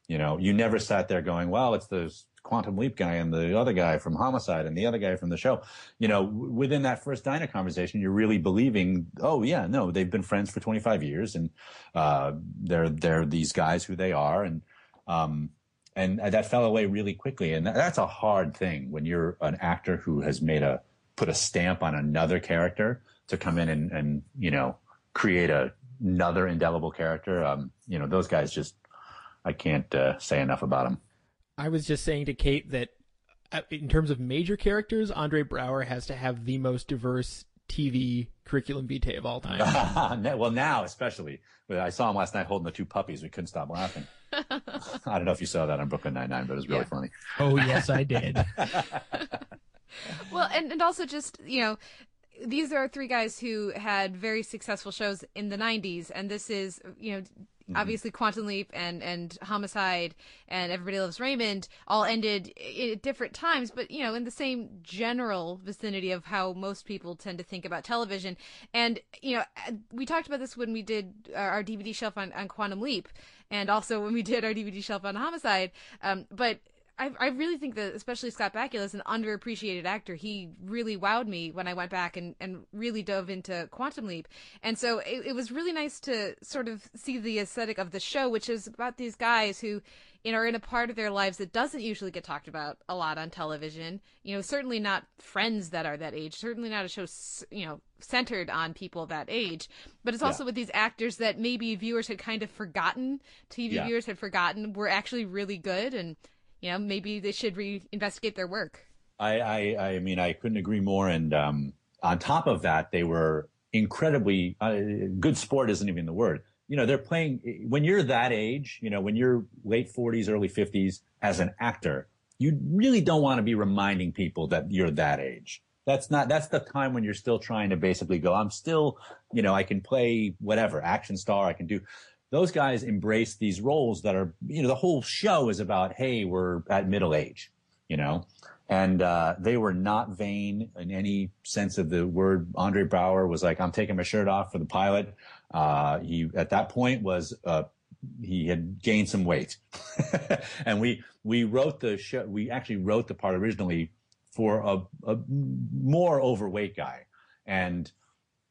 You 0.10 0.18
know, 0.18 0.40
you 0.40 0.53
never 0.53 0.80
sat 0.80 1.07
there 1.07 1.22
going, 1.22 1.52
well, 1.52 1.76
it's 1.76 1.86
the 1.86 2.11
Quantum 2.41 2.76
Leap 2.77 2.98
guy 2.98 3.14
and 3.15 3.31
the 3.31 3.57
other 3.57 3.73
guy 3.73 3.99
from 3.99 4.15
Homicide 4.15 4.65
and 4.65 4.76
the 4.76 4.88
other 4.88 4.98
guy 4.98 5.15
from 5.15 5.30
the 5.30 5.38
show. 5.38 5.61
You 5.99 6.07
know, 6.07 6.26
w- 6.26 6.52
within 6.52 6.81
that 6.81 7.03
first 7.03 7.23
diner 7.23 7.45
conversation, 7.45 8.02
you're 8.02 8.10
really 8.10 8.40
believing, 8.40 9.06
oh 9.22 9.44
yeah, 9.44 9.68
no, 9.68 9.91
they've 9.91 10.10
been 10.10 10.23
friends 10.23 10.49
for 10.49 10.60
25 10.60 11.03
years 11.03 11.36
and, 11.36 11.52
uh, 11.94 12.31
they're, 12.64 12.90
they're 12.90 13.23
these 13.23 13.52
guys 13.52 13.84
who 13.84 13.95
they 13.95 14.11
are. 14.11 14.44
And, 14.44 14.64
um, 15.07 15.52
and 15.95 16.19
that 16.19 16.49
fell 16.49 16.65
away 16.65 16.88
really 16.88 17.14
quickly. 17.14 17.53
And 17.53 17.68
that, 17.68 17.76
that's 17.76 17.99
a 17.99 18.07
hard 18.07 18.57
thing 18.57 18.90
when 18.90 19.06
you're 19.06 19.38
an 19.41 19.57
actor 19.61 19.98
who 19.98 20.22
has 20.22 20.41
made 20.41 20.64
a, 20.64 20.81
put 21.18 21.30
a 21.30 21.36
stamp 21.36 21.84
on 21.84 21.94
another 21.94 22.40
character 22.40 23.03
to 23.27 23.38
come 23.38 23.60
in 23.60 23.69
and, 23.69 23.91
and, 23.91 24.23
you 24.40 24.49
know, 24.49 24.76
create 25.14 25.52
a 25.52 25.72
another 26.02 26.48
indelible 26.48 26.91
character. 26.91 27.44
Um, 27.44 27.72
you 27.88 27.99
know, 27.99 28.07
those 28.07 28.27
guys 28.27 28.52
just 28.52 28.76
I 29.45 29.53
can't 29.53 29.94
uh, 29.95 30.18
say 30.20 30.41
enough 30.41 30.61
about 30.64 30.88
him. 30.88 30.98
I 31.57 31.70
was 31.70 31.86
just 31.86 32.03
saying 32.03 32.26
to 32.26 32.34
Kate 32.34 32.72
that 32.72 32.90
uh, 33.52 33.61
in 33.72 33.90
terms 33.90 34.10
of 34.11 34.20
major 34.20 34.56
characters, 34.57 35.11
Andre 35.11 35.44
Braugher 35.44 35.86
has 35.86 36.06
to 36.07 36.16
have 36.16 36.45
the 36.45 36.57
most 36.57 36.88
diverse 36.88 37.45
TV 37.68 38.28
curriculum 38.45 38.88
vitae 38.88 39.16
of 39.18 39.26
all 39.26 39.41
time. 39.41 40.24
well, 40.40 40.52
now 40.52 40.84
especially, 40.84 41.40
I 41.70 41.90
saw 41.90 42.10
him 42.10 42.16
last 42.16 42.34
night 42.34 42.48
holding 42.48 42.66
the 42.66 42.72
two 42.72 42.86
puppies. 42.86 43.22
We 43.22 43.30
couldn't 43.30 43.48
stop 43.48 43.70
laughing. 43.70 44.07
I 44.34 44.61
don't 45.06 45.26
know 45.26 45.32
if 45.32 45.41
you 45.41 45.48
saw 45.48 45.66
that 45.66 45.80
on 45.80 45.88
Brooklyn 45.90 46.14
Nine 46.14 46.30
Nine, 46.30 46.45
but 46.45 46.53
it 46.53 46.57
was 46.57 46.68
really 46.68 46.82
Yeah. 46.82 46.86
funny. 46.86 47.10
Oh 47.40 47.57
yes, 47.57 47.90
I 47.90 48.03
did. 48.03 48.44
Well, 50.32 50.48
and, 50.53 50.72
and 50.72 50.82
also 50.82 51.06
just, 51.06 51.40
you 51.45 51.61
know, 51.61 51.78
these 52.45 52.72
are 52.72 52.88
three 52.88 53.07
guys 53.07 53.40
who 53.40 53.72
had 53.76 54.16
very 54.16 54.44
successful 54.44 54.91
shows 54.91 55.24
in 55.36 55.49
the 55.49 55.57
90s, 55.57 56.11
and 56.14 56.30
this 56.30 56.49
is, 56.49 56.80
you 56.99 57.14
know, 57.14 57.24
Mm-hmm. 57.69 57.77
obviously 57.77 58.09
Quantum 58.09 58.47
Leap 58.47 58.71
and, 58.73 59.03
and 59.03 59.37
Homicide 59.43 60.15
and 60.47 60.71
Everybody 60.71 60.99
Loves 60.99 61.19
Raymond 61.19 61.67
all 61.87 62.03
ended 62.03 62.51
at 62.57 63.03
different 63.03 63.35
times, 63.35 63.69
but, 63.69 63.91
you 63.91 64.01
know, 64.01 64.15
in 64.15 64.23
the 64.23 64.31
same 64.31 64.79
general 64.81 65.61
vicinity 65.63 66.11
of 66.11 66.25
how 66.25 66.53
most 66.53 66.85
people 66.87 67.15
tend 67.15 67.37
to 67.37 67.43
think 67.43 67.65
about 67.65 67.83
television. 67.83 68.37
And, 68.73 68.99
you 69.21 69.35
know, 69.35 69.43
uh, 69.67 69.73
we 69.91 70.07
talked 70.07 70.25
about 70.25 70.39
this 70.39 70.57
when 70.57 70.73
we 70.73 70.81
did 70.81 71.13
uh, 71.35 71.49
our 71.49 71.59
our 71.59 71.63
DVD 71.63 71.93
shelf 71.93 72.17
on, 72.17 72.31
on 72.33 72.47
Quantum 72.47 72.79
Leap, 72.79 73.09
and 73.51 73.69
also 73.69 74.01
when 74.01 74.13
we 74.13 74.21
did 74.23 74.45
our 74.45 74.53
DVD 74.53 74.83
shelf 74.83 75.03
on 75.03 75.15
Homicide. 75.15 75.71
Um, 76.01 76.25
but 76.31 76.59
I, 76.99 77.11
I 77.19 77.27
really 77.30 77.57
think 77.57 77.76
that 77.76 77.95
especially 77.95 78.30
Scott 78.30 78.53
Bakula 78.53 78.84
is 78.84 78.93
an 78.93 79.01
underappreciated 79.07 79.85
actor. 79.85 80.15
He 80.15 80.49
really 80.63 80.97
wowed 80.97 81.27
me 81.27 81.49
when 81.51 81.67
I 81.67 81.73
went 81.73 81.89
back 81.91 82.17
and, 82.17 82.35
and 82.41 82.65
really 82.73 83.01
dove 83.01 83.30
into 83.30 83.67
Quantum 83.71 84.05
Leap. 84.05 84.27
And 84.61 84.77
so 84.77 84.99
it, 84.99 85.27
it 85.27 85.34
was 85.35 85.49
really 85.51 85.71
nice 85.71 85.99
to 86.01 86.35
sort 86.43 86.67
of 86.67 86.89
see 86.95 87.17
the 87.17 87.39
aesthetic 87.39 87.77
of 87.77 87.91
the 87.91 87.99
show, 88.01 88.27
which 88.30 88.49
is 88.49 88.67
about 88.67 88.97
these 88.97 89.15
guys 89.15 89.59
who 89.61 89.81
you 90.23 90.34
know, 90.34 90.39
are 90.39 90.45
in 90.45 90.55
a 90.55 90.59
part 90.59 90.89
of 90.89 90.97
their 90.97 91.09
lives 91.09 91.38
that 91.38 91.53
doesn't 91.53 91.80
usually 91.80 92.11
get 92.11 92.26
talked 92.26 92.49
about 92.49 92.77
a 92.89 92.95
lot 92.95 93.17
on 93.17 93.30
television. 93.30 94.01
You 94.23 94.35
know, 94.35 94.41
certainly 94.41 94.80
not 94.80 95.05
friends 95.17 95.69
that 95.69 95.85
are 95.85 95.95
that 95.95 96.13
age, 96.13 96.35
certainly 96.35 96.69
not 96.69 96.84
a 96.84 96.89
show, 96.89 97.05
you 97.49 97.65
know, 97.65 97.80
centered 98.01 98.49
on 98.49 98.73
people 98.73 99.05
that 99.05 99.27
age. 99.30 99.69
But 100.03 100.13
it's 100.13 100.23
also 100.23 100.43
Yeah. 100.43 100.47
with 100.47 100.55
these 100.55 100.71
actors 100.73 101.17
that 101.17 101.39
maybe 101.39 101.73
viewers 101.76 102.09
had 102.09 102.17
kind 102.17 102.43
of 102.43 102.51
forgotten, 102.51 103.21
TV 103.49 103.76
Yeah. 103.76 103.85
viewers 103.85 104.05
had 104.05 104.19
forgotten 104.19 104.73
were 104.73 104.89
actually 104.89 105.23
really 105.26 105.57
good 105.57 105.93
and 105.93 106.17
you 106.61 106.72
know, 106.72 106.80
maybe 106.80 107.19
they 107.19 107.31
should 107.31 107.56
re-investigate 107.57 108.36
their 108.36 108.48
work. 108.48 108.86
I, 109.19 109.40
I, 109.40 109.88
I 109.88 109.99
mean, 109.99 110.19
I 110.19 110.34
couldn't 110.34 110.57
agree 110.57 110.80
more. 110.80 111.10
And 111.10 111.34
um, 111.34 111.73
on 112.02 112.19
top 112.19 112.48
of 112.48 112.61
that, 112.61 112.91
they 112.91 113.03
were 113.03 113.49
incredibly 113.73 114.56
uh, 114.61 114.80
good. 115.19 115.38
Sport 115.38 115.69
isn't 115.69 115.88
even 115.88 116.06
the 116.06 116.14
word. 116.14 116.44
You 116.68 116.77
know, 116.77 116.86
they're 116.86 116.98
playing 116.98 117.65
when 117.68 117.84
you're 117.84 118.03
that 118.03 118.31
age. 118.31 118.80
You 118.81 118.90
know, 118.90 119.02
when 119.02 119.15
you're 119.15 119.45
late 119.64 119.94
40s, 119.94 120.30
early 120.30 120.48
50s 120.49 121.02
as 121.22 121.40
an 121.40 121.53
actor, 121.60 122.07
you 122.38 122.57
really 122.64 123.02
don't 123.02 123.22
want 123.22 123.40
to 123.40 123.44
be 123.44 123.56
reminding 123.56 124.14
people 124.14 124.48
that 124.48 124.72
you're 124.72 124.91
that 124.91 125.19
age. 125.19 125.61
That's 125.86 126.11
not. 126.11 126.30
That's 126.30 126.48
the 126.48 126.60
time 126.60 126.94
when 126.94 127.03
you're 127.03 127.15
still 127.15 127.40
trying 127.40 127.72
to 127.72 127.76
basically 127.76 128.19
go. 128.19 128.34
I'm 128.34 128.52
still, 128.52 128.99
you 129.34 129.41
know, 129.41 129.56
I 129.56 129.64
can 129.64 129.81
play 129.81 130.36
whatever 130.40 130.84
action 130.84 131.18
star. 131.18 131.48
I 131.48 131.53
can 131.53 131.65
do. 131.65 131.81
Those 132.31 132.51
guys 132.51 132.84
embrace 132.84 133.35
these 133.35 133.60
roles 133.60 134.03
that 134.03 134.15
are, 134.15 134.34
you 134.47 134.61
know, 134.61 134.68
the 134.68 134.76
whole 134.76 135.01
show 135.01 135.49
is 135.49 135.60
about, 135.60 135.93
hey, 135.93 136.26
we're 136.26 136.61
at 136.69 136.88
middle 136.88 137.15
age, 137.15 137.51
you 137.88 137.97
know, 137.97 138.26
and 138.69 139.01
uh, 139.01 139.35
they 139.39 139.57
were 139.57 139.73
not 139.73 140.11
vain 140.11 140.69
in 140.77 140.91
any 140.91 141.31
sense 141.43 141.80
of 141.80 141.89
the 141.89 142.06
word. 142.06 142.51
Andre 142.53 142.84
Braugher 142.84 143.27
was 143.27 143.41
like, 143.41 143.60
"I'm 143.60 143.72
taking 143.72 143.95
my 143.95 144.03
shirt 144.03 144.27
off 144.27 144.51
for 144.51 144.60
the 144.60 144.65
pilot." 144.65 145.15
Uh, 145.51 145.99
he 145.99 146.30
at 146.35 146.51
that 146.51 146.69
point 146.69 147.01
was 147.01 147.34
uh, 147.43 147.64
he 148.22 148.47
had 148.47 148.81
gained 148.81 149.10
some 149.10 149.26
weight, 149.26 149.57
and 150.65 150.80
we 150.80 151.03
we 151.23 151.45
wrote 151.45 151.80
the 151.80 151.97
show. 151.97 152.23
We 152.26 152.51
actually 152.51 152.77
wrote 152.77 153.07
the 153.07 153.15
part 153.15 153.34
originally 153.34 153.91
for 154.31 154.60
a, 154.60 155.11
a 155.11 155.18
more 155.27 156.22
overweight 156.22 156.76
guy, 156.77 157.06
and 157.47 157.91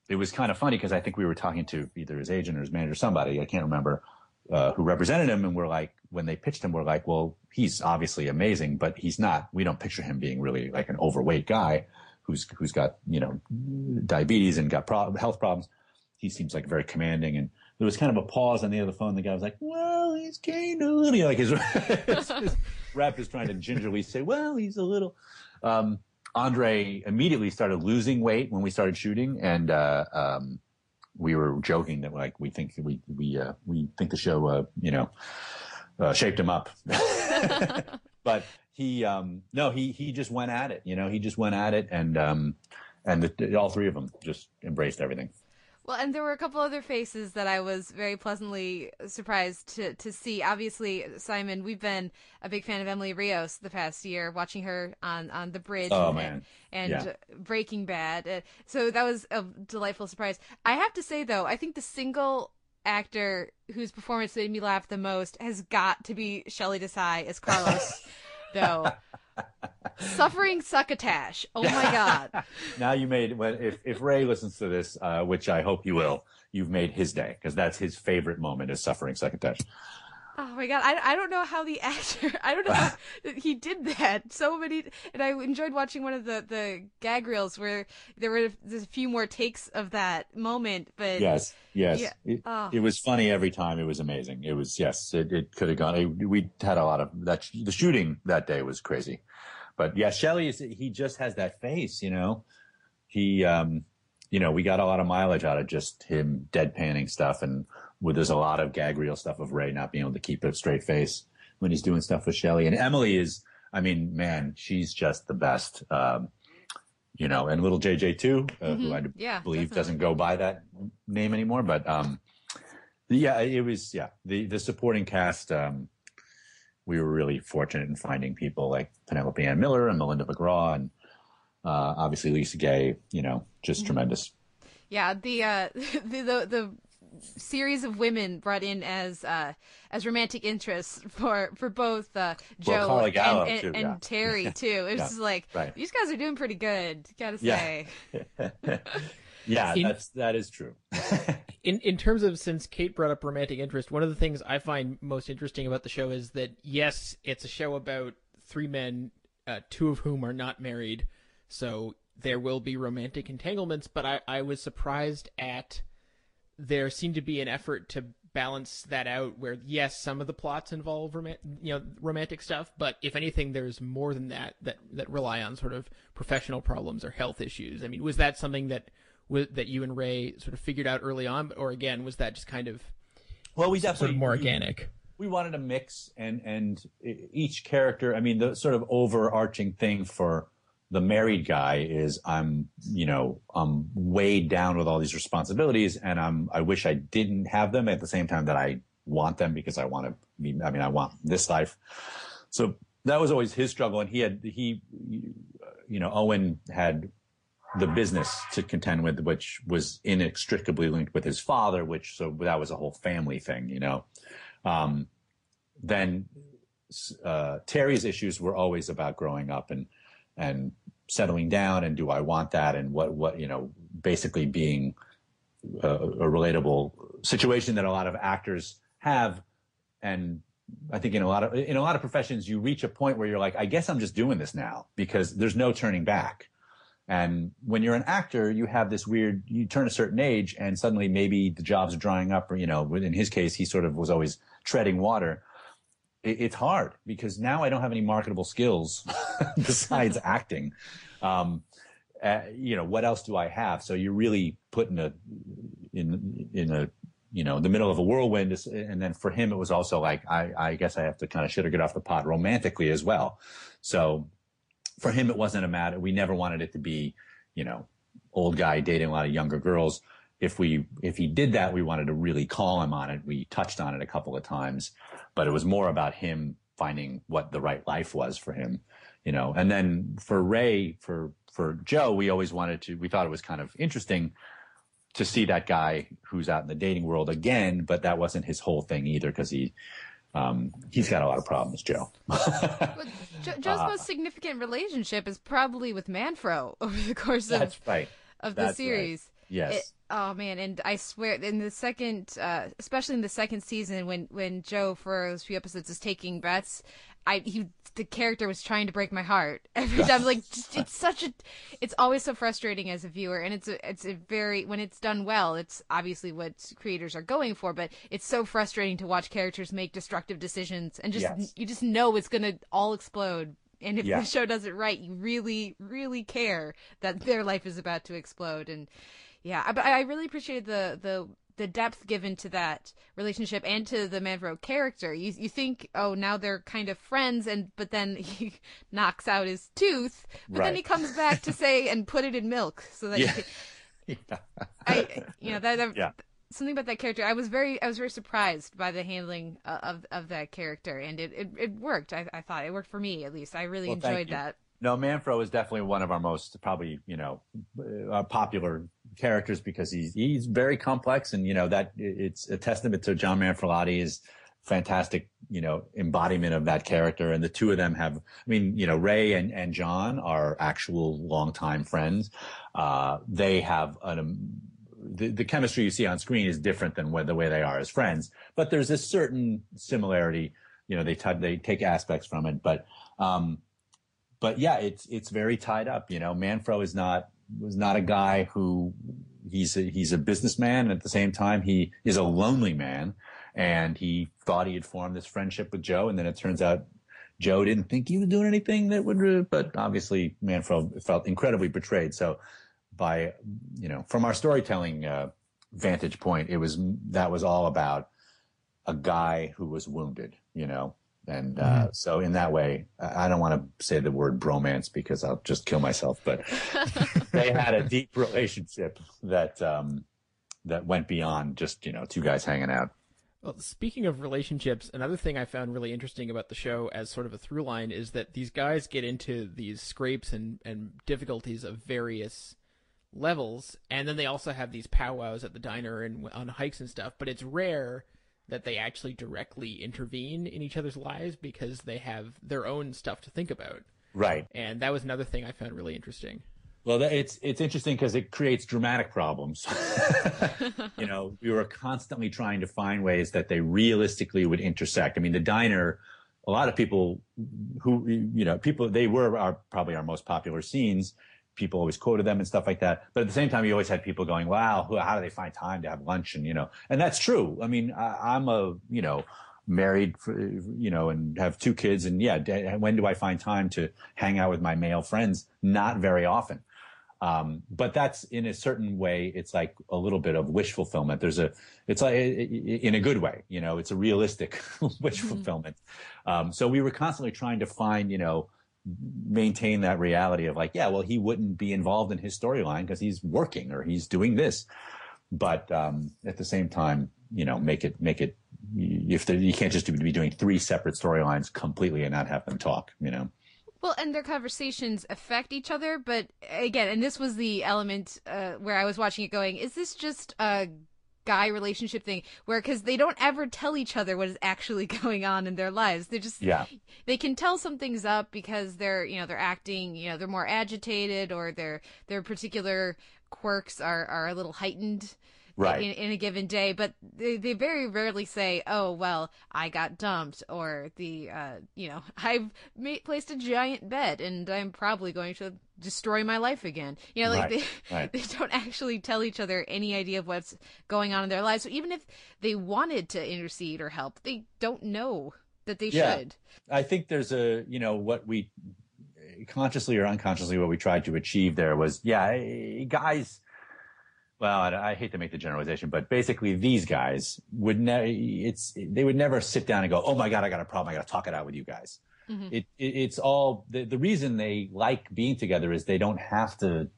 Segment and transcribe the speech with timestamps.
[0.08, 2.56] it was kind of funny because I think we were talking to either his agent
[2.56, 4.02] or his manager, somebody I can't remember,
[4.50, 7.82] uh, who represented him, and we're like, when they pitched him, we're like, well, he's
[7.82, 9.48] obviously amazing, but he's not.
[9.52, 11.86] We don't picture him being really like an overweight guy
[12.22, 13.40] who's who's got you know
[14.06, 15.68] diabetes and got pro- health problems.
[16.16, 18.92] He seems like very commanding, and there was kind of a pause on the other
[18.92, 19.14] phone.
[19.14, 21.50] The guy was like, "Well, he's gained a little." Like his,
[22.06, 22.56] his, his
[22.94, 25.14] rep is trying to gingerly say, "Well, he's a little."
[25.62, 25.98] Um,
[26.34, 30.58] Andre immediately started losing weight when we started shooting, and uh, um,
[31.16, 34.62] we were joking that like we think we we uh, we think the show uh,
[34.80, 35.10] you know
[35.98, 36.70] uh, shaped him up,
[38.24, 40.82] but he um, no he he just went at it.
[40.84, 42.54] You know, he just went at it, and um,
[43.04, 45.30] and the, all three of them just embraced everything.
[45.88, 49.94] Well, and there were a couple other faces that I was very pleasantly surprised to,
[49.94, 50.42] to see.
[50.42, 52.12] Obviously, Simon, we've been
[52.42, 55.92] a big fan of Emily Rios the past year, watching her on, on The Bridge
[55.92, 56.42] Oh, and,
[56.72, 57.12] and Yeah.
[57.38, 58.28] Breaking Bad.
[58.28, 60.38] Uh, so that was a delightful surprise.
[60.62, 62.52] I have to say, though, I think the single
[62.84, 67.40] actor whose performance made me laugh the most has got to be Shelley Desai as
[67.40, 68.02] Carlos,
[68.52, 68.92] though.
[69.98, 71.44] Suffering succotash.
[71.54, 72.44] Oh my god.
[72.78, 75.92] now you made when if if Ray listens to this, uh, which I hope he
[75.92, 79.58] will, you've made his day because that's his favorite moment is suffering succotash.
[80.40, 82.92] Oh my god, I, I don't know how the actor I don't know how
[83.36, 84.32] he did that.
[84.32, 87.86] So many and I enjoyed watching one of the, the gag reels where
[88.16, 92.00] there were there's a few more takes of that moment, but Yes, yes.
[92.00, 92.12] Yeah.
[92.24, 92.70] It, Oh.
[92.72, 93.80] it was funny every time.
[93.80, 94.44] It was amazing.
[94.44, 95.12] It was yes.
[95.12, 95.96] It, it could have gone.
[95.96, 97.50] It, we had a lot of that.
[97.52, 99.22] The shooting that day was crazy,
[99.76, 100.60] but yeah, Shelley is.
[100.60, 102.00] He just has that face.
[102.00, 102.44] You know,
[103.08, 103.44] he.
[103.44, 103.84] um
[104.30, 107.64] You know, we got a lot of mileage out of just him deadpanning stuff, and
[108.00, 110.44] with there's a lot of gag reel stuff of Ray not being able to keep
[110.44, 111.24] a straight face
[111.58, 112.66] when he's doing stuff with Shelley.
[112.66, 113.42] And Emily is.
[113.72, 115.82] I mean, man, she's just the best.
[115.90, 116.28] Um,
[117.16, 119.02] you know, and little JJ too, uh, who I.
[119.16, 119.76] Yeah, believe definitely.
[119.76, 120.62] doesn't go by that
[121.06, 121.62] name anymore.
[121.62, 122.20] But um,
[123.08, 125.50] yeah, it was yeah the the supporting cast.
[125.52, 125.88] Um,
[126.86, 130.90] we were really fortunate in finding people like Penelope Ann Miller and Melinda McGraw and
[131.64, 132.96] uh, obviously Lisa Gay.
[133.10, 133.86] You know, just Mhm.
[133.86, 134.32] tremendous.
[134.88, 136.74] yeah, the uh the, the the
[137.20, 139.52] series of women brought in as uh
[139.90, 143.16] as romantic interests for for both uh Joe Carla and,
[143.48, 143.96] and, too, and yeah.
[144.00, 144.66] Terry too.
[144.66, 145.74] It was Yeah, just like right.
[145.74, 147.58] these guys are doing pretty good, gotta Yeah.
[147.58, 147.86] say.
[149.46, 150.74] Yeah, In- that's that is true.
[151.62, 154.58] in in terms of since Kate brought up romantic interest, one of the things I
[154.58, 158.12] find most interesting about the show is that yes, it's a show about
[158.46, 159.10] three men,
[159.46, 161.06] uh, two of whom are not married,
[161.48, 163.86] so there will be romantic entanglements.
[163.86, 165.80] But I I was surprised at
[166.58, 168.04] there seemed to be an effort to
[168.34, 171.26] balance that out where yes some of the plots involve rom-
[171.62, 175.56] you know romantic stuff but if anything there's more than that that that rely on
[175.56, 177.82] sort of professional problems or health issues.
[177.82, 178.90] I mean was that something that
[179.28, 182.34] was that you and ray sort of figured out early on or again was that
[182.34, 182.82] just kind of
[183.56, 184.90] Well, we sort definitely of more organic?
[185.16, 186.84] we wanted a mix and and
[187.32, 190.48] each character i mean the sort of overarching thing for
[190.90, 196.18] the married guy is i'm you know i'm weighed down with all these responsibilities and
[196.18, 199.52] i'm i wish i didn't have them at the same time that i want them
[199.52, 201.76] because i want to be i mean i want this life.
[202.50, 204.80] So that was always his struggle and he had he
[205.88, 207.10] you know owen had
[207.78, 212.58] the business to contend with which was inextricably linked with his father which so that
[212.58, 214.04] was a whole family thing you know.
[214.64, 215.06] Um,
[215.82, 216.26] then
[217.24, 219.86] uh, Terry's issues were always about growing up and
[220.38, 220.72] and
[221.08, 222.74] settling down and do I want that?
[222.76, 223.70] And what what you know
[224.00, 224.94] basically being
[225.82, 226.92] a, a relatable
[227.26, 229.42] situation that a lot of actors have.
[230.00, 230.40] And
[230.92, 233.18] I think in a lot of in a lot of professions you reach a point
[233.18, 236.48] where you're like I guess I'm just doing this now because there's no turning back.
[237.10, 240.78] And when you're an actor you have this weird you turn a certain age and
[240.78, 243.84] suddenly maybe the jobs are drying up or you know in his case he sort
[243.84, 245.42] of was always treading water
[246.22, 249.06] it's hard because now I don't have any marketable skills
[249.56, 250.72] besides acting.
[251.22, 251.62] Um,
[252.22, 253.82] uh, you know, what else do I have?
[253.82, 255.12] So you're really put in a,
[255.92, 256.90] in, in a,
[257.30, 258.58] you know, the middle of a whirlwind.
[258.66, 261.44] And then for him, it was also like, I, I guess I have to kind
[261.44, 263.38] of shit or get off the pot romantically as well.
[263.80, 264.28] So
[264.98, 266.00] for him, it wasn't a matter.
[266.00, 267.14] We never wanted it to be,
[267.54, 267.86] you know,
[268.32, 270.00] old guy dating a lot of younger girls.
[270.40, 273.20] If we, if he did that, we wanted to really call him on it.
[273.24, 274.92] We touched on it a couple of times,
[275.38, 278.80] but it was more about him finding what the right life was for him,
[279.24, 279.54] you know.
[279.56, 282.96] And then for Ray, for for Joe, we always wanted to.
[282.96, 284.32] We thought it was kind of interesting
[285.14, 288.58] to see that guy who's out in the dating world again, but that wasn't his
[288.58, 289.74] whole thing either because he
[290.34, 292.10] um, he's got a lot of problems, Joe.
[293.42, 297.78] Jo- Joe's Uh, most significant relationship is probably with Manfro over the course of That's
[297.86, 298.08] right.
[298.40, 299.20] of the That's right.
[299.48, 299.74] Yes.
[299.74, 304.06] It- oh man, and I swear, in the second, uh, especially in the second season,
[304.06, 306.82] when when Joe for those few episodes is taking bets,
[307.26, 310.24] I he the character was trying to break my heart every time.
[310.24, 311.32] Like just, it's such a,
[311.80, 315.00] it's always so frustrating as a viewer, and it's a it's a very when it's
[315.00, 319.30] done well, it's obviously what creators are going for, but it's so frustrating to watch
[319.30, 321.52] characters make destructive decisions and just Yes.
[321.56, 323.56] you just know it's gonna all explode.
[323.80, 324.18] And if Yeah.
[324.20, 328.14] the show does it right, you really, really care that their life is about to
[328.14, 328.68] explode.
[328.68, 328.88] And
[329.42, 333.84] yeah, I- but I really appreciated the the the depth given to that relationship and
[333.88, 335.12] to the Manfro character.
[335.12, 338.54] You you think, oh, now they're kind of friends, and but then he
[338.92, 342.48] knocks out his tooth, but then he comes back to say and put it in
[342.48, 343.32] milk so that Yeah.
[344.06, 344.38] he can,
[344.86, 345.08] I
[345.40, 346.12] you know that, that Yeah.
[346.52, 347.24] something about that character.
[347.24, 350.98] I was very I was very surprised by the handling uh, of of that character,
[350.98, 352.12] and it it, it worked.
[352.12, 353.54] I, I thought it worked for me at least.
[353.56, 354.56] I really Well, enjoyed that.
[354.80, 357.40] No, Manfro is definitely one of our most probably you know
[358.12, 358.84] uh, popular
[359.18, 363.40] characters because he's he's very complex and you know that it's a testament to John
[363.40, 364.20] Manfrellotti's
[364.64, 368.78] fantastic you know embodiment of that character and the two of them have I mean
[368.78, 372.30] you know Ray and and John are actual longtime friends.
[372.74, 374.38] Uh, they have an um,
[375.00, 377.78] the, the chemistry you see on screen is different than what, the way they are
[377.78, 380.52] as friends, but there's a certain similarity.
[380.88, 382.86] You know, they t- they take aspects from it, but
[383.18, 383.58] um,
[384.40, 386.10] but yeah, it's it's very tied up.
[386.10, 387.28] You know, Manfro is not
[387.60, 388.92] was not a guy who
[389.50, 393.14] he's a, he's a businessman, and at the same time he is a lonely man,
[393.54, 396.86] and he thought he had formed this friendship with Joe, and then it turns out
[397.40, 401.68] Joe didn't think he was doing anything that would, uh, but obviously Manfro felt incredibly
[401.68, 402.14] betrayed.
[402.14, 402.38] So
[402.96, 403.34] by
[403.78, 405.30] you know from our storytelling uh,
[405.72, 406.78] vantage point, it was
[407.10, 408.08] that was all about
[408.86, 410.94] a guy who was wounded, you know.
[411.28, 414.92] And uh, so, in that way, I I don't want to say the word bromance
[414.92, 416.20] because I'll just kill myself.
[416.24, 416.46] But
[417.32, 420.04] they had a deep relationship that um,
[420.64, 422.90] that went beyond just you know two guys hanging out.
[423.42, 427.24] Well, speaking of relationships, another thing I found really interesting about the show as sort
[427.24, 431.62] of a through line is that these guys get into these scrapes and, and difficulties
[431.62, 432.56] of various
[433.12, 436.90] levels, and then they also have these powwows at the diner and on hikes and
[436.90, 438.04] stuff, but it's rare
[438.48, 443.20] that they actually directly intervene in each other's lives because they have their own stuff
[443.22, 443.82] to think about.
[444.14, 444.46] Right.
[444.54, 446.42] And that was another thing I found really interesting.
[446.84, 449.66] Well, it's it's interesting because it creates dramatic problems.
[450.98, 455.18] you know, we were constantly trying to find ways that they realistically would intersect.
[455.18, 455.98] I mean, the diner,
[456.46, 457.20] a lot of people
[457.82, 461.12] who you know, people they were our probably our most popular scenes
[461.58, 463.04] people always quoted them and stuff like that.
[463.12, 465.30] But at the same time, you always had people going, "Wow, who- how do they
[465.30, 467.58] find time to have lunch?" And you know, and that's true.
[467.60, 469.24] I mean, I, I'm a you know
[469.66, 473.68] married, for, you know, and have two kids, and yeah, when do I find time
[473.70, 475.46] to hang out with my male friends?
[475.62, 476.60] Not very often.
[477.20, 481.20] Um, but that's in a certain way, it's like a little bit of wish fulfillment.
[481.20, 481.52] There's a,
[481.88, 484.62] it's like in a good way, you know, it's a realistic
[485.00, 485.76] wish fulfillment.
[486.26, 488.48] Um, so we were constantly trying to find, you know,
[489.26, 493.00] maintain that reality of like, yeah, well, he wouldn't be involved in his storyline because
[493.00, 494.66] he's working or he's doing this.
[495.30, 498.36] But um, at the same time, you know, make it make it
[498.76, 502.58] if the, you can't just be doing three separate storylines completely and not have them
[502.58, 503.28] talk, you know.
[503.80, 508.52] Well, and their conversations affect each other, but again, and this was the element uh,
[508.54, 510.68] where I was watching it going, is this just a
[511.28, 515.24] guy relationship thing where because they don't ever tell each other what is actually going
[515.26, 516.64] on in their lives they're just Yeah.
[517.04, 520.46] they can tell something's up because they're you know they're acting you know they're more
[520.48, 522.96] agitated or their their particular
[523.30, 525.14] quirks are are a little heightened
[525.58, 525.82] Right.
[525.82, 529.98] in, in a given day but they, they very rarely say oh well i got
[529.98, 535.12] dumped or the uh you know i've ma- placed a giant bet and i'm probably
[535.12, 538.12] going to destroy my life again you know like Right, they, right.
[538.12, 540.56] they don't actually tell each other any idea of what's
[540.88, 542.06] going on in their lives so even if
[542.40, 545.34] they wanted to intercede or help they don't know
[545.66, 546.34] that they should
[546.70, 548.50] I think there's a, you know, what we
[549.46, 552.36] consciously or unconsciously, what we tried to achieve there was, yeah,
[552.84, 553.40] guys,
[554.40, 558.72] well, I, I hate to make the generalization, but basically these guys would never, it's,
[558.76, 560.92] they would never sit down and go, oh my God, I got a problem.
[560.92, 561.98] I got to talk it out with you guys.
[562.30, 562.48] Mm-hmm.
[562.52, 566.56] It, it, it's all, the, the reason they like being together is they don't have
[566.58, 566.88] to,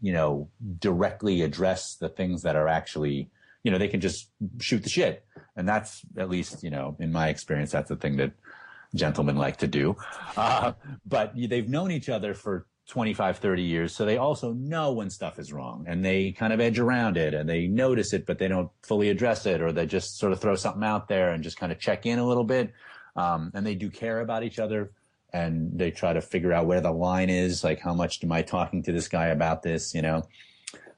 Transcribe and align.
you 0.00 0.12
know, 0.12 0.48
directly 0.78 1.42
address 1.42 1.94
the 1.94 2.08
things 2.08 2.42
that 2.42 2.54
are 2.54 2.68
actually, 2.68 3.30
you 3.62 3.70
know, 3.70 3.78
they 3.78 3.88
can 3.88 4.00
just 4.00 4.30
shoot 4.60 4.82
the 4.82 4.88
shit. 4.88 5.24
And 5.56 5.68
that's 5.68 6.02
at 6.16 6.28
least, 6.28 6.62
you 6.62 6.70
know, 6.70 6.96
in 7.00 7.12
my 7.12 7.28
experience, 7.28 7.70
that's 7.70 7.88
the 7.88 7.96
thing 7.96 8.16
that 8.18 8.32
gentlemen 8.94 9.36
like 9.36 9.58
to 9.58 9.66
do. 9.66 9.96
Uh, 10.36 10.72
but 11.06 11.32
they've 11.36 11.68
known 11.68 11.90
each 11.90 12.08
other 12.08 12.34
for 12.34 12.66
25, 12.90 13.38
30 13.38 13.62
years. 13.62 13.94
So 13.94 14.04
they 14.04 14.18
also 14.18 14.52
know 14.52 14.92
when 14.92 15.10
stuff 15.10 15.38
is 15.38 15.52
wrong 15.52 15.84
and 15.86 16.04
they 16.04 16.32
kind 16.32 16.52
of 16.52 16.60
edge 16.60 16.80
around 16.80 17.16
it 17.16 17.34
and 17.34 17.48
they 17.48 17.68
notice 17.68 18.12
it, 18.12 18.26
but 18.26 18.38
they 18.38 18.48
don't 18.48 18.68
fully 18.82 19.10
address 19.10 19.46
it 19.46 19.62
or 19.62 19.70
they 19.70 19.86
just 19.86 20.18
sort 20.18 20.32
of 20.32 20.40
throw 20.40 20.56
something 20.56 20.82
out 20.82 21.06
there 21.06 21.30
and 21.30 21.44
just 21.44 21.56
kind 21.56 21.70
of 21.70 21.78
check 21.78 22.04
in 22.04 22.18
a 22.18 22.26
little 22.26 22.44
bit. 22.44 22.72
Um, 23.14 23.52
and 23.54 23.64
they 23.64 23.76
do 23.76 23.90
care 23.90 24.20
about 24.20 24.42
each 24.42 24.58
other 24.58 24.90
and 25.32 25.70
they 25.78 25.92
try 25.92 26.12
to 26.12 26.20
figure 26.20 26.52
out 26.52 26.66
where 26.66 26.80
the 26.80 26.90
line 26.90 27.30
is. 27.30 27.62
Like, 27.62 27.78
how 27.78 27.94
much 27.94 28.24
am 28.24 28.32
I 28.32 28.42
talking 28.42 28.82
to 28.82 28.92
this 28.92 29.06
guy 29.06 29.26
about 29.26 29.62
this? 29.62 29.94
You 29.94 30.02
know? 30.02 30.22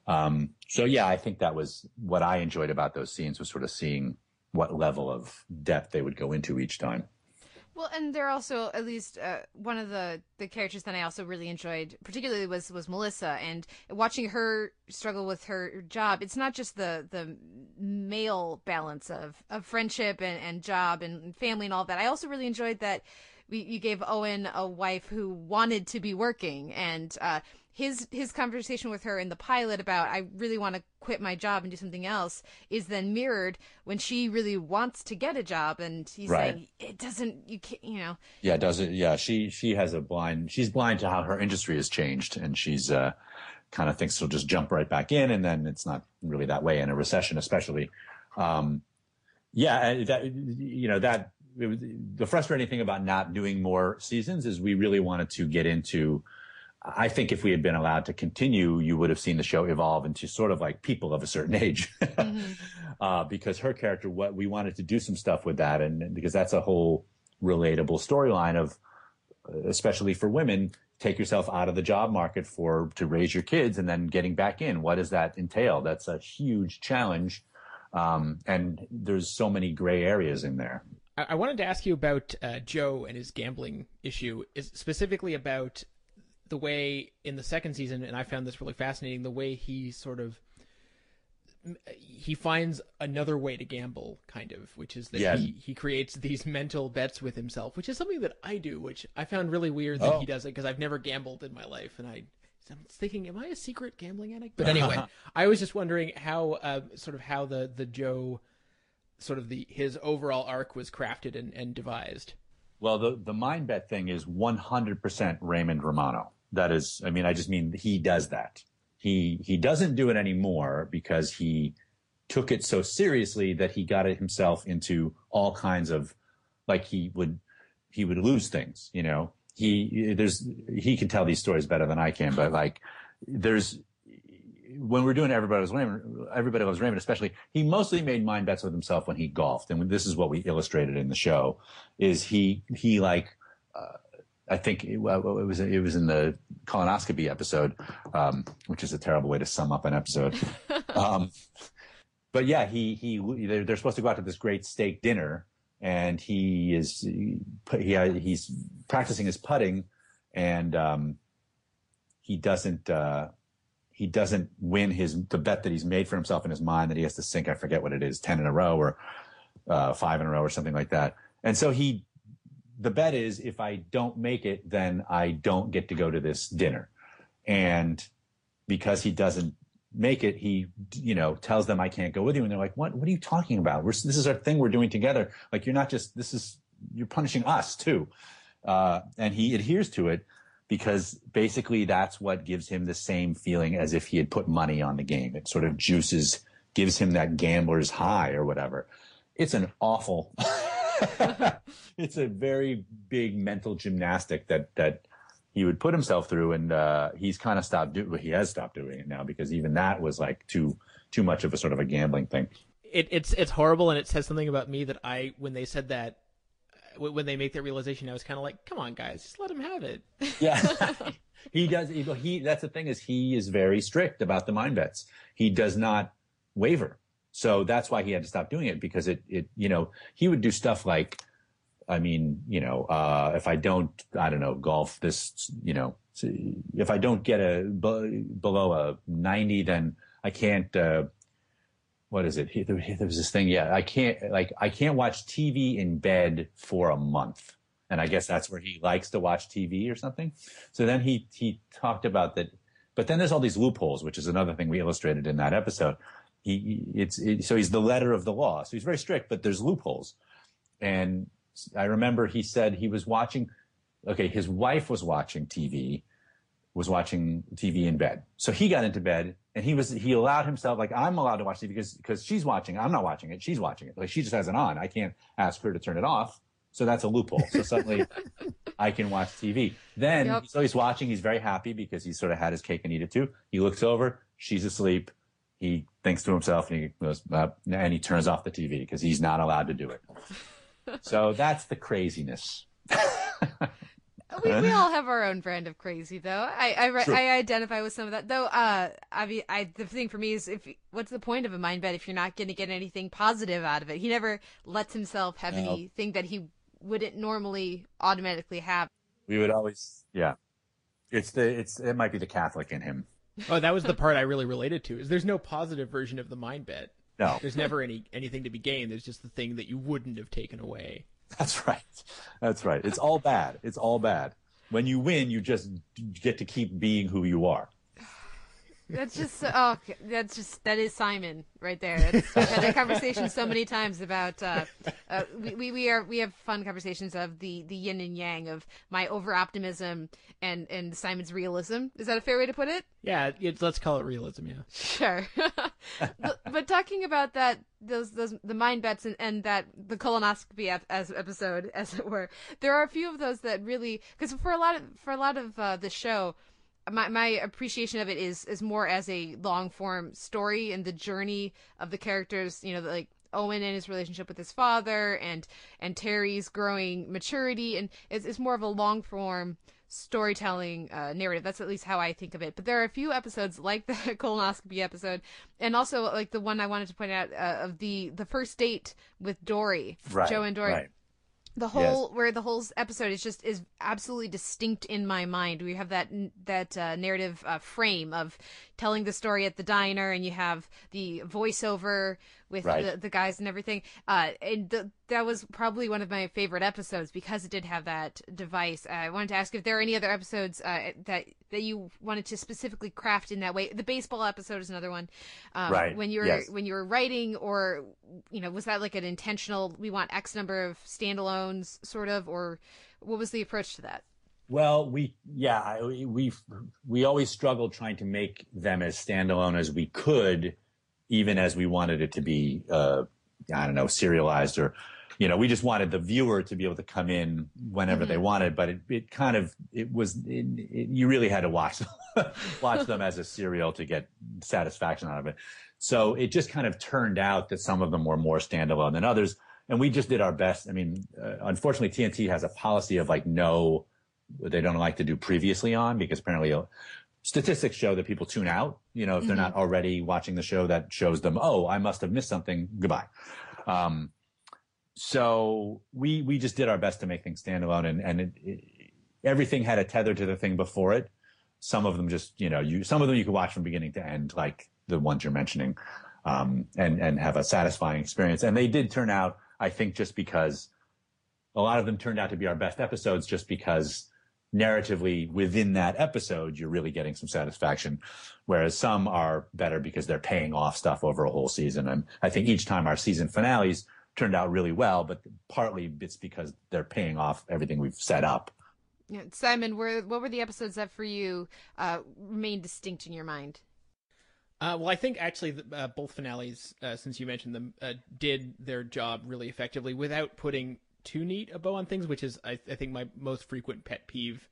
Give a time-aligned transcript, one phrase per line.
[0.06, 3.64] Um, so yeah, I think that was what I enjoyed about those scenes was sort
[3.64, 4.16] of seeing
[4.52, 7.04] what level of depth they would go into each time.
[7.74, 11.24] Well, and they're also at least uh, one of the the characters that I also
[11.24, 16.22] really enjoyed, particularly was was Melissa, and watching her struggle with her job.
[16.22, 17.36] It's not just the the
[17.78, 21.98] male balance of of friendship and and job and family and all that.
[21.98, 23.02] I also really enjoyed that
[23.48, 27.16] we, you gave Owen a wife who wanted to be working and.
[27.20, 27.40] uh
[27.72, 31.34] his his conversation with her in the pilot about I really want to quit my
[31.34, 35.42] job and do something else is then mirrored when she really wants to get a
[35.42, 36.54] job and he's Right.
[36.54, 38.90] saying it doesn't you can't you know Yeah, does it?
[38.90, 40.50] Yeah, she she has a blind.
[40.52, 43.12] She's blind to how her industry has changed, and she's uh,
[43.70, 46.62] kind of thinks she'll just jump right back in, and then it's not really that
[46.62, 47.90] way in a recession, especially.
[48.36, 48.82] Um,
[49.54, 51.78] yeah, uh, that you know that was,
[52.16, 56.22] the frustrating thing about not doing more seasons is we really wanted to get into.
[56.84, 59.64] I think if we had been allowed to continue, you would have seen the show
[59.64, 61.92] evolve into sort of like people of a certain age.
[63.00, 66.32] uh, because her character, what we wanted to do some stuff with that, and because
[66.32, 67.06] that's a whole
[67.42, 68.76] relatable storyline of,
[69.48, 73.42] uh, especially for women, take yourself out of the job market for to raise your
[73.42, 74.82] kids and then getting back in.
[74.82, 75.82] What does that entail?
[75.82, 77.44] That's a huge challenge,
[77.92, 80.82] um, and there's so many gray areas in there.
[81.16, 85.34] I, I wanted to ask you about uh, Joe and his gambling issue, is specifically
[85.34, 85.84] about
[86.52, 89.22] the way in the second season, and I found this really fascinating.
[89.22, 90.38] The way he sort of
[91.96, 95.36] he finds another way to gamble, kind of, which is that Yeah.
[95.36, 99.06] he, he creates these mental bets with himself, which is something that I do, which
[99.16, 100.20] I found really weird that Oh.
[100.20, 102.24] he does it because I've never gambled in my life, and I.
[102.70, 104.56] I'm thinking, am I a secret gambling addict?
[104.58, 105.02] But anyway,
[105.34, 108.40] I was just wondering how, uh, sort of, how the the Joe,
[109.18, 112.34] sort of the his overall arc was crafted and, and devised.
[112.80, 116.32] Well, the the mind bet thing is 100% Raymond Romano.
[116.52, 118.62] That is, I mean, I just mean he does that.
[118.98, 121.74] He he doesn't do it anymore because he
[122.28, 126.14] took it so seriously that he got it himself into all kinds of
[126.68, 127.38] like he would
[127.90, 129.32] he would lose things, you know.
[129.54, 130.46] He there's
[130.76, 132.80] he can tell these stories better than I can, but like
[133.26, 133.78] there's
[134.78, 138.62] when we're doing everybody loves Raymond, everybody loves Raymond, especially he mostly made mind bets
[138.62, 141.58] with himself when he golfed, and this is what we illustrated in the show.
[141.98, 143.36] Is he he like
[143.74, 143.98] uh,
[144.52, 147.74] I think it, well, it was it was in the colonoscopy episode,
[148.12, 150.36] um, which is a terrible way to sum up an episode.
[150.94, 151.30] um,
[152.32, 155.46] but yeah, he he they're, they're supposed to go out to this great steak dinner,
[155.80, 157.38] and he is he,
[157.78, 158.52] he he's
[158.88, 159.84] practicing his putting,
[160.34, 161.16] and um,
[162.20, 163.28] he doesn't uh,
[163.90, 166.98] he doesn't win his the bet that he's made for himself in his mind that
[166.98, 167.48] he has to sink.
[167.48, 168.98] I forget what it is, ten in a row or
[169.66, 171.16] uh, five in a row or something like that.
[171.42, 172.04] And so he
[172.82, 176.20] the bet is if I don't make it, then I don't get to go to
[176.20, 176.90] this dinner.
[177.46, 178.04] And
[178.66, 179.54] because he doesn't
[179.94, 182.42] make it, he, you know, tells them I can't go with you.
[182.42, 183.84] And they're like, what, what are you talking about?
[183.84, 185.30] We're, this is our thing we're doing together.
[185.52, 186.58] Like, you're not just, this is,
[186.92, 188.08] you're punishing us too.
[188.64, 190.26] Uh, and he adheres to it
[190.68, 194.82] because basically that's what gives him the same feeling as if he had put money
[194.82, 195.36] on the game.
[195.36, 196.40] It sort of juices,
[196.74, 198.86] gives him that gambler's high or whatever.
[199.36, 200.34] It's an awful,
[202.02, 205.06] it's a very big mental gymnastic that, that,
[205.54, 208.74] he would put himself through and uh, he's kind of stopped doing he has stopped
[208.74, 210.74] doing it now because even that was like too
[211.10, 212.48] too much of a sort of a gambling thing.
[212.90, 215.88] It, it's it's horrible, and it says something about me that I when they said
[215.88, 216.18] that
[217.00, 219.38] uh, when they make that realization, I was kind of like, come on, guys, just
[219.38, 220.02] let him have it.
[220.40, 220.60] yeah.
[221.50, 224.76] He does he, he that's the thing is he is very strict about the mind
[224.76, 226.12] bets he does not
[226.54, 226.98] waver.
[227.32, 230.28] So that's why he had to stop doing it because it it you know he
[230.28, 231.20] would do stuff like
[231.88, 235.96] I mean, you know, uh, if I don't, I don't know, golf this, you know,
[236.76, 241.04] if I don't get a b- below a 90, then I can't, uh,
[242.10, 242.50] what is it?
[242.66, 243.48] There was this thing.
[243.48, 243.74] Yeah.
[243.74, 247.56] I can't, like, I can't watch TV in bed for a month.
[247.88, 250.32] And I guess that's where he likes to watch TV or something.
[250.72, 252.50] So then he, he talked about that.
[252.94, 255.96] But then there's all these loopholes, which is another thing we illustrated in that episode.
[256.42, 258.62] He, it's, it, so he's the letter of the law.
[258.62, 260.14] So he's very strict, but there's loopholes.
[260.80, 261.28] And
[261.76, 263.50] I remember he said he was watching,
[264.06, 266.02] okay, his wife was watching TV,
[266.74, 268.22] was watching TV in bed.
[268.36, 271.44] So he got into bed and he was, he allowed himself, like, I'm allowed to
[271.44, 272.78] watch TV because, because she's watching.
[272.78, 273.42] I'm not watching it.
[273.42, 273.98] She's watching it.
[273.98, 274.78] Like, she just has it on.
[274.78, 276.40] I can't ask her to turn it off.
[276.74, 277.42] So that's a loophole.
[277.50, 278.06] So suddenly
[278.78, 279.74] I can watch TV.
[279.94, 280.46] Then, Yep.
[280.46, 281.08] so he's watching.
[281.08, 283.28] He's very happy because he's sort of had his cake and eat it too.
[283.50, 284.20] He looks over.
[284.38, 285.10] She's asleep.
[285.60, 289.02] He thinks to himself and he goes, uh, and he turns off the TV because
[289.02, 290.00] he's not allowed to do it.
[291.02, 292.66] So that's the craziness.
[294.44, 296.30] we, we all have our own brand of crazy, though.
[296.30, 298.46] I I, re- I identify with some of that, though.
[298.46, 301.58] Uh, I, mean, I the thing for me is if what's the point of a
[301.58, 303.98] mind bet if you're not going to get anything positive out of it?
[303.98, 305.60] He never lets himself have No.
[305.60, 306.46] anything that he
[306.80, 308.88] wouldn't normally automatically have.
[309.28, 310.34] We would always, yeah.
[311.10, 313.06] It's the, it's, it might be the Catholic in him.
[313.48, 314.98] Oh, that was the part I really related to.
[314.98, 316.90] Is there's no positive version of the mind bet.
[317.22, 317.38] No.
[317.40, 318.90] There's never any anything to be gained.
[318.90, 321.04] There's just the thing that you wouldn't have taken away.
[321.38, 321.82] That's right.
[322.40, 322.84] That's right.
[322.84, 323.58] It's all bad.
[323.62, 324.34] It's all bad.
[324.70, 325.70] When you win, you just
[326.20, 327.68] get to keep being who you are.
[328.92, 331.98] That's just oh, that's just that is Simon right there.
[331.98, 334.64] That's, I've had that conversation so many times about uh,
[335.08, 338.48] uh, we, we we are we have fun conversations of the the yin and yang
[338.48, 340.08] of my over optimism
[340.40, 341.86] and and Simon's realism.
[341.96, 342.84] Is that a fair way to put it?
[343.02, 344.46] Yeah, let's call it realism.
[344.46, 344.54] Yeah.
[344.70, 345.26] Sure.
[346.20, 350.68] but, but talking about that, those those the mind bets and, and that the colonoscopy
[350.68, 352.28] ep- as episode, as it were,
[352.60, 355.16] there are a few of those that really because for a lot of for a
[355.16, 356.34] lot of uh, the show.
[356.90, 360.92] My my appreciation of it is is more as a long form story and the
[360.92, 362.62] journey of the characters.
[362.64, 365.46] You know, like Owen and his relationship with his father, and
[365.80, 369.56] and Terry's growing maturity, and it's, it's more of a long form
[369.88, 371.44] storytelling uh, narrative.
[371.44, 372.56] That's at least how I think of it.
[372.56, 375.20] But there are a few episodes like the colonoscopy episode,
[375.60, 378.58] and also like the one I wanted to point out uh, of the the first
[378.58, 380.72] date with Dory, Right, Joe and Dory.
[380.72, 380.88] right.
[381.54, 385.60] The whole where the whole episode is just is absolutely distinct in my mind.
[385.60, 386.08] We have that
[386.46, 388.38] that uh, narrative uh, frame of
[388.78, 392.16] telling the story at the diner, and you have the voiceover
[392.52, 392.84] with Right.
[392.92, 393.82] the, the guys and everything.
[394.06, 397.86] Uh, and the, that was probably one of my favorite episodes because it did have
[397.86, 398.86] that device.
[398.88, 401.90] Uh, I wanted to ask if there are any other episodes uh, that that you
[402.00, 403.70] wanted to specifically craft in that way.
[403.74, 405.10] The baseball episode is another one.
[405.54, 406.48] Um, Right, When you were yes.
[406.48, 407.84] when you were writing, or
[408.30, 409.74] you know, was that like an intentional?
[409.78, 412.58] We want X number of standalones, sort of, or
[413.00, 414.04] what was the approach to that?
[414.48, 416.32] Well, we yeah, we we
[416.86, 420.56] we always struggled trying to make them as standalone as we could,
[421.12, 423.04] even as we wanted it to be, uh,
[423.54, 424.72] I don't know, serialized or,
[425.18, 428.16] you know, we just wanted the viewer to be able to come in whenever they
[428.16, 428.56] wanted.
[428.56, 431.82] But it, it kind of it was it, it, you really had to watch
[432.62, 434.08] watch them as a serial to get
[434.42, 435.36] satisfaction out of it.
[435.76, 439.04] So it just kind of turned out that some of them were more standalone than
[439.04, 439.36] others,
[439.68, 440.66] and we just did our best.
[440.66, 443.84] I mean, uh, unfortunately, TNT has a policy of like no
[444.40, 446.62] they don't like to do previously on because apparently uh,
[447.22, 448.80] statistics show that people tune out.
[448.94, 452.00] You know, if they're not already watching the show, that shows them, oh, I must
[452.00, 452.68] have missed something.
[452.78, 453.06] Goodbye.
[453.66, 454.10] Um,
[454.94, 458.90] so we we just did our best to make things standalone, and and it, it,
[459.24, 461.10] everything had a tether to the thing before it.
[461.62, 463.92] some of them just you know you some of them you could watch from beginning
[463.92, 465.76] to end, like the ones you're mentioning,
[466.24, 468.42] um, and and have a satisfying experience.
[468.42, 470.68] And they did turn out, I think, just because
[471.54, 474.08] a lot of them turned out to be our best episodes, just because
[474.54, 477.98] narratively within that episode you're really getting some satisfaction
[478.46, 481.88] whereas some are better because they're paying off stuff over a whole season.
[481.88, 486.16] And i think each time our season finales turned out really well but partly it's
[486.16, 488.50] because they're paying off everything we've set up.
[489.08, 493.24] Yeah, Simon, were what were the episodes that for you uh, remain distinct in your
[493.24, 493.60] mind?
[494.62, 497.94] Uh, well, I think actually the- uh, both finales, uh, since you mentioned them, uh,
[498.16, 502.38] did their job really effectively without putting too neat a bow on things, which is
[502.44, 504.48] I, I think my most frequent pet peeve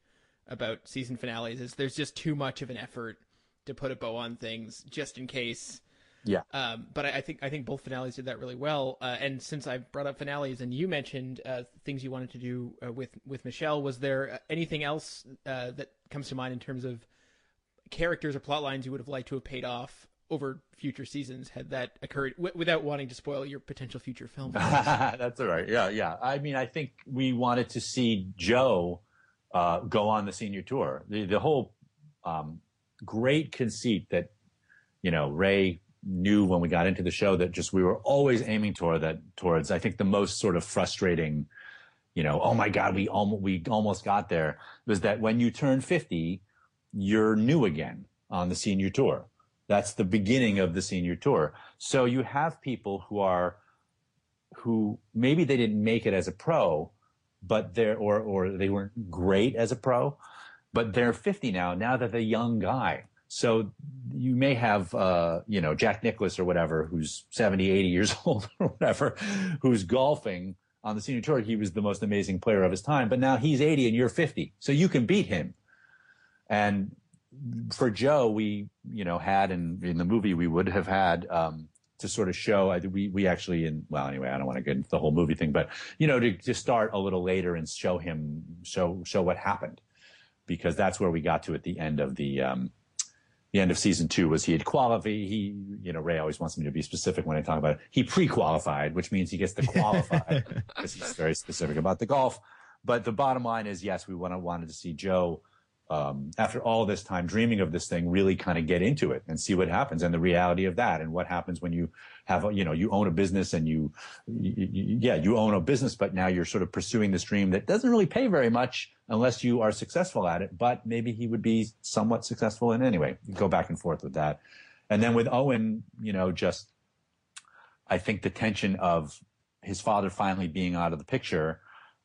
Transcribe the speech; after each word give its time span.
about 0.46 0.80
season 0.84 1.16
finales 1.16 1.60
is 1.60 1.74
there's 1.74 1.94
just 1.94 2.16
too 2.16 2.34
much 2.34 2.62
of 2.62 2.70
an 2.70 2.76
effort 2.76 3.18
to 3.66 3.74
put 3.74 3.90
a 3.90 3.96
bow 3.96 4.16
on 4.16 4.36
things 4.36 4.84
just 4.90 5.18
in 5.18 5.26
case. 5.26 5.80
Yeah. 6.24 6.42
Um, 6.52 6.88
but 6.92 7.06
I, 7.06 7.10
I 7.10 7.20
think 7.20 7.38
I 7.42 7.48
think 7.48 7.64
both 7.64 7.82
finales 7.82 8.16
did 8.16 8.26
that 8.26 8.38
really 8.38 8.54
well. 8.54 8.98
Uh, 9.00 9.16
and 9.18 9.40
since 9.40 9.66
I 9.66 9.78
brought 9.78 10.06
up 10.06 10.18
finales 10.18 10.60
and 10.60 10.74
you 10.74 10.86
mentioned 10.86 11.40
uh, 11.46 11.62
things 11.84 12.04
you 12.04 12.10
wanted 12.10 12.30
to 12.30 12.38
do 12.38 12.74
uh, 12.84 12.92
with 12.92 13.10
with 13.26 13.44
Michelle, 13.44 13.80
was 13.80 13.98
there 13.98 14.34
uh, 14.34 14.38
anything 14.50 14.84
else 14.84 15.24
uh, 15.46 15.70
that 15.72 15.92
comes 16.10 16.28
to 16.28 16.34
mind 16.34 16.52
in 16.52 16.58
terms 16.58 16.84
of 16.84 17.06
characters 17.90 18.36
or 18.36 18.40
plot 18.40 18.62
lines 18.62 18.84
you 18.84 18.92
would 18.92 19.00
have 19.00 19.08
liked 19.08 19.28
to 19.28 19.34
have 19.34 19.44
paid 19.44 19.64
off 19.64 20.06
over 20.30 20.62
future 20.76 21.04
seasons 21.04 21.50
had 21.50 21.70
that 21.70 21.90
occurred 22.02 22.34
w- 22.36 22.52
without 22.54 22.84
wanting 22.84 23.08
to 23.08 23.14
spoil 23.14 23.44
your 23.44 23.60
potential 23.60 24.00
future 24.00 24.28
film? 24.28 24.52
That's 24.54 25.40
all 25.40 25.46
right. 25.46 25.68
Yeah, 25.68 25.88
yeah. 25.88 26.16
I 26.22 26.38
mean, 26.38 26.56
I 26.56 26.66
think 26.66 26.92
we 27.06 27.32
wanted 27.32 27.68
to 27.70 27.80
see 27.80 28.28
Joe 28.36 29.00
uh, 29.52 29.80
go 29.80 30.08
on 30.08 30.26
the 30.26 30.32
senior 30.32 30.62
tour. 30.62 31.04
The 31.08 31.26
the 31.26 31.40
whole 31.40 31.74
um, 32.24 32.60
great 33.04 33.52
conceit 33.52 34.06
that 34.10 34.30
you 35.02 35.10
know 35.10 35.28
Ray 35.28 35.80
knew 36.04 36.44
when 36.44 36.60
we 36.60 36.68
got 36.68 36.86
into 36.86 37.02
the 37.02 37.10
show 37.10 37.36
that 37.36 37.52
just 37.52 37.72
we 37.72 37.82
were 37.82 37.98
always 37.98 38.42
aiming 38.42 38.74
toward 38.74 39.02
that 39.02 39.18
towards. 39.36 39.70
I 39.70 39.78
think 39.78 39.98
the 39.98 40.04
most 40.04 40.38
sort 40.38 40.56
of 40.56 40.64
frustrating, 40.64 41.46
you 42.14 42.22
know, 42.22 42.40
oh 42.40 42.54
my 42.54 42.68
God, 42.68 42.94
we 42.94 43.08
almost 43.08 43.42
we 43.42 43.62
almost 43.68 44.04
got 44.04 44.28
there 44.28 44.58
was 44.86 45.00
that 45.00 45.20
when 45.20 45.40
you 45.40 45.50
turn 45.50 45.80
fifty, 45.80 46.42
you're 46.92 47.36
new 47.36 47.64
again 47.64 48.06
on 48.30 48.48
the 48.48 48.54
senior 48.54 48.90
tour. 48.90 49.26
That's 49.70 49.92
the 49.92 50.02
beginning 50.02 50.58
of 50.58 50.74
the 50.74 50.82
senior 50.82 51.14
tour. 51.14 51.54
So 51.78 52.04
you 52.04 52.24
have 52.24 52.60
people 52.60 53.04
who 53.08 53.20
are 53.20 53.54
who 54.56 54.98
maybe 55.14 55.44
they 55.44 55.56
didn't 55.56 55.80
make 55.80 56.06
it 56.06 56.12
as 56.12 56.26
a 56.26 56.32
pro, 56.32 56.90
but 57.40 57.76
they're 57.76 57.96
or 57.96 58.18
or 58.18 58.50
they 58.50 58.68
weren't 58.68 59.12
great 59.12 59.54
as 59.54 59.70
a 59.70 59.76
pro, 59.76 60.16
but 60.72 60.92
they're 60.92 61.12
50 61.12 61.52
now. 61.52 61.74
Now 61.74 61.96
they're 61.96 62.08
the 62.08 62.20
young 62.20 62.58
guy. 62.58 63.04
So 63.28 63.70
you 64.12 64.34
may 64.34 64.54
have 64.54 64.92
uh, 64.92 65.42
you 65.46 65.60
know 65.60 65.76
Jack 65.76 66.02
Nicklaus 66.02 66.40
or 66.40 66.44
whatever, 66.44 66.86
who's 66.86 67.26
70, 67.30 67.70
80 67.70 67.88
years 67.88 68.16
old 68.24 68.50
or 68.58 68.70
whatever, 68.70 69.14
who's 69.62 69.84
golfing 69.84 70.56
on 70.82 70.96
the 70.96 71.00
senior 71.00 71.22
tour. 71.22 71.38
He 71.38 71.54
was 71.54 71.70
the 71.70 71.82
most 71.82 72.02
amazing 72.02 72.40
player 72.40 72.64
of 72.64 72.72
his 72.72 72.82
time, 72.82 73.08
but 73.08 73.20
now 73.20 73.36
he's 73.36 73.60
80 73.60 73.86
and 73.86 73.94
you're 73.94 74.08
50, 74.08 74.52
so 74.58 74.72
you 74.72 74.88
can 74.88 75.06
beat 75.06 75.26
him. 75.26 75.54
And 76.48 76.96
for 77.72 77.90
Joe, 77.90 78.30
we 78.30 78.68
you 78.92 79.04
know 79.04 79.18
had 79.18 79.50
in 79.50 79.80
in 79.82 79.98
the 79.98 80.04
movie 80.04 80.34
we 80.34 80.46
would 80.46 80.68
have 80.68 80.86
had 80.86 81.26
um, 81.30 81.68
to 81.98 82.08
sort 82.08 82.28
of 82.28 82.36
show. 82.36 82.70
I, 82.70 82.78
we 82.78 83.08
we 83.08 83.26
actually 83.26 83.66
in 83.66 83.84
well 83.88 84.08
anyway 84.08 84.28
I 84.30 84.38
don't 84.38 84.46
want 84.46 84.56
to 84.56 84.62
get 84.62 84.76
into 84.76 84.88
the 84.88 84.98
whole 84.98 85.12
movie 85.12 85.34
thing, 85.34 85.52
but 85.52 85.68
you 85.98 86.06
know 86.06 86.18
to 86.18 86.32
to 86.32 86.54
start 86.54 86.90
a 86.92 86.98
little 86.98 87.22
later 87.22 87.56
and 87.56 87.68
show 87.68 87.98
him 87.98 88.42
show 88.62 89.02
show 89.04 89.22
what 89.22 89.36
happened 89.36 89.80
because 90.46 90.74
that's 90.74 90.98
where 90.98 91.10
we 91.10 91.20
got 91.20 91.44
to 91.44 91.54
at 91.54 91.62
the 91.62 91.78
end 91.78 92.00
of 92.00 92.16
the 92.16 92.40
um, 92.40 92.70
the 93.52 93.60
end 93.60 93.70
of 93.70 93.78
season 93.78 94.08
two 94.08 94.28
was 94.28 94.44
he 94.44 94.52
had 94.52 94.64
qualified. 94.64 95.12
He 95.12 95.54
you 95.82 95.92
know 95.92 96.00
Ray 96.00 96.18
always 96.18 96.40
wants 96.40 96.58
me 96.58 96.64
to 96.64 96.70
be 96.70 96.82
specific 96.82 97.26
when 97.26 97.36
I 97.36 97.42
talk 97.42 97.58
about 97.58 97.72
it. 97.72 97.80
He 97.90 98.02
pre-qualified, 98.02 98.94
which 98.94 99.12
means 99.12 99.30
he 99.30 99.36
gets 99.36 99.52
to 99.54 99.66
qualify 99.66 100.40
because 100.74 100.94
he's 100.94 101.12
very 101.12 101.34
specific 101.34 101.76
about 101.76 101.98
the 101.98 102.06
golf. 102.06 102.40
But 102.84 103.04
the 103.04 103.12
bottom 103.12 103.44
line 103.44 103.66
is 103.66 103.84
yes, 103.84 104.08
we 104.08 104.14
wanted 104.14 104.38
wanted 104.38 104.68
to 104.68 104.74
see 104.74 104.92
Joe 104.92 105.42
um, 105.90 106.30
after 106.38 106.62
all 106.62 106.86
this 106.86 107.02
time 107.02 107.26
dreaming 107.26 107.58
of 107.58 107.72
this 107.72 107.88
thing, 107.88 108.08
really 108.08 108.36
kind 108.36 108.56
of 108.56 108.68
get 108.68 108.80
into 108.80 109.10
it 109.10 109.24
and 109.26 109.38
see 109.38 109.56
what 109.56 109.66
happens 109.66 110.04
and 110.04 110.14
the 110.14 110.20
reality 110.20 110.64
of 110.64 110.76
that 110.76 111.00
and 111.00 111.12
what 111.12 111.26
happens 111.26 111.60
when 111.60 111.72
you 111.72 111.90
have, 112.26 112.46
you 112.52 112.64
know, 112.64 112.70
you 112.70 112.90
own 112.90 113.08
a 113.08 113.10
business 113.10 113.54
and 113.54 113.66
you, 113.66 113.92
you, 114.28 114.68
you, 114.70 114.98
yeah, 115.00 115.16
you 115.16 115.36
own 115.36 115.52
a 115.52 115.60
business, 115.60 115.96
but 115.96 116.14
now 116.14 116.28
you're 116.28 116.44
sort 116.44 116.62
of 116.62 116.70
pursuing 116.70 117.10
this 117.10 117.24
dream 117.24 117.50
that 117.50 117.66
doesn't 117.66 117.90
really 117.90 118.06
pay 118.06 118.28
very 118.28 118.48
much 118.48 118.92
unless 119.08 119.42
you 119.42 119.62
are 119.62 119.72
successful 119.72 120.28
at 120.28 120.42
it. 120.42 120.56
But 120.56 120.86
maybe 120.86 121.10
he 121.10 121.26
would 121.26 121.42
be 121.42 121.66
somewhat 121.80 122.24
successful 122.24 122.70
in 122.70 122.82
anyway. 122.82 123.18
Go 123.34 123.48
back 123.48 123.68
and 123.68 123.78
forth 123.78 124.04
with 124.04 124.14
that. 124.14 124.38
And 124.88 125.02
then 125.02 125.12
with 125.14 125.26
Owen, 125.26 125.82
you 126.00 126.12
know, 126.12 126.30
just 126.30 126.70
I 127.88 127.98
think 127.98 128.22
the 128.22 128.30
tension 128.30 128.76
of 128.76 129.18
his 129.60 129.80
father 129.80 130.08
finally 130.08 130.46
being 130.46 130.76
out 130.76 130.92
of 130.92 131.00
the 131.00 131.04
picture. 131.04 131.60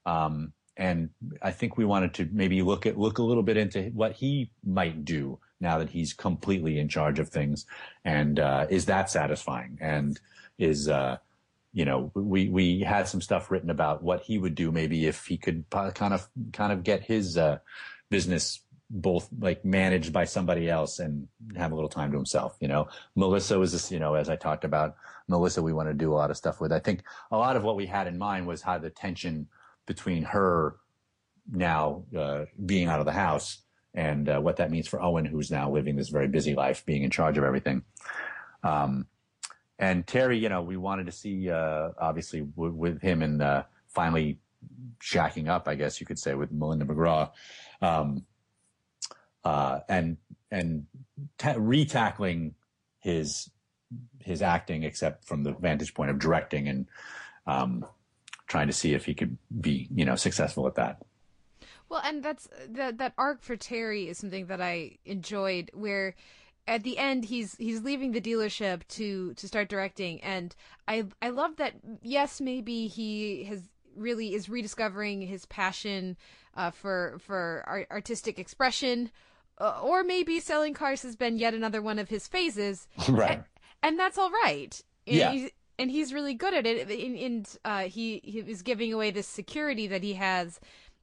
Um, 0.08 0.54
and 0.78 1.10
I 1.42 1.52
think 1.52 1.78
we 1.78 1.86
wanted 1.86 2.14
to 2.16 2.30
maybe 2.32 2.62
look 2.62 2.86
at 2.86 2.98
look 2.98 3.18
a 3.18 3.24
little 3.24 3.44
bit 3.44 3.58
into 3.58 3.84
what 3.94 4.14
he 4.14 4.52
might 4.66 5.06
do 5.06 5.40
now 5.60 5.80
that 5.80 5.90
he's 5.90 6.14
completely 6.14 6.80
in 6.80 6.90
charge 6.90 7.20
of 7.20 7.30
things, 7.30 7.66
and 8.04 8.40
uh, 8.40 8.68
is 8.70 8.86
that 8.86 9.10
satisfying? 9.10 9.78
And 9.82 10.20
is 10.58 10.90
uh, 10.90 11.18
you 11.74 11.86
know 11.86 12.12
we 12.14 12.50
we 12.50 12.80
had 12.82 13.08
some 13.08 13.22
stuff 13.22 13.52
written 13.52 13.70
about 13.70 14.04
what 14.04 14.22
he 14.24 14.38
would 14.38 14.56
do 14.56 14.72
maybe 14.72 15.06
if 15.06 15.26
he 15.26 15.38
could 15.38 15.66
kind 15.70 16.14
of 16.14 16.28
kind 16.54 16.72
of 16.72 16.84
get 16.84 17.04
his 17.04 17.38
uh, 17.38 17.60
business 18.10 18.62
both 18.90 19.28
like 19.40 19.66
managed 19.66 20.14
by 20.14 20.26
somebody 20.26 20.70
else 20.70 21.00
and 21.00 21.28
have 21.56 21.72
a 21.72 21.76
little 21.76 21.90
time 21.90 22.12
to 22.12 22.18
himself. 22.18 22.56
You 22.60 22.68
know, 22.68 22.88
Melissa 23.16 23.58
was 23.58 23.72
this, 23.72 23.92
you 23.92 24.00
know, 24.00 24.14
as 24.14 24.30
I 24.30 24.36
talked 24.36 24.64
about, 24.64 24.96
Melissa, 25.28 25.62
we 25.62 25.74
want 25.74 25.90
to 25.90 25.94
do 25.94 26.14
a 26.14 26.16
lot 26.16 26.30
of 26.30 26.38
stuff 26.38 26.62
with. 26.62 26.72
I 26.72 26.80
think 26.80 27.04
a 27.32 27.38
lot 27.38 27.56
of 27.56 27.64
what 27.64 27.76
we 27.76 27.88
had 27.88 28.08
in 28.08 28.18
mind 28.18 28.46
was 28.46 28.62
how 28.62 28.78
the 28.78 28.92
tension 28.92 29.48
between 29.86 30.24
her 30.24 30.78
now 31.52 32.04
uh, 32.18 32.46
being 32.66 32.88
out 32.88 33.00
of 33.00 33.06
the 33.06 33.12
house 33.12 33.60
and 33.94 34.28
uh, 34.28 34.40
what 34.40 34.58
that 34.58 34.72
means 34.72 34.88
for 34.88 35.02
Owen, 35.02 35.26
who's 35.26 35.50
now 35.52 35.72
living 35.72 35.96
this 35.96 36.10
very 36.10 36.28
busy 36.28 36.54
life, 36.54 36.86
being 36.86 37.04
in 37.04 37.10
charge 37.10 37.38
of 37.38 37.44
everything. 37.44 37.84
Um, 38.64 39.08
and 39.80 40.06
Terry, 40.06 40.38
you 40.38 40.50
know, 40.50 40.62
we 40.62 40.78
wanted 40.78 41.06
to 41.06 41.12
see 41.12 41.50
uh, 41.50 41.90
obviously 41.98 42.42
w- 42.42 42.74
with 42.74 43.02
him 43.02 43.22
and 43.22 43.42
uh, 43.42 43.64
finally 43.88 44.40
shacking 45.00 45.48
up, 45.48 45.68
I 45.68 45.76
guess 45.76 46.00
you 46.00 46.06
could 46.06 46.20
say, 46.20 46.34
with 46.34 46.52
Melinda 46.52 46.86
McGraw, 46.86 47.32
um, 47.82 48.26
uh, 49.44 49.80
and 49.88 50.18
and 50.52 50.88
ta- 51.38 51.54
retackling 51.54 52.54
his 53.00 53.50
his 54.20 54.42
acting, 54.42 54.84
except 54.84 55.26
from 55.26 55.44
the 55.44 55.54
vantage 55.54 55.94
point 55.94 56.10
of 56.10 56.20
directing 56.20 56.68
and 56.68 56.88
um, 57.46 57.86
trying 58.48 58.68
to 58.68 58.74
see 58.74 58.94
if 58.94 59.06
he 59.06 59.14
could 59.14 59.38
be, 59.62 59.88
you 59.94 60.06
know, 60.06 60.16
successful 60.16 60.68
at 60.68 60.76
that. 60.76 61.02
Well, 61.90 62.02
and 62.04 62.24
that's 62.24 62.48
that 62.70 62.98
that 62.98 63.14
arc 63.18 63.42
for 63.44 63.56
Terry 63.56 64.08
is 64.08 64.18
something 64.18 64.48
that 64.48 64.62
I 64.62 64.98
enjoyed 65.06 65.70
where 65.74 66.16
at 66.68 66.84
the 66.84 66.98
end 66.98 67.26
he's 67.26 67.56
he's 67.58 67.82
leaving 67.84 68.12
the 68.12 68.22
dealership 68.22 68.82
to 68.90 69.34
to 69.36 69.48
start 69.48 69.70
directing 69.70 70.20
and 70.22 70.56
I 70.88 71.06
I 71.22 71.30
love 71.30 71.58
that 71.58 71.74
yes 72.02 72.42
maybe 72.42 72.88
he 72.88 73.44
has 73.44 73.62
really 73.96 74.34
is 74.34 74.50
rediscovering 74.50 75.22
his 75.22 75.46
passion 75.46 76.18
uh, 76.58 76.72
for 76.72 77.18
for 77.20 77.64
art, 77.68 77.88
artistic 77.92 78.40
expression 78.40 79.12
uh, 79.60 79.80
or 79.84 80.04
maybe 80.04 80.40
selling 80.40 80.74
cars 80.74 81.04
has 81.04 81.16
been 81.16 81.38
yet 81.38 81.54
another 81.54 81.84
one 81.84 82.00
of 82.00 82.10
his 82.10 82.28
phases 82.28 82.88
Right. 83.10 83.32
and, 83.34 83.44
and 83.84 84.00
that's 84.00 84.18
all 84.18 84.32
right 84.32 84.82
Yeah. 85.06 85.32
he's- 85.34 85.52
and 85.78 85.92
he's 85.92 86.14
really 86.14 86.34
good 86.34 86.54
at 86.54 86.66
it 86.66 86.90
and, 86.90 87.48
uh, 87.66 87.84
he 87.84 88.22
he 88.24 88.40
is 88.40 88.62
giving 88.62 88.94
away 88.94 89.12
this 89.12 89.28
security 89.28 89.88
that 89.88 90.04
he 90.04 90.14
has 90.14 90.60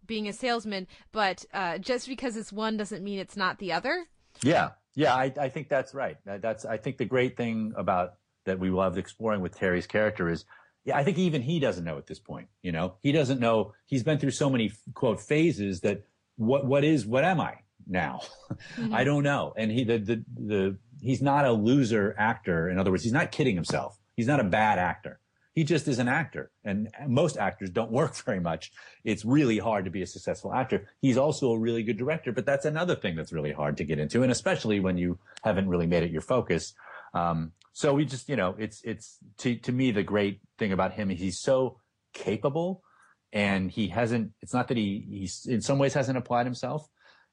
being 0.06 0.26
a 0.28 0.32
salesman 0.32 0.86
but 1.12 1.44
uh, 1.54 1.78
just 1.78 2.08
because 2.08 2.36
it's 2.36 2.52
one 2.52 2.76
doesn't 2.76 3.04
mean 3.04 3.18
it's 3.18 3.36
not 3.36 3.58
the 3.58 3.72
other 3.72 4.06
Yeah, 4.42 4.70
yeah, 4.94 5.14
I, 5.14 5.32
I 5.40 5.48
think 5.48 5.68
that's 5.68 5.94
right. 5.94 6.16
That's 6.24 6.64
I 6.64 6.76
think 6.76 6.98
the 6.98 7.04
great 7.04 7.36
thing 7.36 7.72
about 7.76 8.14
that 8.44 8.58
we 8.58 8.70
loved 8.70 8.98
exploring 8.98 9.40
with 9.40 9.56
Terry's 9.56 9.86
character 9.86 10.28
is, 10.28 10.44
yeah, 10.84 10.96
I 10.96 11.04
think 11.04 11.18
even 11.18 11.42
he 11.42 11.60
doesn't 11.60 11.84
know 11.84 11.96
at 11.96 12.06
this 12.06 12.18
point. 12.18 12.48
You 12.62 12.72
know, 12.72 12.96
he 13.00 13.12
doesn't 13.12 13.40
know. 13.40 13.72
He's 13.86 14.02
been 14.02 14.18
through 14.18 14.32
so 14.32 14.50
many 14.50 14.72
quote 14.94 15.20
phases 15.20 15.80
that 15.80 16.04
what 16.36 16.66
what 16.66 16.84
is 16.84 17.06
what 17.06 17.24
am 17.24 17.40
I 17.40 17.58
now? 17.86 18.20
I 18.92 19.04
don't 19.04 19.22
know. 19.22 19.54
And 19.56 19.70
he 19.70 19.84
the 19.84 19.98
the 19.98 20.24
the 20.34 20.78
he's 21.00 21.22
not 21.22 21.46
a 21.46 21.52
loser 21.52 22.14
actor. 22.18 22.68
In 22.68 22.78
other 22.78 22.90
words, 22.90 23.04
he's 23.04 23.12
not 23.12 23.32
kidding 23.32 23.54
himself. 23.54 23.98
He's 24.16 24.26
not 24.26 24.40
a 24.40 24.44
bad 24.44 24.78
actor. 24.78 25.18
He 25.54 25.64
just 25.64 25.86
is 25.86 25.98
an 25.98 26.08
actor, 26.08 26.50
and 26.64 26.88
most 27.06 27.36
actors 27.36 27.68
don't 27.68 27.92
work 27.92 28.14
very 28.24 28.40
much. 28.40 28.72
It's 29.04 29.24
really 29.24 29.58
hard 29.58 29.84
to 29.84 29.90
be 29.90 30.02
a 30.02 30.06
successful 30.06 30.52
actor. 30.52 30.88
He's 31.00 31.18
also 31.18 31.52
a 31.52 31.58
really 31.58 31.82
good 31.82 31.98
director, 31.98 32.32
but 32.32 32.46
that's 32.46 32.64
another 32.64 32.94
thing 32.96 33.16
that's 33.16 33.32
really 33.32 33.52
hard 33.52 33.76
to 33.76 33.84
get 33.84 33.98
into, 33.98 34.22
and 34.22 34.32
especially 34.32 34.80
when 34.80 34.96
you 34.96 35.18
haven't 35.42 35.68
really 35.68 35.86
made 35.86 36.04
it 36.04 36.10
your 36.10 36.22
focus. 36.22 36.72
Um, 37.12 37.52
so 37.74 37.92
we 37.94 38.06
just, 38.06 38.28
you 38.28 38.36
know, 38.36 38.54
it's 38.58 38.80
it's 38.82 39.18
to 39.38 39.56
to 39.56 39.72
me 39.72 39.90
the 39.90 40.02
great 40.02 40.40
thing 40.58 40.72
about 40.72 40.92
him. 40.92 41.10
Is 41.10 41.20
he's 41.20 41.40
so 41.40 41.78
capable, 42.14 42.82
and 43.32 43.70
he 43.70 43.88
hasn't. 43.88 44.32
It's 44.40 44.54
not 44.54 44.68
that 44.68 44.78
he 44.78 45.06
he's 45.08 45.46
in 45.46 45.60
some 45.60 45.78
ways 45.78 45.92
hasn't 45.92 46.18
applied 46.18 46.46
himself, 46.46 46.88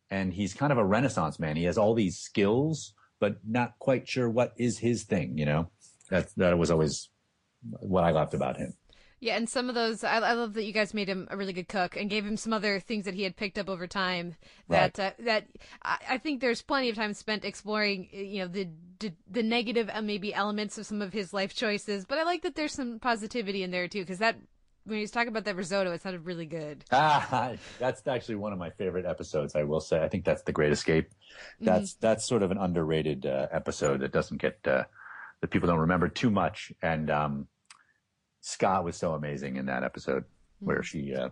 and 0.10 0.34
he's 0.34 0.54
kind 0.54 0.74
of 0.74 0.78
a 0.78 0.86
renaissance 0.86 1.40
man. 1.40 1.56
He 1.56 1.66
has 1.66 1.78
all 1.78 1.94
these 1.94 2.18
skills, 2.18 2.94
but 3.20 3.38
not 3.48 3.80
quite 3.80 4.10
sure 4.10 4.30
what 4.30 4.54
is 4.58 4.80
his 4.80 5.04
thing. 5.04 5.38
You 5.38 5.46
know, 5.46 5.72
that 6.10 6.30
that 6.38 6.58
was 6.58 6.72
always 6.72 7.10
what 7.62 8.04
I 8.04 8.12
loved 8.12 8.34
about 8.34 8.58
him. 8.58 8.74
Yeah, 9.22 9.36
and 9.36 9.50
some 9.50 9.68
of 9.68 9.76
those, 9.76 10.06
I, 10.06 10.20
I 10.20 10.34
love 10.34 10.54
that 10.54 10.64
you 10.64 10.72
guys 10.72 10.94
made 10.94 11.10
him 11.10 11.28
a 11.30 11.36
really 11.36 11.52
good 11.52 11.68
cook 11.68 11.98
and 11.98 12.10
gave 12.10 12.26
him 12.26 12.38
some 12.38 12.54
other 12.54 12.80
things 12.80 13.04
that 13.04 13.14
he 13.14 13.24
had 13.24 13.36
picked 13.36 13.58
up 13.58 13.70
over 13.70 13.86
time. 13.86 14.36
That 14.70 14.98
uh, 14.98 15.12
that 15.20 15.48
I, 15.84 15.98
I 16.12 16.18
think 16.20 16.40
there's 16.40 16.62
plenty 16.62 16.90
of 16.90 16.96
time 16.96 17.14
spent 17.14 17.44
exploring, 17.44 18.08
you 18.14 18.40
know, 18.40 18.48
the 18.48 18.70
the, 19.00 19.14
the 19.30 19.44
negative 19.44 19.90
uh, 19.94 20.02
maybe 20.02 20.34
elements 20.34 20.78
of 20.78 20.86
some 20.86 21.02
of 21.02 21.12
his 21.12 21.34
life 21.34 21.54
choices. 21.54 22.06
But 22.06 22.18
I 22.18 22.24
like 22.24 22.44
that 22.44 22.56
there's 22.56 22.74
some 22.74 23.00
positivity 23.00 23.62
in 23.62 23.72
there 23.72 23.90
too, 23.90 24.02
because 24.02 24.20
that 24.20 24.38
when 24.86 24.98
he 24.98 25.02
was 25.02 25.12
talking 25.12 25.28
about 25.28 25.44
that 25.46 25.56
risotto, 25.58 25.92
it 25.92 26.02
sounded 26.02 26.26
really 26.26 26.46
good. 26.46 26.86
Ah, 26.92 27.52
that's 27.80 28.08
actually 28.08 28.36
one 28.36 28.54
of 28.54 28.60
my 28.60 28.70
favorite 28.70 29.06
episodes. 29.06 29.54
I 29.54 29.64
will 29.64 29.82
say. 29.82 30.02
I 30.02 30.08
think 30.08 30.24
that's 30.24 30.44
the 30.44 30.54
Great 30.54 30.72
Escape. 30.72 31.10
That's 31.60 31.96
that's 31.96 32.26
sort 32.26 32.42
of 32.42 32.52
an 32.52 32.58
underrated 32.58 33.26
uh, 33.26 33.48
episode 33.52 34.00
that 34.00 34.14
doesn't 34.14 34.38
get 34.38 34.60
uh, 34.66 34.86
that 35.42 35.50
people 35.50 35.68
don't 35.68 35.80
remember 35.80 36.08
too 36.08 36.30
much. 36.30 36.72
And 36.82 37.10
um, 37.10 37.48
Scott 38.42 38.84
was 38.84 38.96
so 38.96 39.14
amazing 39.14 39.56
in 39.56 39.68
that 39.68 39.84
episode 39.84 40.26
where 40.60 40.84
she 40.84 41.14
uh, 41.16 41.30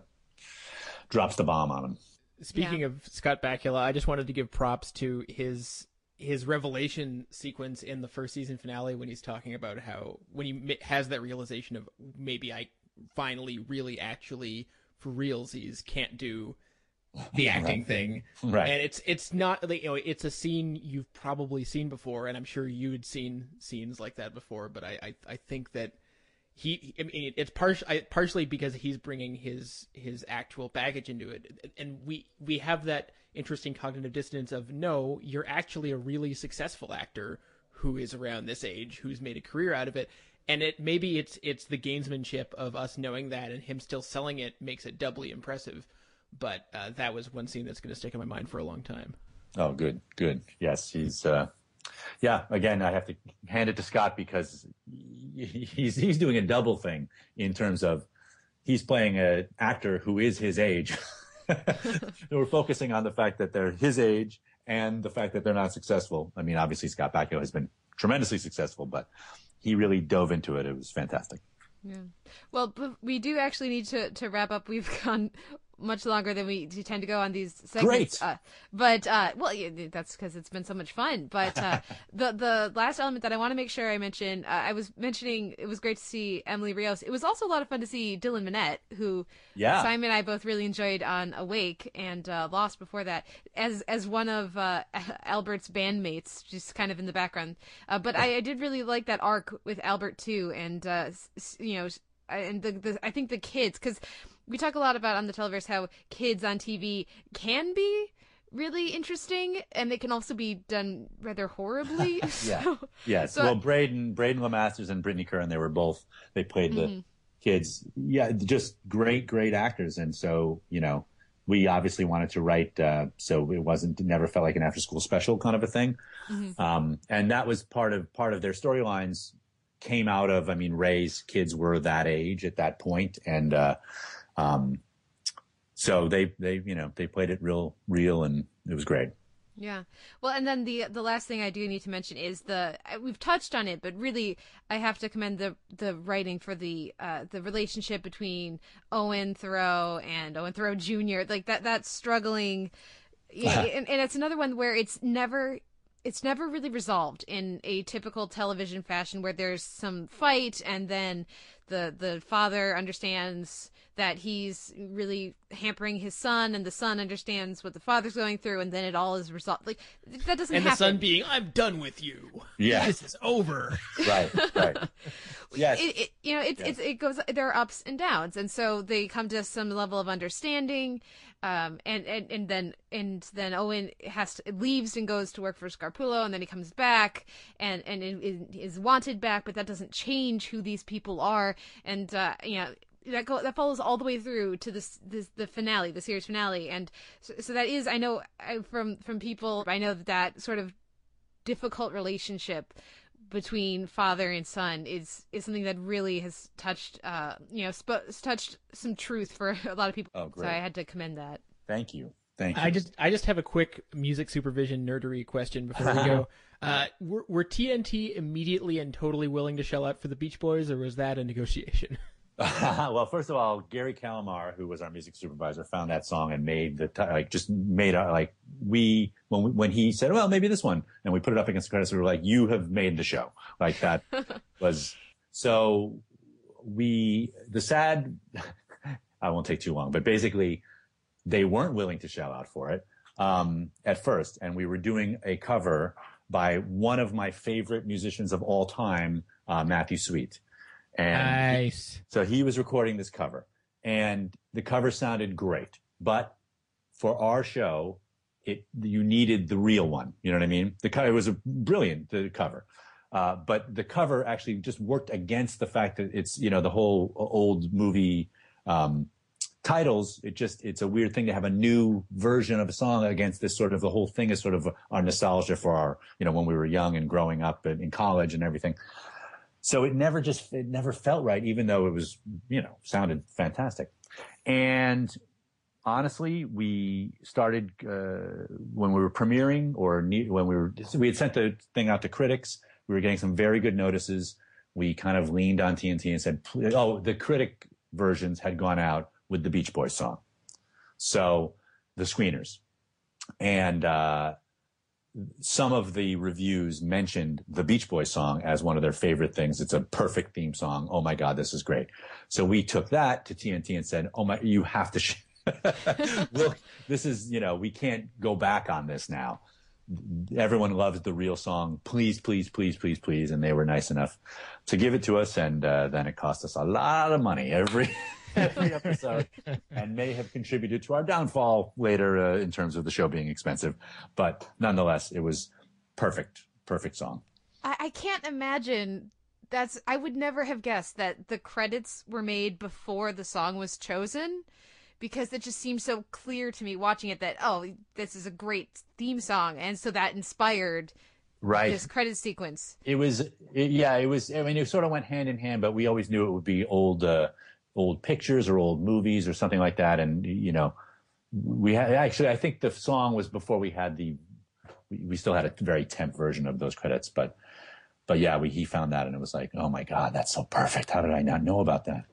drops 1.08 1.36
the 1.36 1.44
bomb 1.44 1.70
on 1.70 1.84
him. 1.84 1.98
Speaking 2.40 2.84
of 2.84 3.00
Scott 3.04 3.42
Bakula, 3.42 3.78
I 3.78 3.92
just 3.92 4.06
wanted 4.06 4.28
to 4.28 4.32
give 4.32 4.50
props 4.50 4.92
to 4.92 5.24
his 5.28 5.86
his 6.16 6.46
revelation 6.46 7.26
sequence 7.30 7.84
in 7.84 8.02
the 8.02 8.08
first 8.08 8.34
season 8.34 8.58
finale 8.58 8.96
when 8.96 9.08
he's 9.08 9.22
talking 9.22 9.54
about 9.54 9.78
how 9.78 10.18
when 10.32 10.46
he 10.46 10.78
has 10.82 11.08
that 11.08 11.22
realization 11.22 11.76
of 11.76 11.88
maybe 12.16 12.52
I 12.52 12.68
finally 13.14 13.58
really 13.58 14.00
actually 14.00 14.68
for 14.98 15.10
realsies 15.10 15.84
can't 15.84 16.16
do 16.16 16.56
the 17.34 17.48
acting 17.48 17.80
Right. 17.80 17.86
thing 17.86 18.22
Right. 18.42 18.68
and 18.70 18.82
it's 18.82 19.00
it's 19.06 19.32
not 19.32 19.68
like, 19.68 19.82
you 19.82 19.88
know 19.88 19.94
it's 19.94 20.24
a 20.24 20.30
scene 20.30 20.76
you've 20.82 21.12
probably 21.14 21.64
seen 21.64 21.88
before 21.88 22.26
and 22.26 22.36
i'm 22.36 22.44
sure 22.44 22.66
you'd 22.68 23.04
seen 23.04 23.48
scenes 23.58 23.98
like 23.98 24.16
that 24.16 24.34
before 24.34 24.68
but 24.68 24.84
i 24.84 24.98
i, 25.02 25.14
I 25.28 25.36
think 25.36 25.72
that 25.72 25.92
he 26.54 26.94
I 26.98 27.04
mean, 27.04 27.34
it's 27.36 27.50
partially 27.50 28.00
partially 28.10 28.44
because 28.44 28.74
he's 28.74 28.96
bringing 28.96 29.34
his 29.36 29.86
his 29.92 30.24
actual 30.28 30.68
baggage 30.68 31.08
into 31.08 31.28
it 31.30 31.72
and 31.78 31.98
we 32.04 32.26
we 32.40 32.58
have 32.58 32.84
that 32.86 33.10
interesting 33.34 33.74
cognitive 33.74 34.12
dissonance 34.12 34.50
of 34.52 34.72
no 34.72 35.20
you're 35.22 35.46
actually 35.48 35.92
a 35.92 35.96
really 35.96 36.34
successful 36.34 36.92
actor 36.92 37.38
who 37.70 37.96
is 37.96 38.12
around 38.12 38.46
this 38.46 38.64
age 38.64 38.98
who's 38.98 39.20
made 39.20 39.36
a 39.36 39.40
career 39.40 39.72
out 39.72 39.86
of 39.88 39.96
it 39.96 40.10
and 40.48 40.62
it 40.62 40.80
maybe 40.80 41.18
it's 41.18 41.38
it's 41.42 41.64
the 41.66 41.78
gamesmanship 41.78 42.52
of 42.54 42.74
us 42.74 42.98
knowing 42.98 43.28
that 43.28 43.50
and 43.52 43.62
him 43.62 43.78
still 43.78 44.02
selling 44.02 44.40
it 44.40 44.54
makes 44.60 44.84
it 44.84 44.98
doubly 44.98 45.30
impressive 45.30 45.86
but 46.36 46.66
uh, 46.74 46.90
that 46.96 47.14
was 47.14 47.32
one 47.32 47.46
scene 47.46 47.64
that's 47.64 47.80
going 47.80 47.94
to 47.94 47.98
stick 47.98 48.14
in 48.14 48.20
my 48.20 48.26
mind 48.26 48.48
for 48.48 48.58
a 48.58 48.64
long 48.64 48.82
time 48.82 49.14
Oh, 49.56 49.72
good, 49.72 50.00
good. 50.16 50.42
Yes, 50.60 50.90
he's. 50.90 51.24
Uh, 51.24 51.46
yeah, 52.20 52.44
again, 52.50 52.82
I 52.82 52.90
have 52.92 53.06
to 53.06 53.16
hand 53.46 53.70
it 53.70 53.76
to 53.76 53.82
Scott 53.82 54.16
because 54.16 54.66
he's 55.36 55.96
he's 55.96 56.18
doing 56.18 56.36
a 56.36 56.42
double 56.42 56.76
thing 56.76 57.08
in 57.36 57.54
terms 57.54 57.82
of 57.82 58.06
he's 58.62 58.82
playing 58.82 59.18
an 59.18 59.48
actor 59.58 59.98
who 59.98 60.18
is 60.18 60.38
his 60.38 60.58
age. 60.58 60.96
We're 62.30 62.46
focusing 62.46 62.92
on 62.92 63.04
the 63.04 63.10
fact 63.10 63.38
that 63.38 63.52
they're 63.52 63.72
his 63.72 63.98
age 63.98 64.40
and 64.66 65.02
the 65.02 65.10
fact 65.10 65.32
that 65.32 65.44
they're 65.44 65.54
not 65.54 65.72
successful. 65.72 66.32
I 66.36 66.42
mean, 66.42 66.56
obviously 66.56 66.88
Scott 66.88 67.12
Bakula 67.12 67.40
has 67.40 67.50
been 67.50 67.68
tremendously 67.96 68.38
successful, 68.38 68.84
but 68.84 69.08
he 69.60 69.74
really 69.74 70.00
dove 70.00 70.30
into 70.30 70.56
it. 70.56 70.66
It 70.66 70.76
was 70.76 70.90
fantastic. 70.90 71.40
Yeah. 71.82 71.96
Well, 72.52 72.74
we 73.00 73.18
do 73.18 73.38
actually 73.38 73.70
need 73.70 73.86
to, 73.86 74.10
to 74.10 74.28
wrap 74.28 74.50
up. 74.50 74.68
We've 74.68 74.90
gone 75.04 75.30
much 75.78 76.04
longer 76.04 76.34
than 76.34 76.46
we 76.46 76.66
tend 76.66 77.02
to 77.02 77.06
go 77.06 77.20
on 77.20 77.32
these 77.32 77.54
segments. 77.64 78.18
Great. 78.18 78.22
Uh, 78.22 78.36
but 78.72 79.06
uh, 79.06 79.32
well, 79.36 79.54
yeah, 79.54 79.70
that's 79.90 80.16
because 80.16 80.36
it's 80.36 80.48
been 80.48 80.64
so 80.64 80.74
much 80.74 80.92
fun. 80.92 81.26
But 81.30 81.56
uh, 81.58 81.80
the 82.12 82.32
the 82.32 82.72
last 82.74 82.98
element 83.00 83.22
that 83.22 83.32
I 83.32 83.36
want 83.36 83.52
to 83.52 83.54
make 83.54 83.70
sure 83.70 83.90
I 83.90 83.98
mention, 83.98 84.44
uh, 84.44 84.48
I 84.48 84.72
was 84.72 84.92
mentioning 84.96 85.54
it 85.58 85.66
was 85.66 85.80
great 85.80 85.96
to 85.98 86.02
see 86.02 86.42
Emily 86.46 86.72
Rios. 86.72 87.02
It 87.02 87.10
was 87.10 87.24
also 87.24 87.46
a 87.46 87.48
lot 87.48 87.62
of 87.62 87.68
fun 87.68 87.80
to 87.80 87.86
see 87.86 88.18
Dylan 88.18 88.48
Minnette, 88.48 88.78
who 88.96 89.26
Yeah. 89.54 89.82
Simon 89.82 90.10
and 90.10 90.12
I 90.12 90.22
both 90.22 90.44
really 90.44 90.64
enjoyed 90.64 91.02
on 91.02 91.34
Awake 91.36 91.90
and 91.94 92.28
uh, 92.28 92.48
Lost 92.50 92.78
before 92.78 93.04
that, 93.04 93.26
as 93.54 93.82
as 93.82 94.06
one 94.06 94.28
of 94.28 94.56
uh, 94.56 94.84
Albert's 95.24 95.68
bandmates, 95.68 96.44
just 96.46 96.74
kind 96.74 96.90
of 96.90 96.98
in 96.98 97.06
the 97.06 97.12
background. 97.12 97.56
Uh, 97.88 97.98
but 97.98 98.16
I, 98.16 98.36
I 98.36 98.40
did 98.40 98.60
really 98.60 98.82
like 98.82 99.06
that 99.06 99.22
arc 99.22 99.58
with 99.64 99.80
Albert 99.82 100.18
too, 100.18 100.52
and 100.54 100.86
uh, 100.86 101.10
you 101.58 101.74
know, 101.74 101.88
and 102.28 102.62
the, 102.62 102.72
the 102.72 102.98
I 103.02 103.10
think 103.10 103.30
the 103.30 103.38
kids 103.38 103.78
because 103.78 104.00
we 104.48 104.58
talk 104.58 104.74
a 104.74 104.78
lot 104.78 104.96
about 104.96 105.16
on 105.16 105.26
the 105.26 105.32
Televerse 105.32 105.66
how 105.66 105.88
kids 106.10 106.42
on 106.44 106.58
TV 106.58 107.06
can 107.34 107.74
be 107.74 108.06
really 108.50 108.88
interesting 108.88 109.60
and 109.72 109.92
they 109.92 109.98
can 109.98 110.10
also 110.10 110.32
be 110.34 110.54
done 110.68 111.06
rather 111.20 111.48
horribly. 111.48 112.16
Yeah. 112.46 112.62
So- 112.62 112.78
Yes. 113.04 113.34
so- 113.34 113.44
well, 113.44 113.54
Braeden, 113.54 114.14
Braeden 114.14 114.40
Lemasters 114.42 114.88
and 114.90 115.02
Brittany 115.02 115.24
Curran, 115.24 115.48
they 115.50 115.58
were 115.58 115.68
both, 115.68 116.04
they 116.34 116.44
played 116.44 116.72
the 116.74 116.80
Mhm. 116.82 117.04
kids. 117.42 117.86
Yeah. 117.94 118.32
Just 118.32 118.76
great, 118.88 119.26
great 119.26 119.52
actors. 119.54 119.98
And 119.98 120.14
so, 120.14 120.62
you 120.70 120.80
know, 120.80 121.04
we 121.46 121.66
obviously 121.66 122.04
wanted 122.06 122.30
to 122.30 122.40
write, 122.40 122.78
uh, 122.80 123.06
so 123.18 123.50
it 123.52 123.58
wasn't, 123.62 124.00
it 124.00 124.06
never 124.06 124.26
felt 124.26 124.44
like 124.44 124.56
an 124.56 124.62
after 124.62 124.80
school 124.80 125.00
special 125.00 125.36
kind 125.38 125.54
of 125.56 125.62
a 125.62 125.66
thing. 125.66 125.96
Mhm. 126.30 126.58
Um, 126.58 126.98
and 127.10 127.30
that 127.30 127.46
was 127.46 127.62
part 127.62 127.92
of, 127.92 128.10
part 128.14 128.32
of 128.32 128.40
their 128.42 128.52
storylines 128.52 129.32
came 129.80 130.08
out 130.08 130.28
of, 130.30 130.48
I 130.50 130.54
mean, 130.54 130.72
Ray's 130.72 131.22
kids 131.22 131.54
were 131.54 131.78
that 131.80 132.06
age 132.06 132.44
at 132.46 132.56
that 132.56 132.78
point, 132.78 133.18
And, 133.26 133.52
uh, 133.54 133.76
um, 134.38 134.78
so 135.74 136.08
they, 136.08 136.32
they, 136.38 136.62
you 136.64 136.74
know, 136.74 136.92
they 136.94 137.06
played 137.06 137.30
it 137.30 137.42
real, 137.42 137.74
real 137.88 138.24
and 138.24 138.46
it 138.68 138.74
was 138.74 138.84
great. 138.84 139.10
Yeah. 139.60 139.82
Well, 140.20 140.32
and 140.32 140.46
then 140.46 140.64
the 140.64 140.84
the 140.88 141.02
last 141.02 141.26
thing 141.26 141.42
I 141.42 141.50
do 141.50 141.66
need 141.66 141.82
to 141.82 141.90
mention 141.90 142.16
is 142.16 142.42
the 142.42 142.78
we've 143.02 143.18
touched 143.18 143.56
on 143.56 143.66
it, 143.66 143.82
but 143.82 143.92
really 143.96 144.38
I 144.70 144.76
have 144.76 144.98
to 144.98 145.08
commend 145.08 145.38
the 145.38 145.56
the 145.76 145.96
writing 145.96 146.38
for 146.38 146.54
the 146.54 146.94
uh, 147.00 147.24
the 147.28 147.42
relationship 147.42 148.00
between 148.02 148.60
Owen 148.92 149.34
Thoreau 149.34 150.00
and 150.06 150.36
Owen 150.36 150.52
Thoreau 150.52 150.76
Jr. 150.76 151.22
Like 151.28 151.46
that 151.46 151.64
that 151.64 151.86
struggling, 151.86 152.70
yeah, 153.32 153.62
and, 153.62 153.88
and 153.88 154.00
it's 154.00 154.14
another 154.14 154.36
one 154.36 154.56
where 154.56 154.76
it's 154.76 155.02
never 155.02 155.58
it's 156.04 156.22
never 156.22 156.48
really 156.48 156.70
resolved 156.70 157.24
in 157.26 157.60
a 157.64 157.82
typical 157.82 158.28
television 158.28 158.82
fashion 158.82 159.22
where 159.22 159.32
there's 159.32 159.64
some 159.64 160.06
fight 160.06 160.62
and 160.64 160.88
then 160.88 161.26
the 161.68 161.94
the 161.96 162.20
father 162.20 162.76
understands 162.76 163.70
that 163.96 164.18
he's 164.18 164.72
really 164.78 165.34
hampering 165.50 165.96
his 165.96 166.14
son 166.14 166.54
and 166.54 166.64
the 166.64 166.70
son 166.70 167.00
understands 167.00 167.64
what 167.64 167.74
the 167.74 167.80
father's 167.80 168.14
going 168.14 168.38
through 168.38 168.60
and 168.60 168.70
then 168.72 168.84
it 168.84 168.94
all 168.94 169.16
is 169.16 169.32
resolved 169.32 169.66
like 169.66 169.78
that 170.26 170.38
doesn't 170.38 170.54
happen. 170.54 170.56
and 170.56 170.66
the 170.66 170.76
son 170.76 170.96
being 170.98 171.24
i'm 171.28 171.50
done 171.50 171.80
with 171.80 172.02
you 172.02 172.42
Yeah. 172.58 172.86
this 172.86 173.02
is 173.02 173.16
over 173.22 173.78
Right. 174.06 174.30
Right. 174.54 174.76
yes. 175.54 175.80
it, 175.80 175.98
it 175.98 176.10
you 176.22 176.34
know 176.34 176.40
it, 176.42 176.58
Yes. 176.58 176.68
it's 176.68 176.78
it 176.78 176.94
goes 176.94 177.18
there 177.32 177.48
are 177.48 177.56
ups 177.56 177.82
and 177.86 177.98
downs 177.98 178.36
and 178.36 178.50
so 178.50 178.82
they 178.82 179.06
come 179.06 179.28
to 179.28 179.42
some 179.44 179.70
level 179.70 179.98
of 179.98 180.08
understanding 180.08 181.00
um 181.42 181.78
and 181.86 182.04
and, 182.06 182.30
and 182.30 182.48
then 182.48 182.74
and 182.92 183.28
then 183.32 183.54
owen 183.54 183.90
has 184.06 184.34
to 184.34 184.42
leaves 184.52 184.96
and 184.96 185.06
goes 185.08 185.32
to 185.32 185.40
work 185.42 185.56
for 185.56 185.68
scarpullo 185.68 186.24
and 186.24 186.34
then 186.34 186.40
he 186.40 186.46
comes 186.46 186.72
back 186.72 187.26
and 187.60 187.82
and 187.86 188.02
is, 188.02 188.40
is 188.52 188.78
wanted 188.78 189.20
back 189.20 189.44
but 189.44 189.54
that 189.54 189.66
doesn't 189.66 189.92
change 189.92 190.48
who 190.48 190.60
these 190.60 190.82
people 190.82 191.20
are 191.20 191.54
and 191.84 192.14
uh 192.14 192.34
you 192.44 192.56
know 192.56 192.68
that 193.06 193.24
go 193.24 193.40
that 193.42 193.54
follows 193.54 193.80
all 193.80 193.96
the 193.96 194.04
way 194.04 194.18
through 194.18 194.56
to 194.56 194.70
this 194.70 194.98
this 195.06 195.30
the 195.36 195.46
finale 195.46 195.90
the 195.90 196.00
series 196.00 196.26
finale 196.26 196.68
and 196.68 196.90
so, 197.20 197.32
so 197.40 197.52
that 197.52 197.66
is 197.66 197.86
i 197.86 197.96
know 197.96 198.20
I, 198.40 198.58
from 198.58 198.96
from 198.96 199.18
people 199.18 199.64
i 199.66 199.78
know 199.78 199.94
that 199.94 200.06
that 200.06 200.42
sort 200.42 200.58
of 200.58 200.74
difficult 201.44 201.92
relationship 201.92 202.74
between 203.30 203.86
father 203.86 204.30
and 204.30 204.46
son 204.46 204.86
is 204.86 205.24
is 205.32 205.44
something 205.44 205.64
that 205.64 205.78
really 205.78 206.20
has 206.20 206.50
touched 206.56 206.98
uh 207.04 207.34
you 207.52 207.64
know 207.64 207.70
sp- 207.70 208.08
touched 208.22 208.58
some 208.72 208.94
truth 208.96 209.32
for 209.32 209.56
a 209.68 209.74
lot 209.74 209.88
of 209.88 209.94
people 209.94 210.10
Oh, 210.14 210.28
great. 210.28 210.44
so 210.46 210.50
i 210.50 210.54
had 210.54 210.74
to 210.76 210.84
commend 210.84 211.18
that 211.18 211.40
Thank 211.66 211.92
you. 211.92 212.12
Thank 212.38 212.56
you. 212.56 212.62
I 212.62 212.70
just 212.70 212.94
I 212.98 213.10
just 213.10 213.26
have 213.26 213.36
a 213.36 213.42
quick 213.42 213.84
music 213.94 214.30
supervision 214.30 214.86
nerdery 214.86 215.26
question 215.26 215.66
before 215.68 215.94
we 215.94 216.04
go. 216.04 216.28
Uh, 216.60 216.86
were, 216.98 217.24
were 217.28 217.44
TNT 217.44 218.16
immediately 218.16 218.80
and 218.80 218.92
totally 218.92 219.28
willing 219.28 219.58
to 219.58 219.62
shell 219.62 219.84
out 219.84 220.00
for 220.02 220.08
the 220.08 220.16
Beach 220.16 220.40
Boys, 220.40 220.72
or 220.72 220.76
was 220.76 220.96
that 220.96 221.16
a 221.16 221.22
negotiation? 221.22 221.96
well, 222.62 223.06
first 223.06 223.30
of 223.30 223.36
all, 223.36 223.60
Gary 223.60 223.92
Calamar, 223.92 224.54
who 224.56 224.68
was 224.68 224.80
our 224.80 224.90
music 224.90 225.16
supervisor, 225.16 225.64
found 225.64 225.90
that 225.90 226.06
song 226.06 226.32
and 226.32 226.44
made 226.44 226.78
the 226.78 226.86
ti- 226.86 227.02
like 227.02 227.30
just 227.30 227.50
made 227.50 227.94
like 227.94 228.32
we 228.64 229.12
when 229.28 229.42
we, 229.42 229.50
when 229.50 229.70
he 229.72 229.90
said, 229.90 230.12
well, 230.12 230.28
maybe 230.28 230.46
this 230.46 230.62
one, 230.62 230.84
and 231.04 231.12
we 231.12 231.18
put 231.18 231.32
it 231.32 231.38
up 231.38 231.48
against 231.48 231.66
the 231.66 231.70
credits, 231.70 231.90
we 231.90 231.98
were 231.98 232.04
like, 232.04 232.20
you 232.22 232.46
have 232.46 232.70
made 232.70 232.96
the 232.96 233.02
show. 233.02 233.32
Like 233.58 233.80
that 233.80 234.04
was 234.60 234.94
so. 235.32 236.00
we 236.64 237.32
the 237.48 237.60
sad 237.60 238.16
I 239.20 239.30
won't 239.30 239.46
take 239.46 239.60
too 239.60 239.74
long, 239.74 239.90
but 239.90 240.04
basically 240.04 240.62
they 241.26 241.44
weren't 241.44 241.74
willing 241.74 241.98
to 242.00 242.08
shell 242.08 242.32
out 242.32 242.46
for 242.48 242.70
it 242.70 242.86
um, 243.18 243.70
at 243.84 244.04
first, 244.04 244.38
and 244.40 244.54
we 244.54 244.64
were 244.64 244.78
doing 244.78 245.18
a 245.24 245.36
cover 245.36 245.96
by 246.30 246.58
one 246.58 247.00
of 247.00 247.12
my 247.12 247.32
favorite 247.32 247.84
musicians 247.84 248.32
of 248.32 248.42
all 248.42 248.66
time, 248.66 249.24
uh, 249.48 249.64
Matthew 249.64 249.96
Sweet. 249.96 250.40
And 250.98 251.52
Nice. 251.52 252.00
so 252.08 252.24
he 252.24 252.42
was 252.42 252.58
recording 252.58 252.96
this 252.96 253.08
cover, 253.08 253.46
and 253.84 254.34
the 254.52 254.62
cover 254.62 254.90
sounded 254.90 255.36
great, 255.36 255.78
but 256.00 256.34
for 256.92 257.16
our 257.22 257.44
show, 257.44 257.98
it 258.44 258.64
you 258.82 259.04
needed 259.04 259.48
the 259.48 259.56
real 259.56 259.88
one. 259.88 260.12
You 260.22 260.32
know 260.32 260.38
what 260.38 260.42
I 260.42 260.48
mean? 260.48 260.74
The 260.82 260.90
cover 260.90 261.06
it 261.06 261.12
was 261.12 261.28
a 261.28 261.36
brilliant 261.46 262.10
the 262.10 262.30
cover, 262.30 262.66
uh, 263.12 263.36
but 263.36 263.72
the 263.74 263.84
cover 263.84 264.26
actually 264.26 264.56
just 264.56 264.80
worked 264.80 265.10
against 265.10 265.60
the 265.60 265.66
fact 265.66 265.98
that 265.98 266.10
it's 266.12 266.36
you 266.36 266.50
know 266.50 266.60
the 266.60 266.70
whole 266.70 267.12
old 267.14 267.72
movie 267.72 268.30
um, 268.66 269.06
titles. 269.62 270.20
It 270.24 270.34
just 270.34 270.64
it's 270.64 270.82
a 270.82 270.88
weird 270.88 271.14
thing 271.14 271.26
to 271.26 271.32
have 271.32 271.44
a 271.44 271.50
new 271.50 272.04
version 272.10 272.58
of 272.58 272.68
a 272.68 272.72
song 272.72 273.04
against 273.04 273.40
this 273.40 273.56
sort 273.56 273.72
of 273.72 273.80
the 273.80 273.90
whole 273.90 274.08
thing 274.08 274.30
is 274.30 274.40
sort 274.40 274.54
of 274.54 274.68
our 274.90 275.02
nostalgia 275.02 275.54
for 275.54 275.76
our 275.76 275.98
you 276.18 276.24
know 276.24 276.32
when 276.32 276.44
we 276.44 276.54
were 276.54 276.66
young 276.66 276.96
and 276.96 277.08
growing 277.08 277.42
up 277.42 277.66
in, 277.66 277.80
in 277.82 277.90
college 277.92 278.34
and 278.34 278.42
everything. 278.42 278.74
So 279.60 279.84
it 279.84 279.94
never 279.94 280.20
just 280.20 280.52
it 280.52 280.66
never 280.66 280.92
felt 280.92 281.24
right, 281.24 281.44
even 281.44 281.66
though 281.66 281.86
it 281.86 281.92
was 281.92 282.18
you 282.48 282.62
know 282.62 282.76
sounded 282.82 283.24
fantastic. 283.28 283.90
And 284.46 285.14
honestly, 285.84 286.44
we 286.44 287.12
started 287.22 287.72
uh, 287.86 288.46
when 288.74 288.92
we 288.92 289.00
were 289.00 289.10
premiering 289.10 289.72
or 289.74 290.02
ne- 290.02 290.28
when 290.28 290.46
we 290.46 290.54
were 290.54 290.72
we 290.94 291.08
had 291.08 291.16
sent 291.16 291.34
the 291.34 291.56
thing 291.74 291.88
out 291.88 292.02
to 292.02 292.08
critics. 292.08 292.58
We 292.86 292.94
were 292.94 293.00
getting 293.00 293.18
some 293.18 293.36
very 293.36 293.60
good 293.60 293.76
notices. 293.76 294.36
We 294.74 294.94
kind 294.94 295.16
of 295.16 295.30
leaned 295.30 295.60
on 295.60 295.76
TNT 295.76 296.10
and 296.10 296.20
said, 296.20 296.40
"Oh, 296.74 297.00
the 297.00 297.14
critic 297.14 297.66
versions 297.92 298.40
had 298.40 298.56
gone 298.56 298.78
out 298.78 299.10
with 299.28 299.42
the 299.42 299.50
Beach 299.50 299.72
Boys 299.72 299.94
song." 299.94 300.18
So 300.96 301.54
the 301.96 302.04
screeners 302.04 302.58
and 303.40 303.84
uh, 303.84 304.34
some 305.40 305.72
of 305.72 305.94
the 305.94 306.16
reviews 306.16 306.82
mentioned 306.82 307.42
the 307.48 307.64
Beach 307.64 307.88
Boys 307.88 308.10
song 308.10 308.42
as 308.42 308.62
one 308.62 308.76
of 308.76 308.82
their 308.82 308.92
favorite 308.92 309.34
things. 309.34 309.60
It's 309.60 309.72
a 309.72 309.80
perfect 309.80 310.34
theme 310.34 310.54
song. 310.54 310.88
Oh 310.90 311.00
my 311.00 311.14
God, 311.14 311.36
this 311.36 311.52
is 311.52 311.62
great. 311.62 311.88
So 312.28 312.44
we 312.44 312.62
took 312.62 312.90
that 312.90 313.26
to 313.26 313.34
TNT 313.34 313.76
and 313.76 313.86
said, 313.86 314.10
Oh 314.14 314.24
my, 314.24 314.38
you 314.40 314.62
have 314.62 314.90
to, 314.92 315.00
sh- 315.00 315.22
look, 316.32 316.58
this 316.88 317.06
is, 317.06 317.30
you 317.30 317.40
know, 317.40 317.56
we 317.56 317.70
can't 317.70 318.08
go 318.20 318.36
back 318.36 318.68
on 318.70 318.86
this 318.86 319.08
now. 319.08 319.40
Everyone 320.36 320.72
loves 320.72 321.00
the 321.00 321.14
real 321.14 321.36
song. 321.36 321.80
Please, 321.84 322.20
please, 322.20 322.50
please, 322.50 322.76
please, 322.76 322.98
please. 322.98 323.30
And 323.30 323.42
they 323.42 323.54
were 323.54 323.64
nice 323.64 323.90
enough 323.90 324.18
to 324.66 324.76
give 324.76 324.92
it 324.92 325.02
to 325.04 325.16
us. 325.16 325.38
And 325.38 325.64
uh, 325.64 325.88
then 325.88 326.06
it 326.06 326.16
cost 326.16 326.44
us 326.44 326.56
a 326.56 326.64
lot 326.64 327.12
of 327.12 327.22
money 327.22 327.50
every, 327.50 327.88
every 328.36 328.72
episode 328.74 329.28
and 329.70 329.94
may 329.94 330.12
have 330.12 330.32
contributed 330.32 330.82
to 330.84 330.94
our 330.94 331.02
downfall 331.02 331.72
later 331.76 332.18
uh, 332.18 332.36
in 332.38 332.50
terms 332.50 332.76
of 332.76 332.84
the 332.84 332.90
show 332.90 333.08
being 333.08 333.28
expensive. 333.28 333.74
But 334.16 334.48
nonetheless, 334.58 335.12
it 335.12 335.20
was 335.20 335.50
perfect, 335.96 336.44
perfect 336.66 336.96
song. 336.96 337.22
I, 337.64 337.76
I 337.80 337.90
can't 337.90 338.26
imagine 338.26 339.10
that's 339.50 339.80
I 339.86 339.96
would 339.96 340.14
never 340.14 340.44
have 340.44 340.62
guessed 340.62 340.96
that 340.98 341.28
the 341.28 341.38
credits 341.38 342.04
were 342.08 342.22
made 342.22 342.58
before 342.58 343.12
the 343.12 343.24
song 343.24 343.56
was 343.56 343.78
chosen 343.78 344.44
because 345.00 345.32
it 345.32 345.42
just 345.42 345.58
seems 345.58 345.82
so 345.84 346.04
clear 346.10 346.52
to 346.52 346.64
me 346.64 346.76
watching 346.76 347.08
it 347.08 347.20
that 347.20 347.36
oh 347.42 347.64
this 347.94 348.14
is 348.14 348.26
a 348.26 348.30
great 348.30 348.82
theme 348.98 349.20
song 349.20 349.56
and 349.56 349.78
so 349.78 349.90
that 349.90 350.14
inspired 350.14 350.92
Right. 351.40 351.70
this 351.70 351.86
credit 351.86 352.16
sequence. 352.16 352.76
It 352.84 352.96
was, 352.96 353.20
it, 353.20 353.70
yeah, 353.70 353.94
it 353.96 354.06
was. 354.06 354.28
I 354.32 354.42
mean, 354.42 354.56
it 354.56 354.68
sort 354.68 354.82
of 354.82 354.90
went 354.90 355.04
hand 355.04 355.28
in 355.28 355.38
hand, 355.38 355.62
but 355.62 355.70
we 355.70 355.86
always 355.86 356.10
knew 356.10 356.26
it 356.26 356.32
would 356.32 356.42
be 356.42 356.64
old, 356.64 357.04
uh, 357.04 357.28
old 357.78 358.02
pictures 358.02 358.48
or 358.48 358.58
old 358.58 358.82
movies 358.82 359.28
or 359.28 359.32
something 359.32 359.60
like 359.60 359.76
that. 359.76 360.00
And 360.00 360.26
you 360.26 360.52
know, 360.52 360.74
we 361.32 361.74
had 361.74 361.92
actually, 361.92 362.28
I 362.28 362.36
think 362.36 362.60
the 362.60 362.70
song 362.70 363.14
was 363.14 363.28
before 363.28 363.58
we 363.58 363.70
had 363.70 363.96
the, 363.96 364.16
we, 364.90 365.16
still 365.16 365.34
had 365.34 365.46
a 365.46 365.52
very 365.60 365.84
temp 365.84 366.16
version 366.16 366.46
of 366.46 366.58
those 366.58 366.74
credits, 366.74 367.08
but, 367.08 367.36
but 368.06 368.18
yeah, 368.18 368.36
we 368.38 368.50
he 368.50 368.64
found 368.64 368.92
that 368.92 369.06
and 369.06 369.14
it 369.14 369.20
was 369.20 369.32
like, 369.32 369.50
oh 369.54 369.68
my 369.68 369.84
god, 369.84 370.12
that's 370.12 370.34
so 370.34 370.44
perfect. 370.44 370.90
How 370.90 371.02
did 371.02 371.12
I 371.12 371.22
not 371.22 371.42
know 371.44 371.60
about 371.60 371.84
that? 371.84 372.04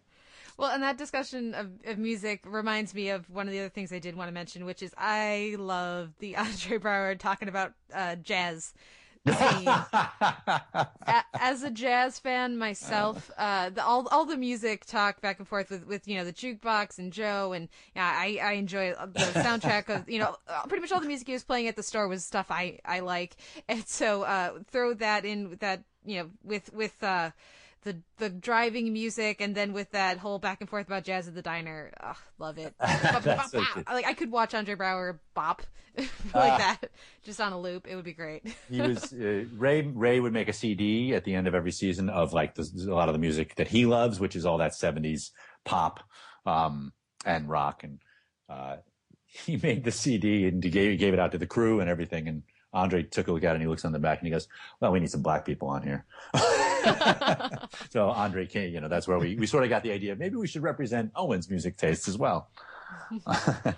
Well, 0.57 0.71
and 0.71 0.83
that 0.83 0.97
discussion 0.97 1.53
of, 1.53 1.71
of 1.85 1.97
music 1.97 2.41
reminds 2.45 2.93
me 2.93 3.09
of 3.09 3.29
one 3.29 3.47
of 3.47 3.51
the 3.51 3.59
other 3.59 3.69
things 3.69 3.91
I 3.91 3.99
did 3.99 4.15
want 4.15 4.29
to 4.29 4.33
mention, 4.33 4.65
which 4.65 4.83
is 4.83 4.93
I 4.97 5.55
love 5.57 6.13
the 6.19 6.35
Andre 6.37 6.77
Braugher 6.77 7.17
talking 7.17 7.49
about 7.49 7.73
uh, 7.93 8.15
jazz. 8.15 8.73
A- 9.25 11.23
As 11.33 11.63
a 11.63 11.71
jazz 11.71 12.19
fan 12.19 12.57
myself, 12.57 13.31
uh, 13.37 13.69
the, 13.69 13.83
all 13.83 14.07
all 14.11 14.25
the 14.25 14.37
music 14.37 14.85
talk 14.85 15.21
back 15.21 15.39
and 15.39 15.47
forth 15.47 15.69
with, 15.69 15.85
with 15.87 16.07
you 16.07 16.15
know 16.17 16.25
the 16.25 16.33
jukebox 16.33 16.97
and 16.99 17.11
Joe 17.11 17.51
and 17.53 17.67
yeah, 17.95 18.11
I 18.15 18.39
I 18.41 18.51
enjoy 18.53 18.91
the 18.91 19.19
soundtrack 19.19 19.89
of 19.93 20.09
you 20.09 20.19
know 20.19 20.35
uh, 20.47 20.63
pretty 20.67 20.81
much 20.81 20.91
all 20.91 20.99
the 20.99 21.07
music 21.07 21.27
he 21.27 21.33
was 21.33 21.43
playing 21.43 21.67
at 21.67 21.75
the 21.75 21.83
store 21.83 22.07
was 22.07 22.23
stuff 22.23 22.47
I 22.49 22.79
I 22.85 22.99
like, 22.99 23.35
and 23.67 23.85
so 23.87 24.23
uh, 24.23 24.59
throw 24.71 24.93
that 24.95 25.25
in 25.25 25.49
with 25.49 25.59
that 25.59 25.83
you 26.05 26.19
know 26.19 26.29
with 26.43 26.71
with 26.73 27.01
uh, 27.03 27.31
the 27.85 28.01
the 28.17 28.29
driving 28.29 28.91
music 28.91 29.39
and 29.39 29.55
then 29.55 29.71
with 29.71 29.91
that 29.91 30.17
whole 30.17 30.37
back 30.39 30.59
and 30.59 30.69
forth 30.69 30.87
about 30.87 31.05
jazz 31.05 31.27
at 31.29 31.35
the 31.35 31.41
diner, 31.41 31.93
Ugh, 32.01 32.17
love 32.37 32.57
it. 32.57 32.73
Bop, 32.79 33.23
That's 33.23 33.25
bop, 33.25 33.47
so 33.49 33.59
bop. 33.75 33.89
Like 33.89 34.05
I 34.05 34.13
could 34.13 34.29
watch 34.31 34.53
Andre 34.53 34.75
Braugher 34.75 35.19
bop 35.33 35.61
like 35.97 36.07
Ah. 36.33 36.57
that 36.81 36.89
just 37.23 37.39
on 37.39 37.53
a 37.53 37.59
loop. 37.59 37.87
It 37.87 37.95
would 37.95 38.03
be 38.03 38.11
great. 38.13 38.43
he 38.69 38.81
was 38.81 39.13
uh, 39.13 39.45
Ray. 39.55 39.81
Ray 39.83 40.19
would 40.19 40.33
make 40.33 40.49
a 40.49 40.53
CD 40.53 41.13
at 41.15 41.23
the 41.23 41.33
end 41.33 41.47
of 41.47 41.55
every 41.55 41.71
season 41.71 42.09
of 42.09 42.33
like 42.33 42.55
the, 42.55 42.69
a 42.89 42.93
lot 42.93 43.07
of 43.07 43.13
the 43.13 43.19
music 43.19 43.55
that 43.55 43.69
he 43.69 43.85
loves, 43.85 44.19
which 44.19 44.35
is 44.35 44.45
all 44.45 44.57
that 44.57 44.73
'70s 44.73 45.29
pop 45.63 46.01
um, 46.45 46.91
and 47.25 47.47
rock. 47.49 47.83
And 47.85 47.99
uh, 48.49 48.77
he 49.25 49.55
made 49.57 49.83
the 49.85 49.91
CD 49.91 50.47
and 50.47 50.61
he 50.63 50.69
gave, 50.69 50.91
he 50.91 50.97
gave 50.97 51.13
it 51.13 51.19
out 51.19 51.31
to 51.31 51.37
the 51.37 51.47
crew 51.47 51.79
and 51.79 51.89
everything. 51.89 52.27
And 52.27 52.43
Andre 52.73 53.03
took 53.03 53.27
a 53.29 53.31
look 53.31 53.43
at 53.45 53.51
it 53.51 53.53
and 53.55 53.61
he 53.61 53.67
looks 53.69 53.85
on 53.85 53.93
the 53.93 53.99
back 53.99 54.19
and 54.19 54.27
he 54.27 54.31
goes, 54.31 54.47
"Well, 54.81 54.91
we 54.91 54.99
need 54.99 55.11
some 55.11 55.21
black 55.21 55.45
people 55.45 55.69
on 55.69 55.81
here." 55.83 56.05
so 57.89 58.09
Andre 58.09 58.45
King, 58.45 58.73
You 58.73 58.81
know, 58.81 58.87
that's 58.87 59.07
where 59.07 59.19
we 59.19 59.35
we 59.35 59.47
sort 59.47 59.63
of 59.63 59.69
got 59.69 59.83
the 59.83 59.91
idea. 59.91 60.15
Maybe 60.15 60.35
we 60.35 60.47
should 60.47 60.63
represent 60.63 61.11
Owen's 61.15 61.49
music 61.49 61.77
tastes 61.77 62.07
as 62.07 62.17
well. 62.17 62.49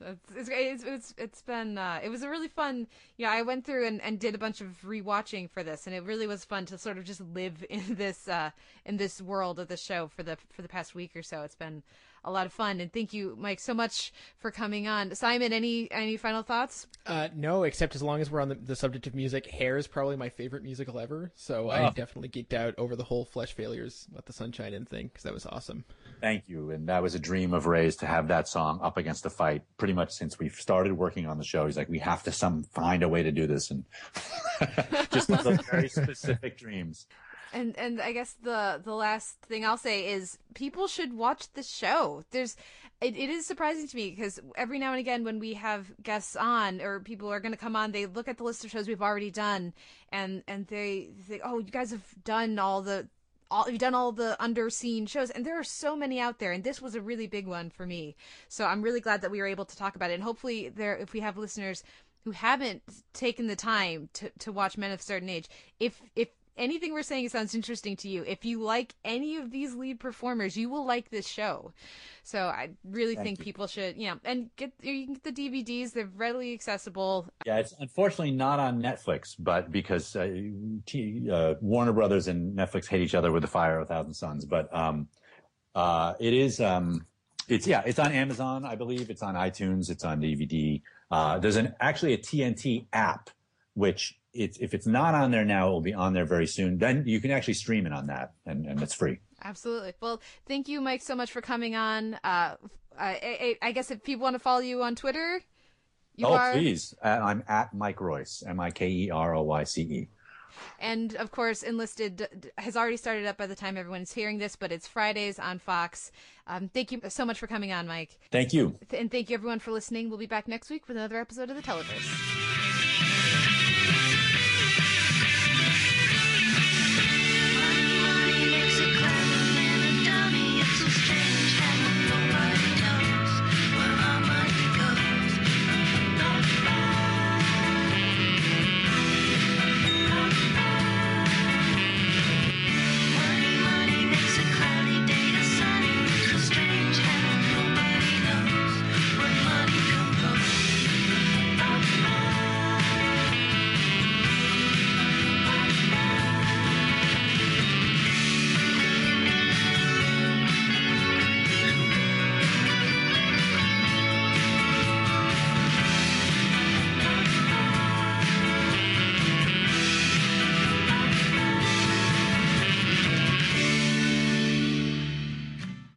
it's, 0.00 0.48
it's 0.48 0.48
it's 0.50 0.84
it's 0.84 1.14
it's 1.18 1.42
been 1.42 1.78
uh, 1.78 2.00
it 2.02 2.08
was 2.08 2.22
a 2.22 2.28
really 2.28 2.48
fun. 2.48 2.86
Yeah, 3.16 3.30
I 3.30 3.42
went 3.42 3.64
through 3.66 3.86
and, 3.86 4.00
and 4.02 4.18
did 4.18 4.34
a 4.34 4.38
bunch 4.38 4.60
of 4.60 4.80
rewatching 4.82 5.50
for 5.50 5.62
this, 5.62 5.86
and 5.86 5.94
it 5.94 6.04
really 6.04 6.26
was 6.26 6.44
fun 6.44 6.64
to 6.66 6.78
sort 6.78 6.98
of 6.98 7.04
just 7.04 7.20
live 7.20 7.64
in 7.68 7.82
this 7.96 8.28
uh, 8.28 8.50
in 8.84 8.96
this 8.96 9.20
world 9.20 9.58
of 9.58 9.68
the 9.68 9.76
show 9.76 10.08
for 10.08 10.22
the 10.22 10.36
for 10.52 10.62
the 10.62 10.68
past 10.68 10.94
week 10.94 11.16
or 11.16 11.22
so. 11.22 11.42
It's 11.42 11.56
been 11.56 11.82
a 12.28 12.32
lot 12.32 12.46
of 12.46 12.52
fun, 12.52 12.80
and 12.80 12.92
thank 12.92 13.12
you, 13.12 13.36
Mike, 13.38 13.60
so 13.60 13.74
much 13.74 14.12
for 14.38 14.50
coming 14.50 14.86
on. 14.86 15.14
Simon, 15.14 15.52
any 15.52 15.90
any 15.90 16.16
final 16.16 16.42
thoughts? 16.42 16.86
Uh, 17.06 17.28
no, 17.34 17.62
except 17.64 17.94
as 17.94 18.02
long 18.02 18.20
as 18.20 18.30
we're 18.30 18.40
on 18.40 18.48
the, 18.50 18.54
the 18.54 18.76
subject 18.76 19.06
of 19.06 19.14
music, 19.14 19.46
Hair 19.46 19.78
is 19.78 19.86
probably 19.86 20.16
my 20.16 20.28
favorite 20.28 20.62
musical 20.62 20.98
ever. 20.98 21.32
So 21.34 21.70
I 21.70 21.86
Oh. 21.88 21.90
definitely 21.94 22.28
geeked 22.28 22.52
out 22.52 22.74
over 22.76 22.94
the 22.96 23.04
whole 23.04 23.24
Flesh 23.24 23.54
Failures, 23.54 24.06
Let 24.12 24.26
the 24.26 24.32
Sunshine 24.34 24.74
In 24.74 24.84
thing, 24.84 25.06
because 25.08 25.22
that 25.22 25.32
was 25.32 25.46
awesome. 25.46 25.84
Thank 26.20 26.44
you. 26.48 26.70
And 26.70 26.88
that 26.88 27.02
was 27.02 27.14
a 27.14 27.18
dream 27.18 27.54
of 27.54 27.66
Ray's 27.66 27.96
to 27.96 28.06
have 28.06 28.28
that 28.28 28.46
song 28.48 28.80
up 28.82 28.96
against 28.98 29.22
the 29.22 29.30
fight 29.30 29.62
pretty 29.78 29.94
much 29.94 30.10
since 30.12 30.38
we 30.38 30.48
started 30.50 30.92
working 30.92 31.26
on 31.26 31.38
the 31.38 31.44
show. 31.44 31.64
He's 31.64 31.76
like, 31.78 31.88
we 31.88 31.98
have 32.00 32.22
to 32.24 32.32
some 32.32 32.62
find 32.64 33.02
a 33.02 33.08
way 33.08 33.22
to 33.22 33.32
do 33.32 33.46
this. 33.46 33.70
And 33.70 33.84
just 35.10 35.28
those 35.28 35.60
very 35.70 35.88
specific 35.88 36.58
dreams. 36.58 37.06
And 37.52 37.78
and 37.78 38.00
I 38.00 38.12
guess 38.12 38.34
the 38.42 38.80
the 38.82 38.94
last 38.94 39.40
thing 39.42 39.64
I'll 39.64 39.76
say 39.76 40.08
is 40.12 40.38
people 40.54 40.86
should 40.86 41.12
watch 41.12 41.52
the 41.52 41.62
show. 41.62 42.22
There's 42.30 42.56
it, 43.00 43.16
it 43.16 43.30
is 43.30 43.46
surprising 43.46 43.86
to 43.86 43.96
me 43.96 44.10
because 44.10 44.40
every 44.56 44.78
now 44.78 44.90
and 44.92 45.00
again 45.00 45.24
when 45.24 45.38
we 45.38 45.54
have 45.54 45.86
guests 46.02 46.36
on 46.36 46.80
or 46.80 47.00
people 47.00 47.30
are 47.30 47.40
going 47.40 47.52
to 47.52 47.58
come 47.58 47.76
on, 47.76 47.92
they 47.92 48.06
look 48.06 48.28
at 48.28 48.38
the 48.38 48.44
list 48.44 48.64
of 48.64 48.70
shows 48.70 48.88
we've 48.88 49.02
already 49.02 49.30
done 49.30 49.72
and 50.10 50.42
and 50.46 50.66
they 50.66 51.10
think, 51.26 51.42
"Oh, 51.44 51.58
you 51.58 51.70
guys 51.70 51.90
have 51.90 52.04
done 52.24 52.58
all 52.58 52.82
the 52.82 53.08
all 53.50 53.68
you've 53.70 53.78
done 53.78 53.94
all 53.94 54.12
the 54.12 54.36
underseen 54.40 55.08
shows 55.08 55.30
and 55.30 55.44
there 55.44 55.58
are 55.58 55.64
so 55.64 55.96
many 55.96 56.20
out 56.20 56.38
there 56.38 56.52
and 56.52 56.64
this 56.64 56.82
was 56.82 56.94
a 56.94 57.00
really 57.00 57.26
big 57.26 57.46
one 57.46 57.70
for 57.70 57.86
me. 57.86 58.16
So 58.48 58.66
I'm 58.66 58.82
really 58.82 59.00
glad 59.00 59.22
that 59.22 59.30
we 59.30 59.40
were 59.40 59.46
able 59.46 59.64
to 59.64 59.76
talk 59.76 59.96
about 59.96 60.10
it 60.10 60.14
and 60.14 60.22
hopefully 60.22 60.68
there 60.68 60.96
if 60.96 61.12
we 61.12 61.20
have 61.20 61.38
listeners 61.38 61.82
who 62.24 62.32
haven't 62.32 62.82
taken 63.14 63.46
the 63.46 63.56
time 63.56 64.10
to, 64.12 64.30
to 64.40 64.52
watch 64.52 64.76
Men 64.76 64.90
of 64.90 65.00
a 65.00 65.02
Certain 65.02 65.28
Age, 65.28 65.48
if 65.80 66.02
if 66.14 66.28
anything 66.58 66.92
we're 66.92 67.02
saying 67.02 67.28
sounds 67.30 67.54
interesting 67.54 67.96
to 67.96 68.08
you, 68.08 68.24
if 68.26 68.44
you 68.44 68.60
like 68.60 68.94
any 69.04 69.36
of 69.36 69.50
these 69.50 69.74
lead 69.74 70.00
performers, 70.00 70.56
you 70.56 70.68
will 70.68 70.84
like 70.84 71.10
this 71.10 71.26
show. 71.26 71.72
So 72.24 72.46
I 72.46 72.70
really 72.84 73.14
Thank 73.14 73.26
think 73.26 73.38
you. 73.38 73.44
people 73.44 73.66
should, 73.66 73.96
you 73.96 74.08
know, 74.08 74.20
and 74.24 74.50
get 74.56 74.72
you 74.82 75.06
can 75.06 75.14
get 75.14 75.24
the 75.24 75.32
DVDs; 75.32 75.92
they're 75.92 76.10
readily 76.14 76.52
accessible. 76.52 77.26
Yeah, 77.46 77.58
it's 77.58 77.74
unfortunately 77.78 78.32
not 78.32 78.58
on 78.58 78.82
Netflix, 78.82 79.34
but 79.38 79.72
because 79.72 80.14
uh, 80.14 80.28
T, 80.84 81.30
uh, 81.32 81.54
Warner 81.62 81.92
Brothers 81.92 82.28
and 82.28 82.56
Netflix 82.56 82.86
hate 82.86 83.00
each 83.00 83.14
other 83.14 83.32
with 83.32 83.42
the 83.42 83.48
fire 83.48 83.78
of 83.78 83.84
a 83.84 83.86
thousand 83.86 84.12
suns. 84.12 84.44
But 84.44 84.74
um, 84.74 85.08
uh, 85.74 86.14
it 86.20 86.34
is, 86.34 86.60
um, 86.60 87.06
it's 87.48 87.66
yeah, 87.66 87.82
it's 87.86 87.98
on 87.98 88.12
Amazon, 88.12 88.64
I 88.66 88.74
believe. 88.74 89.08
It's 89.08 89.22
on 89.22 89.34
iTunes. 89.34 89.88
It's 89.88 90.04
on 90.04 90.20
DVD. 90.20 90.82
Uh, 91.10 91.38
there's 91.38 91.56
an 91.56 91.74
actually 91.80 92.12
a 92.12 92.18
TNT 92.18 92.86
app, 92.92 93.30
which 93.74 94.17
it's 94.32 94.58
if 94.58 94.74
it's 94.74 94.86
not 94.86 95.14
on 95.14 95.30
there 95.30 95.44
now, 95.44 95.68
it 95.68 95.72
will 95.72 95.80
be 95.80 95.94
on 95.94 96.12
there 96.12 96.26
very 96.26 96.46
soon. 96.46 96.78
Then 96.78 97.04
you 97.06 97.20
can 97.20 97.30
actually 97.30 97.54
stream 97.54 97.86
it 97.86 97.92
on 97.92 98.06
that, 98.06 98.32
and, 98.46 98.66
and 98.66 98.82
it's 98.82 98.94
free. 98.94 99.18
Absolutely. 99.42 99.94
Well, 100.00 100.20
thank 100.46 100.68
you, 100.68 100.80
Mike, 100.80 101.02
so 101.02 101.14
much 101.14 101.30
for 101.30 101.40
coming 101.40 101.76
on. 101.76 102.14
Uh, 102.24 102.56
I, 102.56 102.56
I, 102.98 103.56
I 103.62 103.72
guess 103.72 103.90
if 103.90 104.02
people 104.02 104.24
want 104.24 104.34
to 104.34 104.40
follow 104.40 104.60
you 104.60 104.82
on 104.82 104.94
Twitter, 104.96 105.40
you 106.16 106.26
oh, 106.26 106.34
are. 106.34 106.52
please. 106.52 106.94
Uh, 107.02 107.08
I'm 107.08 107.44
at 107.48 107.72
Mike 107.72 108.00
Royce, 108.00 108.42
M 108.46 108.58
I 108.60 108.70
K 108.70 108.88
E 108.88 109.10
R 109.10 109.34
O 109.34 109.42
Y 109.42 109.64
C 109.64 109.82
E. 109.82 110.08
And 110.80 111.14
of 111.16 111.30
course, 111.30 111.62
Enlisted 111.62 112.50
has 112.58 112.76
already 112.76 112.96
started 112.96 113.26
up 113.26 113.36
by 113.36 113.46
the 113.46 113.54
time 113.54 113.76
everyone 113.76 114.02
is 114.02 114.12
hearing 114.12 114.38
this, 114.38 114.56
but 114.56 114.72
it's 114.72 114.88
Fridays 114.88 115.38
on 115.38 115.60
Fox. 115.60 116.10
Um, 116.48 116.68
thank 116.68 116.90
you 116.90 117.00
so 117.08 117.24
much 117.24 117.38
for 117.38 117.46
coming 117.46 117.70
on, 117.70 117.86
Mike. 117.86 118.18
Thank 118.32 118.52
you. 118.52 118.76
And 118.90 119.10
thank 119.10 119.30
you 119.30 119.34
everyone 119.34 119.60
for 119.60 119.70
listening. 119.70 120.08
We'll 120.08 120.18
be 120.18 120.26
back 120.26 120.48
next 120.48 120.70
week 120.70 120.88
with 120.88 120.96
another 120.96 121.20
episode 121.20 121.50
of 121.50 121.56
The 121.56 121.62
Televerse. 121.62 122.47